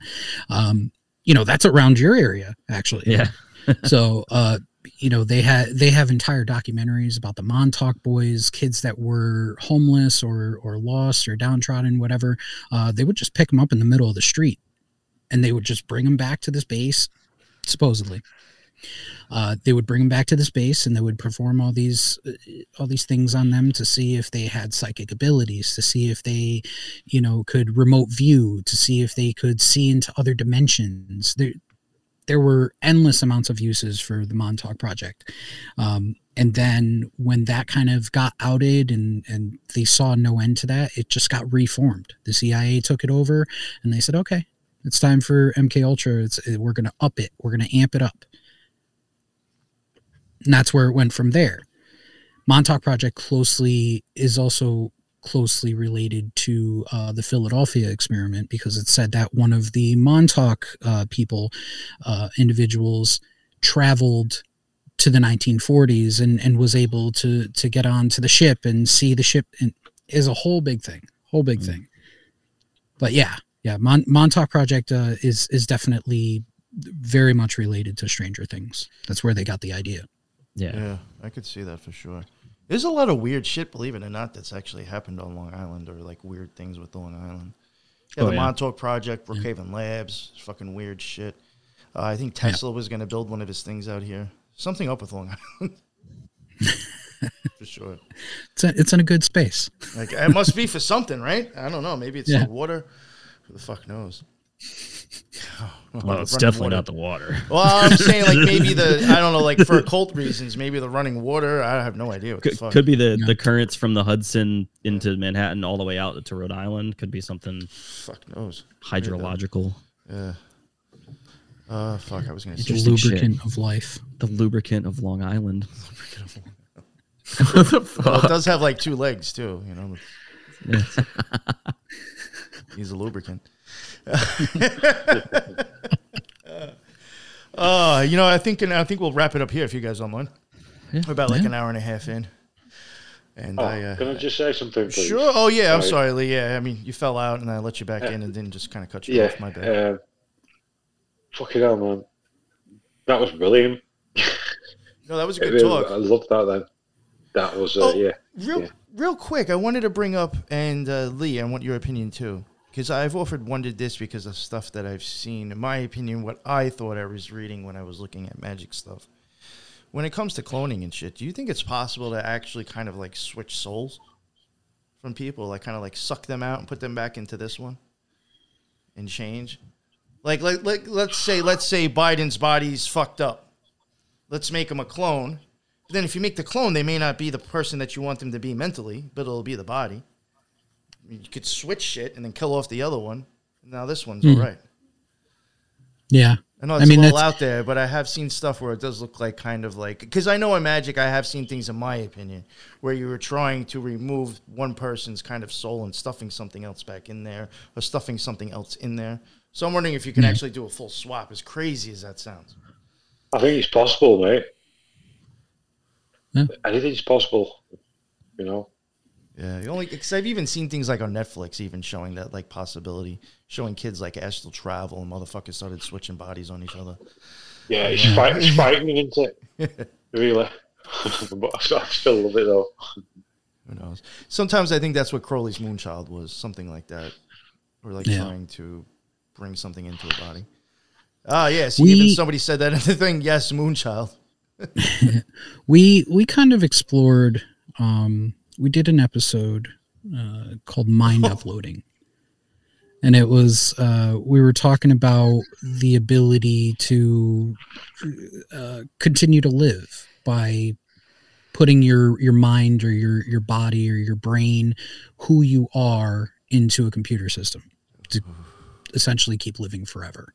Um, 0.49 0.91
you 1.23 1.34
know, 1.34 1.43
that's 1.43 1.65
around 1.65 1.99
your 1.99 2.15
area, 2.15 2.55
actually. 2.69 3.03
Yeah. 3.05 3.27
so, 3.84 4.23
uh, 4.31 4.59
you 4.97 5.09
know, 5.09 5.26
they 5.26 5.41
had 5.41 5.77
they 5.77 5.89
have 5.89 6.09
entire 6.09 6.45
documentaries 6.45 7.18
about 7.18 7.35
the 7.35 7.43
Montauk 7.43 8.01
boys, 8.03 8.49
kids 8.49 8.81
that 8.81 8.97
were 8.97 9.57
homeless 9.59 10.23
or 10.23 10.57
or 10.64 10.77
lost 10.80 11.27
or 11.27 11.35
downtrodden, 11.35 11.99
whatever. 11.99 12.38
Uh, 12.72 12.93
they 12.93 13.03
would 13.03 13.18
just 13.18 13.34
pick 13.34 13.49
them 13.49 13.59
up 13.59 13.73
in 13.73 13.80
the 13.80 13.85
middle 13.85 14.07
of 14.07 14.15
the 14.15 14.22
street, 14.22 14.59
and 15.32 15.44
they 15.44 15.52
would 15.52 15.66
just 15.66 15.88
bring 15.88 16.06
them 16.06 16.18
back 16.18 16.41
to 16.41 16.52
this 16.52 16.66
base, 16.66 17.10
supposedly. 17.66 18.22
Uh, 19.30 19.56
they 19.66 19.74
would 19.74 19.86
bring 19.86 20.02
them 20.02 20.10
back 20.10 20.26
to 20.28 20.36
this 20.36 20.49
base 20.49 20.86
and 20.86 20.95
they 20.95 21.02
would 21.02 21.20
perform 21.20 21.60
all 21.60 21.72
these 21.72 22.18
uh, 22.26 22.32
all 22.80 22.88
these 22.88 23.06
things 23.06 23.36
on 23.36 23.49
them 23.49 23.72
to 23.72 23.84
see 23.84 24.16
if 24.16 24.32
they 24.32 24.45
had 24.45 24.74
psychic 24.74 25.12
abilities 25.12 25.76
to 25.76 25.82
see 25.82 26.10
if 26.10 26.24
they 26.24 26.62
you 27.06 27.20
know 27.20 27.44
could 27.45 27.76
remote 27.76 28.08
view 28.10 28.62
to 28.66 28.78
see 28.78 29.02
if 29.02 29.16
they 29.16 29.34
could 29.34 29.60
see 29.60 29.90
into 29.90 30.14
other 30.18 30.34
dimensions. 30.34 31.34
There 31.36 31.54
there 32.28 32.40
were 32.40 32.74
endless 32.82 33.24
amounts 33.24 33.49
of 33.49 33.60
uses 33.60 33.99
for 33.99 34.26
the 34.26 34.36
montauk 34.36 34.78
project. 34.78 35.32
Um, 35.78 36.16
and 36.36 36.54
then 36.54 37.10
when 37.18 37.45
that 37.45 37.68
kind 37.68 37.90
of 37.90 38.12
got 38.12 38.34
outed 38.40 38.91
and 38.91 39.26
and 39.28 39.60
they 39.76 39.84
saw 39.84 40.16
no 40.16 40.40
end 40.40 40.58
to 40.58 40.68
that 40.68 40.98
it 40.98 41.10
just 41.10 41.30
got 41.30 41.52
reformed. 41.52 42.14
The 42.26 42.34
cia 42.34 42.80
took 42.80 43.04
it 43.04 43.10
over 43.12 43.45
and 43.84 43.91
they 43.91 43.99
said 43.99 44.16
okay 44.16 44.45
it's 44.88 44.99
time 44.99 45.22
for 45.22 45.53
mk 45.53 45.84
ultra 45.85 46.23
it's 46.23 46.39
we're 46.57 46.73
going 46.73 46.85
to 46.85 46.93
up 46.99 47.19
it 47.19 47.31
we're 47.41 47.55
going 47.55 47.68
to 47.68 47.77
amp 47.77 47.93
it 47.93 48.01
up 48.01 48.26
and 50.45 50.53
that's 50.53 50.73
where 50.73 50.88
it 50.88 50.93
went 50.93 51.14
from 51.14 51.31
there. 51.31 51.61
Montauk 52.45 52.81
Project 52.84 53.15
closely 53.15 54.03
is 54.15 54.38
also 54.38 54.91
closely 55.22 55.73
related 55.73 56.34
to 56.38 56.85
uh, 56.91 57.11
the 57.11 57.23
Philadelphia 57.23 57.89
experiment 57.89 58.49
because 58.49 58.77
it 58.77 58.88
said 58.88 59.11
that 59.11 59.34
one 59.34 59.51
of 59.51 59.73
the 59.73 59.95
Montauk 59.95 60.65
uh, 60.85 61.05
people, 61.09 61.51
uh, 62.05 62.30
individuals, 62.38 63.19
traveled 63.61 64.43
to 64.99 65.09
the 65.09 65.19
1940s 65.19 66.22
and, 66.22 66.39
and 66.39 66.57
was 66.57 66.76
able 66.76 67.11
to 67.11 67.47
to 67.49 67.68
get 67.69 67.85
onto 67.85 68.22
the 68.22 68.30
ship 68.30 68.59
and 68.64 68.88
see 68.88 69.14
the 69.14 69.23
ship 69.23 69.47
and 69.59 69.73
is 70.07 70.27
a 70.27 70.34
whole 70.34 70.61
big 70.61 70.81
thing, 70.81 71.01
whole 71.31 71.43
big 71.43 71.59
Mm-hmm. 71.59 71.72
thing. 71.72 71.88
But 72.99 73.11
yeah, 73.11 73.35
yeah, 73.68 73.77
Mon- 73.77 74.06
Montauk 74.07 74.49
Project 74.49 74.91
uh, 74.91 75.15
is 75.30 75.48
is 75.52 75.68
definitely 75.68 76.44
very 77.18 77.34
much 77.34 77.57
related 77.57 77.98
to 77.99 78.07
Stranger 78.07 78.45
Things. 78.45 78.89
That's 79.07 79.23
where 79.23 79.34
they 79.34 79.44
got 79.44 79.60
the 79.61 79.73
idea. 79.73 80.02
Yeah. 80.56 80.76
Yeah, 80.76 80.98
I 81.23 81.30
could 81.30 81.45
see 81.45 81.64
that 81.64 81.80
for 81.80 81.91
sure. 81.91 82.23
There's 82.69 82.84
a 82.85 82.89
lot 82.89 83.10
of 83.10 83.19
weird 83.19 83.45
shit, 83.45 83.72
believe 83.72 83.95
it 83.95 84.03
or 84.03 84.10
not, 84.10 84.34
that's 84.34 84.52
actually 84.53 84.85
happened 84.85 85.19
on 85.19 85.35
Long 85.35 85.53
Island 85.53 85.89
or 85.89 85.94
like 86.11 86.23
weird 86.23 86.56
things 86.56 86.77
with 86.80 86.95
Long 86.95 87.14
Island. 87.15 87.53
Yeah, 88.15 88.23
Oh, 88.23 88.26
the 88.27 88.34
yeah. 88.34 88.39
Montauk 88.44 88.77
Project, 88.77 89.27
Brookhaven 89.27 89.72
Labs, 89.72 90.31
fucking 90.39 90.73
weird 90.73 91.02
shit. 91.02 91.35
Uh, 91.95 92.03
I 92.03 92.15
think 92.18 92.34
Tesla 92.34 92.72
was 92.72 92.88
going 92.89 92.99
to 93.02 93.06
build 93.06 93.30
one 93.30 93.41
of 93.41 93.48
his 93.48 93.61
things 93.64 93.88
out 93.88 94.03
here. 94.03 94.30
Something 94.56 94.89
up 94.89 95.02
with 95.02 95.11
Long 95.14 95.30
Island. 95.61 95.76
for 97.60 97.65
sure. 97.65 97.98
It's 98.53 98.64
a, 98.64 98.69
it's 98.69 98.94
in 98.94 98.99
a 98.99 99.03
good 99.03 99.23
space. 99.23 99.69
Like 99.95 100.11
it 100.14 100.30
must 100.34 100.56
be 100.56 100.68
for 100.68 100.80
something, 100.80 101.22
right? 101.22 101.49
I 101.56 101.69
don't 101.69 101.84
know. 101.84 101.95
Maybe 101.98 102.19
it's 102.19 102.30
Yeah. 102.30 102.45
the 102.45 102.52
water. 102.52 102.85
Who 103.48 103.53
the 103.53 103.60
fuck 103.60 103.88
knows? 103.88 104.24
Well, 105.94 106.22
it's 106.22 106.36
definitely 106.38 106.65
water. 106.68 106.76
not 106.76 106.86
the 106.86 106.94
water. 106.94 107.38
Well, 107.49 107.64
I'm 107.64 107.98
saying 107.98 108.26
like 108.26 108.38
maybe 108.38 108.74
the 108.74 109.03
I 109.10 109.15
don't 109.19 109.34
know 109.34 109.40
like 109.40 109.57
for 109.60 109.80
occult 109.80 110.14
reasons, 110.15 110.56
maybe 110.57 110.80
the 110.80 110.90
running 110.90 111.22
water. 111.24 111.64
I 111.64 111.84
have 111.84 111.95
no 111.95 112.11
idea 112.11 112.36
what 112.36 112.44
the 112.44 112.49
Could, 112.49 112.60
fuck. 112.60 112.72
could 112.74 112.86
be 112.86 112.95
the, 112.95 113.18
the 113.26 113.36
currents 113.36 113.74
from 113.76 113.94
the 113.95 114.03
Hudson 114.03 114.68
into 114.84 115.15
Manhattan 115.18 115.64
all 115.64 115.78
the 115.78 115.84
way 115.84 115.98
out 115.98 116.24
to 116.24 116.36
Rhode 116.36 116.52
Island. 116.52 116.98
Could 116.98 117.10
be 117.10 117.22
something 117.22 117.61
fuck 117.68 118.19
knows. 118.36 118.65
hydrological. 118.84 119.74
Yeah. 120.10 120.34
Uh, 121.69 121.98
fuck. 121.98 122.28
I 122.28 122.32
was 122.32 122.45
gonna 122.45 122.57
say 122.57 122.74
The 122.76 122.90
lubricant 122.91 123.44
of 123.45 123.57
life. 123.57 123.98
The 124.19 124.28
lubricant 124.28 124.86
of 124.86 124.99
Long 124.99 125.22
Island. 125.24 125.68
Well, 128.06 128.24
it 128.24 128.28
does 128.30 128.45
have 128.45 128.61
like 128.61 128.78
two 128.78 128.95
legs 128.95 129.34
too. 129.34 129.61
You 129.68 129.76
know. 129.76 129.95
He's 132.78 132.91
a 132.91 132.95
lubricant. 132.95 133.41
uh, 137.58 138.06
you 138.08 138.16
know, 138.18 138.26
I 138.26 138.38
think 138.38 138.62
and 138.62 138.74
I 138.74 138.84
think 138.84 139.02
we'll 139.02 139.12
wrap 139.12 139.36
it 139.36 139.41
up 139.41 139.52
here 139.52 139.66
if 139.66 139.74
you 139.74 139.82
guys 139.82 139.99
don't 139.99 140.12
mind. 140.12 140.30
We're 140.94 141.02
about 141.12 141.30
like 141.30 141.41
Yeah. 141.41 141.48
an 141.48 141.54
hour 141.54 141.70
and 141.70 141.78
a 141.78 141.82
half 141.82 142.08
in. 142.08 142.28
And 143.36 143.60
Oh, 143.60 143.64
I 143.64 143.82
uh, 143.82 143.95
can 143.98 144.08
I 144.10 144.14
just 144.16 144.38
say 144.38 144.54
something, 144.54 144.90
please? 144.90 145.08
Sure. 145.08 145.32
Oh 145.34 145.48
yeah. 145.48 145.74
I'm 145.74 145.82
sorry, 145.82 146.12
Lee. 146.12 146.32
Yeah. 146.34 146.56
I 146.56 146.60
mean, 146.60 146.80
you 146.84 146.94
fell 146.94 147.18
out, 147.18 147.40
and 147.40 147.52
I 147.52 147.60
let 147.60 147.80
you 147.80 147.86
back 147.86 148.04
in, 148.04 148.24
and 148.24 148.34
then 148.34 148.49
just 148.52 148.72
kind 148.72 148.86
of 148.86 148.91
cut 148.91 149.08
you 149.08 149.16
Yeah. 149.16 149.26
off. 149.26 149.40
My 149.40 149.49
bad. 149.49 149.68
Uh, 149.95 149.98
fucking 151.34 151.62
hell, 151.62 151.78
man. 151.78 152.06
That 153.06 153.20
was 153.20 153.32
brilliant. 153.32 153.82
no, 155.08 155.18
that 155.18 155.28
was 155.28 155.38
a 155.38 155.41
good 155.45 155.54
really- 155.54 155.68
talk. 155.84 155.91
I 155.91 155.95
loved 155.95 156.28
that 156.30 156.44
then. 156.45 156.66
That 157.34 157.56
was, 157.56 157.78
uh, 157.78 157.82
Oh, 157.91 157.94
yeah. 157.94 158.14
Real, 158.36 158.62
yeah. 158.62 158.68
real 158.95 159.16
quick, 159.16 159.52
I 159.52 159.56
wanted 159.56 159.82
to 159.82 159.91
bring 159.91 160.16
up, 160.16 160.36
and 160.49 160.90
uh, 160.90 161.04
Lee, 161.08 161.40
I 161.40 161.44
want 161.44 161.62
your 161.62 161.76
opinion 161.76 162.10
too, 162.10 162.44
because 162.78 162.91
I've 162.91 163.16
offered 163.16 163.48
wondered 163.48 163.80
this 163.80 163.98
because 163.98 164.28
of 164.28 164.38
stuff 164.38 164.72
that 164.74 164.86
I've 164.86 165.02
seen. 165.02 165.52
In 165.52 165.58
my 165.58 165.78
opinion, 165.78 166.22
what 166.22 166.40
I 166.45 166.70
thought 166.70 166.95
I 166.95 167.08
was 167.08 167.32
reading 167.32 167.64
when 167.64 167.76
I 167.76 167.82
was 167.82 167.99
looking 167.99 168.28
at 168.28 168.40
magic 168.40 168.72
stuff. 168.72 169.08
When 169.90 170.06
it 170.06 170.14
comes 170.14 170.36
to 170.36 170.44
cloning 170.44 170.84
and 170.84 170.94
shit, 170.94 171.16
do 171.16 171.26
you 171.26 171.32
think 171.32 171.49
it's 171.49 171.64
possible 171.64 172.12
to 172.12 172.24
actually 172.24 172.66
kind 172.66 172.88
of 172.88 172.95
like 172.95 173.16
switch 173.16 173.58
souls 173.58 173.99
from 175.02 175.16
people, 175.16 175.48
like 175.48 175.64
kind 175.64 175.76
of 175.76 175.82
like 175.82 175.98
suck 175.98 176.28
them 176.28 176.44
out 176.44 176.60
and 176.60 176.68
put 176.68 176.80
them 176.80 176.94
back 176.94 177.18
into 177.18 177.36
this 177.36 177.58
one, 177.58 177.80
and 178.95 179.10
change? 179.10 179.60
Like, 180.22 180.41
like, 180.41 180.64
like, 180.64 180.84
let's 180.86 181.18
say, 181.18 181.41
let's 181.41 181.66
say 181.66 181.90
Biden's 181.90 182.38
body's 182.38 182.86
fucked 182.86 183.22
up. 183.22 183.54
Let's 184.30 184.52
make 184.52 184.70
him 184.70 184.80
a 184.80 184.86
clone. 184.86 185.40
But 185.88 185.94
then, 185.95 186.04
if 186.04 186.14
you 186.14 186.22
make 186.22 186.36
the 186.36 186.44
clone, 186.44 186.74
they 186.74 186.84
may 186.84 186.99
not 186.99 187.18
be 187.18 187.32
the 187.32 187.40
person 187.40 187.80
that 187.80 187.95
you 187.95 188.04
want 188.04 188.20
them 188.20 188.34
to 188.34 188.40
be 188.40 188.54
mentally, 188.54 189.10
but 189.16 189.22
it'll 189.22 189.41
be 189.41 189.56
the 189.56 189.64
body. 189.64 190.04
I 191.07 191.11
mean, 191.11 191.21
you 191.23 191.29
could 191.29 191.45
switch 191.45 191.81
shit 191.81 192.15
and 192.17 192.25
then 192.25 192.34
kill 192.34 192.53
off 192.53 192.67
the 192.67 192.81
other 192.81 192.99
one. 192.99 193.25
Now 193.63 193.85
this 193.85 194.05
one's 194.05 194.23
Hmm. 194.23 194.31
all 194.31 194.39
right. 194.39 194.57
Yeah. 196.09 196.35
I 196.61 196.65
know 196.65 196.75
I 196.75 196.79
it's 196.79 196.89
mean, 196.89 196.99
a 196.99 197.03
little 197.03 197.17
out 197.19 197.38
there, 197.38 197.63
but 197.63 197.77
I 197.77 197.85
have 197.85 198.09
seen 198.09 198.29
stuff 198.29 198.61
where 198.61 198.73
it 198.73 198.79
does 198.79 198.99
look 198.99 199.19
like 199.19 199.38
kind 199.38 199.63
of 199.63 199.77
like 199.77 199.99
because 199.99 200.27
I 200.27 200.38
know 200.38 200.55
in 200.55 200.63
Magic 200.63 200.97
I 200.97 201.07
have 201.07 201.27
seen 201.27 201.45
things 201.45 201.69
in 201.69 201.75
my 201.75 201.97
opinion 201.97 202.45
where 202.81 202.93
you 202.93 203.07
were 203.07 203.17
trying 203.19 203.65
to 203.65 203.79
remove 203.79 204.39
one 204.47 204.73
person's 204.73 205.21
kind 205.21 205.43
of 205.43 205.51
soul 205.51 205.84
and 205.84 205.93
stuffing 205.93 206.29
something 206.31 206.63
else 206.65 206.81
back 206.81 207.09
in 207.09 207.23
there 207.23 207.49
or 207.75 207.81
stuffing 207.81 208.17
something 208.17 208.51
else 208.51 208.75
in 208.77 208.95
there. 208.95 209.19
So 209.51 209.67
I'm 209.67 209.73
wondering 209.73 209.95
if 209.95 210.05
you 210.05 210.13
can 210.13 210.23
Yeah. 210.23 210.29
actually 210.29 210.51
do 210.51 210.65
a 210.65 210.69
full 210.69 210.89
swap. 210.89 211.31
As 211.31 211.41
crazy 211.41 211.91
as 211.91 212.01
that 212.01 212.19
sounds. 212.19 212.55
I 213.34 213.39
think 213.39 213.59
it's 213.59 213.69
possible, 213.69 214.19
mate. 214.23 214.45
Yeah. 216.34 216.45
Anything's 216.65 217.01
possible, 217.01 217.63
you 218.39 218.45
know. 218.45 218.69
Yeah, 219.38 219.59
the 219.59 219.68
only 219.68 219.85
because 219.85 220.11
I've 220.14 220.26
even 220.26 220.47
seen 220.47 220.68
things 220.68 220.89
like 220.89 220.99
on 220.99 221.14
Netflix, 221.14 221.61
even 221.61 221.84
showing 221.84 222.15
that 222.15 222.34
like 222.34 222.49
possibility, 222.49 223.22
showing 223.47 223.76
kids 223.76 224.01
like 224.01 224.18
astral 224.18 224.51
travel 224.51 224.99
and 225.03 225.11
motherfuckers 225.11 225.53
started 225.53 225.84
switching 225.84 226.15
bodies 226.15 226.49
on 226.49 226.64
each 226.64 226.76
other. 226.76 226.97
Yeah, 227.69 227.88
it's, 227.89 228.03
fright- 228.15 228.38
it's 228.38 228.55
frightening, 228.55 228.97
isn't 228.97 229.35
it? 229.59 229.91
really. 230.11 230.34
but 230.34 230.51
I 231.72 231.85
still 231.89 232.15
love 232.15 232.35
it 232.35 232.45
though. 232.45 232.65
Who 233.69 233.76
knows? 233.76 234.01
Sometimes 234.27 234.72
I 234.72 234.80
think 234.80 234.95
that's 234.95 235.14
what 235.14 235.22
Crowley's 235.22 235.59
Moonchild 235.59 236.09
was, 236.09 236.31
something 236.34 236.68
like 236.69 236.88
that, 236.88 237.14
or 237.84 237.91
like 237.91 238.07
Yeah. 238.07 238.19
trying 238.23 238.47
to 238.47 238.84
bring 239.35 239.55
something 239.55 239.85
into 239.85 240.07
a 240.07 240.19
body. 240.19 240.45
Ah, 241.27 241.47
yes. 241.47 241.80
We- 241.80 241.91
even 241.91 242.09
somebody 242.15 242.39
said 242.39 242.57
that 242.59 242.73
in 242.73 242.80
the 242.80 242.95
thing. 242.95 243.22
Yes, 243.22 243.51
Moonchild. 243.51 244.15
we 245.68 246.05
we 246.09 246.26
kind 246.26 246.53
of 246.53 246.64
explored 246.64 247.43
um 247.77 248.34
we 248.57 248.69
did 248.69 248.88
an 248.88 248.99
episode 248.99 249.67
uh 250.15 250.55
called 250.65 250.88
mind 250.88 251.25
uploading. 251.25 251.84
And 253.03 253.15
it 253.15 253.27
was 253.29 253.73
uh 253.77 254.17
we 254.19 254.41
were 254.41 254.53
talking 254.53 254.91
about 254.91 255.41
the 255.61 255.95
ability 255.95 256.73
to 256.79 257.55
uh 258.51 258.81
continue 258.99 259.41
to 259.41 259.49
live 259.49 260.07
by 260.23 260.73
putting 261.53 261.81
your 261.81 262.19
your 262.19 262.34
mind 262.34 262.84
or 262.84 262.91
your 262.91 263.23
your 263.25 263.39
body 263.39 263.89
or 263.89 263.95
your 263.95 264.15
brain 264.15 264.75
who 265.21 265.41
you 265.41 265.67
are 265.73 266.31
into 266.49 266.88
a 266.88 266.91
computer 266.91 267.29
system 267.29 267.63
to 268.09 268.21
essentially 268.93 269.38
keep 269.38 269.59
living 269.59 269.85
forever. 269.85 270.34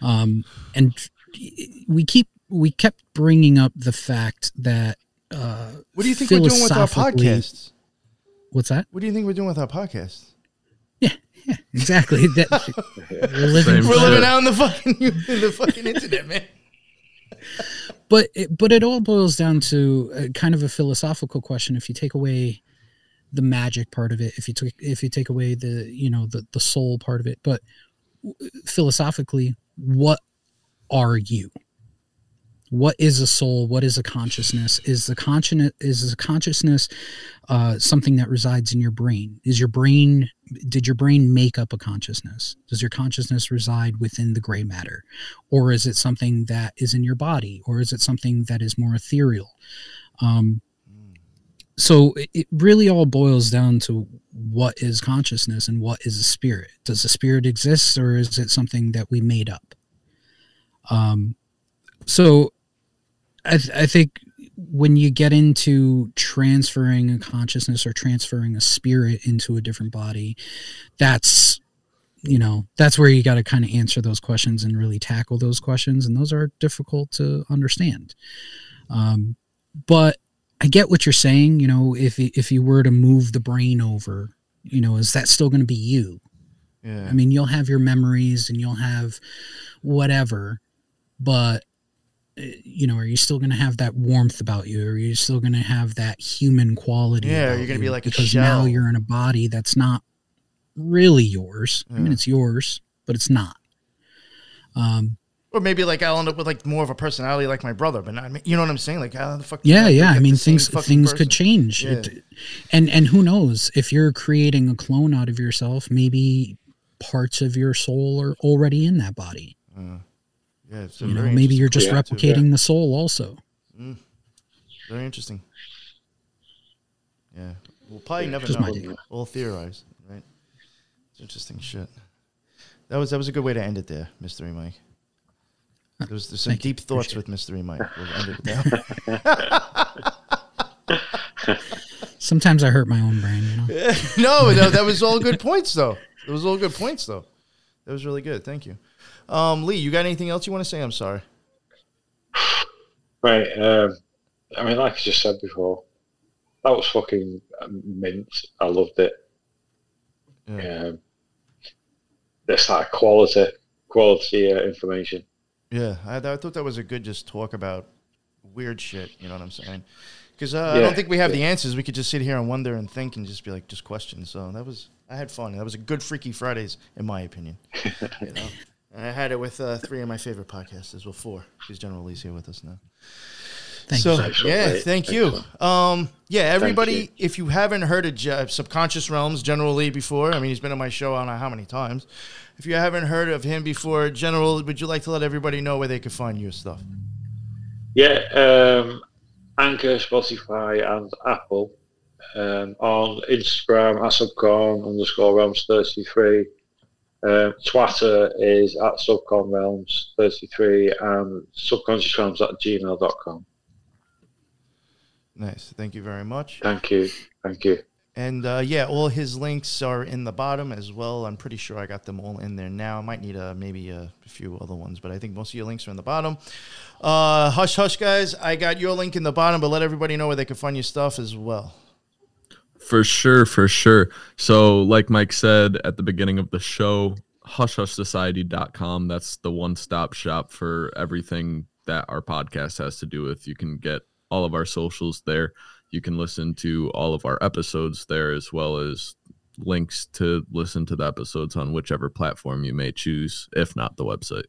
Um 0.00 0.44
and 0.74 0.94
we 1.88 2.04
keep 2.04 2.28
we 2.48 2.70
kept 2.70 3.02
bringing 3.14 3.58
up 3.58 3.72
the 3.74 3.92
fact 3.92 4.52
that 4.56 4.98
uh 5.32 5.70
What 5.94 6.02
do 6.04 6.08
you 6.08 6.14
think 6.14 6.30
we're 6.30 6.48
doing 6.48 6.62
with 6.62 6.72
our 6.72 6.86
philosophically- 6.86 7.26
podcasts? 7.26 7.72
what's 8.50 8.68
that 8.68 8.86
What 8.90 9.00
do 9.00 9.06
you 9.06 9.12
think 9.12 9.26
we're 9.26 9.32
doing 9.32 9.48
with 9.48 9.58
our 9.58 9.66
podcasts? 9.66 10.32
Yeah, 11.00 11.14
yeah, 11.46 11.56
exactly 11.72 12.26
that 12.36 12.50
we're 13.10 13.46
living 13.46 13.86
We're 13.88 13.96
living 13.96 14.24
out 14.24 14.38
in 14.38 14.44
the 14.44 14.52
fucking 14.52 14.96
in 15.00 15.40
the 15.40 15.52
fucking 15.56 15.86
internet, 15.86 16.26
man. 16.28 16.42
but 18.08 18.28
it, 18.34 18.56
but 18.56 18.72
it 18.72 18.84
all 18.84 19.00
boils 19.00 19.36
down 19.36 19.60
to 19.60 20.10
a, 20.14 20.28
kind 20.30 20.54
of 20.54 20.62
a 20.62 20.68
philosophical 20.68 21.40
question. 21.40 21.76
If 21.76 21.88
you 21.88 21.94
take 21.94 22.14
away 22.14 22.62
the 23.32 23.42
magic 23.42 23.90
part 23.90 24.12
of 24.12 24.20
it, 24.20 24.34
if 24.36 24.46
you 24.48 24.54
took 24.54 24.68
if 24.78 25.02
you 25.02 25.08
take 25.08 25.28
away 25.28 25.54
the 25.54 25.88
you 25.90 26.10
know 26.10 26.26
the 26.26 26.46
the 26.52 26.60
soul 26.60 26.98
part 26.98 27.20
of 27.20 27.26
it, 27.26 27.38
but 27.42 27.60
w- 28.22 28.50
philosophically, 28.66 29.56
what 29.76 30.20
are 30.90 31.16
you? 31.16 31.50
What 32.72 32.96
is 32.98 33.20
a 33.20 33.26
soul? 33.26 33.68
What 33.68 33.84
is 33.84 33.98
a 33.98 34.02
consciousness? 34.02 34.78
Is 34.78 35.04
the 35.04 35.14
consciousness 35.14 35.72
is 35.78 36.10
a 36.10 36.16
consciousness 36.16 36.88
uh, 37.50 37.78
something 37.78 38.16
that 38.16 38.30
resides 38.30 38.72
in 38.72 38.80
your 38.80 38.90
brain? 38.90 39.42
Is 39.44 39.58
your 39.58 39.68
brain 39.68 40.30
did 40.70 40.86
your 40.86 40.94
brain 40.94 41.34
make 41.34 41.58
up 41.58 41.74
a 41.74 41.76
consciousness? 41.76 42.56
Does 42.68 42.80
your 42.80 42.88
consciousness 42.88 43.50
reside 43.50 44.00
within 44.00 44.32
the 44.32 44.40
gray 44.40 44.64
matter, 44.64 45.04
or 45.50 45.70
is 45.70 45.84
it 45.84 45.96
something 45.96 46.46
that 46.46 46.72
is 46.78 46.94
in 46.94 47.04
your 47.04 47.14
body, 47.14 47.60
or 47.66 47.78
is 47.82 47.92
it 47.92 48.00
something 48.00 48.44
that 48.44 48.62
is 48.62 48.78
more 48.78 48.94
ethereal? 48.94 49.50
Um, 50.22 50.62
so 51.76 52.14
it- 52.14 52.30
it 52.32 52.46
really 52.50 52.88
all 52.88 53.04
boils 53.04 53.50
down 53.50 53.80
to 53.80 54.08
what 54.32 54.78
is 54.78 55.02
consciousness 55.02 55.68
and 55.68 55.78
what 55.78 56.00
is 56.06 56.16
a 56.16 56.22
spirit. 56.22 56.70
Does 56.84 57.04
a 57.04 57.10
spirit 57.10 57.44
exist, 57.44 57.98
or 57.98 58.16
is 58.16 58.38
it 58.38 58.48
something 58.48 58.92
that 58.92 59.10
we 59.10 59.20
made 59.20 59.50
up? 59.50 59.74
Um, 60.88 61.36
so 62.06 62.50
I, 63.44 63.58
th- 63.58 63.70
I 63.76 63.86
think 63.86 64.20
when 64.56 64.96
you 64.96 65.10
get 65.10 65.32
into 65.32 66.12
transferring 66.14 67.10
a 67.10 67.18
consciousness 67.18 67.86
or 67.86 67.92
transferring 67.92 68.56
a 68.56 68.60
spirit 68.60 69.26
into 69.26 69.56
a 69.56 69.60
different 69.60 69.92
body, 69.92 70.36
that's 70.98 71.60
you 72.22 72.38
know 72.38 72.66
that's 72.76 72.98
where 72.98 73.08
you 73.08 73.22
got 73.22 73.34
to 73.34 73.42
kind 73.42 73.64
of 73.64 73.74
answer 73.74 74.00
those 74.00 74.20
questions 74.20 74.62
and 74.62 74.76
really 74.76 74.98
tackle 74.98 75.38
those 75.38 75.60
questions, 75.60 76.06
and 76.06 76.16
those 76.16 76.32
are 76.32 76.52
difficult 76.60 77.10
to 77.12 77.44
understand. 77.50 78.14
Um, 78.88 79.36
but 79.86 80.18
I 80.60 80.68
get 80.68 80.90
what 80.90 81.04
you're 81.04 81.12
saying. 81.12 81.60
You 81.60 81.66
know, 81.66 81.96
if 81.96 82.18
if 82.18 82.52
you 82.52 82.62
were 82.62 82.82
to 82.82 82.90
move 82.90 83.32
the 83.32 83.40
brain 83.40 83.80
over, 83.80 84.30
you 84.62 84.80
know, 84.80 84.96
is 84.96 85.12
that 85.12 85.28
still 85.28 85.50
going 85.50 85.60
to 85.60 85.66
be 85.66 85.74
you? 85.74 86.20
Yeah. 86.82 87.06
I 87.08 87.12
mean, 87.12 87.30
you'll 87.30 87.46
have 87.46 87.68
your 87.68 87.78
memories 87.78 88.48
and 88.48 88.60
you'll 88.60 88.74
have 88.76 89.20
whatever, 89.82 90.60
but 91.18 91.64
you 92.36 92.86
know, 92.86 92.96
are 92.96 93.04
you 93.04 93.16
still 93.16 93.38
going 93.38 93.50
to 93.50 93.56
have 93.56 93.76
that 93.76 93.94
warmth 93.94 94.40
about 94.40 94.66
you? 94.66 94.88
Are 94.88 94.96
you 94.96 95.14
still 95.14 95.40
going 95.40 95.52
to 95.52 95.58
have 95.58 95.94
that 95.96 96.20
human 96.20 96.74
quality? 96.74 97.28
Yeah, 97.28 97.54
you're 97.56 97.66
gonna 97.66 97.78
be 97.78 97.86
you? 97.86 97.90
like 97.90 98.06
a 98.06 98.10
because 98.10 98.34
now 98.34 98.64
you're 98.64 98.88
in 98.88 98.96
a 98.96 99.00
body 99.00 99.48
that's 99.48 99.76
not 99.76 100.02
really 100.76 101.24
yours. 101.24 101.84
I 101.90 101.98
mean, 101.98 102.12
it's 102.12 102.26
yours, 102.26 102.80
but 103.06 103.14
it's 103.16 103.28
not. 103.28 103.56
Um, 104.74 105.18
Or 105.50 105.60
maybe 105.60 105.84
like 105.84 106.02
I'll 106.02 106.18
end 106.18 106.28
up 106.28 106.36
with 106.38 106.46
like 106.46 106.64
more 106.64 106.82
of 106.82 106.88
a 106.88 106.94
personality 106.94 107.46
like 107.46 107.62
my 107.62 107.74
brother, 107.74 108.00
but 108.00 108.14
not, 108.14 108.46
you 108.46 108.56
know 108.56 108.62
what 108.62 108.70
I'm 108.70 108.78
saying? 108.78 109.00
Like 109.00 109.12
how 109.14 109.36
the 109.36 109.44
fuck? 109.44 109.60
yeah, 109.62 109.88
yeah. 109.88 110.10
I 110.10 110.18
mean, 110.18 110.36
things 110.36 110.68
things 110.68 111.12
person? 111.12 111.18
could 111.18 111.30
change. 111.30 111.84
Yeah. 111.84 111.90
It- 111.92 112.24
and 112.72 112.88
and 112.88 113.08
who 113.08 113.22
knows 113.22 113.70
if 113.74 113.92
you're 113.92 114.12
creating 114.12 114.70
a 114.70 114.74
clone 114.74 115.12
out 115.12 115.28
of 115.28 115.38
yourself? 115.38 115.90
Maybe 115.90 116.56
parts 116.98 117.42
of 117.42 117.56
your 117.56 117.74
soul 117.74 118.22
are 118.22 118.34
already 118.40 118.86
in 118.86 118.96
that 118.98 119.14
body. 119.14 119.56
Uh, 119.76 119.98
yeah, 120.72 120.86
You 120.98 121.14
know, 121.14 121.22
maybe 121.30 121.54
you're 121.54 121.68
just 121.68 121.86
interesting 121.88 122.16
thought, 122.16 122.20
too. 122.20 122.32
replicating 122.40 122.50
the 122.50 122.58
soul 122.58 122.94
also. 122.94 123.36
Mm. 123.78 123.96
Very 124.88 125.04
interesting. 125.04 125.42
Yeah, 127.36 127.52
we'll 127.88 128.00
probably 128.00 128.26
never 128.28 128.46
Just 128.46 128.58
know. 128.58 128.96
We'll 129.10 129.26
theorize, 129.26 129.84
right? 130.08 130.22
It's 131.12 131.20
interesting 131.20 131.58
shit. 131.60 131.88
That 132.88 132.96
was 132.98 133.10
that 133.10 133.18
was 133.18 133.28
a 133.28 133.32
good 133.32 133.44
way 133.44 133.52
to 133.54 133.62
end 133.62 133.78
it 133.78 133.86
there, 133.86 134.08
Mystery 134.20 134.50
Mike. 134.50 134.74
There 135.98 136.08
was 136.10 136.28
there's 136.28 136.40
some 136.40 136.52
Thank 136.52 136.64
you. 136.64 136.72
deep 136.74 136.80
thoughts 136.80 137.14
with 137.14 137.28
Mystery 137.28 137.62
Mike. 137.62 137.80
We'll 137.96 138.12
end 138.14 138.36
it 138.38 138.44
there. 138.44 138.62
Sometimes 142.18 142.62
I 142.62 142.70
hurt 142.70 142.86
my 142.88 143.00
own 143.00 143.20
brain. 143.20 143.42
You 143.42 143.56
know. 143.56 143.66
no, 144.18 144.50
no, 144.52 144.70
that 144.70 144.84
was 144.84 145.02
all 145.02 145.18
good 145.20 145.40
points 145.40 145.72
though. 145.74 145.96
It 146.26 146.30
was 146.30 146.44
all 146.46 146.56
good 146.56 146.72
points 146.74 147.06
though. 147.06 147.24
That 147.84 147.92
was 147.92 148.06
really 148.06 148.22
good. 148.22 148.44
Thank 148.44 148.66
you. 148.66 148.76
Um, 149.28 149.64
Lee, 149.64 149.76
you 149.76 149.90
got 149.90 150.04
anything 150.04 150.28
else 150.30 150.46
you 150.46 150.52
want 150.52 150.64
to 150.64 150.68
say? 150.68 150.80
I'm 150.80 150.92
sorry. 150.92 151.22
Right. 153.22 153.46
Um, 153.56 153.96
I 154.56 154.64
mean, 154.64 154.76
like 154.76 154.94
I 154.94 154.96
just 154.96 155.22
said 155.22 155.36
before, 155.40 155.84
that 156.64 156.70
was 156.70 156.86
fucking 156.88 157.40
mint. 157.70 158.28
I 158.60 158.66
loved 158.66 158.98
it. 158.98 159.12
Yeah. 160.46 160.84
Um, 160.84 160.98
there's 162.46 162.66
that 162.66 162.90
quality, 162.90 163.46
quality 163.88 164.52
uh, 164.52 164.60
information. 164.62 165.24
Yeah, 165.70 165.96
I, 166.04 166.16
I 166.16 166.36
thought 166.36 166.54
that 166.54 166.64
was 166.64 166.78
a 166.78 166.82
good 166.82 167.02
just 167.04 167.26
talk 167.26 167.54
about 167.54 167.86
weird 168.54 168.80
shit. 168.80 169.10
You 169.20 169.28
know 169.28 169.34
what 169.34 169.42
I'm 169.42 169.50
saying? 169.50 169.84
Because 170.32 170.54
uh, 170.54 170.72
I 170.76 170.80
don't 170.80 170.94
think 170.94 171.08
we 171.08 171.18
have 171.18 171.32
the 171.32 171.44
answers. 171.44 171.76
We 171.76 171.82
could 171.82 171.94
just 171.94 172.10
sit 172.10 172.20
here 172.20 172.36
and 172.36 172.48
wonder 172.48 172.74
and 172.74 172.90
think 172.90 173.16
and 173.16 173.24
just 173.26 173.44
be 173.44 173.50
like 173.50 173.68
just 173.68 173.84
questions. 173.84 174.30
So 174.30 174.50
that 174.50 174.66
was 174.66 174.90
I 175.08 175.16
had 175.16 175.30
fun. 175.30 175.56
That 175.56 175.64
was 175.64 175.74
a 175.74 175.78
good 175.78 176.02
Freaky 176.02 176.32
Fridays 176.32 176.78
in 176.96 177.06
my 177.06 177.22
opinion. 177.22 177.58
you 178.20 178.32
know, 178.32 178.46
I 178.96 179.10
had 179.10 179.32
it 179.32 179.40
with 179.40 179.60
uh, 179.60 179.78
three 179.78 180.02
of 180.02 180.08
my 180.08 180.18
favorite 180.18 180.48
podcasters. 180.48 181.04
Well, 181.06 181.12
four 181.12 181.44
because 181.58 181.78
General 181.78 182.04
Lee's 182.04 182.22
here 182.22 182.32
with 182.32 182.48
us 182.48 182.62
now. 182.62 182.78
Thank 183.86 184.02
so 184.02 184.14
you. 184.14 184.20
Excellent, 184.20 184.54
yeah, 184.54 184.66
mate. 184.66 184.82
thank 184.82 185.10
you. 185.10 185.38
Um, 185.60 186.08
yeah, 186.28 186.42
everybody, 186.42 186.94
you. 186.94 187.08
if 187.18 187.38
you 187.38 187.46
haven't 187.46 187.82
heard 187.82 188.06
of 188.06 188.14
Je- 188.14 188.46
Subconscious 188.48 189.10
Realms, 189.10 189.42
General 189.42 189.74
Lee 189.74 189.90
before, 189.90 190.32
I 190.32 190.38
mean, 190.38 190.50
he's 190.50 190.60
been 190.60 190.72
on 190.72 190.78
my 190.78 190.88
show 190.88 191.14
I 191.14 191.18
don't 191.18 191.26
know 191.28 191.36
how 191.36 191.48
many 191.48 191.64
times. 191.64 192.06
If 192.58 192.66
you 192.66 192.74
haven't 192.74 193.06
heard 193.06 193.28
of 193.28 193.44
him 193.44 193.64
before, 193.64 194.10
General, 194.10 194.62
would 194.62 194.80
you 194.80 194.86
like 194.86 195.02
to 195.02 195.10
let 195.10 195.22
everybody 195.22 195.60
know 195.60 195.78
where 195.78 195.88
they 195.88 195.98
can 195.98 196.10
find 196.10 196.38
your 196.38 196.52
stuff? 196.52 196.80
Yeah, 197.94 198.20
um, 198.32 199.02
Anchor, 199.58 199.96
Spotify, 199.96 200.86
and 200.86 201.10
Apple. 201.26 201.72
Um, 202.34 202.76
on 202.78 203.20
Instagram, 203.30 203.98
asubcon 204.00 204.86
underscore 204.86 205.34
realms 205.34 205.64
33. 205.66 206.46
Um, 207.24 207.54
Twitter 207.64 208.32
is 208.38 208.76
at 208.76 208.94
subcon 208.94 209.52
realms 209.52 210.12
33 210.16 210.92
and 211.00 211.46
subconscious 211.52 212.18
realms 212.18 212.40
at 212.42 212.50
gmail.com. 212.60 213.46
Nice. 215.36 215.72
Thank 215.76 215.94
you 215.94 216.02
very 216.02 216.24
much. 216.24 216.60
Thank 216.62 216.90
you. 216.90 217.08
Thank 217.42 217.64
you. 217.64 217.78
And 218.14 218.44
uh, 218.44 218.60
yeah, 218.62 218.86
all 218.86 219.08
his 219.08 219.38
links 219.38 219.80
are 219.80 220.02
in 220.02 220.24
the 220.24 220.32
bottom 220.32 220.70
as 220.70 220.92
well. 220.92 221.24
I'm 221.24 221.38
pretty 221.38 221.56
sure 221.56 221.78
I 221.78 221.86
got 221.86 222.04
them 222.04 222.20
all 222.20 222.38
in 222.40 222.56
there 222.56 222.68
now. 222.68 222.98
I 222.98 223.00
might 223.00 223.22
need 223.22 223.36
uh, 223.36 223.54
maybe 223.54 223.88
a, 223.88 224.12
few 224.26 224.58
other 224.58 224.74
ones, 224.74 224.98
but 224.98 225.10
I 225.10 225.18
think 225.18 225.34
most 225.34 225.50
of 225.50 225.54
your 225.54 225.66
links 225.66 225.86
are 225.86 225.90
in 225.90 225.96
the 225.96 226.02
bottom. 226.02 226.38
Uh, 227.00 227.50
hush, 227.50 227.76
hush, 227.76 227.96
guys. 227.96 228.34
I 228.34 228.56
got 228.56 228.80
your 228.80 228.92
link 228.92 229.14
in 229.16 229.22
the 229.22 229.32
bottom, 229.32 229.60
but 229.60 229.68
let 229.68 229.82
everybody 229.82 230.16
know 230.16 230.26
where 230.26 230.36
they 230.36 230.44
can 230.44 230.56
find 230.56 230.76
your 230.76 230.82
stuff 230.82 231.18
as 231.18 231.36
well. 231.36 231.74
For 232.86 233.04
sure, 233.04 233.46
for 233.46 233.68
sure. 233.68 234.10
So, 234.36 234.82
like 234.82 235.08
Mike 235.08 235.32
said 235.32 235.78
at 235.84 235.96
the 235.96 236.02
beginning 236.02 236.38
of 236.38 236.50
the 236.50 236.58
show, 236.58 237.16
hushhushsociety.com. 237.46 239.08
That's 239.08 239.36
the 239.36 239.50
one 239.52 239.76
stop 239.76 240.12
shop 240.12 240.50
for 240.50 240.92
everything 240.96 241.66
that 241.86 242.04
our 242.08 242.22
podcast 242.22 242.78
has 242.78 242.98
to 243.00 243.06
do 243.06 243.22
with. 243.22 243.46
You 243.46 243.54
can 243.54 243.78
get 243.78 244.02
all 244.30 244.44
of 244.44 244.54
our 244.54 244.64
socials 244.64 245.22
there. 245.26 245.52
You 245.90 246.00
can 246.00 246.16
listen 246.16 246.54
to 246.56 246.90
all 246.90 247.14
of 247.14 247.24
our 247.26 247.38
episodes 247.42 248.06
there, 248.08 248.32
as 248.32 248.52
well 248.52 248.78
as 248.78 249.14
links 249.58 250.06
to 250.14 250.46
listen 250.50 250.86
to 250.86 250.96
the 250.96 251.06
episodes 251.06 251.56
on 251.56 251.72
whichever 251.72 252.08
platform 252.08 252.64
you 252.64 252.72
may 252.72 252.92
choose, 252.92 253.48
if 253.54 253.76
not 253.76 253.96
the 253.96 254.04
website. 254.04 254.46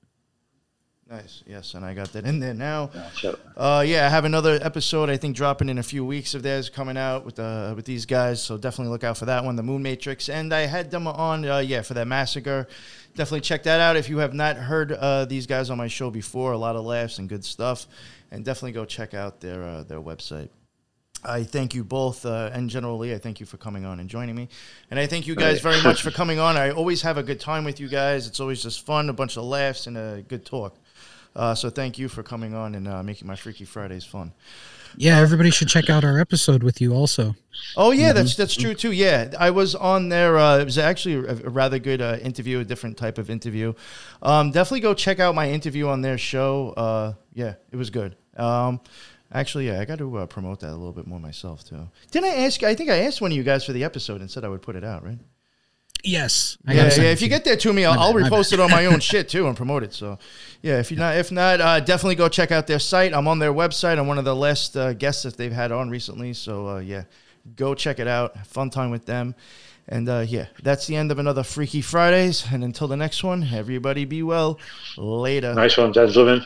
Nice. 1.10 1.44
Yes, 1.46 1.74
and 1.74 1.86
I 1.86 1.94
got 1.94 2.14
that 2.14 2.26
in 2.26 2.40
there 2.40 2.54
now. 2.54 2.90
Uh, 3.58 3.84
yeah, 3.86 4.06
I 4.06 4.10
have 4.10 4.26
another 4.26 4.58
episode 4.62 5.10
I 5.10 5.18
think 5.18 5.36
dropping 5.36 5.68
in 5.70 5.78
a 5.78 5.84
few 5.84 6.04
weeks 6.06 6.34
of 6.34 6.44
theirs 6.44 6.70
coming 6.70 6.98
out 6.98 7.26
with 7.26 7.38
uh, 7.40 7.74
with 7.76 7.86
these 7.86 8.06
guys, 8.06 8.42
so 8.42 8.58
definitely 8.58 8.92
look 8.92 9.04
out 9.04 9.18
for 9.18 9.26
that 9.26 9.44
one, 9.44 9.56
the 9.56 9.64
Moon 9.64 9.84
Matrix. 9.84 10.30
And 10.30 10.54
I 10.54 10.62
had 10.62 10.90
them 10.92 11.06
on, 11.06 11.46
uh, 11.46 11.58
yeah, 11.60 11.82
for 11.82 11.94
that 11.94 12.08
massacre. 12.08 12.68
Definitely 13.16 13.42
check 13.42 13.64
that 13.64 13.80
out 13.80 13.96
if 13.96 14.10
you 14.10 14.20
have 14.20 14.34
not 14.34 14.56
heard 14.56 14.94
uh, 14.94 15.26
these 15.26 15.46
guys 15.46 15.70
on 15.70 15.78
my 15.78 15.88
show 15.88 16.10
before. 16.10 16.54
A 16.54 16.58
lot 16.58 16.76
of 16.76 16.86
laughs 16.86 17.20
and 17.20 17.28
good 17.28 17.44
stuff, 17.44 17.86
and 18.32 18.44
definitely 18.46 18.72
go 18.72 18.86
check 18.86 19.14
out 19.14 19.42
their 19.42 19.62
uh, 19.62 19.84
their 19.84 20.02
website. 20.02 20.50
I 21.26 21.44
thank 21.44 21.74
you 21.74 21.84
both, 21.84 22.26
uh, 22.26 22.50
and 22.54 22.70
General 22.70 22.98
Lee. 22.98 23.14
I 23.14 23.18
thank 23.18 23.40
you 23.40 23.46
for 23.46 23.58
coming 23.58 23.86
on 23.86 24.00
and 24.00 24.10
joining 24.10 24.36
me, 24.36 24.50
and 24.90 25.00
I 25.00 25.08
thank 25.08 25.28
you 25.28 25.36
guys 25.36 25.62
very 25.62 25.82
much 25.84 26.02
for 26.02 26.12
coming 26.12 26.40
on. 26.40 26.58
I 26.58 26.72
always 26.72 27.02
have 27.04 27.18
a 27.18 27.24
good 27.24 27.40
time 27.40 27.66
with 27.66 27.80
you 27.80 27.88
guys. 27.88 28.26
It's 28.26 28.40
always 28.40 28.64
just 28.64 28.86
fun, 28.86 29.10
a 29.10 29.14
bunch 29.14 29.38
of 29.38 29.44
laughs, 29.44 29.86
and 29.86 29.98
a 29.98 30.24
good 30.28 30.46
talk. 30.46 30.78
Uh, 31.36 31.56
so 31.56 31.70
thank 31.70 31.98
you 31.98 32.08
for 32.08 32.24
coming 32.24 32.54
on 32.54 32.76
and 32.76 32.88
uh, 32.88 33.02
making 33.04 33.28
my 33.28 33.36
Freaky 33.36 33.66
Fridays 33.66 34.06
fun. 34.06 34.34
Yeah, 34.96 35.20
everybody 35.20 35.50
should 35.50 35.70
check 35.70 35.90
out 35.90 36.04
our 36.04 36.20
episode 36.20 36.62
with 36.62 36.80
you 36.80 36.94
also. 36.94 37.36
Oh 37.76 37.92
yeah, 37.92 38.14
that's 38.14 38.36
that's 38.36 38.56
true 38.56 38.76
too. 38.76 38.92
Yeah, 38.92 39.32
I 39.40 39.50
was 39.50 39.74
on 39.74 40.10
there. 40.10 40.38
Uh, 40.38 40.60
it 40.60 40.66
was 40.66 40.78
actually 40.78 41.16
a, 41.16 41.32
a 41.32 41.50
rather 41.50 41.80
good 41.80 42.02
uh, 42.02 42.18
interview, 42.22 42.60
a 42.60 42.64
different 42.64 42.98
type 42.98 43.18
of 43.18 43.30
interview. 43.30 43.74
Um, 44.22 44.52
definitely 44.52 44.82
go 44.82 44.94
check 44.94 45.20
out 45.20 45.34
my 45.34 45.50
interview 45.50 45.88
on 45.88 46.02
their 46.02 46.18
show. 46.18 46.74
Uh, 46.78 47.14
yeah, 47.34 47.56
it 47.72 47.76
was 47.76 47.90
good. 47.90 48.16
Um, 48.38 48.82
actually, 49.32 49.68
yeah, 49.68 49.80
I 49.80 49.86
got 49.86 49.98
to 49.98 50.18
uh, 50.18 50.26
promote 50.28 50.60
that 50.60 50.70
a 50.70 50.78
little 50.78 50.94
bit 50.94 51.08
more 51.08 51.20
myself 51.20 51.68
too. 51.68 51.90
Didn't 52.12 52.30
I 52.30 52.46
ask? 52.46 52.62
I 52.62 52.76
think 52.76 52.92
I 52.92 53.00
asked 53.06 53.22
one 53.22 53.32
of 53.32 53.38
you 53.38 53.44
guys 53.44 53.66
for 53.66 53.74
the 53.74 53.84
episode 53.84 54.22
and 54.22 54.30
said 54.30 54.44
I 54.44 54.50
would 54.50 54.62
put 54.62 54.76
it 54.76 54.84
out, 54.84 55.04
right? 55.04 55.18
Yes. 56.04 56.58
I 56.68 56.74
yeah, 56.74 56.92
yeah. 56.96 57.04
If 57.12 57.22
you 57.22 57.30
get 57.30 57.46
there 57.46 57.56
to 57.56 57.72
me, 57.72 57.86
I'll, 57.86 57.96
My 57.96 58.02
I'll 58.02 58.14
repost 58.14 58.52
it 58.52 58.60
on 58.60 58.70
my 58.70 58.86
own 58.88 59.00
shit 59.12 59.30
too 59.30 59.48
and 59.48 59.56
promote 59.56 59.84
it. 59.84 59.94
So, 59.94 60.20
yeah. 60.62 60.80
If 60.80 60.92
you 60.92 60.98
not, 60.98 61.16
if 61.16 61.32
not, 61.32 61.62
uh, 61.62 61.80
definitely 61.80 62.16
go 62.16 62.28
check 62.28 62.52
out 62.52 62.68
their 62.68 62.80
site. 62.80 63.14
I'm 63.14 63.28
on 63.28 63.40
their 63.40 63.54
website. 63.54 63.98
I'm 63.98 64.08
one 64.08 64.18
of 64.18 64.26
the 64.26 64.36
last 64.36 64.76
uh, 64.76 64.94
guests 64.94 65.24
that 65.24 65.38
they've 65.38 65.52
had 65.52 65.72
on 65.72 65.90
recently. 65.90 66.34
So, 66.34 66.68
uh, 66.68 66.80
yeah, 66.80 67.04
go 67.56 67.74
check 67.74 68.00
it 68.00 68.08
out. 68.08 68.36
Have 68.36 68.48
Fun 68.48 68.70
time 68.70 68.92
with 68.92 69.06
them. 69.06 69.34
And 69.88 70.08
uh, 70.08 70.26
yeah, 70.28 70.48
that's 70.62 70.88
the 70.88 70.96
end 70.96 71.12
of 71.12 71.20
another 71.20 71.44
Freaky 71.44 71.82
Fridays. 71.82 72.46
And 72.52 72.64
until 72.64 72.88
the 72.88 72.98
next 72.98 73.24
one, 73.24 73.50
everybody 73.54 74.06
be 74.06 74.24
well. 74.24 74.60
Later. 74.98 75.54
Nice 75.54 75.78
one, 75.78 75.94
gentlemen. 75.94 76.46